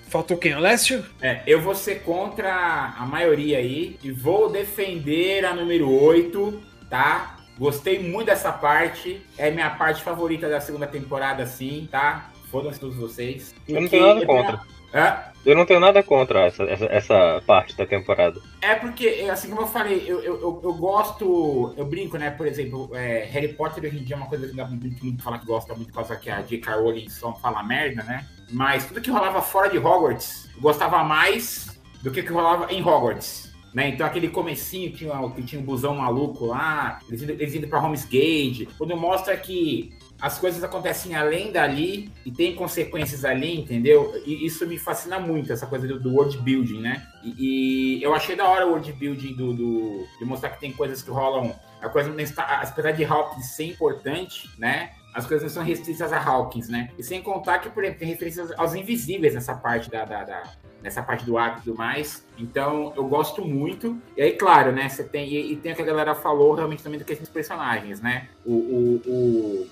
Faltou 0.09 0.37
quem? 0.37 0.53
Alessio? 0.53 1.05
É, 1.21 1.43
eu 1.47 1.61
vou 1.61 1.75
ser 1.75 2.03
contra 2.03 2.95
a 2.99 3.07
maioria 3.07 3.59
aí 3.59 3.99
e 4.03 4.11
vou 4.11 4.51
defender 4.51 5.45
a 5.45 5.55
número 5.55 5.91
8, 5.91 6.63
tá? 6.91 7.39
Gostei 7.59 7.99
muito 7.99 8.27
dessa 8.27 8.53
parte. 8.53 9.23
É 9.39 9.51
minha 9.51 9.71
parte 9.71 10.03
favorita 10.03 10.49
da 10.49 10.61
segunda 10.61 10.87
temporada, 10.87 11.47
sim, 11.47 11.89
tá? 11.91 12.31
Foram-se 12.51 12.79
todos 12.79 12.97
vocês. 12.97 13.55
Eu 13.67 13.81
não 13.81 13.89
tenho 13.89 14.07
nada 14.07 14.27
contra. 14.27 14.61
É, 14.93 15.32
Eu 15.45 15.57
não 15.57 15.67
tenho 15.67 15.81
nada 15.81 16.03
contra 16.03 16.47
essa, 16.47 16.63
essa, 16.65 16.85
essa 16.85 17.43
parte 17.45 17.77
da 17.77 17.85
temporada. 17.85 18.41
É 18.61 18.77
porque, 18.77 19.27
assim 19.31 19.49
como 19.49 19.63
eu 19.63 19.67
falei, 19.67 20.05
eu, 20.07 20.21
eu, 20.21 20.41
eu, 20.41 20.61
eu 20.63 20.75
gosto, 20.75 21.75
eu 21.77 21.85
brinco, 21.85 22.17
né? 22.17 22.31
Por 22.31 22.47
exemplo, 22.47 22.91
é, 22.95 23.25
Harry 23.25 23.49
Potter 23.49 23.85
hoje 23.85 23.99
em 23.99 24.05
dia 24.05 24.15
é 24.15 24.19
uma 24.19 24.29
coisa 24.29 24.47
que 24.47 24.55
dá 24.55 24.65
muito, 24.65 25.05
muito 25.05 25.23
falar 25.23 25.41
que 25.41 25.47
gosta 25.47 25.75
muito 25.75 25.89
por 25.89 25.97
causa 25.97 26.17
que 26.17 26.31
a 26.31 26.41
J.K. 26.43 26.77
Rowling 26.77 27.09
só 27.09 27.35
fala 27.35 27.63
merda, 27.63 28.05
né? 28.05 28.25
Mas 28.51 28.87
tudo 28.87 29.01
que 29.01 29.11
rolava 29.11 29.43
fora 29.43 29.69
de 29.69 29.79
Hogwarts, 29.79 30.49
eu 30.55 30.63
gostava 30.63 31.03
mais 31.03 31.81
do 32.03 32.11
que 32.11 32.23
que 32.23 32.33
rolava 32.33 32.73
em 32.73 32.81
Hogwarts. 32.81 33.53
Né? 33.75 33.89
Então 33.89 34.07
aquele 34.07 34.29
comecinho 34.29 34.93
tinha, 34.93 35.13
que 35.31 35.43
tinha 35.43 35.61
um 35.61 35.65
busão 35.65 35.97
maluco 35.97 36.47
lá, 36.47 36.99
eles 37.09 37.23
indo, 37.23 37.33
eles 37.33 37.55
indo 37.55 37.67
pra 37.67 37.81
Homesgate, 37.81 38.69
quando 38.77 38.95
mostra 38.97 39.35
que 39.37 39.95
as 40.23 40.39
coisas 40.39 40.63
acontecem 40.63 41.17
além 41.17 41.51
dali 41.51 42.09
e 42.25 42.31
tem 42.31 42.55
consequências 42.55 43.25
ali, 43.25 43.59
entendeu? 43.59 44.15
E 44.25 44.47
isso 44.47 44.65
me 44.69 44.79
fascina 44.79 45.19
muito, 45.19 45.53
essa 45.53 45.67
coisa 45.67 45.89
do, 45.89 45.99
do 45.99 46.15
world 46.15 46.39
building, 46.39 46.81
né? 46.81 47.05
E, 47.25 47.99
e 47.99 48.03
eu 48.05 48.15
achei 48.15 48.37
da 48.37 48.47
hora 48.47 48.65
o 48.65 48.71
world 48.71 48.93
building 48.93 49.35
do, 49.35 49.53
do, 49.53 50.07
de 50.21 50.25
mostrar 50.25 50.51
que 50.51 50.61
tem 50.61 50.73
coisas 50.73 51.03
que 51.03 51.11
rolam. 51.11 51.53
A 51.81 51.89
coisa 51.89 52.09
não 52.09 52.21
está, 52.21 52.45
apesar 52.45 52.93
de 52.93 53.05
Hawkins 53.05 53.47
ser 53.47 53.65
importante, 53.65 54.49
né? 54.57 54.93
As 55.13 55.27
coisas 55.27 55.43
não 55.43 55.51
são 55.51 55.65
restritas 55.65 56.13
a 56.13 56.23
Hawkins, 56.23 56.69
né? 56.69 56.91
E 56.97 57.03
sem 57.03 57.21
contar 57.21 57.59
que, 57.59 57.69
por 57.69 57.83
exemplo, 57.83 57.99
tem 57.99 58.09
referências 58.09 58.53
aos 58.57 58.77
invisíveis 58.77 59.35
nessa 59.35 59.57
parte 59.57 59.91
da, 59.91 60.05
da, 60.05 60.23
da 60.23 60.43
nessa 60.81 61.03
parte 61.03 61.25
do 61.25 61.37
ar 61.37 61.59
e 61.59 61.63
tudo 61.63 61.77
mais. 61.77 62.25
Então, 62.39 62.93
eu 62.95 63.05
gosto 63.09 63.45
muito. 63.45 64.01
E 64.17 64.23
aí, 64.23 64.33
claro, 64.33 64.71
né? 64.71 64.89
Você 64.89 65.03
tem. 65.03 65.29
E, 65.29 65.53
e 65.53 65.57
tem 65.57 65.73
o 65.73 65.75
que 65.75 65.83
a 65.83 65.85
galera 65.85 66.15
falou 66.15 66.55
realmente 66.55 66.81
também 66.81 67.01
do 67.01 67.05
questão 67.05 67.25
dos 67.25 67.33
personagens, 67.33 68.01
né? 68.01 68.29
O, 68.47 68.53
o, 68.53 69.03
o, 69.05 69.69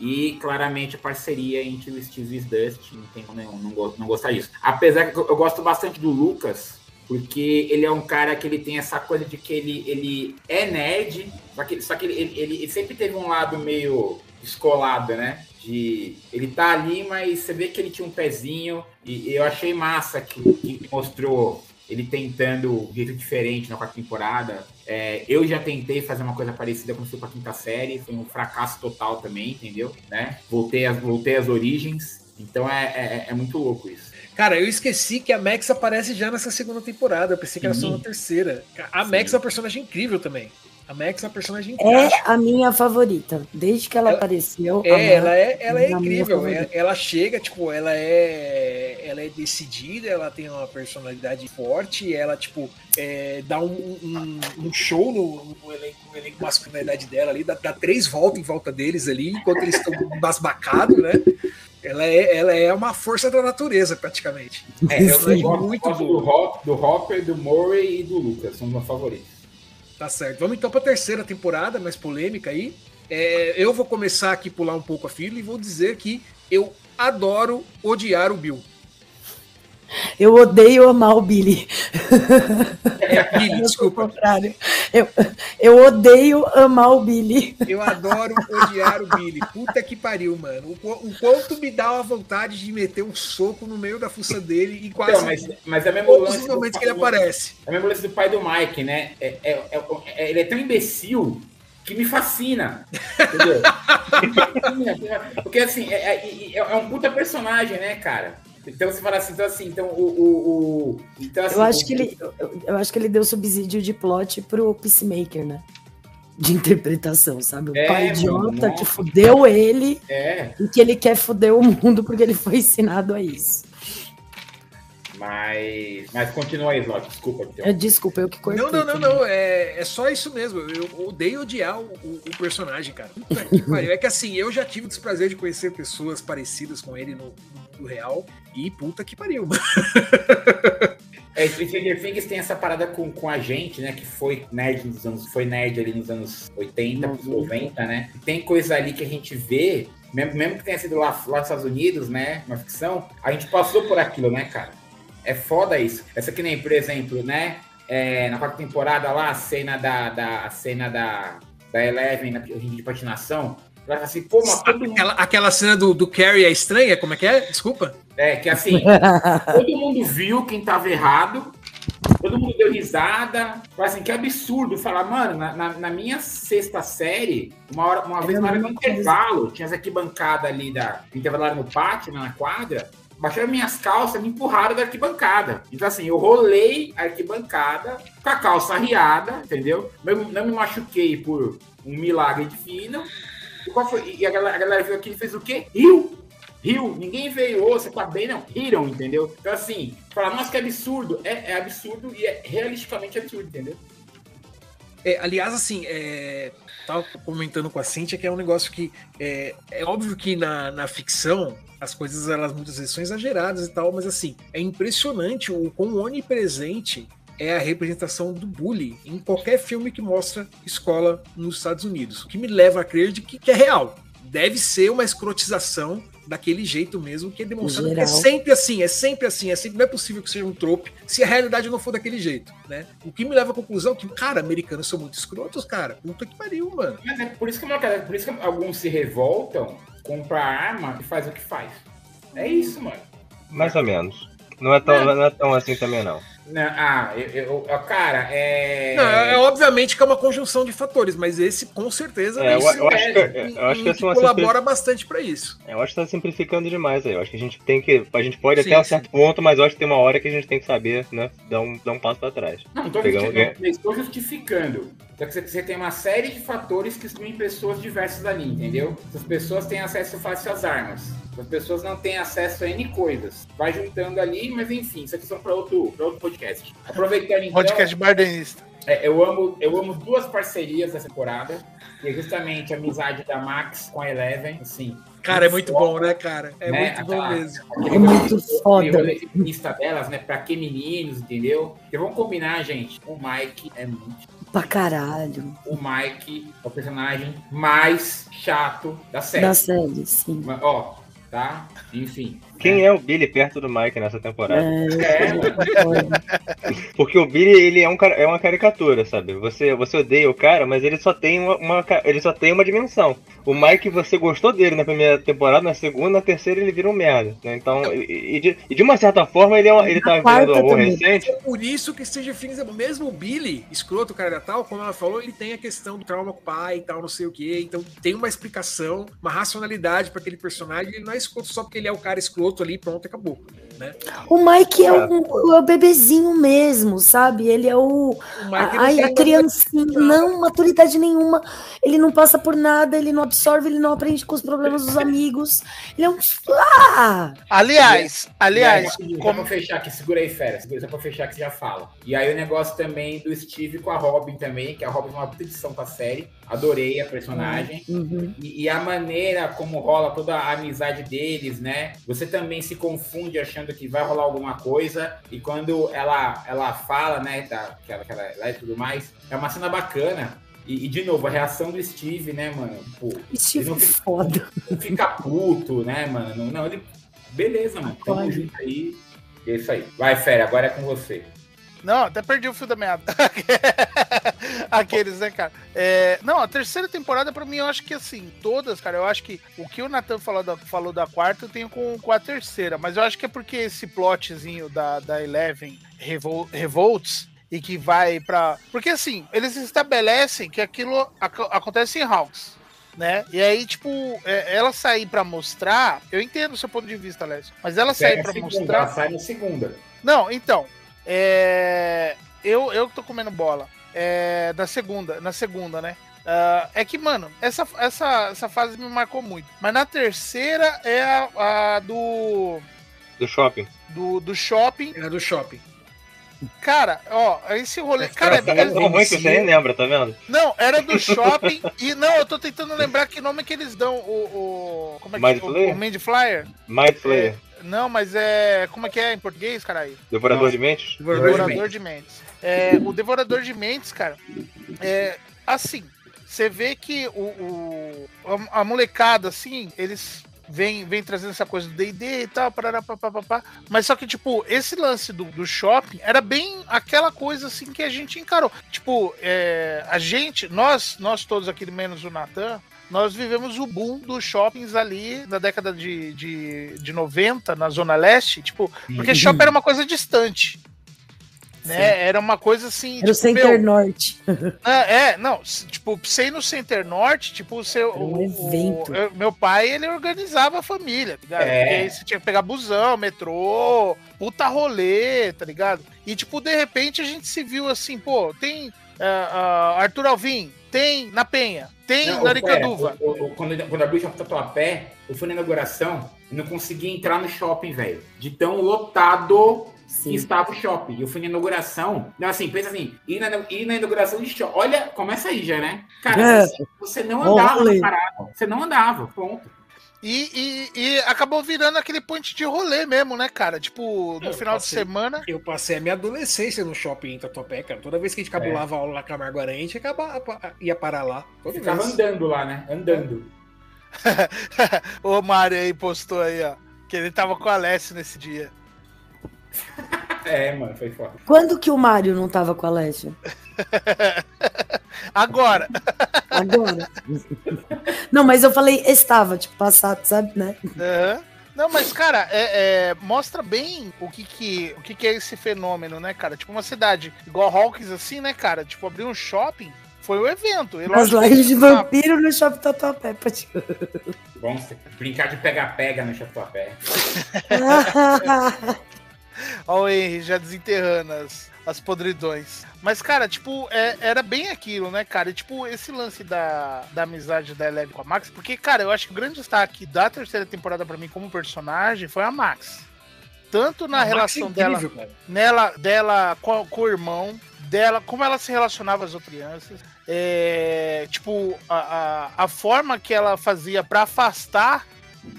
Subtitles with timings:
[0.00, 2.92] e claramente a parceria entre o Steve e Dust.
[2.92, 4.50] Não tem como não, não, não gostar disso.
[4.62, 6.80] Apesar que eu, eu gosto bastante do Lucas.
[7.06, 10.70] Porque ele é um cara que ele tem essa coisa de que ele, ele é
[10.70, 15.44] nerd, só que, só que ele, ele, ele sempre teve um lado meio descolado, né?
[15.60, 19.42] De ele tá ali, mas você vê que ele tinha um pezinho, e, e eu
[19.42, 24.64] achei massa que, que mostrou ele tentando um jeito diferente na quarta temporada.
[24.86, 28.80] É, eu já tentei fazer uma coisa parecida fui pra quinta série, foi um fracasso
[28.80, 29.92] total também, entendeu?
[30.10, 30.38] Né?
[30.48, 34.10] Voltei, às, voltei às origens, então é, é, é muito louco isso.
[34.36, 37.34] Cara, eu esqueci que a Max aparece já nessa segunda temporada.
[37.34, 37.92] Eu pensei que era só Sim.
[37.92, 38.64] na terceira.
[38.90, 40.50] A Max é uma personagem incrível também.
[40.88, 42.18] A Max é uma personagem É incrível.
[42.24, 43.46] a minha favorita.
[43.52, 44.82] Desde que ela, Ela- apareceu.
[44.84, 46.46] a É, ela é, ela é a minha incrível.
[46.48, 48.79] Ela, ela chega, tipo, ela é,
[49.20, 54.72] ela é decidida, ela tem uma personalidade forte, ela, tipo, é, dá um, um- um
[54.72, 58.40] show no, no elenco, no elenco masculino da idade dela ali, dá, dá três voltas
[58.40, 61.12] em volta deles ali, enquanto eles estão embasbacados, né?
[61.82, 64.64] Ela é, ela é uma força da natureza, praticamente.
[64.88, 65.42] É, eu Sim.
[65.42, 68.56] gosto, Muito gosto do, Hop, do Hopper, do Murray e do Lucas.
[68.56, 69.26] São meus favoritos.
[69.98, 70.40] Tá certo.
[70.40, 72.74] Vamos então para a terceira temporada, mais polêmica aí.
[73.08, 76.72] É, eu vou começar aqui pular um pouco a fila e vou dizer que eu
[76.98, 78.60] adoro odiar o Bill.
[80.18, 81.66] Eu odeio amar o Billy.
[83.00, 84.02] É, Billy, desculpa.
[84.08, 84.54] contrário.
[84.92, 85.08] Eu,
[85.58, 87.56] eu odeio amar o Billy.
[87.66, 89.40] Eu adoro odiar o Billy.
[89.52, 90.76] Puta que pariu, mano.
[90.82, 94.40] O, o quanto me dá uma vontade de meter um soco no meio da fuça
[94.40, 97.52] dele e quase Então, mas, mas é mesmo lance momentos que pai- ele aparece.
[97.66, 99.12] É mesmo lance do pai do Mike, né?
[99.20, 99.82] É, é- é-
[100.16, 101.40] é- ele é tão imbecil
[101.84, 102.86] que me fascina.
[103.18, 103.60] Entendeu?
[104.22, 108.38] Me fascina, Porque assim, é, é- é um puta personagem, né, cara?
[108.66, 110.02] Então você fala assim, então assim, então o.
[110.02, 110.24] o,
[110.90, 112.18] o- então, assim, Eu acho o- que ele,
[112.66, 115.62] eu, acho que ele deu subsídio de plot pro Peacemaker, né?
[116.38, 117.70] De interpretação, sabe?
[117.70, 122.02] O É, pai idiota que fudeu ele É, e que ele quer fuder o mundo
[122.04, 123.64] porque ele foi ensinado a isso.
[125.20, 126.06] Mas.
[126.12, 127.44] Mas continua aí, Slot, desculpa.
[127.44, 127.64] Então.
[127.66, 128.64] É, desculpa, eu que cortei.
[128.64, 129.24] Não, não, não, não.
[129.24, 130.58] É, é só isso mesmo.
[130.60, 133.10] Eu odeio odiar o, o- o personagem, cara.
[133.28, 133.92] Puta que pariu.
[133.92, 137.32] É que assim, eu já tive o desprazer de conhecer pessoas parecidas com ele no,
[137.78, 138.24] no real.
[138.56, 139.62] E puta que pariu, mano.
[141.36, 143.92] É, Stranger Things tem essa parada com, com a gente, né?
[143.92, 148.10] Que foi nerd nos anos, foi nerd ali nos anos 80, pros 90, né?
[148.24, 151.46] Tem coisa ali que a gente vê, mesmo, mesmo que tenha sido lá, lá nos
[151.46, 152.42] Estados Unidos, né?
[152.48, 154.72] Uma ficção, a gente passou por aquilo, né, cara?
[155.30, 156.04] É foda isso.
[156.14, 157.60] Essa que nem, por exemplo, né?
[157.90, 161.40] é, na quarta temporada lá, a cena da, da, a cena da,
[161.72, 163.56] da Eleven na de patinação.
[163.84, 164.92] Ela fala assim, pô, mas todo mundo.
[164.92, 166.96] Aquela, aquela cena do, do Carrie é estranha?
[166.96, 167.40] Como é que é?
[167.40, 167.92] Desculpa.
[168.16, 168.80] É, que assim,
[169.52, 171.52] todo mundo viu quem tava errado,
[172.22, 173.54] todo mundo deu risada.
[173.76, 178.20] Fala assim, que absurdo falar, mano, na, na- na minha sexta série, uma, hora, uma
[178.20, 182.88] vez na hora do intervalo, tinha essa arquibancada ali da intervalo no pátio, na quadra,
[183.20, 185.62] baixaram minhas calças, me empurraram da arquibancada.
[185.70, 189.92] Então, assim, eu rolei a arquibancada com a calça arriada, entendeu?
[190.02, 193.04] Não, não me machuquei por um milagre divino.
[193.66, 194.16] E, qual foi?
[194.18, 195.66] E a galera, a galera veio aqui e fez o quê?
[195.74, 196.18] Riu!
[196.64, 198.42] Riu, ninguém veio, ô, você tá bem, não.
[198.54, 199.34] Riram, entendeu?
[199.38, 201.20] Então, assim, falar, nossa, que absurdo.
[201.22, 203.76] É, é absurdo e é realisticamente absurdo, entendeu?
[205.04, 206.52] É, aliás, assim, é,
[206.90, 210.70] tava comentando com a Cintia que é um negócio que é, é óbvio que na,
[210.70, 215.50] na ficção as coisas elas muitas vezes são exageradas e tal, mas assim, é impressionante
[215.50, 217.08] o quão onipresente
[217.38, 222.22] é a representação do bullying em qualquer filme que mostra escola nos Estados Unidos.
[222.22, 223.98] O que me leva a crer de que, que é real.
[224.24, 228.86] Deve ser uma escrotização daquele jeito mesmo, que é demonstrado que é sempre assim, é
[228.86, 231.76] sempre assim, é sempre, não é possível que seja um trope se a realidade não
[231.76, 232.86] for daquele jeito, né?
[233.04, 235.98] O que me leva à conclusão que, cara, americanos são muito escrotos, cara.
[236.00, 237.00] Puta que pariu, mano.
[237.04, 241.02] Mas é por isso que, cara, por isso que alguns se revoltam, compram arma e
[241.02, 241.72] faz o que faz.
[242.36, 243.02] É isso, mano.
[243.50, 244.30] Mais ou menos.
[244.60, 246.20] Não é tão, não é tão assim também, não.
[246.52, 248.94] Não, ah, eu, eu- cara, é.
[248.96, 252.54] Não, é, é obviamente que é uma conjunção de fatores, mas esse com certeza É,
[252.54, 255.58] eu- esse eu acho é- que- em- eu acho que é colabora bastante pra isso.
[255.68, 257.12] Eu acho que tá simplificando demais aí.
[257.14, 258.04] Eu acho que a gente tem que.
[258.12, 258.88] A gente pode Sim, até um sim.
[258.90, 261.06] certo ponto, mas eu acho que tem uma hora que a gente tem que saber,
[261.12, 261.30] né?
[261.48, 262.62] Dar um, dar um passo pra trás.
[262.74, 264.90] Não, não tô, Pegar um- justificando, estou justificando.
[265.18, 268.96] Só que você, você tem uma série de fatores que excluem pessoas diversas ali, entendeu?
[269.08, 271.10] Essas pessoas têm acesso fácil às armas.
[271.38, 273.46] As pessoas não têm acesso a N coisas.
[273.56, 276.74] Vai juntando ali, mas enfim, isso aqui são para outro, pra outro podcast.
[276.86, 277.54] Aproveitando então.
[277.54, 278.62] Podcast bardenista.
[278.86, 281.58] É, eu, amo, eu amo duas parcerias dessa temporada.
[282.00, 284.96] Que é justamente a amizade da Max com a Eleven, assim.
[285.22, 286.54] Cara, é muito bom, né, cara?
[286.58, 286.94] É Né?
[286.96, 287.64] muito bom mesmo.
[287.94, 289.04] É muito foda.
[289.30, 290.16] feminista delas, né?
[290.16, 291.76] Pra que meninos, entendeu?
[291.82, 292.98] Porque vamos combinar, gente.
[293.06, 294.28] O Mike é muito.
[294.50, 295.54] Pra caralho.
[295.66, 299.44] O Mike é o personagem mais chato da série.
[299.46, 300.42] Da série, sim.
[300.42, 300.94] Mas, Ó,
[301.30, 301.68] tá?
[301.92, 302.40] Enfim.
[302.60, 304.62] Quem é o Billy perto do Mike nessa temporada?
[304.62, 306.08] É, É, concordo.
[306.96, 309.32] Porque o Billy, ele é, um, cara- é uma caricatura, sabe?
[309.34, 312.64] Você, você odeia o cara, mas ele só tem uma, uma ele só tem uma
[312.64, 313.16] dimensão.
[313.44, 316.92] O Mike, você gostou dele na primeira temporada, na segunda, na terceira ele vira um
[316.92, 317.34] merda.
[317.42, 317.56] né?
[317.56, 320.52] Então, e, e de, e de uma certa forma, ele, é uma- ele tá vendo
[320.52, 320.90] o amor também.
[320.90, 321.30] recente.
[321.30, 322.64] É por isso que Stranger Things é.
[322.70, 326.04] Mesmo o Billy, escroto, cara da tal, como ela falou, ele tem a questão do
[326.04, 327.60] trauma com o pai e tal, não sei o quê.
[327.62, 330.94] Então tem uma explicação, uma racionalidade pra aquele personagem.
[330.94, 333.38] Ele não é escroto só porque ele é o cara escroto ali, pronto, acabou.
[333.78, 333.94] né?
[334.28, 337.48] O Mike é o, é o bebezinho mesmo, sabe?
[337.48, 338.10] Ele é o.
[338.10, 341.42] O Ai, tem a criancinha, não, maturidade nenhuma.
[341.82, 344.96] Ele não passa por nada, ele não absorve, ele não aprende com os problemas dos
[344.96, 345.62] amigos.
[345.96, 346.18] Ele é um.
[346.50, 347.34] Ah!
[347.48, 350.60] Aliás, aí, aliás, só como fechar aqui, segura aí, fera.
[350.60, 351.90] Segura só pra fechar que você já fala.
[352.04, 355.16] E aí o negócio também do Steve com a Robin também, que a Robin é
[355.16, 356.28] uma puta edição pra série.
[356.50, 357.84] Adorei a personagem.
[357.88, 358.34] Uhum.
[358.42, 361.92] E, e a maneira como rola toda a amizade deles, né?
[362.06, 365.16] Você também se confunde achando que vai rolar alguma coisa.
[365.30, 369.12] E quando ela, ela fala, né, da, que ela, que ela lá e tudo mais,
[369.30, 370.38] é uma cena bacana.
[370.66, 372.76] E, e, de novo, a reação do Steve, né, mano?
[372.98, 374.48] Pô, Steve não é fica- foda.
[374.70, 376.34] não fica puto, né, mano?
[376.36, 376.82] Não, não, ele.
[377.32, 377.96] Beleza, mano.
[378.04, 378.32] Tamo Pode.
[378.32, 378.96] junto aí.
[379.46, 379.84] É isso aí.
[379.96, 381.24] Vai, fera, agora é com você.
[381.82, 383.02] Não, até perdi o fio da meada.
[384.70, 385.52] Aqueles, né, cara?
[385.74, 389.22] É, não, a terceira temporada, pra mim, eu acho que assim, todas, cara, eu acho
[389.22, 392.20] que o que o Nathan falou da, falou da quarta, eu tenho com, com a
[392.20, 392.78] terceira.
[392.78, 397.76] Mas eu acho que é porque esse plotzinho da, da Eleven Revol, Revolts e que
[397.76, 398.58] vai pra.
[398.70, 402.58] Porque assim, eles estabelecem que aquilo ac- acontece em Hawks.
[402.96, 403.24] Né?
[403.32, 403.88] E aí, tipo,
[404.24, 407.94] é, ela sair pra mostrar, eu entendo o seu ponto de vista, Alessio, mas ela
[407.94, 408.78] sair Pega a pra segunda, mostrar.
[408.78, 409.76] Ela sai na segunda.
[410.02, 410.66] Não, então.
[411.12, 412.16] É...
[412.44, 413.68] Eu, eu que tô comendo bola.
[413.92, 414.54] É...
[414.56, 415.96] Na segunda, na segunda, né?
[416.24, 419.48] Ah, é que, mano, essa, essa, essa fase me marcou muito.
[419.60, 422.60] Mas na terceira é a, a do,
[423.18, 423.66] Do shopping.
[423.88, 424.20] do.
[424.20, 424.92] do shopping.
[424.96, 425.60] É do shopping.
[426.60, 428.08] Cara, ó, esse rolê.
[428.08, 430.16] Cara, é, é- tão ruim que você nem lembra, tá vendo?
[430.28, 431.60] não, era do shopping.
[431.78, 433.96] e não, eu tô tentando lembrar que nome que eles dão.
[433.96, 434.94] O.
[434.96, 436.46] o como é que Mind o, o Mind Flyer?
[436.66, 437.34] Mind Flayer.
[437.62, 438.68] Não, mas é.
[438.72, 439.96] Como é que é em português, caralho?
[440.10, 440.52] Devorador Nossa.
[440.52, 440.96] de mentes?
[440.98, 442.22] Devorador de Mentes.
[442.42, 444.16] É, o Devorador de Mentes, cara,
[444.80, 445.84] é assim,
[446.26, 448.08] você vê que o, o-
[448.52, 452.80] a, a molecada, assim, eles vêm vem trazendo essa coisa do D&D e tal, parará,
[452.82, 457.66] papapá, mas só que, tipo, esse lance do, do shopping era bem aquela coisa, assim,
[457.72, 458.50] que a gente encarou.
[458.70, 462.60] Tipo, é, a gente, nós, nós todos aqui, menos o Natan,
[462.90, 467.94] nós vivemos o boom dos shoppings ali na década de, de, de 90, na Zona
[467.96, 470.58] Leste, tipo, porque shopping era uma coisa distante.
[471.62, 472.06] Né?
[472.08, 472.96] Era uma coisa assim.
[473.02, 474.18] Era o tipo, Center meu, Norte.
[474.64, 477.94] é, é, não, tipo, ir no Center Norte, tipo, o seu.
[477.96, 478.90] Um o- evento.
[478.90, 481.42] o- eu- meu pai, ele organizava a família, tá ligado?
[481.46, 481.60] É.
[481.60, 485.84] Porque aí você tinha que pegar busão, metrô, puta rolê, tá ligado?
[486.06, 490.50] E, tipo, de repente a gente se viu assim, pô, tem ah, ah, Arthur Alvim,
[490.70, 495.14] tem Na Penha, tem Não, o- o- o- quando, quando abriu o shopping Tatuapé, eu
[495.14, 498.02] fui na inauguração e não conseguia entrar no shopping, velho.
[498.18, 500.14] De tão lotado que Sim.
[500.14, 501.00] estava o shopping.
[501.00, 502.12] Eu fui na inauguração.
[502.18, 504.52] Não, assim, pensa assim, ir na, ir na inauguração de shopping.
[504.58, 505.84] Olha, começa aí já, né?
[506.02, 506.46] Cara, É.
[506.78, 507.74] você, não Bom andava rolê.
[507.80, 508.30] na parada.
[508.34, 509.50] Você não andava, ponto.
[510.02, 513.60] E, e, e acabou virando aquele point de rolê mesmo, né, cara?
[513.60, 514.78] Tipo, no Eu final de passei.
[514.78, 515.22] semana.
[515.26, 517.80] Eu passei a minha adolescência no shopping em Tatuapé, cara.
[517.80, 520.22] Toda vez que a gente cabulava a aula na Camargo Aranha, a gente acabava,
[520.60, 521.26] ia parar lá.
[521.42, 521.92] Toda Ficava vez.
[521.92, 522.66] andando lá, né?
[522.70, 523.30] Andando.
[525.02, 526.56] o Mário aí postou aí, ó.
[526.88, 528.50] Que ele tava com a Alessio nesse dia.
[530.24, 531.12] É, mano, foi foda.
[531.26, 533.16] Quando que o Mário não tava com a Alessio?
[535.14, 535.68] Agora,
[536.30, 536.88] Agora.
[538.12, 540.56] não, mas eu falei estava, tipo, passado, sabe, né?
[540.78, 541.22] Aham.
[541.56, 545.36] Não, mas, cara, é, é, mostra bem o que que, o que que é esse
[545.36, 546.36] fenômeno, né, cara?
[546.36, 548.64] Tipo, uma cidade igual Hawkins, assim, né, cara?
[548.64, 549.70] Tipo, abrir um shopping
[550.00, 550.80] foi o evento.
[550.80, 553.12] E As lives de vampiro no Shopping Tatuapé.
[553.14, 553.46] pode-
[554.36, 556.72] Bom, você brincar de pega-pega no Tatuapé.
[559.66, 562.64] Ó o Henry já desenterrando as, as podridões.
[562.82, 565.30] Mas, cara, tipo, é- era bem aquilo, né, cara?
[565.30, 568.90] E, tipo, esse lance da, da amizade da Eleven com a Max, porque, cara, eu
[568.90, 572.80] acho que o grande destaque da terceira temporada pra mim como personagem foi a Max.
[573.50, 575.10] Tanto na A é relação dela incrível, cara.
[575.28, 581.06] nela, dela com, com o irmão, dela, como ela se relacionava às outras crianças, é,
[581.10, 584.86] tipo, a, a, a forma que ela fazia pra afastar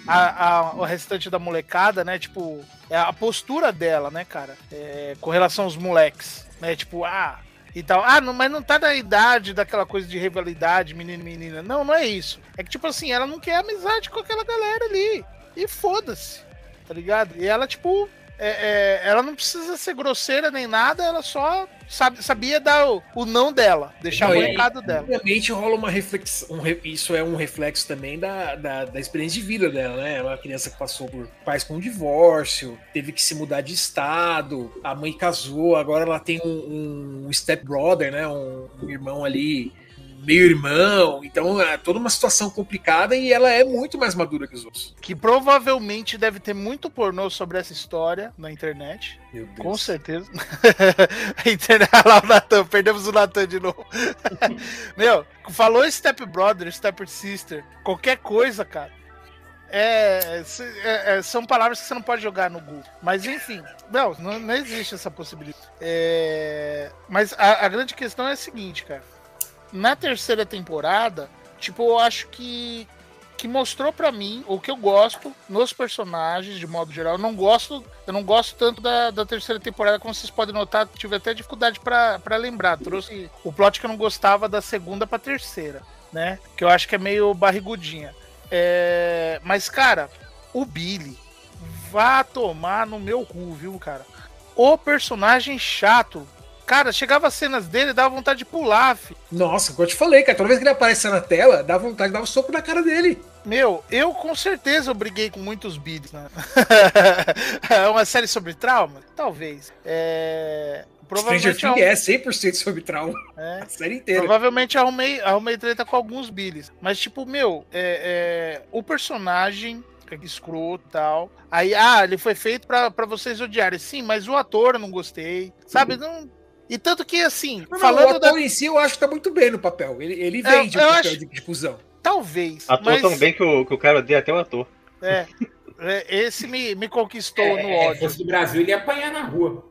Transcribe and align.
a, 0.08 0.48
a- 0.48 0.74
o 0.76 0.84
restante 0.84 1.30
da 1.30 1.40
molecada, 1.40 2.04
né? 2.04 2.18
Tipo, 2.20 2.64
é 2.90 2.98
a 2.98 3.12
postura 3.14 3.72
dela, 3.72 4.10
né, 4.12 4.26
cara? 4.26 4.58
É, 4.72 5.16
com 5.20 5.30
relação 5.30 5.66
aos 5.66 5.76
moleques, 5.78 6.46
né? 6.60 6.76
Tipo, 6.76 7.04
ah, 7.06 7.40
e 7.74 7.82
tal. 7.82 8.04
Ah, 8.04 8.20
não, 8.22 8.34
mas 8.34 8.52
não 8.52 8.62
tá 8.62 8.78
na 8.80 8.94
idade 8.96 9.54
daquela 9.54 9.86
coisa 9.86 10.08
de 10.08 10.18
rivalidade, 10.20 10.94
menino 10.94 11.22
e 11.22 11.26
menina. 11.26 11.62
Não, 11.64 11.84
não 11.84 11.94
é 11.94 12.06
isso. 12.06 12.40
É 12.58 12.64
que, 12.64 12.70
tipo 12.70 12.86
assim, 12.88 13.12
ela 13.12 13.26
não 13.26 13.40
quer 13.40 13.56
amizade 13.56 14.10
com 14.10 14.20
aquela 14.20 14.44
galera 14.44 14.86
ali. 14.86 15.24
E 15.56 15.68
foda-se, 15.68 16.42
tá 16.88 16.94
ligado? 16.94 17.36
E 17.38 17.46
ela, 17.48 17.68
tipo, 17.68 18.10
é- 18.42 19.02
é, 19.06 19.10
ela 19.10 19.22
não 19.22 19.36
precisa 19.36 19.78
ser 19.78 19.94
grosseira 19.94 20.50
nem 20.50 20.66
nada, 20.66 21.04
ela 21.04 21.22
só 21.22 21.68
sabe, 21.88 22.24
sabia 22.24 22.60
dar 22.60 22.90
o, 22.90 23.04
o 23.14 23.26
não 23.26 23.54
dela, 23.54 23.94
deixar 24.02 24.30
Não, 24.30 24.38
o 24.38 24.40
recado 24.40 24.82
dela. 24.82 25.04
Obviamente 25.04 25.52
rola 25.52 25.76
uma 25.76 25.90
reflexão. 25.92 26.48
um 26.58 26.62
isso 26.84 27.16
é 27.16 27.24
um 27.24 27.36
reflexo 27.36 27.88
também 27.88 28.18
da, 28.18 28.56
da, 28.56 28.86
da 28.86 29.00
experiência 29.00 29.40
de 29.40 29.46
vida 29.46 29.70
dela, 29.70 29.98
né? 29.98 30.18
Ela 30.18 30.30
é 30.30 30.34
uma 30.34 30.38
criança 30.38 30.72
que 30.72 30.78
passou 30.78 31.08
por 31.08 31.28
pais 31.46 31.64
com 31.64 31.80
divórcio, 31.80 32.80
teve 32.94 33.12
que 33.12 33.22
se 33.22 33.36
mudar 33.36 33.62
de 33.62 33.74
estado, 33.74 34.74
a 34.84 34.96
mãe 34.96 35.14
casou, 35.14 35.76
agora 35.76 36.06
ela 36.06 36.20
tem 36.20 36.42
um, 36.44 37.28
um 37.28 37.34
step 37.34 37.64
brother, 37.64 38.12
né? 38.12 38.28
Um, 38.28 38.68
um 38.82 38.90
irmão 38.90 39.24
ali 39.24 39.72
meio 40.22 40.46
irmão, 40.46 41.22
então 41.24 41.60
é 41.62 41.78
toda 41.78 42.00
uma 42.00 42.10
situação 42.10 42.50
complicada 42.50 43.16
e 43.16 43.32
ela 43.32 43.50
é 43.50 43.64
muito 43.64 43.98
mais 43.98 44.16
madura 44.16 44.48
que 44.48 44.56
os 44.56 44.66
outros. 44.66 44.96
Que 45.02 45.16
provavelmente 45.16 46.18
deve 46.18 46.40
ter 46.40 46.54
muito 46.54 46.90
pornô 46.90 47.30
sobre 47.30 47.58
essa 47.58 47.74
história 47.74 48.34
na 48.38 48.52
internet. 48.52 49.20
Meu 49.34 49.46
Deus. 49.46 49.58
Com 49.58 49.78
certeza. 49.78 50.30
a 51.44 51.50
internet, 51.50 51.90
lá 52.06 52.22
o 52.24 52.28
Natan, 52.28 52.66
perdemos 52.66 53.08
o 53.08 53.12
Natan 53.12 53.48
de 53.48 53.60
novo. 53.60 53.86
Meu, 54.96 55.26
falou 55.50 55.90
Step 55.90 56.26
Brother, 56.26 56.72
Step 56.72 57.10
Sister, 57.10 57.64
qualquer 57.84 58.18
coisa, 58.18 58.64
cara. 58.64 59.02
É, 59.74 60.44
é, 60.84 61.18
é, 61.18 61.22
são 61.22 61.46
palavras 61.46 61.80
que 61.80 61.88
você 61.88 61.94
não 61.94 62.02
pode 62.02 62.22
jogar 62.22 62.50
no 62.50 62.60
Google. 62.60 62.84
Mas 63.02 63.26
enfim, 63.26 63.64
não, 63.90 64.14
não, 64.16 64.38
não 64.38 64.54
existe 64.54 64.96
essa 64.96 65.10
possibilidade. 65.10 65.66
É, 65.80 66.92
mas 67.08 67.34
a, 67.38 67.66
a 67.66 67.70
grande 67.70 67.94
questão 67.94 68.28
é 68.28 68.34
a 68.34 68.36
seguinte, 68.36 68.84
cara. 68.84 69.02
Na 69.72 69.96
terceira 69.96 70.46
temporada, 70.46 71.30
tipo, 71.60 71.84
eu 71.84 72.00
acho 72.00 72.28
que 72.28 72.88
que 73.42 73.48
mostrou 73.48 73.92
pra 73.92 74.12
mim 74.12 74.46
o 74.48 74.60
que 74.60 74.70
eu 74.70 74.78
gosto 74.78 75.34
nos 75.50 75.74
personagens, 75.74 76.60
de 76.60 76.68
modo 76.68 76.92
geral. 76.92 77.16
Eu 77.16 77.18
não 77.18 77.34
gosto, 77.34 77.84
eu 78.06 78.14
não 78.14 78.24
gosto 78.24 78.56
tanto 78.56 78.80
da, 78.80 79.10
da 79.10 79.26
terceira 79.26 79.60
temporada, 79.60 79.98
como 79.98 80.14
vocês 80.14 80.30
podem 80.30 80.54
notar, 80.54 80.88
tive 80.96 81.16
até 81.16 81.34
dificuldade 81.34 81.80
pra 81.80 82.38
lembrar. 82.38 82.78
Trouxe 82.78 83.32
o 83.44 83.52
plot 83.52 83.80
que 83.80 83.86
eu 83.88 83.90
não 83.90 83.98
gostava 83.98 84.48
da 84.48 84.62
segunda 84.62 85.08
pra 85.08 85.18
terceira, 85.18 85.82
né? 86.14 86.38
Que 86.56 86.64
eu 86.64 86.70
acho 86.70 86.88
que 86.88 86.94
é 86.94 87.00
meio 87.00 87.34
barrigudinha. 87.34 88.14
É, 88.52 89.42
Mas, 89.44 89.68
cara, 89.70 90.08
o 90.54 90.64
Billy 90.64 91.18
vá 91.90 92.24
tomar 92.24 92.86
no 92.86 93.00
meu 93.00 93.26
cu, 93.26 93.54
viu, 93.54 93.80
cara? 93.80 94.06
O 94.56 94.78
personagem 94.78 95.58
chato. 95.58 96.28
Cara, 96.72 96.94
chegava 96.94 97.28
as 97.28 97.34
cenas 97.34 97.68
dele, 97.68 97.92
dava 97.92 98.16
vontade 98.16 98.38
de 98.40 98.46
pular, 98.46 98.96
fi. 98.96 99.14
Nossa, 99.30 99.74
como 99.74 99.84
eu 99.84 99.90
te 99.90 99.96
falei, 99.98 100.24
cara, 100.24 100.38
toda 100.38 100.48
vez 100.48 100.58
que 100.58 100.64
ele 100.64 100.70
aparece 100.70 101.06
na 101.10 101.20
tela, 101.20 101.62
dá 101.62 101.78
vontade 101.78 102.12
de 102.12 102.14
dar 102.14 102.22
um 102.22 102.26
soco 102.26 102.50
na 102.50 102.62
cara 102.62 102.82
dele. 102.82 103.22
Meu, 103.44 103.84
eu 103.92 104.14
com 104.14 104.34
certeza 104.34 104.90
eu 104.90 104.96
briguei 104.96 105.30
com 105.30 105.42
muitos 105.42 105.78
Billies, 105.78 106.14
né? 106.14 106.30
é 107.70 107.90
uma 107.90 108.06
série 108.06 108.26
sobre 108.26 108.54
trauma? 108.54 109.02
Talvez. 109.18 109.74
É... 109.84 110.86
Stranger 111.14 111.58
Provavelmente, 111.58 111.60
Things 111.60 112.08
eu- 112.08 112.14
é 112.16 112.20
100% 112.20 112.54
sobre 112.54 112.82
trauma. 112.84 113.20
é. 113.36 113.64
A 113.68 113.68
série 113.68 113.96
inteira. 113.96 114.22
Provavelmente 114.22 114.78
arrumei, 114.78 115.20
arrumei 115.20 115.58
treta 115.58 115.84
com 115.84 115.98
alguns 115.98 116.30
Billys. 116.30 116.72
Mas, 116.80 116.98
tipo, 116.98 117.26
meu, 117.26 117.66
é, 117.74 118.62
é, 118.62 118.66
o 118.72 118.82
personagem 118.82 119.84
é 120.10 120.16
escroto 120.24 120.86
e 120.88 120.92
tal. 120.92 121.30
Aí, 121.52 121.76
ah, 121.76 122.06
ele 122.06 122.18
foi 122.18 122.34
feito 122.34 122.66
pra 122.66 123.06
vocês 123.06 123.42
odiarem. 123.42 123.78
Sim, 123.78 124.04
mas 124.04 124.30
o 124.30 124.38
ator 124.38 124.76
eu 124.76 124.80
não 124.80 124.90
gostei. 124.90 125.52
Sabe? 125.68 125.98
Não. 125.98 126.40
E 126.72 126.78
tanto 126.78 127.04
que, 127.06 127.22
assim, 127.22 127.60
Não, 127.70 127.72
não, 127.72 127.80
falando 127.80 128.16
o 128.16 128.20
da. 128.20 128.30
ator 128.30 128.40
em 128.40 128.48
si, 128.48 128.66
eu 128.66 128.78
acho 128.80 128.94
que 128.94 129.02
tá 129.02 129.08
muito 129.08 129.30
bem 129.34 129.52
no 129.52 129.60
papel. 129.60 130.02
Ele, 130.02 130.14
ele 130.14 130.42
vende 130.42 130.78
eu 130.78 130.82
o 130.82 130.86
papel 130.88 131.00
acho- 131.02 131.18
de, 131.18 131.26
de 131.26 131.42
cuzão. 131.42 131.78
Talvez. 132.02 132.64
Atua 132.70 132.94
mas, 132.94 133.02
tão 133.02 133.18
bem 133.18 133.34
que 133.34 133.44
o, 133.44 133.66
que 133.66 133.74
o 133.74 133.78
cara 133.78 134.00
odeia 134.00 134.20
até 134.20 134.32
o 134.32 134.38
ator. 134.38 134.66
É, 135.02 135.28
é, 135.80 136.06
esse 136.24 136.48
me, 136.48 136.74
me 136.76 136.88
conquistou 136.88 137.44
É, 137.44 137.62
no 137.62 137.70
é, 137.70 137.88
ódio. 137.90 138.00
fosse 138.00 138.18
do 138.18 138.26
Brasil, 138.26 138.62
ele 138.62 138.72
ia 138.72 138.78
apanhar 138.78 139.12
na 139.12 139.22
rua. 139.24 139.70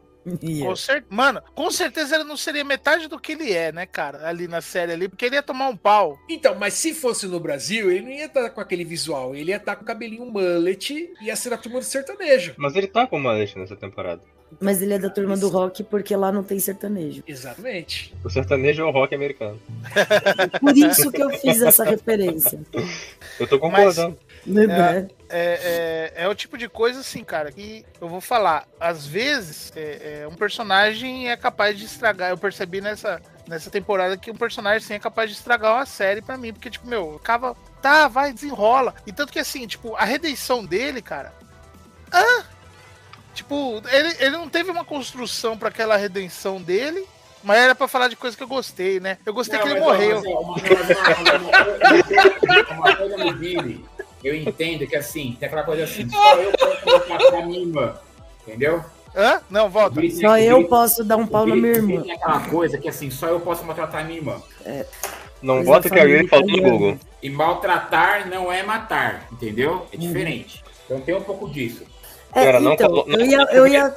Com 0.63 0.77
cer... 0.77 1.03
Mano, 1.09 1.43
com 1.55 1.71
certeza 1.71 2.15
ele 2.17 2.25
não 2.25 2.37
seria 2.37 2.63
metade 2.63 3.09
do 3.09 3.19
que 3.19 3.33
ele 3.33 3.51
é, 3.51 3.73
né, 3.73 3.87
cara? 3.87 4.29
Ali 4.29 4.47
na 4.47 4.61
série 4.61 4.93
ali, 4.93 5.09
porque 5.09 5.25
ele 5.25 5.37
ia 5.37 5.43
tomar 5.43 5.69
um 5.69 5.77
pau. 5.77 6.19
Então, 6.29 6.55
mas 6.55 6.75
se 6.75 6.93
fosse 6.93 7.27
no 7.27 7.41
Brasil, 7.41 7.91
ele 7.91 8.03
não 8.03 8.11
ia 8.11 8.27
estar 8.27 8.51
com 8.51 8.61
aquele 8.61 8.85
visual. 8.85 9.35
Ele 9.35 9.51
ia 9.53 9.57
estar 9.57 9.75
com 9.75 9.83
o 9.83 9.87
cabelinho 9.87 10.27
mullet 10.27 10.93
e 11.21 11.25
ia 11.25 11.35
ser 11.35 11.55
a 11.55 11.57
turma 11.57 11.79
do 11.79 11.85
sertanejo. 11.87 12.55
Mas 12.59 12.77
ele 12.77 12.87
tá 12.87 13.07
com 13.07 13.19
mullet 13.19 13.59
nessa 13.59 13.75
temporada. 13.75 14.23
Mas 14.59 14.83
ele 14.83 14.95
é 14.95 14.99
da 14.99 15.11
turma 15.11 15.37
do 15.37 15.49
rock 15.49 15.85
porque 15.85 16.15
lá 16.17 16.33
não 16.33 16.43
tem 16.43 16.59
sertanejo. 16.59 17.23
Exatamente. 17.27 18.15
O 18.25 18.31
sertanejo 18.31 18.83
é 18.83 18.85
o 18.85 18.91
rock 18.91 19.15
americano. 19.15 19.61
Por 20.61 20.77
isso 20.77 21.13
que 21.13 21.23
eu 21.23 21.31
fiz 21.31 21.63
essa 21.63 21.85
referência. 21.85 22.61
Eu 23.39 23.47
tô 23.47 23.59
concordando. 23.59 24.19
Né? 24.45 25.09
É, 25.29 26.13
é, 26.19 26.25
é 26.25 26.29
o 26.29 26.35
tipo 26.35 26.57
de 26.57 26.69
coisa, 26.69 27.01
assim, 27.01 27.23
cara, 27.23 27.53
que 27.53 27.85
eu 28.01 28.09
vou 28.09 28.21
falar. 28.21 28.67
Às 28.79 29.07
vezes, 29.07 29.73
é, 29.77 30.23
é, 30.23 30.29
um 30.29 30.35
personagem 30.35 31.31
é 31.31 31.37
capaz 31.37 31.79
de 31.79 31.85
estragar. 31.85 32.31
Eu 32.31 32.39
percebi 32.39 32.81
nessa, 32.81 33.21
nessa 33.47 33.71
temporada 33.71 34.17
que 34.17 34.31
um 34.31 34.37
personagem 34.37 34.79
assim, 34.79 34.95
é 34.95 34.99
capaz 34.99 35.31
de 35.31 35.37
estragar 35.37 35.75
uma 35.75 35.87
série 35.87 36.23
pra 36.23 36.37
mim. 36.37 36.53
Porque, 36.53 36.71
tipo, 36.71 36.87
meu, 36.87 37.17
acaba. 37.17 37.55
Tá, 37.81 38.09
vai, 38.09 38.33
desenrola. 38.33 38.95
E 39.07 39.13
tanto 39.13 39.33
que, 39.33 39.39
assim, 39.39 39.67
tipo, 39.67 39.95
a 39.95 40.05
redenção 40.05 40.65
dele, 40.65 41.01
cara. 41.01 41.33
Ah! 42.13 42.45
Tipo, 43.35 43.81
ele, 43.91 44.17
ele 44.19 44.31
não 44.31 44.49
teve 44.49 44.71
uma 44.71 44.85
construção 44.85 45.57
pra 45.57 45.69
aquela 45.69 45.97
redenção 45.97 46.61
dele. 46.61 47.05
Mas 47.43 47.59
era 47.59 47.75
pra 47.75 47.89
falar 47.89 48.09
de 48.09 48.17
coisa 48.17 48.37
que 48.37 48.43
eu 48.43 48.49
gostei, 48.49 49.01
né? 49.01 49.17
Eu 49.25 49.33
gostei 49.33 49.59
Não, 49.59 49.65
que 49.67 49.73
ele 49.73 49.81
morreu. 49.81 50.21
uma, 50.21 50.41
uma- 50.41 50.53
uma- 50.53 52.75
uma 52.75 52.97
coisa 52.97 53.17
eu 54.23 54.35
entendo 54.35 54.87
que 54.87 54.95
assim, 54.97 55.35
tem 55.41 55.47
aquela 55.47 55.63
coisa 55.63 55.85
assim, 55.85 56.07
só 56.11 56.35
eu 56.37 56.53
posso 56.53 56.83
colocar 56.83 57.17
pra 57.19 57.47
minha 57.47 57.61
irmã. 57.61 57.95
Entendeu? 58.47 58.85
Hã? 59.17 59.41
Não, 59.49 59.69
volta. 59.71 60.01
Só 60.21 60.39
eu 60.39 60.69
posso 60.69 61.03
dar 61.03 61.17
um 61.17 61.27
pau 61.27 61.47
na 61.47 61.57
minha 61.57 61.73
irmã. 61.73 62.03
Tem 62.03 62.13
aquela 62.13 62.41
coisa 62.41 62.77
que 62.79 62.89
assim, 62.89 63.11
só 63.11 63.29
eu 63.29 63.41
posso 63.41 63.65
maltratar 63.65 64.05
minha 64.05 64.19
irmã. 64.19 64.43
Não 65.43 65.57
Mas 65.57 65.67
bota 65.67 65.89
o 65.89 65.91
que 65.91 65.99
a 65.99 66.03
Yuri 66.03 66.29
família 66.29 66.29
falou 66.29 66.47
no. 66.73 66.79
Google. 66.79 66.99
E 67.23 67.31
maltratar 67.31 68.29
não 68.29 68.53
é 68.53 68.63
matar, 68.63 69.27
entendeu? 69.33 69.73
Uhum. 69.73 69.87
É 69.93 69.97
diferente. 69.97 70.63
Então 70.85 71.01
tem 71.01 71.15
um 71.15 71.23
pouco 71.23 71.49
disso. 71.49 71.85
É, 72.33 72.61
não 72.61 72.75
então, 72.75 72.89
não 72.89 73.07
eu 73.07 73.27
ia, 73.27 73.49
eu 73.53 73.67
ia. 73.67 73.95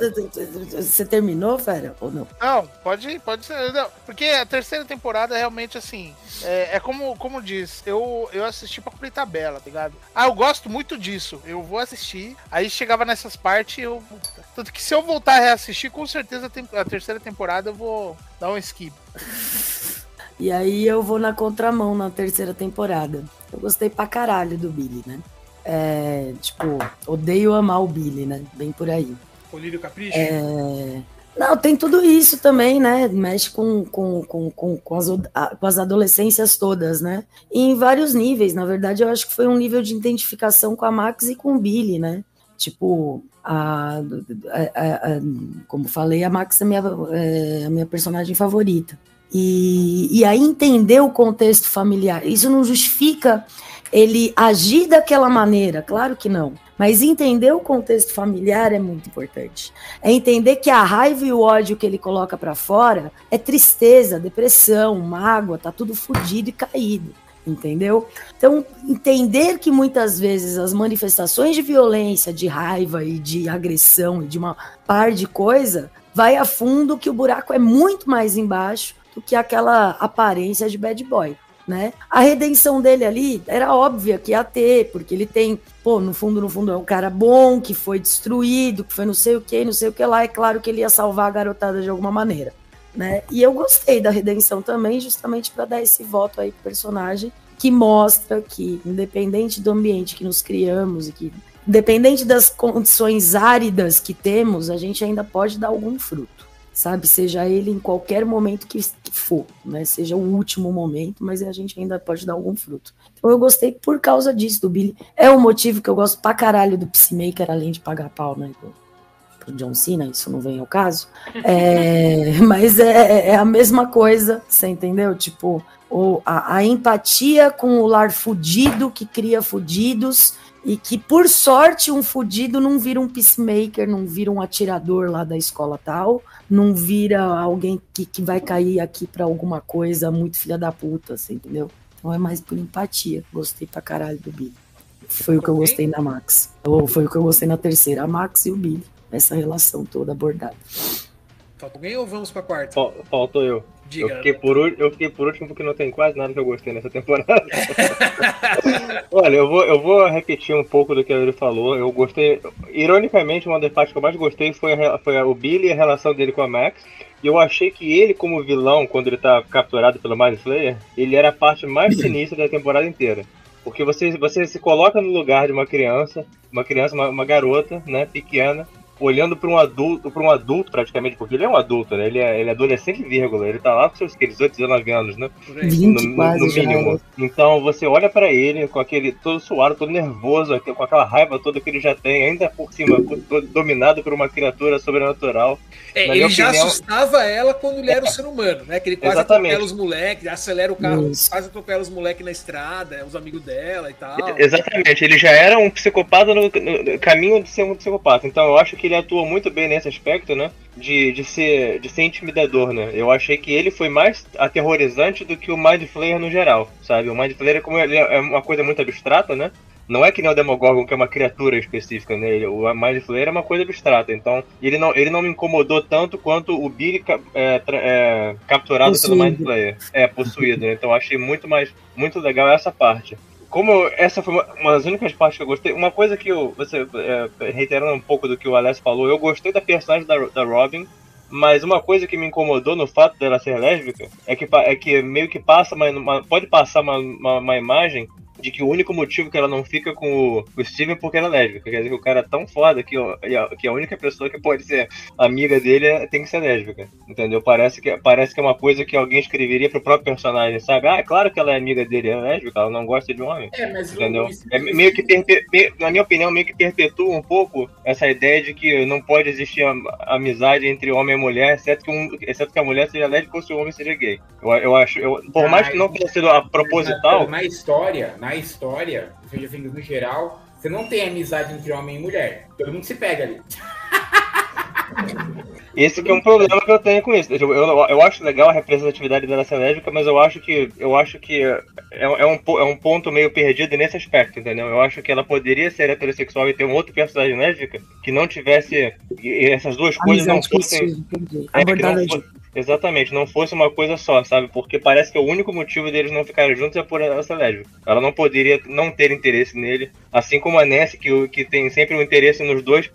Você 0.71 1.05
terminou, 1.05 1.59
Fera? 1.59 1.95
Ou 2.01 2.11
não? 2.11 2.27
Não, 2.41 2.67
pode 2.83 3.07
ir, 3.09 3.19
pode 3.19 3.45
ser. 3.45 3.71
Não, 3.71 3.87
porque 4.05 4.25
a 4.25 4.45
terceira 4.45 4.83
temporada 4.83 5.37
realmente, 5.37 5.77
assim, 5.77 6.15
é, 6.41 6.77
é 6.77 6.79
como, 6.79 7.15
como 7.17 7.41
diz, 7.41 7.83
eu, 7.85 8.27
eu 8.33 8.43
assisti 8.43 8.81
pra 8.81 8.91
cumprir 8.91 9.11
tabela, 9.11 9.59
tá 9.59 9.65
ligado? 9.65 9.93
Ah, 10.15 10.25
eu 10.25 10.33
gosto 10.33 10.69
muito 10.69 10.97
disso, 10.97 11.41
eu 11.45 11.61
vou 11.61 11.77
assistir. 11.77 12.35
Aí 12.51 12.69
chegava 12.69 13.05
nessas 13.05 13.35
partes, 13.35 13.83
eu. 13.83 14.01
Tanto 14.55 14.73
que 14.73 14.81
se 14.81 14.93
eu 14.93 15.03
voltar 15.03 15.35
a 15.35 15.39
reassistir, 15.39 15.91
com 15.91 16.05
certeza 16.07 16.51
a 16.73 16.85
terceira 16.85 17.19
temporada 17.19 17.69
eu 17.69 17.73
vou 17.73 18.17
dar 18.39 18.49
um 18.49 18.57
skip. 18.57 18.93
E 20.39 20.51
aí 20.51 20.87
eu 20.87 21.03
vou 21.03 21.19
na 21.19 21.33
contramão 21.33 21.95
na 21.95 22.09
terceira 22.09 22.53
temporada. 22.53 23.23
Eu 23.51 23.59
gostei 23.59 23.89
pra 23.89 24.07
caralho 24.07 24.57
do 24.57 24.69
Billy, 24.69 25.03
né? 25.05 25.19
É, 25.65 26.33
tipo, 26.41 26.77
odeio 27.07 27.53
amar 27.53 27.81
o 27.81 27.87
Billy, 27.87 28.25
né? 28.25 28.41
Bem 28.53 28.71
por 28.71 28.89
aí. 28.89 29.13
Colírio 29.49 29.79
Capricho. 29.79 30.17
É, 30.17 31.01
Não, 31.37 31.55
tem 31.57 31.75
tudo 31.75 32.03
isso 32.03 32.37
também, 32.37 32.79
né? 32.79 33.07
Mexe 33.07 33.49
com, 33.49 33.85
com, 33.85 34.23
com, 34.23 34.51
com, 34.51 34.77
com, 34.77 34.95
as, 34.95 35.07
com 35.07 35.65
as 35.65 35.77
adolescências 35.77 36.57
todas, 36.57 37.01
né? 37.01 37.23
E 37.51 37.61
em 37.61 37.75
vários 37.75 38.13
níveis. 38.13 38.53
Na 38.53 38.65
verdade, 38.65 39.03
eu 39.03 39.09
acho 39.09 39.27
que 39.27 39.33
foi 39.35 39.47
um 39.47 39.57
nível 39.57 39.81
de 39.81 39.95
identificação 39.95 40.75
com 40.75 40.85
a 40.85 40.91
Max 40.91 41.27
e 41.29 41.35
com 41.35 41.55
o 41.55 41.59
Billy, 41.59 41.97
né? 41.99 42.23
Tipo, 42.57 43.23
a, 43.43 43.99
a- 44.51 44.81
a- 44.81 44.95
a- 45.15 45.21
como 45.67 45.87
falei, 45.87 46.23
a 46.23 46.29
Max 46.29 46.59
é 46.61 46.63
a 46.63 46.67
minha, 46.67 46.83
é 47.11 47.63
a 47.65 47.69
minha 47.69 47.85
personagem 47.85 48.35
favorita. 48.35 48.97
E, 49.33 50.09
e 50.11 50.23
aí 50.25 50.39
entender 50.39 50.99
o 51.01 51.09
contexto 51.09 51.67
familiar. 51.67 52.25
Isso 52.25 52.49
não 52.49 52.63
justifica 52.63 53.43
ele 53.93 54.33
agir 54.35 54.87
daquela 54.87 55.29
maneira, 55.29 55.83
claro 55.83 56.15
que 56.15 56.27
não. 56.27 56.53
Mas 56.75 57.03
entender 57.03 57.51
o 57.53 57.59
contexto 57.59 58.11
familiar 58.11 58.73
é 58.73 58.79
muito 58.79 59.07
importante. 59.07 59.71
É 60.01 60.11
entender 60.11 60.55
que 60.55 60.71
a 60.71 60.81
raiva 60.81 61.23
e 61.23 61.31
o 61.31 61.41
ódio 61.41 61.77
que 61.77 61.85
ele 61.85 61.99
coloca 61.99 62.35
pra 62.35 62.55
fora 62.55 63.11
é 63.29 63.37
tristeza, 63.37 64.19
depressão, 64.19 64.99
mágoa, 64.99 65.59
tá 65.59 65.71
tudo 65.71 65.93
fudido 65.93 66.49
e 66.49 66.51
caído, 66.51 67.13
entendeu? 67.45 68.07
Então, 68.35 68.65
entender 68.89 69.59
que 69.59 69.69
muitas 69.69 70.19
vezes 70.19 70.57
as 70.57 70.73
manifestações 70.73 71.55
de 71.55 71.61
violência, 71.61 72.33
de 72.33 72.47
raiva 72.47 73.03
e 73.03 73.19
de 73.19 73.47
agressão 73.47 74.23
e 74.23 74.25
de 74.25 74.39
uma 74.39 74.57
par 74.87 75.11
de 75.11 75.27
coisa 75.27 75.91
vai 76.15 76.35
a 76.35 76.45
fundo 76.45 76.97
que 76.97 77.09
o 77.09 77.13
buraco 77.13 77.53
é 77.53 77.59
muito 77.59 78.09
mais 78.09 78.37
embaixo 78.37 78.95
do 79.13 79.21
que 79.21 79.35
aquela 79.35 79.91
aparência 79.99 80.67
de 80.67 80.77
bad 80.77 81.03
boy. 81.03 81.37
Né? 81.65 81.93
A 82.09 82.19
redenção 82.19 82.81
dele 82.81 83.05
ali 83.05 83.41
era 83.47 83.73
óbvia 83.73 84.17
que 84.17 84.31
ia 84.31 84.43
ter, 84.43 84.91
porque 84.91 85.15
ele 85.15 85.25
tem, 85.25 85.57
pô, 85.81 85.99
no 86.01 86.13
fundo, 86.13 86.41
no 86.41 86.49
fundo, 86.49 86.73
é 86.73 86.75
um 86.75 86.83
cara 86.83 87.09
bom, 87.09 87.61
que 87.61 87.73
foi 87.73 87.99
destruído, 87.99 88.83
que 88.83 88.93
foi 88.93 89.05
não 89.05 89.13
sei 89.13 89.37
o 89.37 89.41
que, 89.41 89.63
não 89.63 89.71
sei 89.71 89.87
o 89.87 89.93
que 89.93 90.05
lá. 90.05 90.23
É 90.23 90.27
claro 90.27 90.59
que 90.59 90.69
ele 90.69 90.81
ia 90.81 90.89
salvar 90.89 91.27
a 91.27 91.31
garotada 91.31 91.81
de 91.81 91.89
alguma 91.89 92.11
maneira, 92.11 92.53
né? 92.93 93.23
E 93.31 93.41
eu 93.41 93.53
gostei 93.53 94.01
da 94.01 94.09
redenção 94.09 94.61
também, 94.61 94.99
justamente 94.99 95.51
para 95.51 95.63
dar 95.63 95.81
esse 95.81 96.03
voto 96.03 96.41
aí 96.41 96.51
pro 96.51 96.63
personagem, 96.63 97.31
que 97.57 97.71
mostra 97.71 98.41
que, 98.41 98.81
independente 98.85 99.61
do 99.61 99.71
ambiente 99.71 100.15
que 100.15 100.25
nos 100.25 100.41
criamos 100.41 101.07
e 101.07 101.13
que, 101.13 101.31
independente 101.65 102.25
das 102.25 102.49
condições 102.49 103.35
áridas 103.35 104.01
que 104.01 104.13
temos, 104.13 104.69
a 104.69 104.75
gente 104.75 105.01
ainda 105.05 105.23
pode 105.23 105.57
dar 105.57 105.69
algum 105.69 105.97
fruto 105.97 106.52
sabe? 106.73 107.07
Seja 107.07 107.47
ele 107.47 107.71
em 107.71 107.79
qualquer 107.79 108.25
momento 108.25 108.67
que, 108.67 108.81
for, 109.11 109.45
né? 109.63 109.85
Seja 109.85 110.15
o 110.15 110.19
último 110.19 110.73
momento, 110.73 111.23
mas 111.23 111.41
a 111.43 111.51
gente 111.51 111.79
ainda 111.79 111.99
pode 111.99 112.25
dar 112.25 112.33
algum 112.33 112.55
fruto. 112.55 112.93
Então 113.17 113.29
eu 113.29 113.37
gostei 113.37 113.71
por 113.71 113.99
causa 113.99 114.33
disso 114.33 114.61
do 114.61 114.69
Billy. 114.69 114.95
É 115.15 115.29
o 115.29 115.39
motivo 115.39 115.81
que 115.81 115.89
eu 115.89 115.95
gosto 115.95 116.19
pra 116.19 116.33
caralho 116.33 116.77
do 116.77 116.87
Peacemaker, 116.87 117.49
além 117.49 117.71
de 117.71 117.79
pagar 117.79 118.09
pau, 118.09 118.37
né? 118.37 118.51
Pro 119.39 119.53
John 119.53 119.73
Cena, 119.73 120.05
isso 120.05 120.31
não 120.31 120.39
vem 120.41 120.59
ao 120.59 120.65
caso. 120.65 121.07
É, 121.43 122.39
mas 122.41 122.79
é, 122.79 123.29
é 123.29 123.35
a 123.35 123.45
mesma 123.45 123.87
coisa, 123.87 124.41
você 124.47 124.67
entendeu? 124.67 125.15
Tipo, 125.15 125.63
o, 125.89 126.21
a, 126.25 126.55
a 126.55 126.63
empatia 126.63 127.51
com 127.51 127.79
o 127.81 127.87
lar 127.87 128.11
fudido 128.11 128.89
que 128.89 129.05
cria 129.05 129.41
fudidos 129.41 130.33
e 130.65 130.77
que, 130.77 130.97
por 130.97 131.27
sorte, 131.27 131.91
um 131.91 132.01
fudido 132.01 132.59
não 132.61 132.79
vira 132.79 132.99
um 132.99 133.07
peacemaker, 133.07 133.87
não 133.87 134.05
vira 134.05 134.31
um 134.31 134.41
atirador 134.41 135.11
lá 135.11 135.23
da 135.23 135.37
escola 135.37 135.77
tal, 135.83 136.21
não 136.49 136.73
vira 136.73 137.21
alguém 137.21 137.81
que, 137.93 138.05
que 138.05 138.21
vai 138.21 138.39
cair 138.39 138.79
aqui 138.79 139.05
pra 139.05 139.25
alguma 139.25 139.59
coisa 139.59 140.09
muito 140.09 140.37
filha 140.37 140.57
da 140.57 140.71
puta, 140.71 141.17
você 141.17 141.33
entendeu? 141.33 141.69
Então 141.99 142.13
é 142.13 142.17
mais 142.17 142.39
por 142.39 142.57
empatia. 142.57 143.23
Gostei 143.31 143.67
pra 143.67 143.81
caralho 143.81 144.19
do 144.19 144.31
Billy. 144.31 144.53
Foi 145.07 145.37
o 145.37 145.41
que 145.41 145.49
eu 145.49 145.55
gostei 145.55 145.87
na 145.87 146.01
Max. 146.01 146.49
Ou 146.63 146.87
foi 146.87 147.05
o 147.05 147.09
que 147.09 147.15
eu 147.15 147.23
gostei 147.23 147.47
na 147.47 147.57
terceira, 147.57 148.03
a 148.03 148.07
Max 148.07 148.45
e 148.45 148.51
o 148.51 148.55
Billy. 148.55 148.83
Essa 149.11 149.35
relação 149.35 149.85
toda 149.85 150.11
abordada. 150.11 150.55
Falta 151.63 151.77
alguém 151.77 151.95
ou 151.95 152.05
vamos 152.05 152.29
pra 152.29 152.41
quarta? 152.41 152.73
Fal- 152.73 152.93
Faltou 153.09 153.41
eu. 153.41 153.63
Diga. 153.87 154.07
Eu 154.09 154.15
fiquei, 154.17 154.33
por, 154.33 154.57
eu 154.57 154.91
fiquei 154.91 155.09
por 155.09 155.27
último 155.27 155.47
porque 155.47 155.63
não 155.63 155.73
tem 155.73 155.91
quase 155.91 156.17
nada 156.17 156.33
que 156.33 156.39
eu 156.39 156.43
gostei 156.43 156.73
nessa 156.73 156.89
temporada. 156.89 157.31
Olha, 159.11 159.35
eu 159.37 159.47
vou, 159.47 159.63
eu 159.63 159.79
vou 159.81 160.05
repetir 160.09 160.53
um 160.55 160.63
pouco 160.63 160.93
do 160.93 161.03
que 161.05 161.13
ele 161.13 161.31
falou. 161.31 161.77
Eu 161.77 161.89
gostei. 161.91 162.41
Ironicamente, 162.69 163.47
uma 163.47 163.59
das 163.61 163.71
partes 163.71 163.93
que 163.93 163.97
eu 163.97 164.01
mais 164.01 164.15
gostei 164.15 164.51
foi, 164.51 164.73
a 164.73 164.97
foi 164.97 165.17
a- 165.17 165.25
o 165.25 165.33
Billy 165.33 165.67
e 165.67 165.71
a 165.71 165.75
relação 165.75 166.13
dele 166.13 166.31
com 166.33 166.41
a 166.41 166.47
Max. 166.47 166.83
E 167.23 167.27
eu 167.27 167.37
achei 167.37 167.71
que 167.71 167.97
ele, 167.97 168.13
como 168.13 168.43
vilão, 168.43 168.85
quando 168.85 169.07
ele 169.07 169.17
tá 169.17 169.41
capturado 169.49 169.99
pelo 169.99 170.17
Mind 170.17 170.37
Flayer, 170.39 170.75
ele 170.97 171.15
era 171.15 171.29
a 171.29 171.33
parte 171.33 171.65
mais 171.65 171.95
sinistra 172.01 172.37
da 172.37 172.49
temporada 172.49 172.85
inteira. 172.85 173.23
Porque 173.63 173.85
você, 173.85 174.11
você 174.17 174.45
se 174.45 174.59
coloca 174.59 174.99
no 175.01 175.09
lugar 175.13 175.47
de 175.47 175.53
uma 175.53 175.65
criança, 175.65 176.25
uma 176.51 176.65
criança, 176.65 176.93
uma, 176.93 177.07
uma 177.07 177.23
garota, 177.23 177.81
né, 177.87 178.05
pequena, 178.05 178.67
olhando 178.99 179.35
para 179.35 179.49
um 179.49 179.57
adulto, 179.57 180.11
para 180.11 180.21
um 180.21 180.29
adulto 180.29 180.71
praticamente, 180.71 181.15
porque 181.17 181.35
ele 181.35 181.43
é 181.43 181.49
um 181.49 181.55
adulto, 181.55 181.95
né? 181.97 182.07
Ele 182.07 182.19
é, 182.19 182.39
ele 182.39 182.49
é 182.49 182.51
adolescente, 182.53 183.03
vírgula. 183.03 183.47
Ele 183.47 183.59
tá 183.59 183.73
lá 183.73 183.89
com 183.89 183.95
seus 183.95 184.15
que, 184.15 184.27
18, 184.27 184.55
19 184.55 184.91
anos, 184.91 185.17
né? 185.17 185.29
Por 185.45 185.57
aí. 185.59 185.69
20 185.69 186.07
no, 186.07 186.15
quase 186.15 186.39
no 186.39 186.49
já. 186.49 186.61
mínimo. 186.61 187.01
Então 187.17 187.61
você 187.61 187.85
olha 187.85 188.09
pra 188.09 188.31
ele 188.31 188.67
com 188.67 188.79
aquele 188.79 189.11
todo 189.11 189.39
suado, 189.39 189.75
todo 189.75 189.91
nervoso, 189.91 190.59
com 190.59 190.83
aquela 190.83 191.03
raiva 191.03 191.39
toda 191.39 191.59
que 191.59 191.69
ele 191.69 191.79
já 191.79 191.95
tem, 191.95 192.25
ainda 192.29 192.49
por 192.49 192.71
cima, 192.73 192.97
dominado 193.51 194.03
por 194.03 194.13
uma 194.13 194.29
criatura 194.29 194.79
sobrenatural. 194.79 195.59
É, 195.95 196.07
ele 196.07 196.29
já 196.29 196.45
opinião- 196.47 196.67
assustava 196.67 197.23
ela 197.23 197.53
quando 197.53 197.79
ele 197.79 197.91
era 197.91 198.03
um 198.03 198.07
ser 198.07 198.25
humano, 198.25 198.63
né? 198.65 198.79
Que 198.79 198.89
ele 198.89 198.97
quase 198.97 199.15
Exatamente. 199.15 199.53
atropela 199.55 199.65
os 199.65 199.71
moleques, 199.77 200.27
acelera 200.27 200.73
o 200.73 200.75
carro, 200.75 201.11
Isso. 201.11 201.29
quase 201.29 201.47
atropela 201.47 201.81
os 201.81 201.89
moleques 201.89 202.25
na 202.25 202.31
estrada, 202.31 203.05
os 203.05 203.15
amigos 203.15 203.41
dela 203.41 203.89
e 203.89 203.93
tal. 203.93 204.17
Exatamente, 204.37 205.03
ele 205.03 205.17
já 205.17 205.31
era 205.31 205.57
um 205.57 205.69
psicopata 205.69 206.33
no, 206.33 206.43
no 206.43 206.99
caminho 206.99 207.43
de 207.43 207.49
ser 207.49 207.63
um 207.63 207.75
psicopata. 207.75 208.25
Então 208.27 208.45
eu 208.45 208.57
acho 208.57 208.75
que 208.75 208.82
ele 208.87 208.95
atua 208.95 209.25
muito 209.25 209.49
bem 209.49 209.67
nesse 209.67 209.87
aspecto, 209.87 210.35
né? 210.35 210.51
De, 210.75 211.11
de, 211.11 211.23
ser, 211.23 211.79
de 211.79 211.89
ser 211.89 212.03
intimidador, 212.03 212.73
né? 212.73 212.91
Eu 212.93 213.11
achei 213.11 213.37
que 213.37 213.51
ele 213.51 213.71
foi 213.71 213.89
mais 213.89 214.25
aterrorizante 214.37 215.23
do 215.23 215.37
que 215.37 215.51
o 215.51 215.57
Mind 215.57 215.83
Flayer 215.83 216.19
no 216.19 216.31
geral, 216.31 216.71
sabe? 216.81 217.09
O 217.09 217.15
Mind 217.15 217.33
Flayer, 217.33 217.61
como 217.61 217.77
ele 217.77 217.95
é 217.95 218.19
uma 218.19 218.41
coisa 218.41 218.63
muito 218.63 218.81
abstrata, 218.81 219.35
né? 219.35 219.51
Não 219.87 220.03
é 220.05 220.11
que 220.11 220.21
nem 220.21 220.31
o 220.31 220.33
Demogorgon, 220.33 220.85
que 220.85 220.93
é 220.93 220.95
uma 220.95 221.07
criatura 221.07 221.57
específica, 221.57 222.15
né? 222.17 222.47
O 222.47 222.73
Mind 222.73 223.03
Flayer 223.03 223.27
é 223.27 223.31
uma 223.31 223.43
coisa 223.43 223.63
abstrata. 223.63 224.13
Então, 224.13 224.43
ele 224.61 224.77
não, 224.77 224.95
ele 224.95 225.09
não 225.09 225.21
me 225.21 225.29
incomodou 225.29 225.81
tanto 225.81 226.17
quanto 226.17 226.53
o 226.53 226.69
Billy 226.69 227.03
é, 227.33 227.61
é, 227.67 228.35
capturado 228.47 228.93
pelo 228.93 229.17
Possuído. 229.17 229.23
Mind 229.23 229.37
Flayer. 229.41 229.77
É, 229.91 230.07
possuído, 230.07 230.61
né? 230.61 230.73
Então, 230.73 230.89
eu 230.89 230.95
achei 230.95 231.17
muito 231.17 231.47
mais 231.47 231.73
muito 231.95 232.19
legal 232.19 232.49
essa 232.49 232.71
parte 232.71 233.17
como 233.53 233.87
essa 233.97 234.23
foi 234.23 234.33
uma, 234.33 234.45
uma 234.59 234.71
das 234.71 234.85
únicas 234.85 235.13
partes 235.13 235.37
que 235.37 235.43
eu 235.43 235.47
gostei, 235.47 235.73
uma 235.73 235.91
coisa 235.91 236.17
que 236.17 236.27
eu, 236.27 236.55
você, 236.57 236.87
é, 236.95 237.51
reiterando 237.51 237.93
um 237.93 237.99
pouco 237.99 238.27
do 238.27 238.35
que 238.35 238.47
o 238.47 238.55
Alex 238.55 238.79
falou, 238.79 239.07
eu 239.07 239.19
gostei 239.19 239.53
da 239.53 239.61
personagem 239.61 240.07
da, 240.07 240.17
da 240.17 240.43
Robin, 240.43 240.87
mas 241.29 241.63
uma 241.63 241.79
coisa 241.79 242.07
que 242.07 242.17
me 242.17 242.25
incomodou 242.25 242.75
no 242.75 242.87
fato 242.87 243.15
dela 243.19 243.37
ser 243.37 243.59
lésbica 243.59 244.09
é 244.25 244.35
que, 244.35 244.47
é 244.51 244.75
que 244.75 245.03
meio 245.03 245.29
que 245.29 245.39
passa 245.39 245.75
uma- 245.75 246.23
pode 246.23 246.47
passar 246.47 246.81
uma, 246.81 246.97
uma, 246.97 247.37
uma 247.37 247.55
imagem 247.55 248.09
de 248.39 248.51
que 248.51 248.63
o 248.63 248.67
único 248.67 248.93
motivo 248.93 249.29
que 249.29 249.37
ela 249.37 249.47
não 249.47 249.63
fica 249.63 249.93
com 249.93 250.11
o, 250.39 250.45
o 250.57 250.65
Steven 250.65 250.93
é 250.95 250.97
porque 250.97 251.17
ela 251.17 251.27
é 251.27 251.43
lésbica. 251.43 251.69
Quer 251.69 251.77
dizer 251.77 251.89
que 251.89 251.95
o 251.95 252.01
cara 252.01 252.19
é 252.21 252.23
tão 252.23 252.47
foda 252.47 252.81
que, 252.83 252.95
e 252.97 253.55
que 253.57 253.67
a 253.67 253.71
única 253.73 253.95
pessoa 253.97 254.29
que 254.29 254.39
pode 254.41 254.63
ser 254.63 254.87
amiga 255.17 255.59
dele 255.59 255.85
é- 255.87 256.07
tem 256.07 256.23
que 256.23 256.29
ser 256.29 256.39
lésbica. 256.39 256.87
Entendeu? 257.07 257.41
Parece 257.41 257.81
que, 257.81 257.95
parece 257.97 258.33
que 258.33 258.39
é 258.39 258.43
uma 258.43 258.55
coisa 258.55 258.83
que 258.85 258.95
alguém 258.97 259.19
escreveria 259.19 259.69
pro 259.69 259.81
próprio 259.81 260.05
personagem, 260.05 260.59
sabe? 260.59 260.87
Ah, 260.87 260.97
é 260.97 261.03
claro 261.03 261.31
que 261.31 261.39
ela 261.39 261.53
é 261.53 261.57
amiga 261.57 261.85
dele, 261.85 262.09
é 262.09 262.15
lésbica, 262.19 262.59
ela 262.59 262.69
não 262.69 262.85
gosta 262.85 263.13
de 263.13 263.21
homem. 263.21 263.49
É, 263.53 263.71
mas 263.71 263.93
Entendeu? 263.93 264.27
isso- 264.27 264.45
É 264.51 264.59
meio 264.59 264.93
que, 264.93 265.03
perpe- 265.03 265.45
me- 265.51 265.71
na 265.79 265.91
minha 265.91 266.03
opinião, 266.03 266.31
meio 266.31 266.45
que 266.45 266.55
perpetua 266.55 267.15
um 267.15 267.21
pouco 267.21 267.69
essa 267.85 268.07
ideia 268.07 268.41
de 268.41 268.53
que 268.53 268.85
não 268.85 269.01
pode 269.01 269.29
existir 269.29 269.63
am- 269.63 269.83
amizade 270.01 270.67
entre 270.67 270.91
homem 270.91 271.15
e 271.15 271.19
mulher, 271.19 271.55
exceto 271.55 271.85
que, 271.85 271.91
um, 271.91 272.17
exceto 272.21 272.51
que 272.51 272.59
a 272.59 272.63
mulher 272.63 272.89
seja 272.89 273.07
lésbica 273.07 273.37
ou 273.37 273.43
se 273.43 273.53
o 273.53 273.57
homem 273.57 273.71
seja 273.71 273.93
gay. 273.93 274.19
Eu, 274.41 274.49
eu 274.53 274.75
acho, 274.75 274.99
eu- 274.99 275.21
por 275.31 275.47
mais 275.49 275.69
que 275.69 275.77
não 275.77 275.87
tenha 275.89 276.07
sido 276.09 276.29
a 276.29 276.41
proposital, 276.49 277.25
Na, 277.25 277.37
na 277.37 277.43
história, 277.43 278.15
na 278.23 278.35
história, 278.35 279.11
seja 279.29 279.49
Things 279.49 279.73
no 279.73 279.81
geral, 279.81 280.41
você 280.57 280.69
não 280.69 280.87
tem 280.87 281.09
amizade 281.09 281.53
entre 281.53 281.73
homem 281.73 281.97
e 281.97 281.99
mulher. 281.99 282.47
Todo 282.57 282.71
mundo 282.71 282.85
se 282.85 282.95
pega 282.95 283.25
ali. 283.25 283.41
esse 285.75 286.01
que 286.01 286.09
é 286.09 286.13
um 286.13 286.21
problema 286.21 286.61
que 286.61 286.71
eu 286.71 286.79
tenho 286.79 287.01
com 287.01 287.13
isso. 287.13 287.33
Eu, 287.33 287.53
eu, 287.53 287.85
eu 287.89 288.01
acho 288.01 288.23
legal 288.23 288.49
a 288.49 288.53
representatividade 288.53 289.27
dela 289.27 289.43
ser 289.43 289.57
lésbica, 289.57 289.91
mas 289.91 290.07
eu 290.07 290.17
acho 290.17 290.39
que 290.39 290.71
eu 290.79 290.95
acho 290.95 291.19
que 291.19 291.43
é, 291.43 291.61
é, 291.91 292.25
um, 292.25 292.39
é 292.59 292.63
um 292.63 292.77
ponto 292.77 293.11
meio 293.11 293.29
perdido 293.29 293.75
nesse 293.75 293.97
aspecto, 293.97 294.39
entendeu? 294.39 294.67
Eu 294.67 294.79
acho 294.79 295.01
que 295.01 295.11
ela 295.11 295.25
poderia 295.25 295.69
ser 295.69 295.89
heterossexual 295.89 296.47
e 296.47 296.53
ter 296.53 296.63
um 296.63 296.73
outro 296.73 296.93
personagem 296.93 297.37
lésbica 297.37 297.81
que 298.01 298.11
não 298.13 298.25
tivesse 298.25 298.93
essas 299.21 299.75
duas 299.75 299.97
coisas 299.97 300.25
não 300.25 300.41
fossem. 300.41 301.05
É, 301.51 301.65
que 301.65 302.23
Exatamente, 302.55 303.13
não 303.13 303.25
fosse 303.25 303.53
uma 303.53 303.69
coisa 303.69 303.97
só, 303.97 304.23
sabe? 304.23 304.47
Porque 304.47 304.77
parece 304.77 305.11
que 305.11 305.17
o 305.17 305.25
único 305.25 305.51
motivo 305.51 305.91
deles 305.91 306.11
não 306.11 306.23
ficarem 306.23 306.55
juntos 306.55 306.77
é 306.77 306.83
por 306.83 307.01
ser 307.23 307.35
lésbica. 307.35 307.69
Ela 307.85 307.99
não 307.99 308.11
poderia 308.11 308.59
não 308.65 308.91
ter 308.91 309.11
interesse 309.11 309.57
nele, 309.57 309.91
assim 310.11 310.39
como 310.39 310.59
a 310.59 310.65
Nancy, 310.65 310.97
que, 310.97 311.27
que 311.29 311.43
tem 311.43 311.69
sempre 311.69 311.95
um 311.95 312.01
interesse 312.01 312.43
nos 312.43 312.61
dois, 312.61 312.91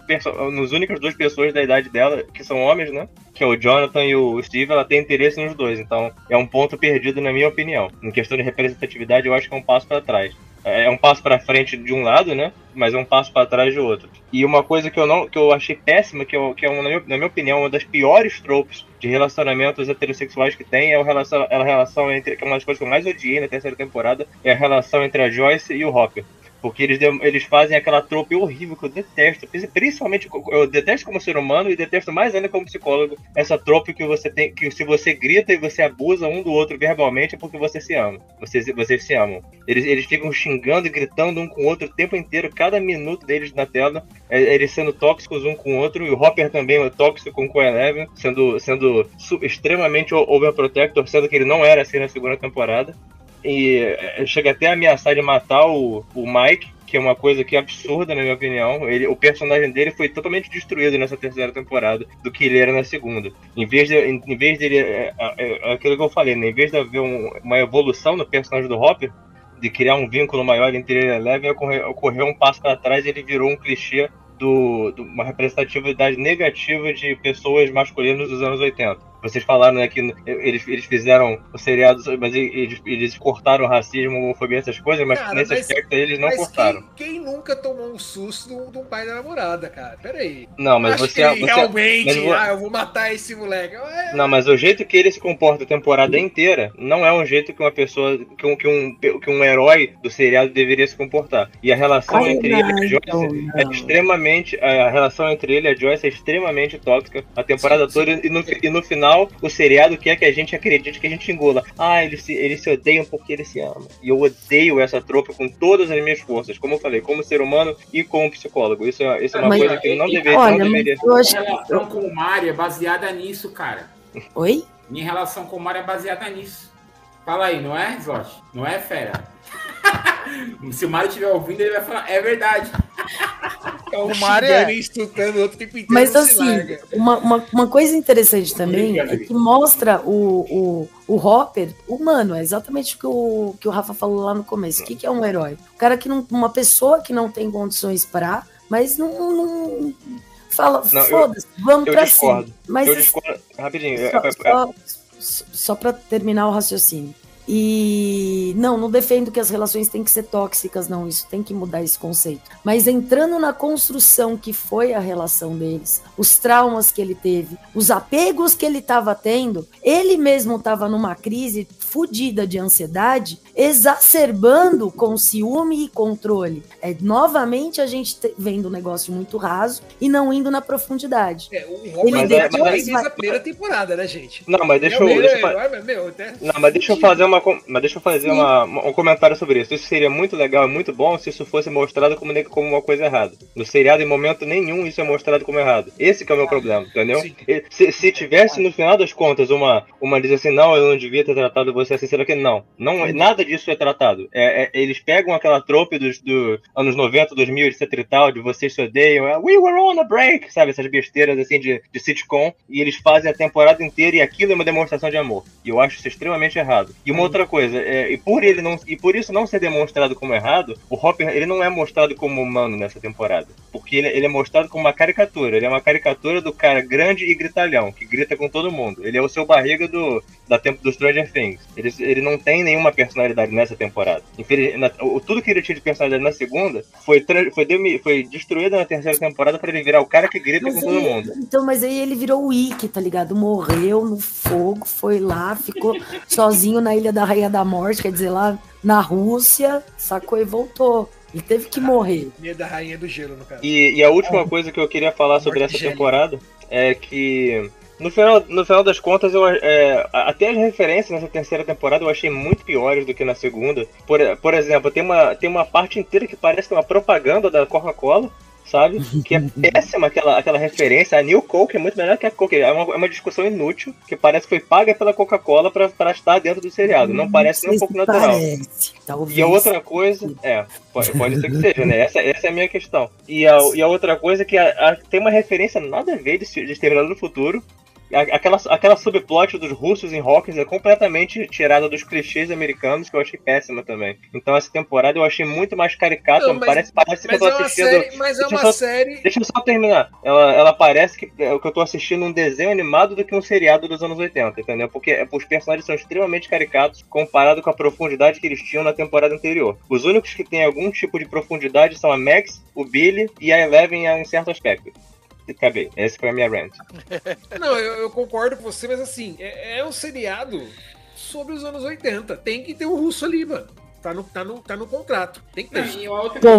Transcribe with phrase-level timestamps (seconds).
[0.52, 3.08] nos únicos duas pessoas da idade dela, que são homens, né?
[3.34, 5.80] Que é o Jonathan e o Steve, ela tem interesse nos dois.
[5.80, 7.90] Então, é um ponto perdido na minha opinião.
[8.02, 10.34] Em questão de representatividade, eu acho que é um passo para trás.
[10.64, 12.52] É é um passo para frente de um lado, né?
[12.74, 14.08] Mas é um passo para trás de outro.
[14.32, 16.88] E uma coisa que eu não, que eu achei péssima, que, eu, que é na,
[16.88, 21.02] minha, na minha opinião uma das piores tropes de relacionamentos heterossexuais que tem é o
[21.02, 23.48] relação, é a relação entre, que é uma das coisas que eu mais odiei na
[23.48, 26.24] terceira temporada, é a relação entre a Joyce e o Hopper.
[26.60, 29.46] Porque eles, eles fazem aquela trope horrível que eu detesto.
[29.46, 33.16] Pri- Principalmente, eu detesto como ser humano e detesto mais ainda como psicólogo.
[33.36, 36.76] Essa trope que você tem, que se você grita e você abusa um do outro
[36.78, 38.18] verbalmente é porque você se ama.
[38.40, 39.42] Vocês, vocês se amam.
[39.66, 43.24] Eles, eles ficam xingando e gritando um com o outro o tempo inteiro, cada minuto
[43.26, 46.04] deles na tela, é, eles sendo tóxicos um com o outro.
[46.04, 49.08] E o Hopper também é tóxico com o Eleven, sendo, sendo
[49.42, 52.94] extremamente overprotector, sendo que ele não era assim na segunda temporada
[53.44, 57.44] e eh, chega até a ameaçar de matar o, o Mike, que é uma coisa
[57.44, 58.88] que é absurda, na minha opinião.
[58.88, 62.82] Ele, o personagem dele foi totalmente destruído nessa terceira temporada do que ele era na
[62.82, 63.30] segunda.
[63.56, 64.78] Em vez, de, em, em vez dele.
[64.78, 66.48] É, é, é aquilo que eu falei, né?
[66.48, 69.12] Em vez de haver um- uma evolução no personagem do Hopper,
[69.60, 73.04] de criar um vínculo maior entre ele e Eleven, ocorreu, ocorreu um passo para trás
[73.04, 74.08] e ele virou um clichê
[74.38, 79.00] do, de uma representatividade negativa de pessoas masculinas dos anos 80.
[79.22, 84.16] Vocês falaram né, que eles, eles fizeram o seriado, mas eles, eles cortaram o racismo,
[84.16, 86.84] a homofobia, essas coisas, mas Cara, nesse mas- aspecto eles não Mas cortaram.
[86.96, 89.96] Quem, quem nunca tomou um susto de um- pai da namorada, cara?
[90.02, 90.48] Pera aí.
[90.58, 93.74] Não, mas Acho você, ele você realmente, mas vo- ah, eu vou matar esse moleque.
[93.76, 97.26] É, Não, mas o jeito que ele se comporta a temporada inteira não é um
[97.26, 100.96] jeito que uma pessoa, que um, que um, que um herói do seriado deveria se
[100.96, 101.50] comportar.
[101.62, 103.70] E a relação Ai, entre ele e a não, Joyce é não.
[103.72, 104.58] extremamente.
[104.60, 108.10] A relação entre ele e a Joyce é extremamente tóxica a temporada Sim, toda.
[108.26, 109.07] E no, e no final,
[109.42, 111.62] o seriado quer que a gente acredite que a gente engula.
[111.78, 113.86] Ah, eles se, eles se odeiam porque eles se amam.
[114.02, 116.58] E eu odeio essa tropa com todas as minhas forças.
[116.58, 118.86] Como eu falei, como ser humano e como psicólogo.
[118.86, 120.38] Isso é, isso é uma Mas- coisa que não deveria.
[120.38, 120.96] Olha, não deveria.
[121.02, 121.42] eu A acho que.
[121.42, 123.90] relação com o Mario é baseada nisso, cara.
[124.34, 124.64] Oi?
[124.90, 126.72] Minha relação com o Mario é baseada nisso.
[127.24, 128.30] Fala aí, não é, Zote?
[128.54, 129.12] Não é, fera?
[130.72, 132.70] Se o Mario estiver ouvindo, ele vai falar, é verdade.
[133.92, 135.92] é um O Mario é- insultando o outro tempo inteiro.
[135.94, 141.74] Mas assim, uma, uma, uma coisa interessante também é que mostra o, o, o Hopper
[141.88, 144.82] humano, é exatamente o que o, que o Rafa falou lá no começo.
[144.82, 145.56] O que, que é um herói?
[145.74, 146.26] O cara que não.
[146.30, 149.32] Uma pessoa que não tem condições pra, mas não.
[149.32, 149.94] não
[150.50, 152.44] fala, foda-se, vamos eu pra discordo.
[152.44, 152.56] cima.
[152.68, 153.40] Mas eu assim, discordo.
[153.58, 153.98] Rapidinho.
[154.00, 154.32] é- só, é- é-
[155.20, 157.14] só, só para terminar o raciocínio.
[157.50, 161.08] E não, não defendo que as relações têm que ser tóxicas, não.
[161.08, 162.42] Isso tem que mudar esse conceito.
[162.62, 167.90] Mas entrando na construção que foi a relação deles, os traumas que ele teve, os
[167.90, 175.16] apegos que ele estava tendo, ele mesmo estava numa crise fodida de ansiedade, exacerbando com
[175.16, 176.62] ciúme e controle.
[176.82, 181.48] É novamente a gente te- vendo um negócio muito raso e não indo na profundidade.
[181.52, 184.42] É, o Robert Ele depois desde vai- a primeira temporada, né, gente?
[184.46, 185.14] Não, mas deixa Meu, eu.
[185.14, 187.80] meu Deixa eu fa- herói, mas, meu, até- Não, mas deixa eu fazer uma, mas
[187.82, 189.74] deixa eu fazer uma, um comentário sobre isso.
[189.74, 193.04] Isso seria muito legal e muito bom se isso fosse mostrado como, como uma coisa
[193.06, 193.32] errada.
[193.56, 195.92] No seriado, em momento nenhum, isso é mostrado como errado.
[195.98, 197.20] Esse que é o meu problema, entendeu?
[197.70, 201.24] Se, se tivesse, no final das contas, uma, uma dizer assim, não, eu não devia
[201.24, 202.64] ter tratado você assim, será que não?
[202.78, 204.28] não nada disso é tratado.
[204.32, 208.40] É, é- eles pegam aquela trope dos do anos 90, 2000, etc e tal, de
[208.40, 210.70] vocês se odeiam, é, we were on a break, sabe?
[210.70, 214.54] Essas besteiras assim de, de sitcom, e eles fazem a temporada inteira e aquilo é
[214.54, 215.44] uma demonstração de amor.
[215.64, 216.94] E eu acho isso extremamente errado.
[217.04, 220.14] E uma outra coisa, é, e, por ele não, e por isso não ser demonstrado
[220.14, 223.48] como errado, o Hopper ele não é mostrado como humano nessa temporada.
[223.72, 225.56] Porque ele, ele é mostrado como uma caricatura.
[225.56, 229.06] Ele é uma caricatura do cara grande e gritalhão, que grita com todo mundo.
[229.06, 231.60] Ele é o seu barriga do, da tempo do Stranger Things.
[231.78, 234.22] Ele, ele não tem nenhuma personalidade nessa temporada.
[234.76, 237.24] Na- o- tudo que ele tinha de personalidade na segunda foi,
[237.54, 240.74] foi, demi- foi destruído na terceira temporada para ele virar o cara que grita Mas
[240.74, 241.32] com todo aí- mundo.
[241.36, 243.36] Então, mas aí ele virou o Ikki, tá ligado?
[243.36, 245.94] Morreu no fogo, foi lá, ficou
[246.26, 251.08] sozinho na Ilha da Rainha da Morte, quer dizer, lá na Rússia, sacou e voltou.
[251.32, 252.28] Ele teve que morrer.
[252.38, 253.60] Meia da rainha do gelo, no caso.
[253.62, 256.38] E, e a última coisa que eu queria falar sobre essa temporada
[256.70, 261.64] é que no final, no final das contas, eu, é, até as referências nessa terceira
[261.64, 263.86] temporada eu achei muito piores do que na segunda.
[264.06, 268.30] Por, por exemplo, tem uma, tem uma parte inteira que parece uma propaganda da Coca-Cola.
[268.70, 269.00] Sabe?
[269.24, 269.40] Que é
[269.72, 271.18] péssima aquela, aquela referência.
[271.18, 272.54] A New Coke é muito melhor que a Coke.
[272.54, 276.10] É uma, é uma discussão inútil que parece que foi paga pela Coca-Cola pra, pra
[276.10, 277.14] estar dentro do seriado.
[277.14, 278.20] Não parece nem um pouco natural.
[278.32, 279.38] Parece, talvez.
[279.38, 281.98] E a outra coisa, é, pode, pode ser que seja, né?
[282.00, 283.08] Essa, essa é a minha questão.
[283.26, 286.16] E a, e a outra coisa é que a- a- tem uma referência nada a
[286.18, 287.64] ver de, de Exterminador do Futuro.
[288.12, 293.20] Aquela, aquela subplot dos russos em Hawkins é completamente tirada dos clichês americanos, que eu
[293.20, 294.18] achei péssima também.
[294.34, 297.52] Então essa temporada eu achei muito mais caricata, Não, mas- parece, parece que eu Mas
[297.54, 297.88] tô é assistindo...
[297.88, 299.16] série, mas é uma só- série.
[299.22, 300.10] Deixa eu só terminar.
[300.24, 303.42] Ela, ela parece que é que eu tô assistindo um desenho animado do que um
[303.42, 304.88] seriado dos anos 80, entendeu?
[304.88, 308.92] Porque é, os personagens são extremamente caricatos comparado com a profundidade que eles tinham na
[308.92, 309.76] temporada anterior.
[309.88, 313.60] Os únicos que têm algum tipo de profundidade são a Max, o Billy e a
[313.60, 314.92] Eleven em um certo aspecto.
[315.48, 315.90] Acabei.
[315.96, 316.72] Essa foi a minha rant.
[317.58, 320.66] Não, eu, eu concordo com você, mas assim, é, é um seriado
[321.14, 322.36] sobre os anos 80.
[322.38, 323.68] Tem que ter o russo ali, mano.
[324.02, 325.42] Tá no, tá no, tá no contrato.
[325.52, 325.84] Tem que ter.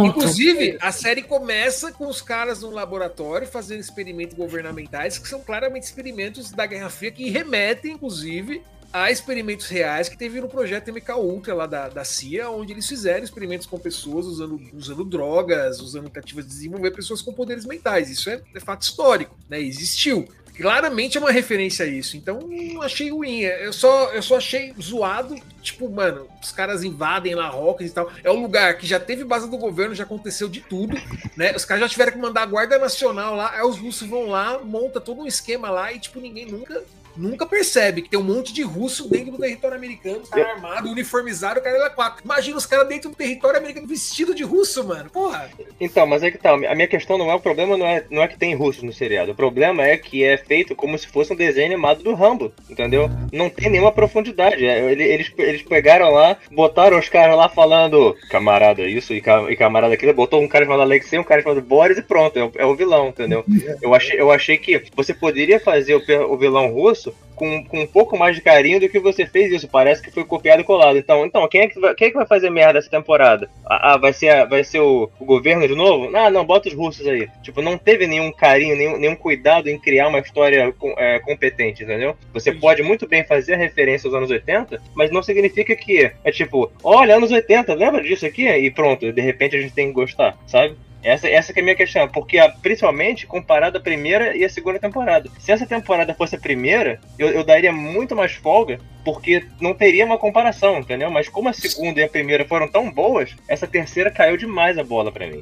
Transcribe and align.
Inclusive, 0.05 0.77
a 0.81 0.91
série 0.91 1.21
começa 1.21 1.91
com 1.91 2.07
os 2.07 2.21
caras 2.21 2.61
no 2.61 2.69
laboratório 2.69 3.47
fazendo 3.47 3.79
experimentos 3.79 4.35
governamentais, 4.35 5.17
que 5.17 5.27
são 5.27 5.39
claramente 5.39 5.83
experimentos 5.83 6.51
da 6.51 6.65
Guerra 6.65 6.89
Fria, 6.89 7.11
que 7.11 7.29
remetem, 7.29 7.93
inclusive, 7.93 8.61
a 8.91 9.11
experimentos 9.11 9.67
reais 9.67 10.09
que 10.09 10.17
teve 10.17 10.41
no 10.41 10.49
projeto 10.49 10.91
MK 10.91 11.11
Ultra 11.13 11.53
lá 11.53 11.65
da, 11.65 11.89
da 11.89 12.03
CIA, 12.03 12.49
onde 12.49 12.73
eles 12.73 12.87
fizeram 12.87 13.23
experimentos 13.23 13.67
com 13.67 13.77
pessoas 13.77 14.25
usando, 14.25 14.59
usando 14.73 15.03
drogas, 15.05 15.79
usando 15.79 16.05
tentativas 16.05 16.45
de 16.45 16.51
desenvolver 16.51 16.91
pessoas 16.91 17.21
com 17.21 17.31
poderes 17.31 17.65
mentais. 17.65 18.09
Isso 18.09 18.29
é, 18.29 18.41
é 18.53 18.59
fato 18.59 18.81
histórico, 18.81 19.37
né? 19.47 19.61
Existiu. 19.61 20.27
Claramente 20.59 21.17
é 21.17 21.21
uma 21.21 21.31
referência 21.31 21.85
a 21.85 21.87
isso. 21.87 22.17
Então, 22.17 22.41
não 22.41 22.81
achei 22.81 23.09
ruim. 23.11 23.39
Eu 23.39 23.71
só, 23.71 24.11
eu 24.11 24.21
só 24.21 24.37
achei 24.37 24.73
zoado. 24.81 25.35
Tipo, 25.61 25.89
mano, 25.89 26.27
os 26.41 26.51
caras 26.51 26.83
invadem 26.83 27.33
lá 27.33 27.47
Hawkins 27.47 27.91
e 27.91 27.93
tal. 27.93 28.11
É 28.23 28.29
um 28.29 28.41
lugar 28.41 28.77
que 28.77 28.85
já 28.85 28.99
teve 28.99 29.23
base 29.23 29.49
do 29.49 29.57
governo, 29.57 29.95
já 29.95 30.03
aconteceu 30.03 30.49
de 30.49 30.59
tudo, 30.59 30.97
né? 31.37 31.55
Os 31.55 31.63
caras 31.63 31.83
já 31.83 31.89
tiveram 31.89 32.11
que 32.11 32.17
mandar 32.17 32.41
a 32.41 32.45
Guarda 32.45 32.77
Nacional 32.77 33.35
lá. 33.35 33.51
Aí 33.53 33.63
os 33.63 33.77
russos 33.77 34.07
vão 34.07 34.27
lá, 34.27 34.59
monta 34.59 34.99
todo 34.99 35.21
um 35.21 35.27
esquema 35.27 35.69
lá 35.69 35.93
e, 35.93 35.99
tipo, 35.99 36.19
ninguém 36.19 36.45
nunca 36.45 36.83
nunca 37.19 37.45
percebe 37.45 38.01
que 38.01 38.09
tem 38.09 38.19
um 38.19 38.23
monte 38.23 38.53
de 38.53 38.61
russo 38.63 39.09
dentro 39.09 39.31
do 39.31 39.37
território 39.37 39.77
americano, 39.77 40.19
os 40.21 40.29
caras 40.29 40.49
armados, 40.55 40.91
uniformizados, 40.91 41.61
o 41.61 41.63
cara 41.63 41.77
é 41.85 41.89
quatro. 41.89 42.23
Imagina 42.23 42.57
os 42.57 42.65
caras 42.65 42.87
dentro 42.87 43.09
do 43.09 43.15
território 43.15 43.59
americano 43.59 43.87
vestido 43.87 44.33
de 44.33 44.43
russo, 44.43 44.87
mano. 44.87 45.09
Porra. 45.09 45.49
Então, 45.79 46.05
mas 46.07 46.23
é 46.23 46.31
que 46.31 46.37
tá, 46.37 46.51
a 46.53 46.75
minha 46.75 46.87
questão 46.87 47.17
não 47.17 47.29
é 47.29 47.35
o 47.35 47.39
problema, 47.39 47.77
não 47.77 47.85
é, 47.85 48.03
não 48.09 48.21
é 48.23 48.27
que 48.27 48.37
tem 48.37 48.55
russos 48.55 48.83
no 48.83 48.93
seriado. 48.93 49.31
O 49.31 49.35
problema 49.35 49.85
é 49.85 49.97
que 49.97 50.23
é 50.23 50.37
feito 50.37 50.75
como 50.75 50.97
se 50.97 51.07
fosse 51.07 51.33
um 51.33 51.35
desenho 51.35 51.67
animado 51.67 52.03
do 52.03 52.13
Rambo, 52.13 52.51
entendeu? 52.69 53.09
Não 53.31 53.49
tem 53.49 53.69
nenhuma 53.69 53.91
profundidade. 53.91 54.65
É, 54.65 54.91
ele- 54.91 55.09
Eles, 55.09 55.31
eles 55.37 55.61
pegaram 55.63 56.11
lá, 56.11 56.37
botaram 56.51 56.97
os 56.97 57.09
caras 57.09 57.35
lá 57.35 57.49
falando 57.49 58.15
camarada 58.29 58.83
isso 58.87 59.13
e, 59.13 59.19
ca- 59.21 59.53
camarada 59.55 59.93
aquilo, 59.93 60.13
botou 60.13 60.41
um 60.41 60.47
cara 60.47 60.65
chamado 60.65 60.81
Alexei, 60.83 61.17
um 61.19 61.23
cara 61.23 61.41
chamado 61.41 61.61
Boris 61.61 61.97
e 61.97 62.01
pronto, 62.01 62.37
é 62.37 62.43
o, 62.43 62.51
é 62.57 62.65
o 62.65 62.75
vilão, 62.75 63.07
entendeu? 63.09 63.43
Eu 63.81 63.93
achei, 63.95 64.19
eu 64.19 64.31
achei 64.31 64.57
que 64.57 64.83
você 64.95 65.13
poderia 65.13 65.59
fazer 65.59 65.95
o, 65.95 66.33
o 66.33 66.37
vilão 66.37 66.71
russo 66.71 67.08
com, 67.39 67.63
com 67.63 67.81
um 67.81 67.87
pouco 67.87 68.17
mais 68.17 68.35
de 68.35 68.41
carinho 68.41 68.81
do 68.81 68.89
que 68.89 68.99
você 68.99 69.25
fez 69.25 69.51
isso. 69.51 69.67
Parece 69.67 70.01
que 70.01 70.11
foi 70.11 70.25
copiado 70.25 70.61
e 70.61 70.65
colado. 70.65 70.97
Então, 70.97 71.25
então 71.25 71.47
quem, 71.47 71.61
é 71.61 71.67
que 71.67 71.79
vai, 71.79 71.95
quem 71.95 72.07
é 72.07 72.11
que 72.11 72.17
vai 72.17 72.27
fazer 72.27 72.49
merda 72.49 72.79
essa 72.79 72.89
temporada? 72.89 73.49
Ah, 73.65 73.93
ah, 73.93 73.97
vai 73.97 74.11
ser, 74.11 74.45
vai 74.47 74.63
ser 74.63 74.81
o, 74.81 75.09
o 75.19 75.25
governo 75.25 75.65
de 75.65 75.73
novo? 75.73 76.15
Ah, 76.15 76.29
não, 76.29 76.45
bota 76.45 76.67
os 76.67 76.75
russos 76.75 77.07
aí. 77.07 77.29
Tipo, 77.41 77.61
não 77.61 77.77
teve 77.77 78.05
nenhum 78.05 78.31
carinho, 78.31 78.75
nenhum, 78.75 78.97
nenhum 78.97 79.15
cuidado 79.15 79.69
em 79.69 79.79
criar 79.79 80.09
uma 80.09 80.19
história 80.19 80.73
é, 80.97 81.19
competente, 81.19 81.83
entendeu? 81.83 82.15
Você 82.33 82.51
pode 82.51 82.83
muito 82.83 83.07
bem 83.07 83.23
fazer 83.23 83.53
a 83.53 83.57
referência 83.57 84.07
aos 84.07 84.15
anos 84.15 84.29
80, 84.29 84.81
mas 84.93 85.09
não 85.09 85.23
significa 85.23 85.75
que 85.75 86.11
é 86.23 86.31
tipo, 86.31 86.69
olha, 86.83 87.15
anos 87.15 87.31
80, 87.31 87.73
lembra 87.73 88.03
disso 88.03 88.25
aqui? 88.25 88.47
E 88.47 88.69
pronto, 88.69 89.11
de 89.11 89.21
repente 89.21 89.55
a 89.55 89.61
gente 89.61 89.73
tem 89.73 89.87
que 89.87 89.93
gostar, 89.93 90.37
sabe? 90.45 90.75
Essa, 91.01 91.29
essa 91.29 91.53
é 91.55 91.59
a 91.59 91.63
minha 91.63 91.75
questão, 91.75 92.07
porque 92.09 92.37
a- 92.37 92.49
principalmente 92.49 93.25
comparado 93.25 93.77
à 93.77 93.81
primeira 93.81 94.35
e 94.35 94.43
a 94.43 94.49
segunda 94.49 94.79
temporada. 94.79 95.29
Se 95.39 95.51
essa 95.51 95.65
temporada 95.65 96.13
fosse 96.13 96.35
a 96.35 96.39
primeira, 96.39 96.99
eu, 97.17 97.29
eu 97.29 97.43
daria 97.43 97.71
muito 97.71 98.15
mais 98.15 98.33
folga, 98.33 98.79
porque 99.05 99.45
não 99.61 99.73
teria 99.73 100.05
uma 100.05 100.17
comparação, 100.17 100.79
entendeu? 100.79 101.09
Mas 101.09 101.29
como 101.29 101.47
a 101.47 101.53
segunda 101.53 102.01
e 102.01 102.03
a 102.03 102.09
primeira 102.09 102.45
foram 102.45 102.67
tão 102.67 102.91
boas, 102.91 103.33
essa 103.47 103.65
terceira 103.65 104.11
caiu 104.11 104.35
demais 104.35 104.77
a 104.77 104.83
bola 104.83 105.09
pra 105.11 105.25
mim. 105.25 105.41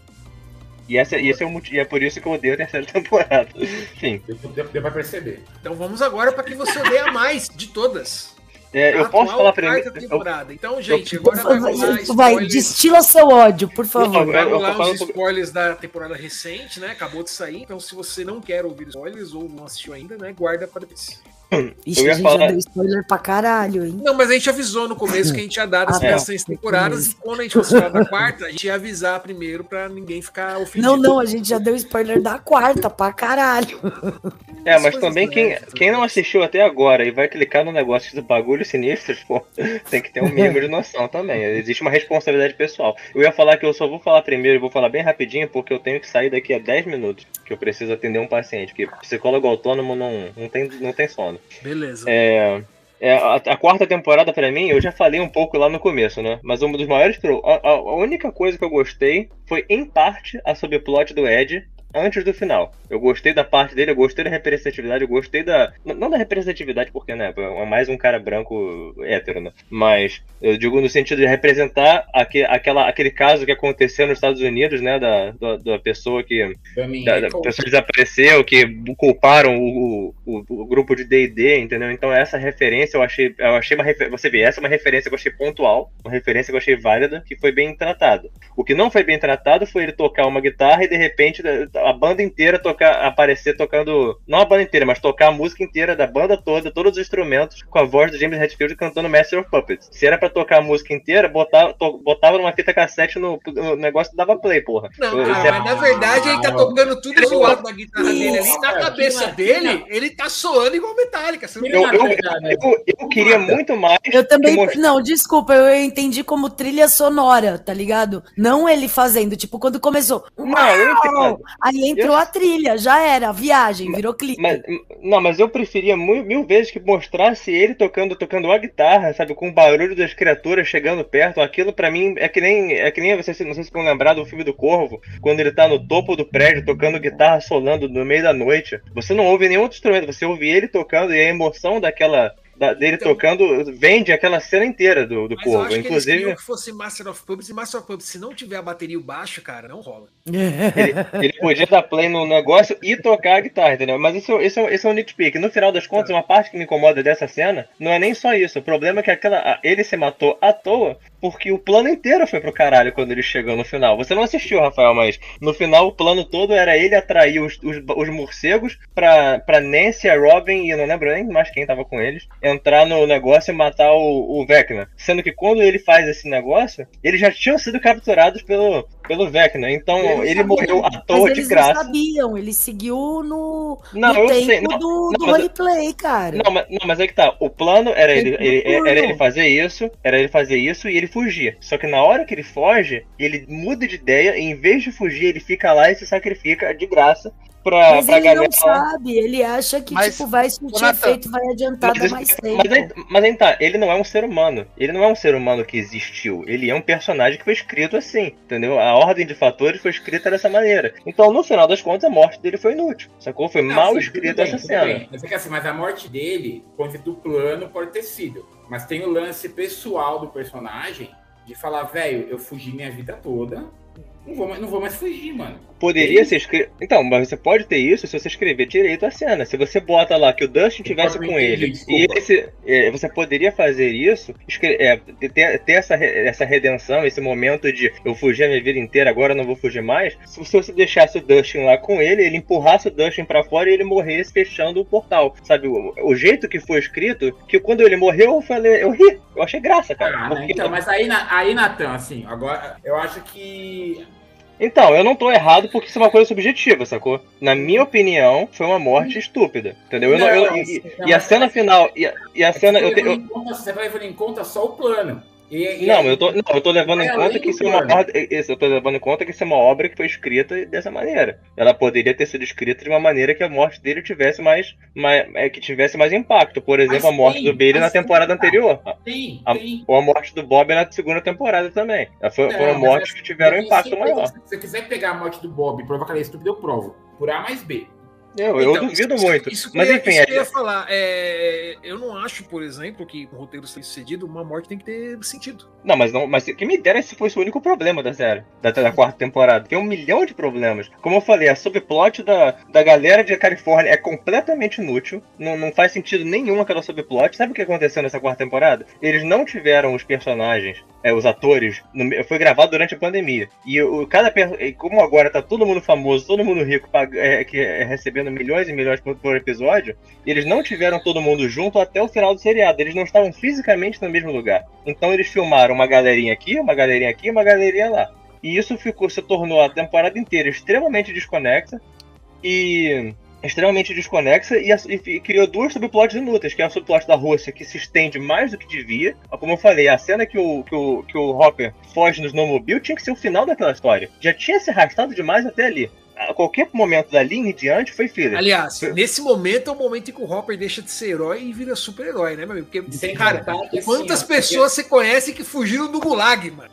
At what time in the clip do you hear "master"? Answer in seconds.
99.09-99.39, 146.73-147.07, 147.53-147.79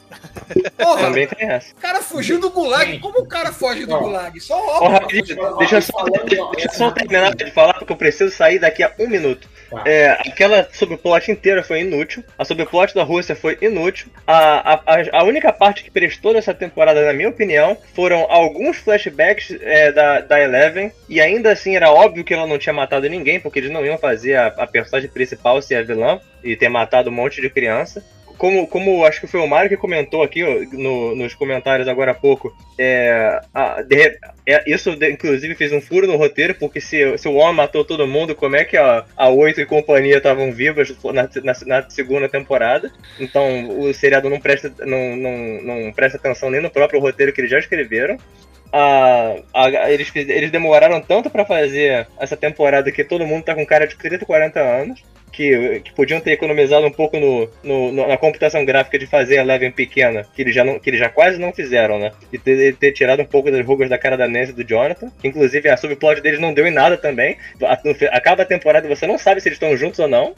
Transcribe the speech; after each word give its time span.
Porra, 0.77 1.01
Também 1.03 1.27
tem 1.27 1.49
essa. 1.49 1.73
o 1.73 1.77
cara 1.81 2.01
fugiu 2.03 2.41
do 2.41 2.51
Gulag. 2.51 2.93
Gente. 2.93 3.01
Como 3.01 3.21
o 3.21 3.27
cara 3.27 3.53
foge 3.53 3.85
do 3.85 3.95
Ó. 3.95 3.99
Gulag? 4.01 4.41
Só 4.41 4.55
o 4.59 4.77
Hopper. 4.77 4.91
rapidinho, 4.91 5.57
deixa 5.59 5.81
só, 5.81 6.05
deixa 6.05 6.69
só 6.73 6.91
terminar 6.91 7.35
de 7.35 7.51
falar, 7.51 7.75
porque 7.75 7.93
eu 7.93 7.97
preciso 7.97 8.35
sair 8.35 8.59
daqui 8.59 8.83
a 8.83 8.93
um 8.99 9.09
minuto. 9.09 9.49
É, 9.84 10.10
aquela 10.12 10.68
subplot 10.72 11.30
inteira 11.30 11.62
foi 11.62 11.80
inútil. 11.80 12.22
A 12.38 12.44
subplot 12.44 12.94
da 12.94 13.02
Rússia 13.02 13.34
foi 13.34 13.59
inútil. 13.60 14.09
A, 14.26 14.74
a, 14.74 15.20
a- 15.20 15.24
única 15.24 15.52
parte 15.52 15.82
que 15.82 15.90
prestou 15.90 16.32
dessa 16.32 16.55
temporada, 16.55 17.05
na 17.05 17.12
minha 17.12 17.28
opinião, 17.28 17.76
foram 17.94 18.26
alguns 18.30 18.76
flashbacks 18.78 19.56
é, 19.60 19.92
da, 19.92 20.20
da 20.20 20.40
Eleven. 20.40 20.92
E 21.09 21.20
ainda 21.20 21.52
assim 21.52 21.76
era 21.76 21.90
óbvio 21.90 22.24
que 22.24 22.34
ela 22.34 22.46
não 22.46 22.59
tinha 22.59 22.72
matado 22.72 23.09
ninguém, 23.09 23.40
porque 23.40 23.59
eles 23.59 23.70
não 23.70 23.84
iam 23.84 23.98
fazer 23.98 24.36
a, 24.36 24.46
a 24.48 24.66
personagem 24.66 25.10
principal 25.10 25.60
ser 25.62 25.76
a 25.76 25.82
vilã 25.82 26.20
e 26.42 26.55
ter 26.56 26.68
matado 26.68 27.10
um 27.10 27.12
monte 27.12 27.40
de 27.40 27.48
criança. 27.48 28.05
Como, 28.36 28.66
como 28.66 29.05
acho 29.05 29.20
que 29.20 29.27
foi 29.27 29.40
o 29.40 29.47
Mário 29.47 29.69
que 29.69 29.77
comentou 29.77 30.23
aqui 30.23 30.43
ó, 30.43 30.77
no- 30.77 31.15
nos 31.15 31.35
comentários 31.35 31.86
agora 31.89 32.11
há 32.11 32.15
pouco, 32.15 32.52
é, 32.78 33.40
a- 33.55 33.81
de 33.82 34.19
é, 34.47 34.70
isso 34.70 34.97
de- 34.97 35.11
inclusive 35.11 35.55
fez 35.55 35.73
um 35.73 35.81
furo 35.81 36.06
no 36.06 36.16
roteiro, 36.16 36.55
porque 36.55 36.81
se, 36.81 37.16
se 37.16 37.28
o 37.28 37.35
homem 37.35 37.55
matou 37.55 37.85
todo 37.85 38.06
mundo, 38.06 38.35
como 38.35 38.56
é 38.56 38.65
que 38.65 38.77
a, 38.77 39.05
a 39.16 39.28
e 39.56 39.65
companhia 39.66 40.16
estavam 40.19 40.52
vivas 40.52 40.94
na, 41.05 41.28
na- 41.43 41.81
na 41.81 41.90
segunda 41.90 42.28
temporada? 42.28 42.90
Então 43.20 43.78
o 43.81 43.93
seriado 43.94 44.28
não 44.28 44.40
presta, 44.40 44.73
não, 44.81 45.16
não, 45.16 45.62
não 45.62 45.93
presta 45.93 46.19
atenção 46.19 46.51
nem 46.51 46.61
no 46.61 46.70
próprio 46.70 47.01
roteiro 47.01 47.32
que 47.32 47.40
eles 47.40 47.51
já 47.51 47.59
escreveram. 47.59 48.19
A, 48.73 49.36
a- 49.55 49.90
eles, 49.93 50.11
eles 50.16 50.51
demoraram 50.51 51.01
tanto 51.01 51.31
pra 51.31 51.44
fazer 51.44 52.09
essa 52.19 52.36
temporada 52.36 52.90
que 52.90 53.05
todo 53.05 53.27
mundo 53.27 53.44
tá 53.44 53.55
com 53.55 53.65
cara 53.65 53.86
de 53.86 53.97
30, 53.97 54.27
40 54.27 54.59
anos. 54.61 55.01
Que, 55.36 55.81
que 55.81 55.93
podiam 55.93 56.20
ter 56.20 56.31
economizado 56.31 56.86
um 56.86 56.93
pouco 56.93 57.19
no, 57.19 57.51
no- 57.65 58.06
na 58.06 58.16
computação 58.16 58.65
gráfica 58.65 58.97
de 58.97 59.05
fazer 59.06 59.39
a 59.39 59.40
Eleven 59.43 59.73
pequena, 59.73 60.24
que 60.32 60.43
eles, 60.43 60.55
já 60.55 60.62
não, 60.62 60.78
que 60.78 60.89
eles 60.90 61.01
já 61.01 61.09
quase 61.09 61.40
não 61.40 61.52
fizeram, 61.52 61.98
né? 61.98 62.12
E 62.32 62.39
ter, 62.39 62.77
ter 62.77 62.93
tirado 62.93 63.20
um 63.20 63.24
pouco 63.27 63.51
das 63.51 63.66
rugas 63.66 63.90
da 63.90 63.98
cara 63.98 64.16
da 64.16 64.28
Nancy 64.28 64.52
e 64.52 64.55
do 64.55 64.62
Jonathan. 64.65 65.11
Que 65.20 65.27
inclusive 65.27 65.69
a 65.69 65.77
subplot 65.77 66.20
deles 66.20 66.39
não 66.39 66.55
deu 66.55 66.66
em 66.66 66.70
nada 66.70 66.97
também. 66.97 67.36
Acaba 68.12 68.43
a 68.43 68.47
temporada 68.47 68.86
e 68.86 68.94
você 68.94 69.06
não 69.06 69.19
sabe 69.19 69.40
se 69.40 69.48
eles 69.48 69.56
estão 69.56 69.77
juntos 69.77 69.98
ou 69.98 70.06
não. 70.09 70.35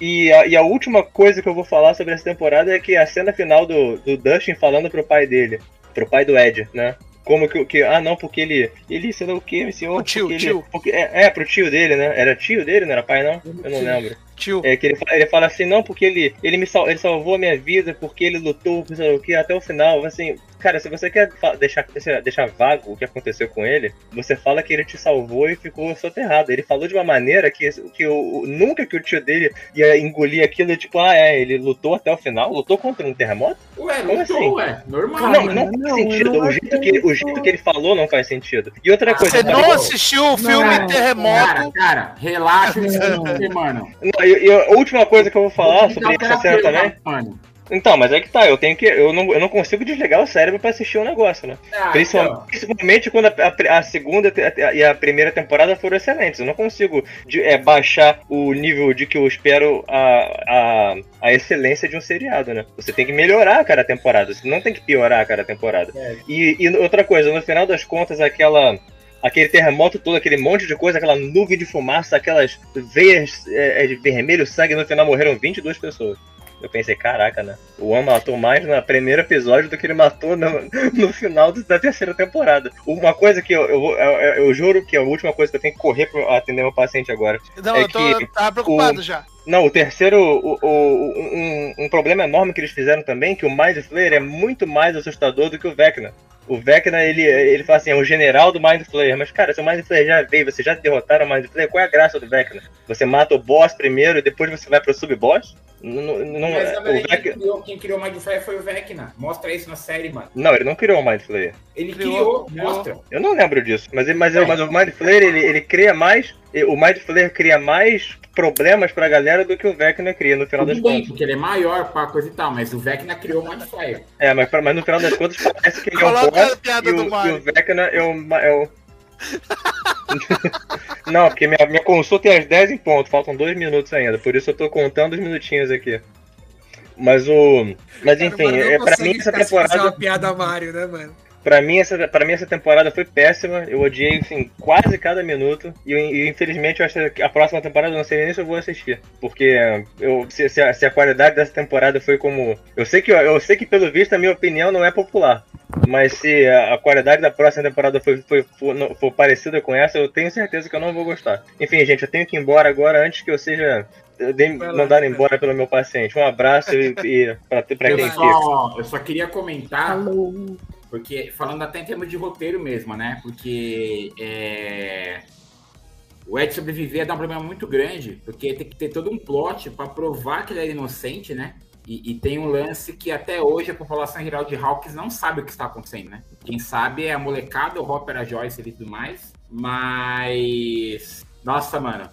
E 0.00 0.32
a, 0.32 0.46
e 0.46 0.56
a 0.56 0.62
última 0.62 1.02
coisa 1.02 1.42
que 1.42 1.48
eu 1.48 1.54
vou 1.54 1.64
falar 1.64 1.92
sobre 1.94 2.14
essa 2.14 2.24
temporada 2.24 2.74
é 2.74 2.78
que 2.78 2.96
a 2.96 3.04
cena 3.06 3.32
final 3.32 3.66
do, 3.66 3.98
do 3.98 4.16
Dustin 4.16 4.54
falando 4.54 4.88
pro 4.88 5.04
pai 5.04 5.26
dele, 5.26 5.58
pro 5.92 6.06
pai 6.08 6.24
do 6.24 6.38
Ed, 6.38 6.68
né? 6.72 6.94
Como 7.24 7.46
que, 7.48 7.62
que 7.66 7.82
ah 7.82 8.00
não, 8.00 8.16
porque 8.16 8.40
ele, 8.40 8.70
ele 8.88 9.12
sei 9.12 9.26
lá 9.26 9.34
o 9.34 9.40
que, 9.40 9.70
senhor, 9.72 9.98
O 9.98 10.02
tio, 10.02 10.30
ele- 10.30 10.38
tio. 10.38 10.64
porque, 10.72 10.90
é, 10.90 11.24
é, 11.24 11.30
pro 11.30 11.44
tio 11.44 11.70
dele, 11.70 11.94
né? 11.96 12.12
Era 12.16 12.34
tio 12.34 12.64
dele, 12.64 12.86
não 12.86 12.92
era 12.92 13.02
pai 13.02 13.22
não? 13.22 13.42
Eu 13.64 13.70
não 13.70 13.80
lembro. 13.82 14.16
Tio. 14.38 14.60
É 14.64 14.76
que 14.76 14.86
ele, 14.86 14.98
ele 15.10 15.26
fala 15.26 15.46
assim, 15.46 15.64
não, 15.64 15.82
porque 15.82 16.04
ele, 16.04 16.34
ele 16.42 16.56
me 16.56 16.66
sal, 16.66 16.88
ele 16.88 16.98
salvou 16.98 17.34
a 17.34 17.38
minha 17.38 17.56
vida, 17.58 17.94
porque 17.98 18.24
ele 18.24 18.38
lutou, 18.38 18.84
lá 18.88 19.14
o 19.14 19.20
que, 19.20 19.34
até 19.34 19.54
o 19.54 19.60
final. 19.60 20.04
Assim, 20.04 20.36
cara, 20.58 20.80
se 20.80 20.88
você 20.88 21.10
quer 21.10 21.30
deixar, 21.58 21.86
deixar, 22.22 22.48
vago 22.48 22.92
o 22.92 22.96
que 22.96 23.04
aconteceu 23.04 23.48
com 23.48 23.64
ele, 23.64 23.92
você 24.12 24.34
fala 24.36 24.62
que 24.62 24.72
ele 24.72 24.84
te 24.84 24.96
salvou 24.98 25.48
e 25.48 25.56
ficou 25.56 25.94
soterrado. 25.96 26.50
Ele 26.52 26.62
falou 26.62 26.86
de 26.88 26.94
uma 26.94 27.04
maneira 27.04 27.50
que, 27.50 27.70
que 27.92 28.06
o, 28.06 28.40
o- 28.42 28.46
nunca 28.46 28.84
que 28.86 28.96
o 28.96 29.00
tio 29.02 29.22
dele 29.24 29.52
ia 29.74 29.96
engolir 29.98 30.44
aquilo, 30.44 30.76
tipo, 30.76 30.98
ah, 30.98 31.14
é, 31.14 31.40
ele 31.40 31.58
lutou 31.58 31.94
até 31.94 32.12
o 32.12 32.16
final, 32.16 32.52
lutou 32.52 32.76
contra 32.78 33.06
um 33.06 33.14
terremoto. 33.14 33.56
Ué, 33.78 34.00
Como 34.02 34.18
lutou, 34.18 34.36
assim? 34.36 34.48
ué. 34.50 34.82
Normal. 34.86 35.20
não, 35.22 35.32
Cara, 35.32 35.54
não 35.54 35.64
faz 35.66 35.78
não, 35.78 35.94
sentido. 35.96 36.26
eu 36.28 36.32
não 36.32 36.40
O 36.40 36.42
acho 36.48 36.58
jeito, 36.60 36.80
que 36.80 36.88
ele, 36.88 36.98
o 37.00 37.14
jeito 37.14 37.42
que 37.42 37.48
ele 37.48 37.58
falou 37.58 37.94
não 37.94 38.08
faz 38.08 38.26
sentido. 38.26 38.72
E 38.84 38.90
outra 38.90 39.14
coisa, 39.14 39.36
Você 39.38 39.42
não 39.42 39.72
assistiu 39.72 40.24
o 40.32 40.36
filme 40.36 40.78
Não. 40.78 40.86
Terremoto? 40.86 41.34
Cara, 41.46 41.70
cara, 41.72 42.14
relaxa 42.18 42.80
esse 42.80 42.98
filme, 43.00 43.48
mano. 43.54 43.90
Não, 44.02 44.24
e, 44.26 44.46
e 44.46 44.52
a 44.52 44.70
última 44.70 45.06
coisa 45.06 45.30
que 45.30 45.36
eu 45.36 45.42
vou 45.42 45.50
falar 45.50 45.90
sobre 45.90 46.16
essa 46.20 46.36
cena 46.38 46.60
também. 46.62 46.94
Mano. 47.04 47.38
Então, 47.70 47.96
mas 47.96 48.12
é 48.12 48.20
que 48.20 48.28
tá, 48.30 48.46
eu 48.48 48.56
tenho 48.56 48.76
que. 48.76 48.86
Eu 48.86 49.12
não, 49.12 49.32
eu 49.32 49.40
não 49.40 49.48
consigo 49.48 49.84
desligar 49.84 50.22
o 50.22 50.26
cérebro 50.26 50.58
pra 50.60 50.70
assistir 50.70 50.98
o 50.98 51.04
negócio, 51.04 51.46
né? 51.46 51.56
Ah, 51.72 51.88
Principalmente, 51.90 52.32
então. 52.32 52.46
principalmente 52.46 53.10
quando 53.10 53.26
a, 53.26 53.34
a- 53.74 53.78
a 53.78 53.82
segunda 53.82 54.32
e 54.74 54.82
a 54.84 54.94
primeira 54.94 55.30
temporada 55.32 55.76
foram 55.76 55.96
excelentes. 55.96 56.40
Eu 56.40 56.46
não 56.46 56.54
consigo 56.54 57.04
de- 57.26 57.42
é, 57.42 57.58
baixar 57.58 58.20
o 58.28 58.52
nível 58.52 58.92
de 58.94 59.06
que 59.06 59.18
eu 59.18 59.26
espero 59.26 59.84
a, 59.86 60.42
a, 60.48 60.94
a 61.22 61.32
excelência 61.32 61.88
de 61.88 61.96
um 61.96 62.00
seriado, 62.00 62.54
né? 62.54 62.64
Você 62.76 62.92
tem 62.92 63.04
que 63.06 63.12
melhorar 63.12 63.60
a 63.60 63.64
cada 63.64 63.84
temporada, 63.84 64.32
você 64.32 64.48
não 64.48 64.60
tem 64.60 64.72
que 64.72 64.80
piorar 64.80 65.20
a 65.20 65.26
cada 65.26 65.44
temporada. 65.44 65.92
É. 65.94 66.16
E, 66.28 66.56
e 66.58 66.68
outra 66.76 67.04
coisa, 67.04 67.32
no 67.32 67.42
final 67.42 67.66
das 67.66 67.84
contas, 67.84 68.20
aquela. 68.20 68.78
Aquele 69.20 69.48
terremoto 69.48 69.98
todo, 69.98 70.16
aquele 70.16 70.36
monte 70.36 70.64
de 70.64 70.76
coisa, 70.76 70.96
aquela 70.98 71.16
nuvem 71.16 71.58
de 71.58 71.64
fumaça, 71.66 72.14
aquelas 72.16 72.56
veias 72.94 73.44
é, 73.48 73.82
é, 73.82 73.86
de 73.88 73.96
vermelho 73.96 74.46
sangue, 74.46 74.76
no 74.76 74.86
final 74.86 75.04
morreram 75.04 75.36
22 75.36 75.76
pessoas. 75.76 76.16
Eu 76.60 76.68
pensei, 76.68 76.96
caraca, 76.96 77.42
né? 77.42 77.56
O 77.78 77.90
One 77.90 78.06
matou 78.06 78.36
mais 78.36 78.64
no 78.66 78.82
primeiro 78.82 79.22
episódio 79.22 79.70
do 79.70 79.78
que 79.78 79.86
ele 79.86 79.94
matou 79.94 80.36
no, 80.36 80.48
no 80.92 81.12
final 81.12 81.52
da 81.52 81.78
terceira 81.78 82.12
temporada. 82.14 82.70
Uma 82.86 83.14
coisa 83.14 83.40
que 83.40 83.52
eu, 83.52 83.62
eu, 83.68 83.90
eu, 83.98 84.44
eu- 84.46 84.54
juro 84.54 84.84
que 84.84 84.96
é 84.96 84.98
a 84.98 85.02
última 85.02 85.32
coisa 85.32 85.50
que 85.52 85.56
eu 85.56 85.60
tenho 85.62 85.74
que 85.74 85.80
correr 85.80 86.06
pra 86.06 86.36
atender 86.36 86.62
meu 86.62 86.72
paciente 86.72 87.12
agora. 87.12 87.38
Não, 87.62 87.76
É 87.76 87.82
eu 87.82 87.88
tô, 87.88 88.18
que 88.18 88.26
tava 88.26 88.52
preocupado 88.52 88.98
o- 89.00 89.02
já. 89.02 89.24
Não, 89.46 89.64
o 89.64 89.70
terceiro, 89.70 90.18
o, 90.20 90.58
o- 90.60 91.12
um, 91.16 91.74
um 91.84 91.88
problema 91.88 92.24
enorme 92.24 92.52
que 92.52 92.60
eles 92.60 92.72
fizeram 92.72 93.02
também, 93.02 93.34
que 93.36 93.46
o 93.46 93.50
Mind 93.50 93.78
Flayer 93.82 94.14
é 94.14 94.20
muito 94.20 94.66
mais 94.66 94.96
assustador 94.96 95.48
do 95.50 95.58
que 95.58 95.66
o 95.68 95.74
Vecna. 95.74 96.12
O 96.48 96.58
Vecna, 96.58 97.04
ele, 97.04 97.22
ele 97.22 97.62
fala 97.64 97.76
assim, 97.76 97.90
é 97.90 97.94
o 97.94 98.04
general 98.04 98.50
do 98.50 98.60
Mind 98.60 98.82
Flayer. 98.84 99.16
Mas, 99.16 99.30
cara, 99.30 99.52
se 99.52 99.60
o 99.60 99.64
Mind 99.64 99.84
Flayer 99.84 100.06
já 100.06 100.22
veio, 100.22 100.44
você 100.44 100.62
já 100.62 100.74
derrotaram 100.74 101.26
o 101.26 101.28
Mind 101.34 101.46
Flayer, 101.46 101.70
qual 101.70 101.82
é 101.82 101.86
a 101.86 101.90
graça 101.90 102.18
do 102.18 102.28
Vecna? 102.28 102.62
Você 102.86 103.04
mata 103.04 103.34
o 103.34 103.38
boss 103.38 103.72
primeiro 103.74 104.18
e 104.18 104.22
depois 104.22 104.50
você 104.50 104.68
vai 104.68 104.80
pro 104.80 104.94
sub-boss? 104.94 105.54
Não, 105.80 106.02
não, 106.02 106.40
não- 106.40 106.50
Mas 106.52 106.72
na 106.72 106.80
o 106.80 106.82
verdade, 106.82 107.06
quem 107.06 107.16
Vecna... 107.16 107.32
criou, 107.34 107.62
quem 107.62 107.78
criou 107.78 107.98
o 107.98 108.02
Mind 108.02 108.16
Flayer 108.16 108.42
foi 108.44 108.56
o 108.56 108.62
Vecna. 108.62 109.12
Mostra 109.16 109.52
isso 109.52 109.68
na 109.68 109.76
série, 109.76 110.08
mano. 110.12 110.28
Não, 110.34 110.54
ele 110.54 110.64
não 110.64 110.74
criou 110.74 111.00
o 111.00 111.04
Mind 111.08 111.20
Flayer. 111.20 111.54
Ele 111.76 111.92
Criou, 111.92 112.46
criou, 112.46 112.64
mostra. 112.66 112.96
Eu 113.10 113.20
não 113.20 113.34
lembro 113.34 113.62
disso. 113.62 113.88
Mas, 113.92 114.08
mas, 114.16 114.34
mas 114.34 114.60
o 114.60 114.66
Mind 114.72 114.90
Flayer, 114.90 115.22
ele, 115.22 115.38
ele 115.40 115.60
cria 115.60 115.92
mais... 115.94 116.34
O 116.64 116.76
Mind 116.76 116.98
Flayer 116.98 117.32
cria 117.32 117.58
mais 117.58 118.16
problemas 118.34 118.92
pra 118.92 119.08
galera 119.08 119.44
do 119.44 119.56
que 119.56 119.66
o 119.66 119.74
Vecna 119.74 120.14
cria, 120.14 120.36
no 120.36 120.46
final 120.46 120.64
das 120.64 120.76
Tudo 120.76 120.84
bem, 120.88 120.94
contas. 120.98 121.08
porque 121.08 121.24
ele 121.24 121.32
é 121.32 121.36
maior, 121.36 121.92
pá, 121.92 122.06
coisa 122.06 122.28
e 122.28 122.30
tal, 122.30 122.52
mas 122.52 122.72
o 122.72 122.78
Vecna 122.78 123.14
criou 123.16 123.42
o 123.44 123.48
Mind 123.48 123.62
Flayer. 123.62 124.02
É, 124.18 124.32
mas, 124.32 124.48
pra- 124.48 124.62
mas 124.62 124.76
no 124.76 124.82
final 124.84 125.00
das 125.00 125.14
contas 125.14 125.36
parece 125.36 125.80
que 125.82 125.90
ele 125.94 126.02
é 126.02 126.06
um 126.06 126.12
boss 126.12 126.58
e 126.64 126.92
do 126.92 127.14
o, 127.14 127.26
e 127.26 127.32
o 127.32 127.40
Vecna 127.40 127.82
é 127.82 128.02
o... 128.02 128.34
É 128.34 128.52
o... 128.54 128.68
Não, 131.10 131.28
porque 131.28 131.46
minha, 131.46 131.66
minha 131.66 131.82
consulta 131.82 132.28
é 132.28 132.38
às 132.38 132.46
10 132.46 132.70
em 132.72 132.78
ponto, 132.78 133.10
faltam 133.10 133.34
dois 133.36 133.56
minutos 133.56 133.92
ainda, 133.92 134.18
por 134.18 134.34
isso 134.36 134.50
eu 134.50 134.54
tô 134.54 134.68
contando 134.70 135.14
os 135.14 135.18
minutinhos 135.18 135.70
aqui. 135.70 136.00
Mas 136.96 137.28
o. 137.28 137.74
Mas 138.02 138.20
enfim, 138.20 138.44
Cara, 138.50 138.56
é, 138.72 138.78
pra 138.78 138.96
mim 138.98 139.10
essa 139.18 139.30
ficar 139.30 139.44
sem 139.44 139.58
fazer 139.58 139.68
temporada. 139.68 139.82
uma 139.82 139.92
piada 139.92 140.34
Mario, 140.34 140.72
né, 140.72 140.86
mano? 140.86 141.14
Pra 141.42 141.62
mim, 141.62 141.78
essa, 141.78 142.08
pra 142.08 142.24
mim 142.26 142.32
essa 142.32 142.46
temporada 142.46 142.90
foi 142.90 143.04
péssima. 143.04 143.64
Eu 143.68 143.80
odiei 143.80 144.18
assim, 144.18 144.50
quase 144.60 144.98
cada 144.98 145.22
minuto. 145.22 145.72
E, 145.86 145.94
e, 145.94 146.28
infelizmente 146.28 146.80
eu 146.80 146.86
acho 146.86 147.10
que 147.10 147.22
a 147.22 147.28
próxima 147.28 147.60
temporada 147.60 147.94
eu 147.94 147.96
não 147.98 148.04
sei 148.04 148.24
nem 148.24 148.34
se 148.34 148.40
eu 148.40 148.46
vou 148.46 148.56
assistir. 148.56 149.00
Porque 149.20 149.56
eu, 150.00 150.26
se, 150.28 150.48
se 150.48 150.60
a, 150.60 150.72
se 150.72 150.84
a 150.84 150.90
qualidade 150.90 151.36
dessa 151.36 151.52
temporada 151.52 152.00
foi 152.00 152.18
como. 152.18 152.58
Eu 152.76 152.84
sei, 152.84 153.00
que, 153.02 153.10
eu 153.12 153.38
sei 153.40 153.56
que, 153.56 153.66
pelo 153.66 153.90
visto, 153.90 154.12
a 154.12 154.18
minha 154.18 154.32
opinião 154.32 154.70
não 154.72 154.84
é 154.84 154.90
popular. 154.90 155.44
Mas 155.86 156.14
se 156.14 156.46
a, 156.46 156.74
a 156.74 156.78
qualidade 156.78 157.20
da 157.22 157.30
próxima 157.30 157.62
temporada 157.62 158.00
for, 158.00 158.18
for, 158.26 158.44
for, 158.58 158.74
não- 158.74 158.94
for 158.94 159.12
parecida 159.12 159.60
com 159.60 159.74
essa, 159.74 159.98
eu 159.98 160.08
tenho 160.08 160.30
certeza 160.30 160.68
que 160.68 160.74
eu 160.74 160.80
não 160.80 160.92
vou 160.92 161.04
gostar. 161.04 161.42
Enfim, 161.60 161.84
gente, 161.84 162.02
eu 162.02 162.10
tenho 162.10 162.26
que 162.26 162.36
ir 162.36 162.40
embora 162.40 162.68
agora 162.68 163.06
antes 163.06 163.22
que 163.22 163.30
eu 163.30 163.38
seja 163.38 163.86
lá, 164.18 164.72
mandado 164.72 165.00
vai. 165.00 165.06
embora 165.08 165.38
pelo 165.38 165.54
meu 165.54 165.66
paciente. 165.66 166.18
Um 166.18 166.26
abraço 166.26 166.74
e, 166.74 166.94
e 167.04 167.36
pra, 167.48 167.62
pra 167.62 167.90
Eu 167.90 167.96
quem 167.96 168.10
só, 168.10 168.74
eu 168.76 168.84
só 168.84 168.98
queria 168.98 169.26
comentar, 169.26 169.92
Alô. 169.92 170.56
Porque 170.90 171.30
falando 171.30 171.62
até 171.62 171.80
em 171.80 171.84
termos 171.84 172.08
de 172.08 172.16
roteiro 172.16 172.60
mesmo, 172.60 172.96
né? 172.96 173.20
Porque 173.22 174.12
é, 174.18 175.22
o 176.26 176.38
Ed 176.38 176.54
sobreviver 176.54 177.06
dá 177.06 177.14
um 177.14 177.18
problema 177.18 177.42
muito 177.42 177.66
grande, 177.66 178.20
porque 178.24 178.54
tem 178.54 178.68
que 178.68 178.76
ter 178.76 178.90
todo 178.90 179.10
um 179.10 179.18
plot 179.18 179.70
pra 179.70 179.88
provar 179.88 180.44
que 180.44 180.52
ele 180.52 180.60
é 180.60 180.70
inocente, 180.70 181.34
né? 181.34 181.54
E, 181.86 182.10
e 182.10 182.14
tem 182.18 182.38
um 182.38 182.46
lance 182.46 182.92
que 182.92 183.10
até 183.10 183.40
hoje 183.40 183.70
a 183.70 183.74
população 183.74 184.22
geral 184.22 184.44
de 184.44 184.54
Hawks 184.54 184.94
não 184.94 185.08
sabe 185.08 185.40
o 185.40 185.44
que 185.44 185.50
está 185.50 185.64
acontecendo, 185.64 186.10
né? 186.10 186.22
Quem 186.44 186.58
sabe 186.58 187.06
é 187.06 187.14
a 187.14 187.18
molecada, 187.18 187.80
o 187.80 187.90
Hopper, 187.90 188.18
a 188.18 188.24
Joyce 188.24 188.60
e 188.60 188.72
tudo 188.72 188.90
mais. 188.90 189.32
Mas. 189.50 191.24
Nossa, 191.42 191.80
mano. 191.80 192.10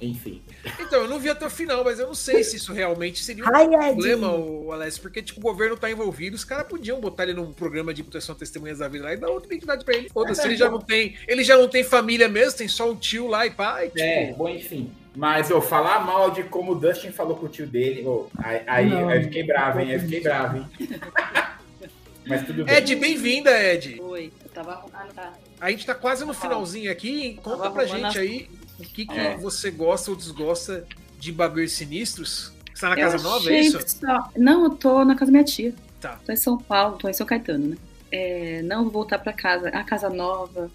Enfim. 0.00 0.42
Então, 0.80 1.02
eu 1.02 1.08
não 1.08 1.18
vi 1.18 1.28
até 1.28 1.46
o 1.46 1.50
final, 1.50 1.84
mas 1.84 1.98
eu 1.98 2.06
não 2.06 2.14
sei 2.14 2.42
se 2.42 2.56
isso 2.56 2.72
realmente 2.72 3.22
seria 3.22 3.44
um 3.44 3.48
Ai, 3.54 3.68
problema, 3.68 4.32
o 4.34 4.72
Alex, 4.72 4.98
porque 4.98 5.22
tipo, 5.22 5.40
o 5.40 5.42
governo 5.42 5.76
tá 5.76 5.90
envolvido, 5.90 6.34
os 6.36 6.44
caras 6.44 6.66
podiam 6.66 7.00
botar 7.00 7.24
ele 7.24 7.34
num 7.34 7.52
programa 7.52 7.92
de 7.92 8.02
proteção 8.02 8.34
a 8.34 8.38
testemunhas 8.38 8.78
da 8.78 8.88
vida 8.88 9.04
lá 9.04 9.12
e 9.12 9.16
dar 9.16 9.28
outra 9.28 9.48
identidade 9.52 9.84
pra 9.84 9.94
ele. 9.94 10.08
Foda-se, 10.08 10.46
ele 10.46 10.56
já 10.56 10.70
não 10.70 10.80
tem. 10.80 11.16
Ele 11.28 11.44
já 11.44 11.56
não 11.56 11.68
tem 11.68 11.84
família 11.84 12.28
mesmo, 12.28 12.58
tem 12.58 12.68
só 12.68 12.90
um 12.90 12.96
tio 12.96 13.26
lá 13.26 13.46
e. 13.46 13.50
E, 13.50 13.52
tipo, 13.88 14.00
É, 14.00 14.32
bom, 14.32 14.48
enfim. 14.48 14.90
Mas 15.16 15.48
eu 15.50 15.60
falar 15.62 16.04
mal 16.04 16.30
de 16.30 16.42
como 16.44 16.72
o 16.72 16.74
Dustin 16.74 17.12
falou 17.12 17.36
com 17.36 17.46
o 17.46 17.48
tio 17.48 17.66
dele, 17.66 18.04
ô, 18.04 18.26
aí, 18.36 18.62
aí 18.66 18.90
Não. 18.90 19.10
eu 19.12 19.22
fiquei 19.22 19.44
bravo, 19.44 19.78
hein? 19.80 19.90
Eu 19.92 20.00
fiquei 20.00 20.20
bravo, 20.20 20.56
hein? 20.58 20.68
Mas 22.26 22.44
tudo 22.46 22.64
bem. 22.64 22.74
Ed, 22.74 22.96
bem-vinda, 22.96 23.50
Ed. 23.62 24.00
Oi, 24.00 24.32
eu 24.42 24.50
tava 24.50 24.72
arrumando. 24.72 25.12
tá? 25.14 25.32
A 25.60 25.70
gente 25.70 25.84
tá 25.84 25.94
quase 25.94 26.24
no 26.24 26.32
finalzinho 26.32 26.90
aqui. 26.90 27.38
Conta 27.42 27.70
pra 27.70 27.84
gente 27.84 28.06
as- 28.06 28.16
aí 28.16 28.48
o 28.78 28.82
que, 28.82 29.06
que 29.06 29.12
É. 29.18 29.36
você 29.36 29.70
gosta 29.70 30.10
ou 30.10 30.16
desgosta 30.16 30.86
de 31.18 31.32
bagulhos 31.32 31.72
sinistros. 31.72 32.52
Você 32.74 32.80
tá 32.80 32.88
na 32.90 32.96
Eu 33.00 33.10
casa 33.10 33.22
nova, 33.22 33.50
é 33.52 33.60
isso? 33.60 33.78
só- 33.86 34.30
Não, 34.36 34.64
eu 34.64 34.70
tô 34.70 35.04
na 35.04 35.14
casa 35.14 35.26
da 35.26 35.32
minha 35.32 35.44
tia. 35.44 35.74
Tá. 36.00 36.18
Tô 36.26 36.32
em 36.32 36.36
São 36.36 36.58
Paulo, 36.58 36.96
tô 36.98 37.08
em 37.08 37.12
São 37.12 37.26
Caetano, 37.26 37.68
né? 37.68 37.76
É, 38.12 38.62
não 38.62 38.82
vou 38.84 38.92
voltar 38.92 39.18
pra 39.18 39.32
casa. 39.32 39.68
A 39.70 39.82
casa 39.84 40.08
nova. 40.10 40.70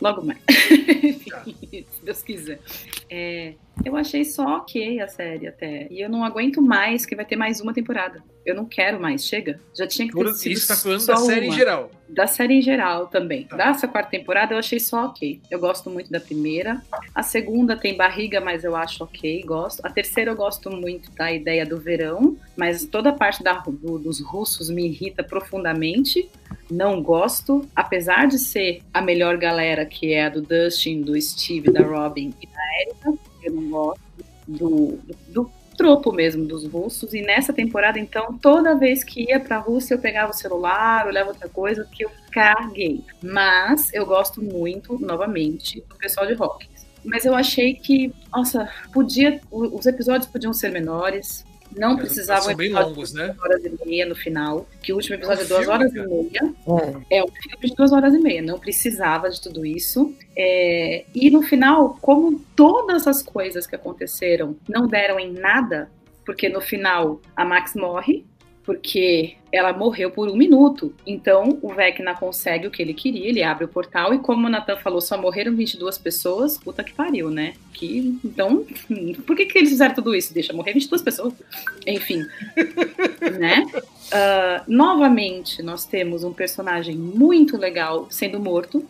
Logo 0.00 0.22
mais. 0.22 0.38
Se 1.44 2.04
Deus 2.04 2.22
quiser. 2.22 2.60
É, 3.10 3.54
eu 3.84 3.96
achei 3.96 4.24
só 4.24 4.58
ok 4.58 5.00
a 5.00 5.08
série 5.08 5.46
até. 5.46 5.86
E 5.90 6.00
eu 6.00 6.08
não 6.08 6.24
aguento 6.24 6.60
mais 6.60 7.06
que 7.06 7.14
vai 7.16 7.24
ter 7.24 7.36
mais 7.36 7.60
uma 7.60 7.72
temporada. 7.72 8.22
Eu 8.44 8.54
não 8.54 8.66
quero 8.66 9.00
mais. 9.00 9.24
Chega. 9.26 9.58
Já 9.74 9.86
tinha 9.86 10.06
que 10.06 10.14
ter 10.14 10.22
Tudo 10.24 10.34
sido 10.34 10.52
isso 10.52 10.68
tá 10.68 10.76
falando 10.76 11.06
da 11.06 11.16
série 11.16 11.46
em 11.46 11.48
uma. 11.48 11.56
geral. 11.56 11.90
Da 12.08 12.26
série 12.26 12.54
em 12.54 12.62
geral 12.62 13.06
também. 13.06 13.44
Tá. 13.44 13.56
Dessa 13.56 13.88
quarta 13.88 14.10
temporada 14.10 14.52
eu 14.54 14.58
achei 14.58 14.78
só 14.78 15.06
ok. 15.06 15.40
Eu 15.50 15.58
gosto 15.58 15.88
muito 15.88 16.10
da 16.10 16.20
primeira. 16.20 16.82
A 17.14 17.22
segunda 17.22 17.74
tem 17.76 17.96
barriga, 17.96 18.40
mas 18.40 18.62
eu 18.62 18.76
acho 18.76 19.02
ok, 19.04 19.42
gosto. 19.44 19.80
A 19.84 19.90
terceira 19.90 20.30
eu 20.30 20.36
gosto 20.36 20.70
muito 20.70 21.10
da 21.12 21.32
ideia 21.32 21.64
do 21.64 21.78
verão, 21.78 22.36
mas 22.56 22.84
toda 22.84 23.08
a 23.10 23.12
parte 23.12 23.42
da- 23.42 23.54
do- 23.66 23.98
dos 23.98 24.20
russos 24.20 24.68
me 24.68 24.86
irrita 24.86 25.24
profundamente. 25.24 26.28
Não 26.70 27.02
gosto, 27.02 27.68
apesar 27.74 28.26
de 28.26 28.38
ser 28.38 28.82
a 28.92 29.00
melhor 29.00 29.36
galera, 29.36 29.84
que 29.84 30.12
é 30.12 30.24
a 30.24 30.28
do 30.28 30.42
Dustin, 30.42 31.02
do 31.02 31.20
Steve, 31.20 31.70
da 31.70 31.82
Robin 31.82 32.34
e 32.42 32.46
da 32.46 32.80
Erika, 32.80 33.14
eu 33.42 33.52
não 33.52 33.68
gosto 33.68 34.00
do, 34.46 34.98
do, 34.98 35.14
do 35.28 35.50
tropo 35.76 36.12
mesmo 36.12 36.44
dos 36.44 36.66
russos. 36.66 37.12
E 37.14 37.22
nessa 37.22 37.52
temporada, 37.52 37.98
então, 37.98 38.38
toda 38.38 38.76
vez 38.76 39.04
que 39.04 39.30
ia 39.30 39.40
pra 39.40 39.58
Rússia, 39.58 39.94
eu 39.94 39.98
pegava 39.98 40.30
o 40.30 40.34
celular, 40.34 41.06
olhava 41.06 41.30
outra 41.30 41.48
coisa, 41.48 41.86
que 41.90 42.04
eu 42.04 42.10
caguei. 42.30 43.02
Mas 43.22 43.92
eu 43.92 44.06
gosto 44.06 44.42
muito, 44.42 44.98
novamente, 44.98 45.82
do 45.88 45.96
pessoal 45.96 46.26
de 46.26 46.34
rock. 46.34 46.68
Mas 47.04 47.24
eu 47.24 47.34
achei 47.34 47.74
que, 47.74 48.12
nossa, 48.32 48.68
podia. 48.92 49.40
Os 49.50 49.84
episódios 49.84 50.30
podiam 50.30 50.52
ser 50.54 50.70
menores. 50.70 51.44
Não 51.76 51.96
precisavam 51.96 52.44
São 52.44 52.56
bem 52.56 52.72
longos, 52.72 53.12
de 53.12 53.18
né? 53.18 53.26
duas 53.28 53.38
horas 53.40 53.64
e 53.64 53.86
meia 53.86 54.06
no 54.06 54.14
final. 54.14 54.66
Que 54.82 54.92
o 54.92 54.96
último 54.96 55.16
episódio 55.16 55.42
é, 55.42 55.44
um 55.44 55.48
duas 55.48 55.60
filme, 55.60 55.74
horas 55.74 55.92
cara. 55.92 56.06
e 56.06 56.10
meia. 56.10 56.54
É. 57.10 57.18
É 57.18 57.24
um 57.24 57.28
filme 57.28 57.68
de 57.68 57.74
duas 57.74 57.92
horas 57.92 58.14
e 58.14 58.18
meia, 58.18 58.42
não 58.42 58.58
precisava 58.58 59.30
de 59.30 59.40
tudo 59.40 59.64
isso. 59.64 60.14
É, 60.36 61.04
e 61.14 61.30
no 61.30 61.42
final, 61.42 61.98
como 62.00 62.38
todas 62.54 63.06
as 63.06 63.22
coisas 63.22 63.66
que 63.66 63.74
aconteceram 63.74 64.56
não 64.68 64.86
deram 64.86 65.18
em 65.18 65.32
nada, 65.32 65.90
porque 66.24 66.48
no 66.48 66.60
final 66.60 67.20
a 67.36 67.44
Max 67.44 67.74
morre, 67.74 68.24
porque 68.64 69.34
ela 69.52 69.72
morreu 69.72 70.10
por 70.10 70.28
um 70.28 70.36
minuto. 70.36 70.92
Então 71.06 71.58
o 71.62 71.72
Vecna 71.72 72.14
consegue 72.14 72.66
o 72.66 72.70
que 72.70 72.82
ele 72.82 72.94
queria, 72.94 73.28
ele 73.28 73.42
abre 73.42 73.64
o 73.64 73.68
portal, 73.68 74.14
e 74.14 74.18
como 74.18 74.46
o 74.46 74.50
Nathan 74.50 74.76
falou, 74.76 75.00
só 75.00 75.20
morreram 75.20 75.54
22 75.54 75.98
pessoas, 75.98 76.58
puta 76.58 76.82
que 76.82 76.92
pariu, 76.92 77.30
né? 77.30 77.54
Que, 77.72 78.18
então, 78.24 78.64
por 79.26 79.36
que, 79.36 79.46
que 79.46 79.58
eles 79.58 79.70
fizeram 79.70 79.94
tudo 79.94 80.14
isso? 80.14 80.32
Deixa 80.32 80.52
morrer 80.52 80.72
22 80.72 81.02
pessoas. 81.02 81.34
Enfim, 81.86 82.24
né? 83.38 83.66
Ah, 84.10 84.62
novamente, 84.66 85.62
nós 85.62 85.84
temos 85.84 86.24
um 86.24 86.32
personagem 86.32 86.96
muito 86.96 87.56
legal 87.56 88.06
sendo 88.10 88.40
morto. 88.40 88.84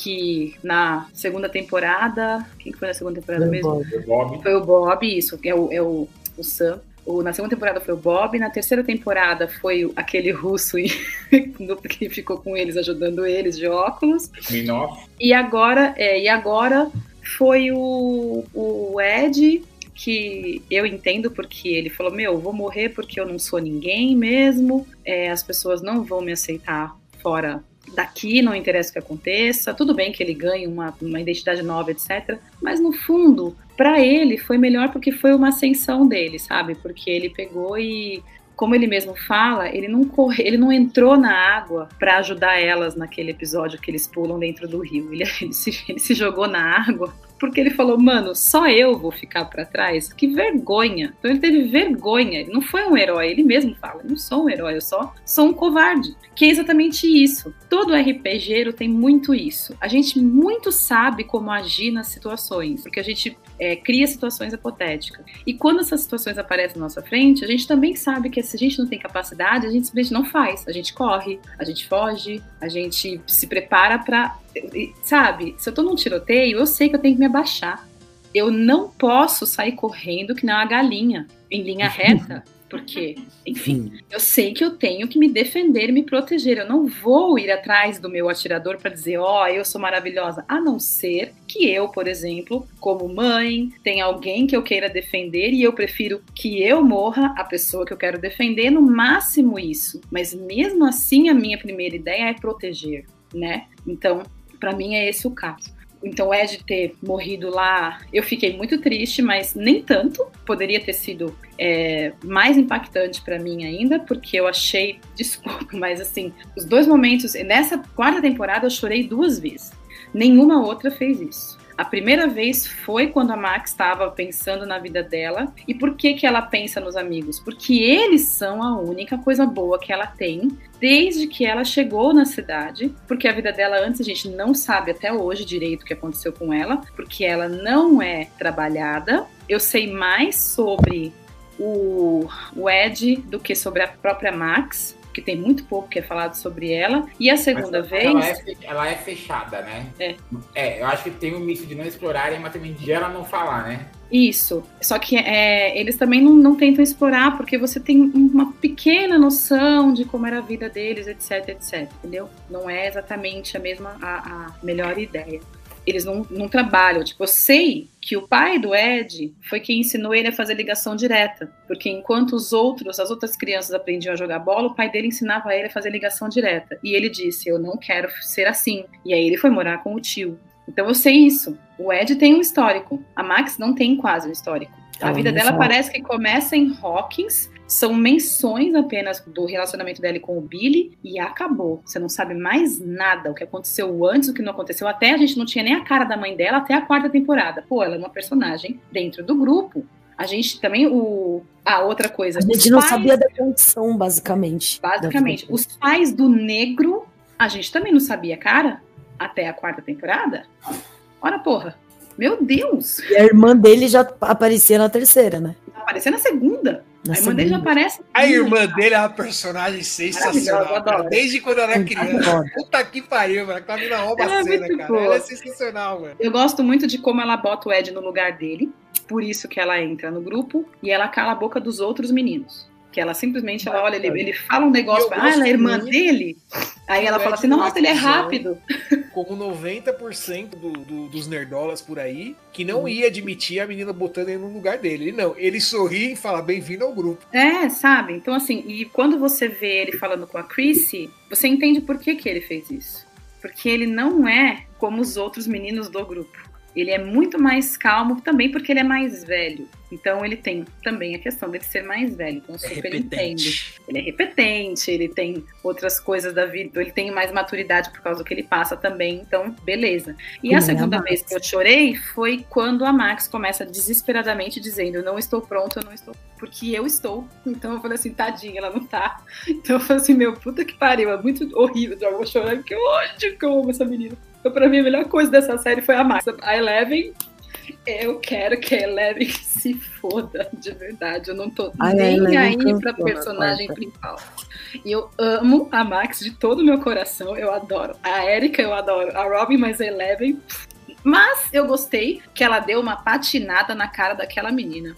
Que 0.00 0.54
na 0.62 1.08
segunda 1.12 1.48
temporada. 1.48 2.46
Quem 2.60 2.70
que 2.70 2.78
foi 2.78 2.86
na 2.86 2.94
segunda 2.94 3.18
temporada 3.20 3.46
mesmo? 3.46 3.80
O 3.80 4.02
Bob. 4.06 4.42
Foi 4.44 4.54
o 4.54 4.64
Bob, 4.64 5.04
isso, 5.04 5.36
é 5.42 5.52
o, 5.52 5.72
é 5.72 5.82
o, 5.82 6.06
o 6.36 6.44
Sam. 6.44 6.80
O- 7.08 7.22
na 7.22 7.32
segunda 7.32 7.54
temporada 7.54 7.80
foi 7.80 7.94
o 7.94 7.96
Bob, 7.96 8.38
na 8.38 8.50
terceira 8.50 8.84
temporada 8.84 9.48
foi 9.48 9.90
aquele 9.96 10.30
russo 10.30 10.76
que 11.88 12.08
ficou 12.10 12.38
com 12.38 12.54
eles, 12.56 12.76
ajudando 12.76 13.24
eles 13.26 13.56
de 13.56 13.66
óculos. 13.66 14.30
Minoff. 14.50 15.04
E 15.18 15.32
agora, 15.32 15.94
é, 15.96 16.20
e 16.20 16.28
agora 16.28 16.90
foi 17.36 17.70
o, 17.72 18.44
o 18.54 19.00
Ed, 19.00 19.62
que 19.94 20.62
eu 20.70 20.84
entendo 20.86 21.30
porque 21.30 21.68
ele 21.68 21.90
falou: 21.90 22.12
Meu, 22.12 22.38
vou 22.38 22.52
morrer 22.52 22.90
porque 22.90 23.18
eu 23.18 23.26
não 23.26 23.38
sou 23.38 23.58
ninguém 23.58 24.14
mesmo, 24.14 24.86
é, 25.04 25.30
as 25.30 25.42
pessoas 25.42 25.82
não 25.82 26.04
vão 26.04 26.20
me 26.20 26.32
aceitar 26.32 26.94
fora 27.22 27.62
daqui, 27.94 28.42
não 28.42 28.54
interessa 28.54 28.90
o 28.90 28.92
que 28.92 28.98
aconteça. 28.98 29.74
Tudo 29.74 29.94
bem 29.94 30.12
que 30.12 30.22
ele 30.22 30.34
ganhe 30.34 30.66
uma, 30.66 30.94
uma 31.00 31.20
identidade 31.20 31.62
nova, 31.62 31.90
etc. 31.90 32.38
Mas 32.60 32.80
no 32.80 32.92
fundo, 32.92 33.56
para 33.76 34.00
ele 34.00 34.38
foi 34.38 34.58
melhor 34.58 34.90
porque 34.90 35.12
foi 35.12 35.34
uma 35.34 35.48
ascensão 35.48 36.06
dele, 36.06 36.38
sabe? 36.38 36.74
Porque 36.74 37.10
ele 37.10 37.30
pegou 37.30 37.78
e 37.78 38.22
como 38.56 38.74
ele 38.74 38.88
mesmo 38.88 39.14
fala, 39.14 39.68
ele 39.68 39.86
não 39.86 40.02
corre, 40.02 40.42
ele 40.44 40.56
não 40.56 40.72
entrou 40.72 41.16
na 41.16 41.32
água 41.32 41.88
para 41.96 42.18
ajudar 42.18 42.58
elas 42.58 42.96
naquele 42.96 43.30
episódio 43.30 43.80
que 43.80 43.88
eles 43.88 44.08
pulam 44.08 44.36
dentro 44.36 44.66
do 44.66 44.80
rio. 44.80 45.14
Ele, 45.14 45.22
ele 45.40 45.52
se, 45.52 45.84
ele 45.88 46.00
se 46.00 46.12
jogou 46.12 46.48
na 46.48 46.84
água 46.88 47.14
porque 47.38 47.60
ele 47.60 47.70
falou, 47.70 47.98
mano, 47.98 48.34
só 48.34 48.68
eu 48.68 48.98
vou 48.98 49.10
ficar 49.10 49.44
pra 49.46 49.64
trás? 49.64 50.12
Que 50.12 50.26
vergonha. 50.26 51.14
Então 51.18 51.30
ele 51.30 51.40
teve 51.40 51.62
vergonha, 51.68 52.40
ele 52.40 52.52
não 52.52 52.60
foi 52.60 52.84
um 52.86 52.96
herói, 52.96 53.28
ele 53.30 53.42
mesmo 53.42 53.74
fala, 53.74 54.02
eu 54.02 54.10
não 54.10 54.16
sou 54.16 54.44
um 54.44 54.50
herói, 54.50 54.76
eu 54.76 54.80
só 54.80 55.14
sou 55.24 55.48
um 55.48 55.52
covarde. 55.52 56.16
Que 56.34 56.46
é 56.46 56.48
exatamente 56.48 57.06
isso. 57.06 57.54
Todo 57.68 57.94
RPGero 57.94 58.72
tem 58.72 58.88
muito 58.88 59.34
isso. 59.34 59.76
A 59.80 59.88
gente 59.88 60.20
muito 60.20 60.70
sabe 60.70 61.24
como 61.24 61.50
agir 61.50 61.90
nas 61.90 62.08
situações, 62.08 62.82
porque 62.82 63.00
a 63.00 63.04
gente 63.04 63.36
é, 63.58 63.76
cria 63.76 64.06
situações 64.06 64.52
hipotéticas. 64.52 65.24
E 65.46 65.52
quando 65.54 65.80
essas 65.80 66.00
situações 66.00 66.38
aparecem 66.38 66.78
na 66.78 66.84
nossa 66.84 67.02
frente, 67.02 67.44
a 67.44 67.48
gente 67.48 67.66
também 67.66 67.94
sabe 67.96 68.30
que 68.30 68.42
se 68.42 68.56
a 68.56 68.58
gente 68.58 68.78
não 68.78 68.86
tem 68.86 68.98
capacidade, 68.98 69.66
a 69.66 69.70
gente 69.70 69.86
simplesmente 69.86 70.12
não 70.12 70.24
faz. 70.24 70.66
A 70.66 70.72
gente 70.72 70.92
corre, 70.92 71.40
a 71.58 71.64
gente 71.64 71.86
foge, 71.86 72.42
a 72.60 72.68
gente 72.68 73.20
se 73.26 73.46
prepara 73.46 73.98
pra. 73.98 74.38
e, 74.54 74.92
Sabe, 75.02 75.54
se 75.58 75.68
eu 75.68 75.74
tô 75.74 75.82
num 75.82 75.94
tiroteio, 75.94 76.58
eu 76.58 76.66
sei 76.66 76.88
que 76.88 76.96
eu 76.96 77.00
tenho 77.00 77.14
que 77.14 77.20
me 77.20 77.26
abaixar. 77.26 77.86
Eu 78.34 78.50
não 78.50 78.90
posso 78.90 79.46
sair 79.46 79.72
correndo 79.72 80.34
que 80.34 80.44
nem 80.44 80.54
uma 80.54 80.66
galinha, 80.66 81.26
em 81.50 81.62
linha 81.62 81.88
reta. 81.90 82.44
Porque, 82.68 83.16
enfim, 83.46 83.92
eu 84.10 84.20
sei 84.20 84.52
que 84.52 84.64
eu 84.64 84.76
tenho 84.76 85.08
que 85.08 85.18
me 85.18 85.28
defender, 85.28 85.92
me 85.92 86.02
proteger. 86.02 86.58
Eu 86.58 86.68
não 86.68 86.86
vou 86.86 87.38
ir 87.38 87.50
atrás 87.50 87.98
do 87.98 88.08
meu 88.08 88.28
atirador 88.28 88.78
para 88.78 88.90
dizer, 88.90 89.18
ó, 89.18 89.46
eu 89.48 89.64
sou 89.64 89.80
maravilhosa. 89.80 90.44
A 90.48 90.60
não 90.60 90.78
ser 90.78 91.32
que 91.46 91.68
eu, 91.70 91.88
por 91.88 92.06
exemplo, 92.06 92.66
como 92.80 93.08
mãe, 93.08 93.70
tenha 93.82 94.04
alguém 94.04 94.46
que 94.46 94.56
eu 94.56 94.62
queira 94.62 94.88
defender 94.88 95.52
e 95.52 95.62
eu 95.62 95.72
prefiro 95.72 96.22
que 96.34 96.62
eu 96.62 96.82
morra 96.82 97.34
a 97.36 97.44
pessoa 97.44 97.86
que 97.86 97.92
eu 97.92 97.96
quero 97.96 98.20
defender, 98.20 98.70
no 98.70 98.82
máximo 98.82 99.58
isso. 99.58 100.00
Mas 100.10 100.34
mesmo 100.34 100.84
assim, 100.84 101.28
a 101.28 101.34
minha 101.34 101.58
primeira 101.58 101.96
ideia 101.96 102.30
é 102.30 102.34
proteger, 102.34 103.06
né? 103.34 103.66
Então, 103.86 104.22
para 104.58 104.74
mim 104.74 104.94
é 104.94 105.08
esse 105.08 105.26
o 105.26 105.30
caso. 105.30 105.77
Então, 106.02 106.28
o 106.28 106.34
Ed 106.34 106.62
ter 106.64 106.94
morrido 107.02 107.50
lá, 107.50 108.00
eu 108.12 108.22
fiquei 108.22 108.56
muito 108.56 108.78
triste, 108.80 109.20
mas 109.20 109.54
nem 109.54 109.82
tanto. 109.82 110.26
Poderia 110.46 110.80
ter 110.80 110.92
sido 110.92 111.36
é, 111.58 112.12
mais 112.24 112.56
impactante 112.56 113.20
para 113.22 113.38
mim 113.38 113.64
ainda, 113.64 113.98
porque 113.98 114.38
eu 114.38 114.46
achei, 114.46 115.00
desculpa, 115.16 115.76
mas 115.76 116.00
assim, 116.00 116.32
os 116.56 116.64
dois 116.64 116.86
momentos, 116.86 117.34
nessa 117.34 117.78
quarta 117.96 118.20
temporada 118.20 118.66
eu 118.66 118.70
chorei 118.70 119.02
duas 119.02 119.38
vezes. 119.38 119.72
Nenhuma 120.14 120.64
outra 120.64 120.90
fez 120.90 121.20
isso. 121.20 121.57
A 121.78 121.84
primeira 121.84 122.26
vez 122.26 122.66
foi 122.66 123.06
quando 123.06 123.30
a 123.30 123.36
Max 123.36 123.70
estava 123.70 124.10
pensando 124.10 124.66
na 124.66 124.80
vida 124.80 125.00
dela. 125.00 125.54
E 125.66 125.72
por 125.72 125.94
que, 125.94 126.14
que 126.14 126.26
ela 126.26 126.42
pensa 126.42 126.80
nos 126.80 126.96
amigos? 126.96 127.38
Porque 127.38 127.72
eles 127.72 128.22
são 128.22 128.64
a 128.64 128.76
única 128.76 129.16
coisa 129.16 129.46
boa 129.46 129.78
que 129.78 129.92
ela 129.92 130.08
tem 130.08 130.50
desde 130.80 131.28
que 131.28 131.46
ela 131.46 131.64
chegou 131.64 132.12
na 132.12 132.24
cidade. 132.24 132.92
Porque 133.06 133.28
a 133.28 133.32
vida 133.32 133.52
dela 133.52 133.78
antes 133.78 134.00
a 134.00 134.04
gente 134.04 134.28
não 134.28 134.54
sabe 134.54 134.90
até 134.90 135.12
hoje 135.12 135.44
direito 135.44 135.82
o 135.82 135.84
que 135.84 135.92
aconteceu 135.92 136.32
com 136.32 136.52
ela, 136.52 136.78
porque 136.96 137.24
ela 137.24 137.48
não 137.48 138.02
é 138.02 138.26
trabalhada. 138.36 139.24
Eu 139.48 139.60
sei 139.60 139.88
mais 139.88 140.34
sobre 140.34 141.12
o, 141.60 142.26
o 142.56 142.68
Ed 142.68 143.18
do 143.26 143.38
que 143.38 143.54
sobre 143.54 143.84
a 143.84 143.88
própria 143.88 144.32
Max. 144.32 144.97
Que 145.18 145.24
tem 145.24 145.36
muito 145.36 145.64
pouco 145.64 145.88
que 145.88 145.98
é 145.98 146.02
falado 146.02 146.34
sobre 146.34 146.72
ela. 146.72 147.04
E 147.18 147.28
a 147.28 147.36
segunda 147.36 147.80
Mas 147.80 147.90
vez. 147.90 148.04
Ela 148.04 148.26
é, 148.28 148.56
ela 148.62 148.88
é 148.88 148.94
fechada, 148.94 149.62
né? 149.62 149.86
É. 149.98 150.14
É, 150.54 150.80
eu 150.80 150.86
acho 150.86 151.02
que 151.02 151.10
tem 151.10 151.34
um 151.34 151.40
misto 151.40 151.66
de 151.66 151.74
não 151.74 151.84
explorarem, 151.84 152.38
mas 152.38 152.52
também 152.52 152.72
de 152.72 152.92
ela 152.92 153.08
não 153.08 153.24
falar, 153.24 153.66
né? 153.66 153.86
Isso. 154.12 154.64
Só 154.80 154.98
que 154.98 155.16
é, 155.16 155.76
eles 155.78 155.96
também 155.96 156.22
não, 156.22 156.32
não 156.32 156.56
tentam 156.56 156.82
explorar, 156.82 157.36
porque 157.36 157.58
você 157.58 157.80
tem 157.80 158.00
uma 158.00 158.52
pequena 158.52 159.18
noção 159.18 159.92
de 159.92 160.04
como 160.04 160.24
era 160.24 160.38
a 160.38 160.40
vida 160.40 160.68
deles, 160.68 161.08
etc, 161.08 161.48
etc. 161.48 161.90
Entendeu? 161.98 162.30
Não 162.48 162.70
é 162.70 162.86
exatamente 162.86 163.56
a 163.56 163.60
mesma, 163.60 163.96
a, 164.00 164.16
a 164.16 164.54
melhor 164.62 164.98
ideia. 164.98 165.40
Eles 165.88 166.04
não, 166.04 166.26
não 166.30 166.48
trabalham. 166.48 167.02
Tipo, 167.02 167.22
eu 167.22 167.26
sei 167.26 167.88
que 168.00 168.16
o 168.16 168.28
pai 168.28 168.58
do 168.58 168.74
Ed 168.74 169.34
foi 169.40 169.58
quem 169.60 169.80
ensinou 169.80 170.14
ele 170.14 170.28
a 170.28 170.32
fazer 170.32 170.54
ligação 170.54 170.94
direta. 170.94 171.50
Porque 171.66 171.88
enquanto 171.88 172.34
os 172.34 172.52
outros, 172.52 173.00
as 173.00 173.10
outras 173.10 173.36
crianças 173.36 173.72
aprendiam 173.72 174.12
a 174.12 174.16
jogar 174.16 174.38
bola, 174.38 174.68
o 174.68 174.74
pai 174.74 174.90
dele 174.90 175.08
ensinava 175.08 175.54
ele 175.54 175.68
a 175.68 175.70
fazer 175.70 175.90
ligação 175.90 176.28
direta. 176.28 176.78
E 176.84 176.94
ele 176.94 177.08
disse: 177.08 177.48
Eu 177.48 177.58
não 177.58 177.76
quero 177.76 178.10
ser 178.20 178.46
assim. 178.46 178.84
E 179.04 179.14
aí 179.14 179.26
ele 179.26 179.38
foi 179.38 179.50
morar 179.50 179.82
com 179.82 179.94
o 179.94 180.00
tio. 180.00 180.38
Então 180.68 180.86
eu 180.86 180.94
sei 180.94 181.14
isso. 181.14 181.58
O 181.78 181.92
Ed 181.92 182.16
tem 182.16 182.34
um 182.34 182.40
histórico. 182.40 183.02
A 183.16 183.22
Max 183.22 183.56
não 183.56 183.74
tem 183.74 183.96
quase 183.96 184.28
um 184.28 184.32
histórico. 184.32 184.77
A 185.00 185.12
vida 185.12 185.30
dela 185.32 185.52
parece 185.52 185.92
que 185.92 186.02
começa 186.02 186.56
em 186.56 186.76
Hawkins, 186.82 187.50
são 187.66 187.92
menções 187.94 188.74
apenas 188.74 189.20
do 189.26 189.44
relacionamento 189.44 190.00
dela 190.00 190.18
com 190.18 190.38
o 190.38 190.40
Billy 190.40 190.96
e 191.04 191.18
acabou. 191.18 191.82
Você 191.84 191.98
não 191.98 192.08
sabe 192.08 192.34
mais 192.34 192.80
nada, 192.80 193.30
o 193.30 193.34
que 193.34 193.44
aconteceu 193.44 194.06
antes, 194.06 194.28
o 194.28 194.34
que 194.34 194.42
não 194.42 194.52
aconteceu. 194.52 194.88
Até 194.88 195.12
a 195.12 195.16
gente 195.18 195.36
não 195.38 195.44
tinha 195.44 195.62
nem 195.62 195.74
a 195.74 195.84
cara 195.84 196.04
da 196.04 196.16
mãe 196.16 196.34
dela 196.36 196.58
até 196.58 196.74
a 196.74 196.80
quarta 196.80 197.10
temporada. 197.10 197.62
Pô, 197.68 197.82
ela 197.82 197.94
é 197.94 197.98
uma 197.98 198.08
personagem 198.08 198.80
dentro 198.90 199.22
do 199.22 199.34
grupo. 199.36 199.84
A 200.16 200.26
gente 200.26 200.60
também, 200.60 200.86
o. 200.86 201.42
A 201.64 201.80
outra 201.80 202.08
coisa. 202.08 202.38
A 202.38 202.42
gente 202.42 202.70
não 202.70 202.78
pais- 202.80 202.90
sabia 202.90 203.16
da 203.16 203.28
condição, 203.30 203.96
basicamente. 203.96 204.80
Basicamente, 204.80 205.46
os 205.48 205.64
pais 205.66 206.12
do 206.12 206.28
negro, 206.28 207.06
a 207.38 207.46
gente 207.46 207.70
também 207.70 207.92
não 207.92 208.00
sabia, 208.00 208.36
cara, 208.36 208.82
até 209.18 209.46
a 209.46 209.52
quarta 209.52 209.80
temporada. 209.82 210.44
Ora, 211.20 211.38
porra. 211.38 211.76
Meu 212.18 212.42
Deus! 212.42 212.98
E 212.98 213.16
a 213.16 213.24
irmã 213.24 213.56
dele 213.56 213.86
já 213.88 214.00
aparecia 214.20 214.76
na 214.76 214.88
terceira, 214.88 215.38
né? 215.38 215.54
Aparecendo 215.76 216.14
na 216.14 216.18
segunda. 216.18 216.84
Na 217.06 217.14
a 217.14 217.16
irmã 217.16 217.32
dele 217.34 217.48
já 217.48 217.54
segunda. 217.56 217.70
aparece. 217.70 218.00
A 218.12 218.26
irmã 218.26 218.66
dele 218.66 218.94
é 218.94 218.98
uma 218.98 219.08
personagem 219.08 219.82
sensacional, 219.84 220.82
cara. 220.82 221.04
Desde 221.04 221.40
quando 221.40 221.58
ela 221.60 221.72
é 221.74 221.84
criança. 221.84 222.44
Puta 222.54 222.84
que 222.84 223.00
pariu, 223.00 223.46
mano. 223.46 223.58
Aquela 223.60 223.78
mina 223.78 223.96
rouba 223.98 224.22
Ela 224.24 224.34
é 224.34 224.38
a 224.40 224.42
cena, 224.42 224.58
muito 224.58 224.76
cara. 224.76 224.88
boa. 224.88 225.04
Ela 225.04 225.14
é 225.16 225.20
sensacional, 225.20 226.00
mano. 226.00 226.14
Eu 226.18 226.30
gosto 226.32 226.62
muito 226.64 226.86
de 226.88 226.98
como 226.98 227.20
ela 227.20 227.36
bota 227.36 227.68
o 227.68 227.72
Ed 227.72 227.92
no 227.92 228.00
lugar 228.00 228.36
dele. 228.36 228.70
Por 229.06 229.22
isso 229.22 229.48
que 229.48 229.58
ela 229.60 229.80
entra 229.80 230.10
no 230.10 230.20
grupo 230.20 230.68
e 230.82 230.90
ela 230.90 231.08
cala 231.08 231.32
a 231.32 231.36
boca 231.36 231.58
dos 231.60 231.78
outros 231.80 232.10
meninos. 232.10 232.67
Que 232.90 233.00
ela 233.00 233.12
simplesmente, 233.12 233.68
ela 233.68 233.82
olha, 233.82 233.96
ele, 233.96 234.08
ele 234.08 234.32
fala 234.32 234.64
um 234.64 234.70
negócio, 234.70 235.08
ah, 235.12 235.30
ela 235.30 235.46
é 235.46 235.50
irmã 235.50 235.78
dele. 235.78 236.38
Aí 236.86 237.04
ela 237.04 237.20
fala 237.20 237.34
assim, 237.34 237.46
nossa, 237.46 237.78
ele 237.78 237.86
é 237.86 237.92
rápido. 237.92 238.58
Como 239.12 239.36
90% 239.36 240.50
do, 240.56 240.72
do- 240.72 241.08
dos 241.08 241.26
nerdolas 241.26 241.82
por 241.82 241.98
aí, 241.98 242.34
que 242.50 242.64
não 242.64 242.88
ia 242.88 243.06
admitir 243.08 243.60
a 243.60 243.66
menina 243.66 243.92
botando 243.92 244.30
ele 244.30 244.38
no 244.38 244.52
lugar 244.52 244.78
dele. 244.78 245.08
Ele 245.08 245.12
não. 245.16 245.34
Ele 245.36 245.60
sorri 245.60 246.12
e 246.12 246.16
fala, 246.16 246.40
bem-vindo 246.40 246.82
ao 246.84 246.92
grupo. 246.94 247.26
É, 247.30 247.68
sabe? 247.68 248.14
Então, 248.14 248.32
assim, 248.32 248.64
e 248.66 248.86
quando 248.86 249.18
você 249.18 249.48
vê 249.48 249.82
ele 249.82 249.98
falando 249.98 250.26
com 250.26 250.38
a 250.38 250.42
Chrissy, 250.42 251.10
você 251.28 251.46
entende 251.46 251.82
por 251.82 251.98
que, 251.98 252.14
que 252.16 252.26
ele 252.28 252.40
fez 252.40 252.70
isso. 252.70 253.06
Porque 253.42 253.68
ele 253.68 253.86
não 253.86 254.26
é 254.26 254.64
como 254.78 255.02
os 255.02 255.16
outros 255.18 255.46
meninos 255.46 255.88
do 255.90 256.04
grupo. 256.06 256.47
Ele 256.80 256.90
é 256.90 256.98
muito 256.98 257.40
mais 257.40 257.76
calmo 257.76 258.20
também 258.20 258.50
porque 258.50 258.72
ele 258.72 258.80
é 258.80 258.84
mais 258.84 259.24
velho. 259.24 259.68
Então 259.90 260.24
ele 260.24 260.36
tem 260.36 260.64
também 260.82 261.14
a 261.14 261.18
questão 261.18 261.50
dele 261.50 261.64
ser 261.64 261.82
mais 261.82 262.14
velho. 262.14 262.38
Então 262.38 262.54
eu 262.54 262.70
É 262.70 262.74
super 262.74 262.94
entendo. 262.94 263.42
Ele 263.88 263.98
é 263.98 264.02
repetente, 264.02 264.90
ele 264.90 265.08
tem 265.08 265.44
outras 265.62 265.98
coisas 265.98 266.34
da 266.34 266.44
vida, 266.44 266.80
ele 266.80 266.92
tem 266.92 267.10
mais 267.10 267.32
maturidade 267.32 267.90
por 267.90 268.00
causa 268.00 268.22
do 268.22 268.24
que 268.24 268.34
ele 268.34 268.42
passa 268.42 268.76
também. 268.76 269.16
Então, 269.16 269.54
beleza. 269.64 270.14
E 270.42 270.54
a 270.54 270.58
a 270.58 270.60
segunda 270.60 270.98
Max. 270.98 271.08
vez 271.08 271.22
que 271.22 271.34
eu 271.34 271.42
chorei 271.42 271.94
foi 271.96 272.44
quando 272.50 272.84
a 272.84 272.92
Max 272.92 273.26
começa 273.26 273.64
desesperadamente 273.64 274.60
dizendo: 274.60 274.96
Eu 274.96 275.02
não 275.02 275.18
estou 275.18 275.40
pronto, 275.40 275.78
eu 275.78 275.84
não 275.84 275.92
estou. 275.92 276.14
Porque 276.38 276.70
eu 276.70 276.86
estou. 276.86 277.26
Então 277.46 277.72
eu 277.72 277.80
falei 277.80 277.96
assim: 277.96 278.12
tadinha, 278.12 278.58
ela 278.58 278.70
não 278.70 278.84
tá. 278.84 279.22
Então 279.48 279.76
eu 279.76 279.80
falei 279.80 280.02
assim: 280.02 280.14
Meu 280.14 280.34
puta 280.34 280.64
que 280.64 280.74
pariu, 280.74 281.10
é 281.10 281.20
muito 281.20 281.48
horrível. 281.58 281.98
Já 281.98 282.10
vou 282.10 282.26
chorar, 282.26 282.56
porque 282.56 282.74
ódio 282.74 283.38
que 283.38 283.44
eu 283.44 283.58
amo 283.58 283.70
essa 283.70 283.84
menina. 283.84 284.16
Então, 284.38 284.52
pra 284.52 284.68
mim, 284.68 284.80
a 284.80 284.82
melhor 284.82 285.04
coisa 285.06 285.30
dessa 285.30 285.58
série 285.58 285.82
foi 285.82 285.94
a 285.94 286.04
Max. 286.04 286.26
A 286.42 286.56
Eleven. 286.56 287.12
Eu 287.86 288.18
quero 288.18 288.58
que 288.58 288.74
a 288.74 288.82
Eleven 288.82 289.28
se 289.42 289.74
foda, 289.74 290.48
de 290.52 290.72
verdade. 290.72 291.30
Eu 291.30 291.34
não 291.34 291.50
tô 291.50 291.72
a 291.78 291.92
nem 291.92 292.16
Eleven 292.16 292.36
aí 292.38 292.80
pra 292.80 292.92
na 292.92 293.04
personagem 293.04 293.68
principal. 293.68 294.16
E 294.84 294.92
eu 294.92 295.10
amo 295.18 295.68
a 295.72 295.84
Max 295.84 296.20
de 296.20 296.30
todo 296.30 296.60
o 296.60 296.64
meu 296.64 296.80
coração. 296.80 297.36
Eu 297.36 297.52
adoro. 297.52 297.94
A 298.02 298.24
Erika 298.24 298.62
eu 298.62 298.72
adoro. 298.72 299.16
A 299.16 299.24
Robin, 299.24 299.56
mas 299.56 299.80
a 299.80 299.86
Eleven. 299.86 300.40
Mas 301.02 301.48
eu 301.52 301.66
gostei 301.66 302.22
que 302.34 302.42
ela 302.42 302.58
deu 302.58 302.80
uma 302.80 302.96
patinada 302.96 303.74
na 303.74 303.88
cara 303.88 304.14
daquela 304.14 304.50
menina. 304.50 304.94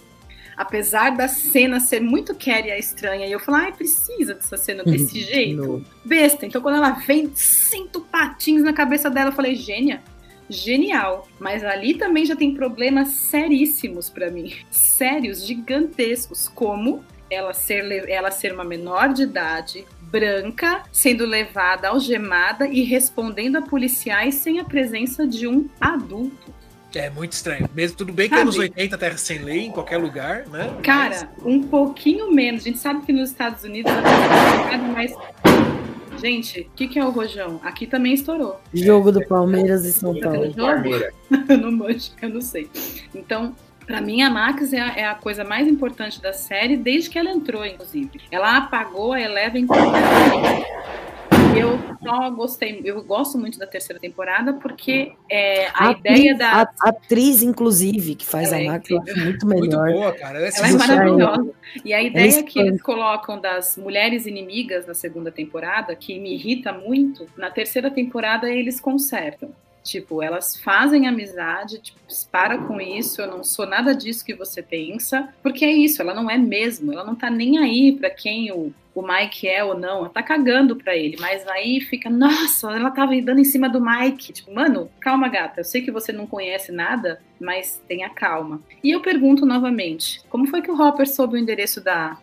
Apesar 0.61 1.17
da 1.17 1.27
cena 1.27 1.81
ser 1.81 2.01
muito 2.01 2.35
Carrie 2.35 2.71
a 2.71 2.77
estranha, 2.79 3.27
e 3.27 3.33
eu 3.33 3.41
falei, 3.41 3.67
ai, 3.69 3.73
precisa 3.73 4.35
dessa 4.35 4.59
cena 4.59 4.85
desse 4.85 5.21
jeito. 5.23 5.57
No- 5.57 5.85
Besta. 6.05 6.45
Então 6.45 6.61
quando 6.61 6.77
ela 6.77 6.91
vem, 6.91 7.31
cinto 7.35 8.03
patins 8.03 8.63
na 8.63 8.75
cabeça 8.75 9.09
dela, 9.09 9.31
eu 9.31 9.35
falei, 9.35 9.55
gênia. 9.55 10.03
Genial. 10.51 11.27
Mas 11.39 11.65
ali 11.65 11.95
também 11.95 12.27
já 12.27 12.37
tem 12.37 12.53
problemas 12.53 13.09
seríssimos 13.09 14.11
pra 14.11 14.31
mim. 14.31 14.53
Sérios, 14.71 15.47
gigantescos. 15.47 16.47
Como 16.49 17.03
ela 17.31 17.55
ser, 17.55 18.07
ela 18.07 18.31
ser 18.31 18.53
uma 18.53 18.65
menor 18.65 19.15
de 19.15 19.23
idade, 19.23 19.87
branca, 20.03 20.83
sendo 20.93 21.25
levada 21.25 21.89
algemada 21.89 22.67
e 22.69 22.83
respondendo 22.83 23.57
a 23.57 23.63
policiais 23.63 24.35
sem 24.35 24.59
a 24.59 24.65
presença 24.65 25.27
de 25.27 25.47
um 25.47 25.71
adulto. 25.81 26.53
É 26.95 27.09
muito 27.11 27.33
estranho. 27.33 27.69
Mesmo 27.75 27.97
tudo 27.97 28.13
bem 28.13 28.29
que 28.29 28.35
Sabe? 28.35 28.43
anos 28.43 28.59
80 28.59 28.99
terra 28.99 29.17
sem 29.17 29.39
lei 29.39 29.67
em 29.67 29.71
qualquer 29.71 29.99
lugar, 29.99 30.47
né? 30.49 30.75
Cara, 30.83 31.31
um 31.45 31.63
pouquinho 31.63 32.33
menos. 32.33 32.63
A 32.63 32.65
gente 32.65 32.79
sabe 32.79 33.05
que 33.07 33.13
nos 33.13 33.31
Estados 33.31 33.65
Unidos 33.65 33.93
é 33.93 34.77
mas 34.77 35.15
Gente, 36.21 36.61
o 36.61 36.77
que, 36.77 36.87
que 36.87 36.99
é 36.99 37.05
o 37.05 37.11
Rojão? 37.11 37.59
Aqui 37.65 37.87
também 37.87 38.13
estourou. 38.13 38.61
Jogo 38.75 39.11
do 39.11 39.27
Palmeiras 39.27 39.87
e 39.87 39.93
São 39.93 40.19
Paulo. 40.21 40.53
Jogo? 40.53 40.91
eu 41.49 41.57
não 41.57 41.73
manjo, 41.73 42.11
eu 42.21 42.29
não 42.29 42.43
sei. 42.43 42.69
Então, 43.15 43.55
Pra 43.87 44.01
mim, 44.01 44.23
a 44.23 44.31
Max 44.31 44.73
é 44.73 44.79
a, 44.79 44.89
é 44.97 45.05
a 45.05 45.17
coisa 45.17 45.43
mais 45.43 45.67
importante 45.67 46.23
da 46.23 46.33
série 46.33 46.77
desde 46.77 47.11
que 47.11 47.19
ela 47.19 47.29
entrou, 47.29 47.67
inclusive. 47.67 48.21
Ela 48.31 48.59
apagou 48.59 49.13
a 49.13 49.21
Eleven 49.21 49.67
completamente. 49.67 50.65
Eu 51.57 51.79
só 52.03 52.31
gostei, 52.31 52.81
eu 52.85 53.03
gosto 53.03 53.37
muito 53.37 53.59
da 53.59 53.67
terceira 53.67 54.01
temporada 54.01 54.53
porque 54.55 55.13
é, 55.29 55.67
a, 55.75 55.93
ideia 55.93 56.33
atriz, 56.33 56.39
da. 56.39 56.53
A, 56.53 56.63
a 56.63 56.89
atriz, 56.91 57.43
inclusive, 57.43 58.15
que 58.15 58.27
faz 58.27 58.53
Ela 58.53 58.63
é 58.63 58.67
a 58.67 58.73
Max, 58.73 58.91
eu 58.91 59.03
acho 59.03 59.19
muito 59.19 59.47
melhor. 59.47 59.87
Muito 59.87 59.99
boa, 59.99 60.13
cara. 60.13 60.39
Ela 60.39 60.47
é 60.47 60.51
Ela 60.57 60.69
é 60.69 60.73
maravilhosa. 60.73 61.51
E 61.85 61.93
a 61.93 62.03
ideia 62.03 62.31
Ela 62.31 62.39
é 62.39 62.43
que 62.43 62.59
eles 62.59 62.83
colocam 62.83 63.41
das 63.41 63.77
mulheres 63.77 64.27
inimigas 64.27 64.87
na 64.87 64.95
segunda 64.95 65.31
temporada, 65.31 65.95
que 65.97 66.19
me 66.19 66.35
irrita 66.35 66.73
muito, 66.73 67.27
na 67.37 67.51
terceira 67.51 67.91
temporada 67.91 68.49
eles 68.49 68.81
consertam. 68.81 69.51
Tipo, 69.83 70.23
elas 70.23 70.57
fazem 70.61 71.09
amizade, 71.09 71.79
tipo, 71.79 71.99
para 72.31 72.59
com 72.59 72.81
isso, 72.81 73.23
eu 73.23 73.27
não 73.27 73.43
sou 73.43 73.67
nada 73.67 73.95
disso 73.95 74.25
que 74.25 74.35
você 74.35 74.63
pensa, 74.63 75.33
porque 75.43 75.65
é 75.65 75.73
isso, 75.73 76.03
ela 76.03 76.13
não 76.13 76.31
é 76.31 76.37
mesmo, 76.37 76.93
ela 76.93 77.03
não 77.03 77.15
tá 77.15 77.31
nem 77.31 77.59
aí 77.59 77.93
pra 77.93 78.11
quem 78.11 78.53
o, 78.53 78.75
o 78.95 79.03
Mike 79.03 79.47
é 79.47 79.63
ou 79.63 79.79
não, 79.79 79.99
ela 79.99 80.09
tá 80.09 80.23
cagando 80.23 80.77
pra 80.77 80.97
ele, 80.97 81.17
mas 81.21 81.47
aí 81.49 81.81
fica, 81.81 82.11
nossa, 82.11 82.71
ela 82.73 82.91
tava 82.91 83.13
dando 83.21 83.41
em 83.41 83.45
cima 83.45 83.69
do 83.69 83.81
Mike. 83.81 84.33
Tipo, 84.33 84.53
mano, 84.53 84.91
calma, 85.01 85.29
gata, 85.29 85.61
eu 85.61 85.65
sei 85.65 85.83
que 85.83 85.91
você 85.91 86.13
não 86.13 86.27
conhece 86.27 86.73
nada, 86.73 87.21
mas 87.41 87.81
tenha 87.87 88.11
calma. 88.11 88.61
E 88.83 88.91
eu 88.91 89.01
pergunto 89.01 89.47
novamente, 89.47 90.21
como 90.29 90.47
foi 90.47 90.63
que 90.63 90.71
o 90.71 90.81
Hopper 90.81 91.09
soube 91.09 91.35
o 91.35 91.39
endereço 91.39 91.81
da, 91.81 92.19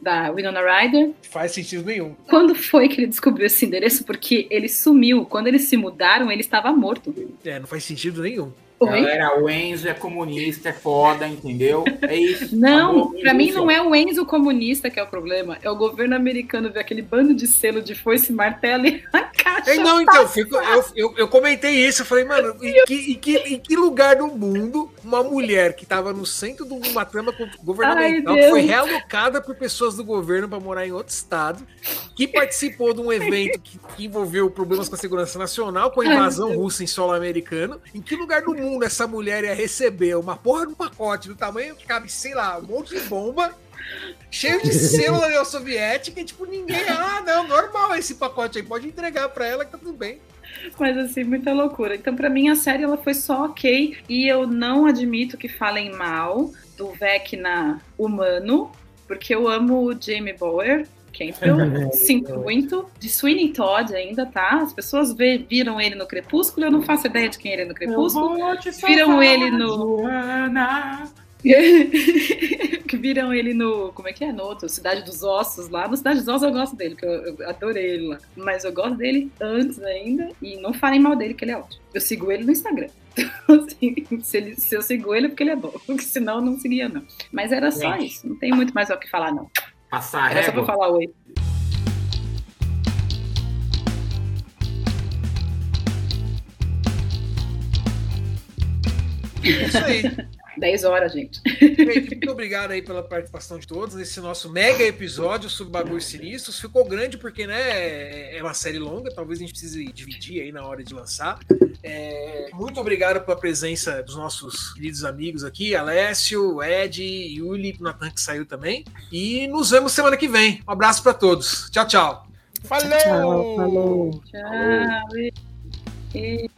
da 0.00 0.30
Winona 0.30 0.60
Ryder? 0.60 1.10
Faz 1.22 1.52
sentido 1.52 1.84
nenhum. 1.84 2.14
Quando 2.28 2.54
foi 2.54 2.88
que 2.88 3.00
ele 3.00 3.06
descobriu 3.06 3.46
esse 3.46 3.66
endereço? 3.66 4.04
Porque 4.04 4.46
ele 4.50 4.68
sumiu. 4.68 5.26
Quando 5.26 5.48
eles 5.48 5.62
se 5.62 5.76
mudaram, 5.76 6.30
ele 6.30 6.40
estava 6.40 6.72
morto. 6.72 7.14
É, 7.44 7.58
não 7.58 7.66
faz 7.66 7.84
sentido 7.84 8.22
nenhum. 8.22 8.52
Galera, 8.80 9.40
o 9.40 9.50
Enzo 9.50 9.88
é 9.88 9.94
comunista, 9.94 10.68
é 10.68 10.72
foda, 10.72 11.26
entendeu? 11.26 11.84
É 12.02 12.14
isso. 12.14 12.56
Não, 12.56 13.12
pra 13.12 13.34
mim 13.34 13.50
não 13.50 13.70
é 13.70 13.82
o 13.82 13.94
Enzo 13.94 14.24
comunista 14.24 14.88
que 14.88 15.00
é 15.00 15.02
o 15.02 15.06
problema. 15.06 15.58
É 15.62 15.70
o 15.70 15.76
governo 15.76 16.14
americano 16.14 16.70
ver 16.70 16.80
aquele 16.80 17.02
bando 17.02 17.34
de 17.34 17.46
selo 17.46 17.82
de 17.82 17.94
foice 17.94 18.32
martelo 18.32 18.86
e 18.86 19.02
a 19.12 19.22
caixa. 19.22 19.74
Não, 19.76 20.00
então, 20.00 20.28
eu, 20.36 20.84
eu, 20.94 21.14
eu 21.18 21.28
comentei 21.28 21.86
isso, 21.86 22.02
eu 22.02 22.06
falei, 22.06 22.24
mano, 22.24 22.56
em 22.62 22.84
que, 22.84 23.12
em, 23.12 23.14
que, 23.14 23.36
em 23.36 23.58
que 23.58 23.76
lugar 23.76 24.16
do 24.16 24.28
mundo 24.28 24.90
uma 25.08 25.22
mulher 25.22 25.74
que 25.74 25.86
tava 25.86 26.12
no 26.12 26.26
centro 26.26 26.66
de 26.66 26.88
uma 26.90 27.04
trama 27.04 27.34
governamental, 27.62 28.34
Ai, 28.34 28.50
foi 28.50 28.60
realocada 28.60 29.40
por 29.40 29.54
pessoas 29.56 29.96
do 29.96 30.04
governo 30.04 30.48
para 30.48 30.60
morar 30.60 30.86
em 30.86 30.92
outro 30.92 31.12
estado, 31.12 31.66
que 32.14 32.28
participou 32.28 32.92
de 32.92 33.00
um 33.00 33.10
evento 33.10 33.58
que, 33.58 33.78
que 33.78 34.04
envolveu 34.04 34.50
problemas 34.50 34.88
com 34.88 34.94
a 34.94 34.98
segurança 34.98 35.38
nacional, 35.38 35.90
com 35.90 36.02
a 36.02 36.04
Ai, 36.04 36.12
invasão 36.12 36.50
meu 36.50 36.58
russa 36.58 36.84
em 36.84 36.86
solo 36.86 37.14
americano, 37.14 37.80
em 37.94 38.02
que 38.02 38.14
lugar 38.14 38.42
do 38.42 38.54
mundo 38.54 38.84
essa 38.84 39.06
mulher 39.06 39.44
ia 39.44 39.54
receber 39.54 40.14
uma 40.16 40.36
porra 40.36 40.66
de 40.66 40.72
um 40.72 40.76
pacote 40.76 41.28
do 41.28 41.34
tamanho 41.34 41.74
que 41.74 41.86
cabe, 41.86 42.12
sei 42.12 42.34
lá, 42.34 42.58
um 42.58 42.62
monte 42.62 42.94
de 42.94 43.00
bomba, 43.00 43.54
cheio 44.30 44.62
de 44.62 44.74
selo 44.74 45.20
da 45.20 45.26
União 45.28 45.44
Soviética, 45.44 46.20
e 46.20 46.24
tipo, 46.24 46.44
ninguém, 46.44 46.86
ah, 46.88 47.22
não, 47.24 47.48
normal 47.48 47.94
esse 47.94 48.16
pacote 48.16 48.58
aí, 48.58 48.64
pode 48.64 48.86
entregar 48.86 49.30
para 49.30 49.46
ela 49.46 49.64
que 49.64 49.72
tá 49.72 49.78
tudo 49.78 49.94
bem. 49.94 50.20
Mas 50.78 50.96
assim, 50.96 51.24
muita 51.24 51.52
loucura. 51.52 51.94
Então, 51.94 52.14
pra 52.14 52.28
mim, 52.30 52.48
a 52.48 52.54
série 52.56 52.82
ela 52.82 52.96
foi 52.96 53.14
só 53.14 53.44
ok. 53.46 53.96
E 54.08 54.26
eu 54.28 54.46
não 54.46 54.86
admito 54.86 55.36
que 55.36 55.48
falem 55.48 55.92
mal 55.92 56.50
do 56.76 56.90
Vecna 56.92 57.80
humano, 57.98 58.70
porque 59.06 59.34
eu 59.34 59.48
amo 59.48 59.82
o 59.84 60.00
Jamie 60.00 60.34
Bower. 60.34 60.86
Campbell, 61.18 61.90
sinto 61.92 62.38
muito. 62.38 62.88
De 63.00 63.08
Sweeney 63.08 63.48
Todd 63.52 63.92
ainda, 63.92 64.24
tá? 64.24 64.60
As 64.62 64.72
pessoas 64.72 65.12
vê- 65.12 65.38
viram 65.38 65.80
ele 65.80 65.96
no 65.96 66.06
Crepúsculo, 66.06 66.66
eu 66.66 66.70
não 66.70 66.82
faço 66.82 67.08
ideia 67.08 67.28
de 67.28 67.38
quem 67.38 67.52
ele 67.52 67.62
é 67.62 67.64
no 67.64 67.74
Crepúsculo. 67.74 68.36
Viram 68.86 69.20
ele 69.22 69.50
no. 69.50 70.06
que 72.88 72.96
viram 72.96 73.32
ele 73.32 73.54
no. 73.54 73.92
Como 73.92 74.08
é 74.08 74.12
que 74.12 74.24
é? 74.24 74.32
No 74.32 74.42
outro, 74.44 74.68
Cidade 74.68 75.02
dos 75.04 75.22
Ossos 75.22 75.68
lá. 75.68 75.86
No 75.88 75.96
Cidade 75.96 76.18
dos 76.20 76.28
Ossos 76.28 76.42
eu 76.42 76.52
gosto 76.52 76.76
dele, 76.76 76.90
porque 76.96 77.06
eu, 77.06 77.36
eu 77.38 77.48
adorei 77.48 77.90
ele 77.90 78.08
lá. 78.08 78.18
Mas 78.36 78.64
eu 78.64 78.72
gosto 78.72 78.96
dele 78.96 79.30
antes 79.40 79.80
ainda. 79.82 80.30
E 80.42 80.56
não 80.56 80.72
falem 80.74 81.00
mal 81.00 81.14
dele, 81.16 81.34
que 81.34 81.44
ele 81.44 81.52
é 81.52 81.56
ótimo. 81.58 81.80
Eu 81.94 82.00
sigo 82.00 82.30
ele 82.32 82.44
no 82.44 82.52
Instagram. 82.52 82.88
Então, 83.48 83.64
assim, 83.64 83.94
se, 84.22 84.36
ele- 84.36 84.54
se 84.54 84.74
eu 84.76 84.80
sigo 84.82 85.12
ele 85.14 85.26
é 85.26 85.28
porque 85.28 85.42
ele 85.42 85.50
é 85.50 85.56
bom. 85.56 85.72
Porque 85.86 86.02
senão 86.02 86.36
eu 86.36 86.40
não 86.42 86.56
seguia, 86.60 86.88
não. 86.88 87.02
Mas 87.32 87.50
era 87.50 87.68
só 87.72 87.92
Gente. 87.96 88.06
isso. 88.14 88.28
Não 88.28 88.36
tem 88.36 88.52
muito 88.52 88.72
mais 88.72 88.90
o 88.90 88.96
que 88.96 89.10
falar, 89.10 89.32
não. 89.32 89.50
Passar 89.90 90.30
Era 90.30 90.44
só 90.44 90.52
pra 90.52 90.60
régua. 90.60 90.66
falar 90.66 90.88
oi. 90.92 91.10
É 99.42 99.48
isso 99.66 99.78
aí. 99.78 100.02
10 100.58 100.84
horas, 100.84 101.12
gente. 101.12 101.40
Gente, 101.46 102.10
muito 102.16 102.30
obrigado 102.30 102.70
aí 102.72 102.82
pela 102.82 103.02
participação 103.02 103.58
de 103.58 103.66
todos 103.66 103.94
nesse 103.94 104.20
nosso 104.20 104.50
mega 104.50 104.82
episódio 104.82 105.48
sobre 105.48 105.72
bagulhos 105.72 106.04
sinistros. 106.06 106.60
Ficou 106.60 106.84
grande 106.84 107.16
porque, 107.16 107.46
né, 107.46 108.36
é 108.36 108.42
uma 108.42 108.54
série 108.54 108.78
longa, 108.78 109.10
talvez 109.14 109.38
a 109.38 109.42
gente 109.42 109.52
precise 109.52 109.84
dividir 109.92 110.42
aí 110.42 110.52
na 110.52 110.64
hora 110.66 110.82
de 110.82 110.92
lançar. 110.94 111.38
É, 111.82 112.50
muito 112.52 112.80
obrigado 112.80 113.24
pela 113.24 113.36
presença 113.36 114.02
dos 114.02 114.16
nossos 114.16 114.72
queridos 114.74 115.04
amigos 115.04 115.44
aqui, 115.44 115.74
Alessio, 115.74 116.62
Ed, 116.62 117.02
Yuli, 117.02 117.76
Natan 117.80 118.10
que 118.10 118.20
saiu 118.20 118.44
também. 118.44 118.84
E 119.12 119.46
nos 119.48 119.70
vemos 119.70 119.92
semana 119.92 120.16
que 120.16 120.28
vem. 120.28 120.60
Um 120.66 120.72
abraço 120.72 121.02
para 121.02 121.14
todos. 121.14 121.70
Tchau, 121.70 121.86
tchau. 121.86 122.28
Falou! 122.64 122.88
Tchau, 122.98 123.56
falou. 123.56 124.22
Tchau. 124.26 125.18
E- 126.14 126.48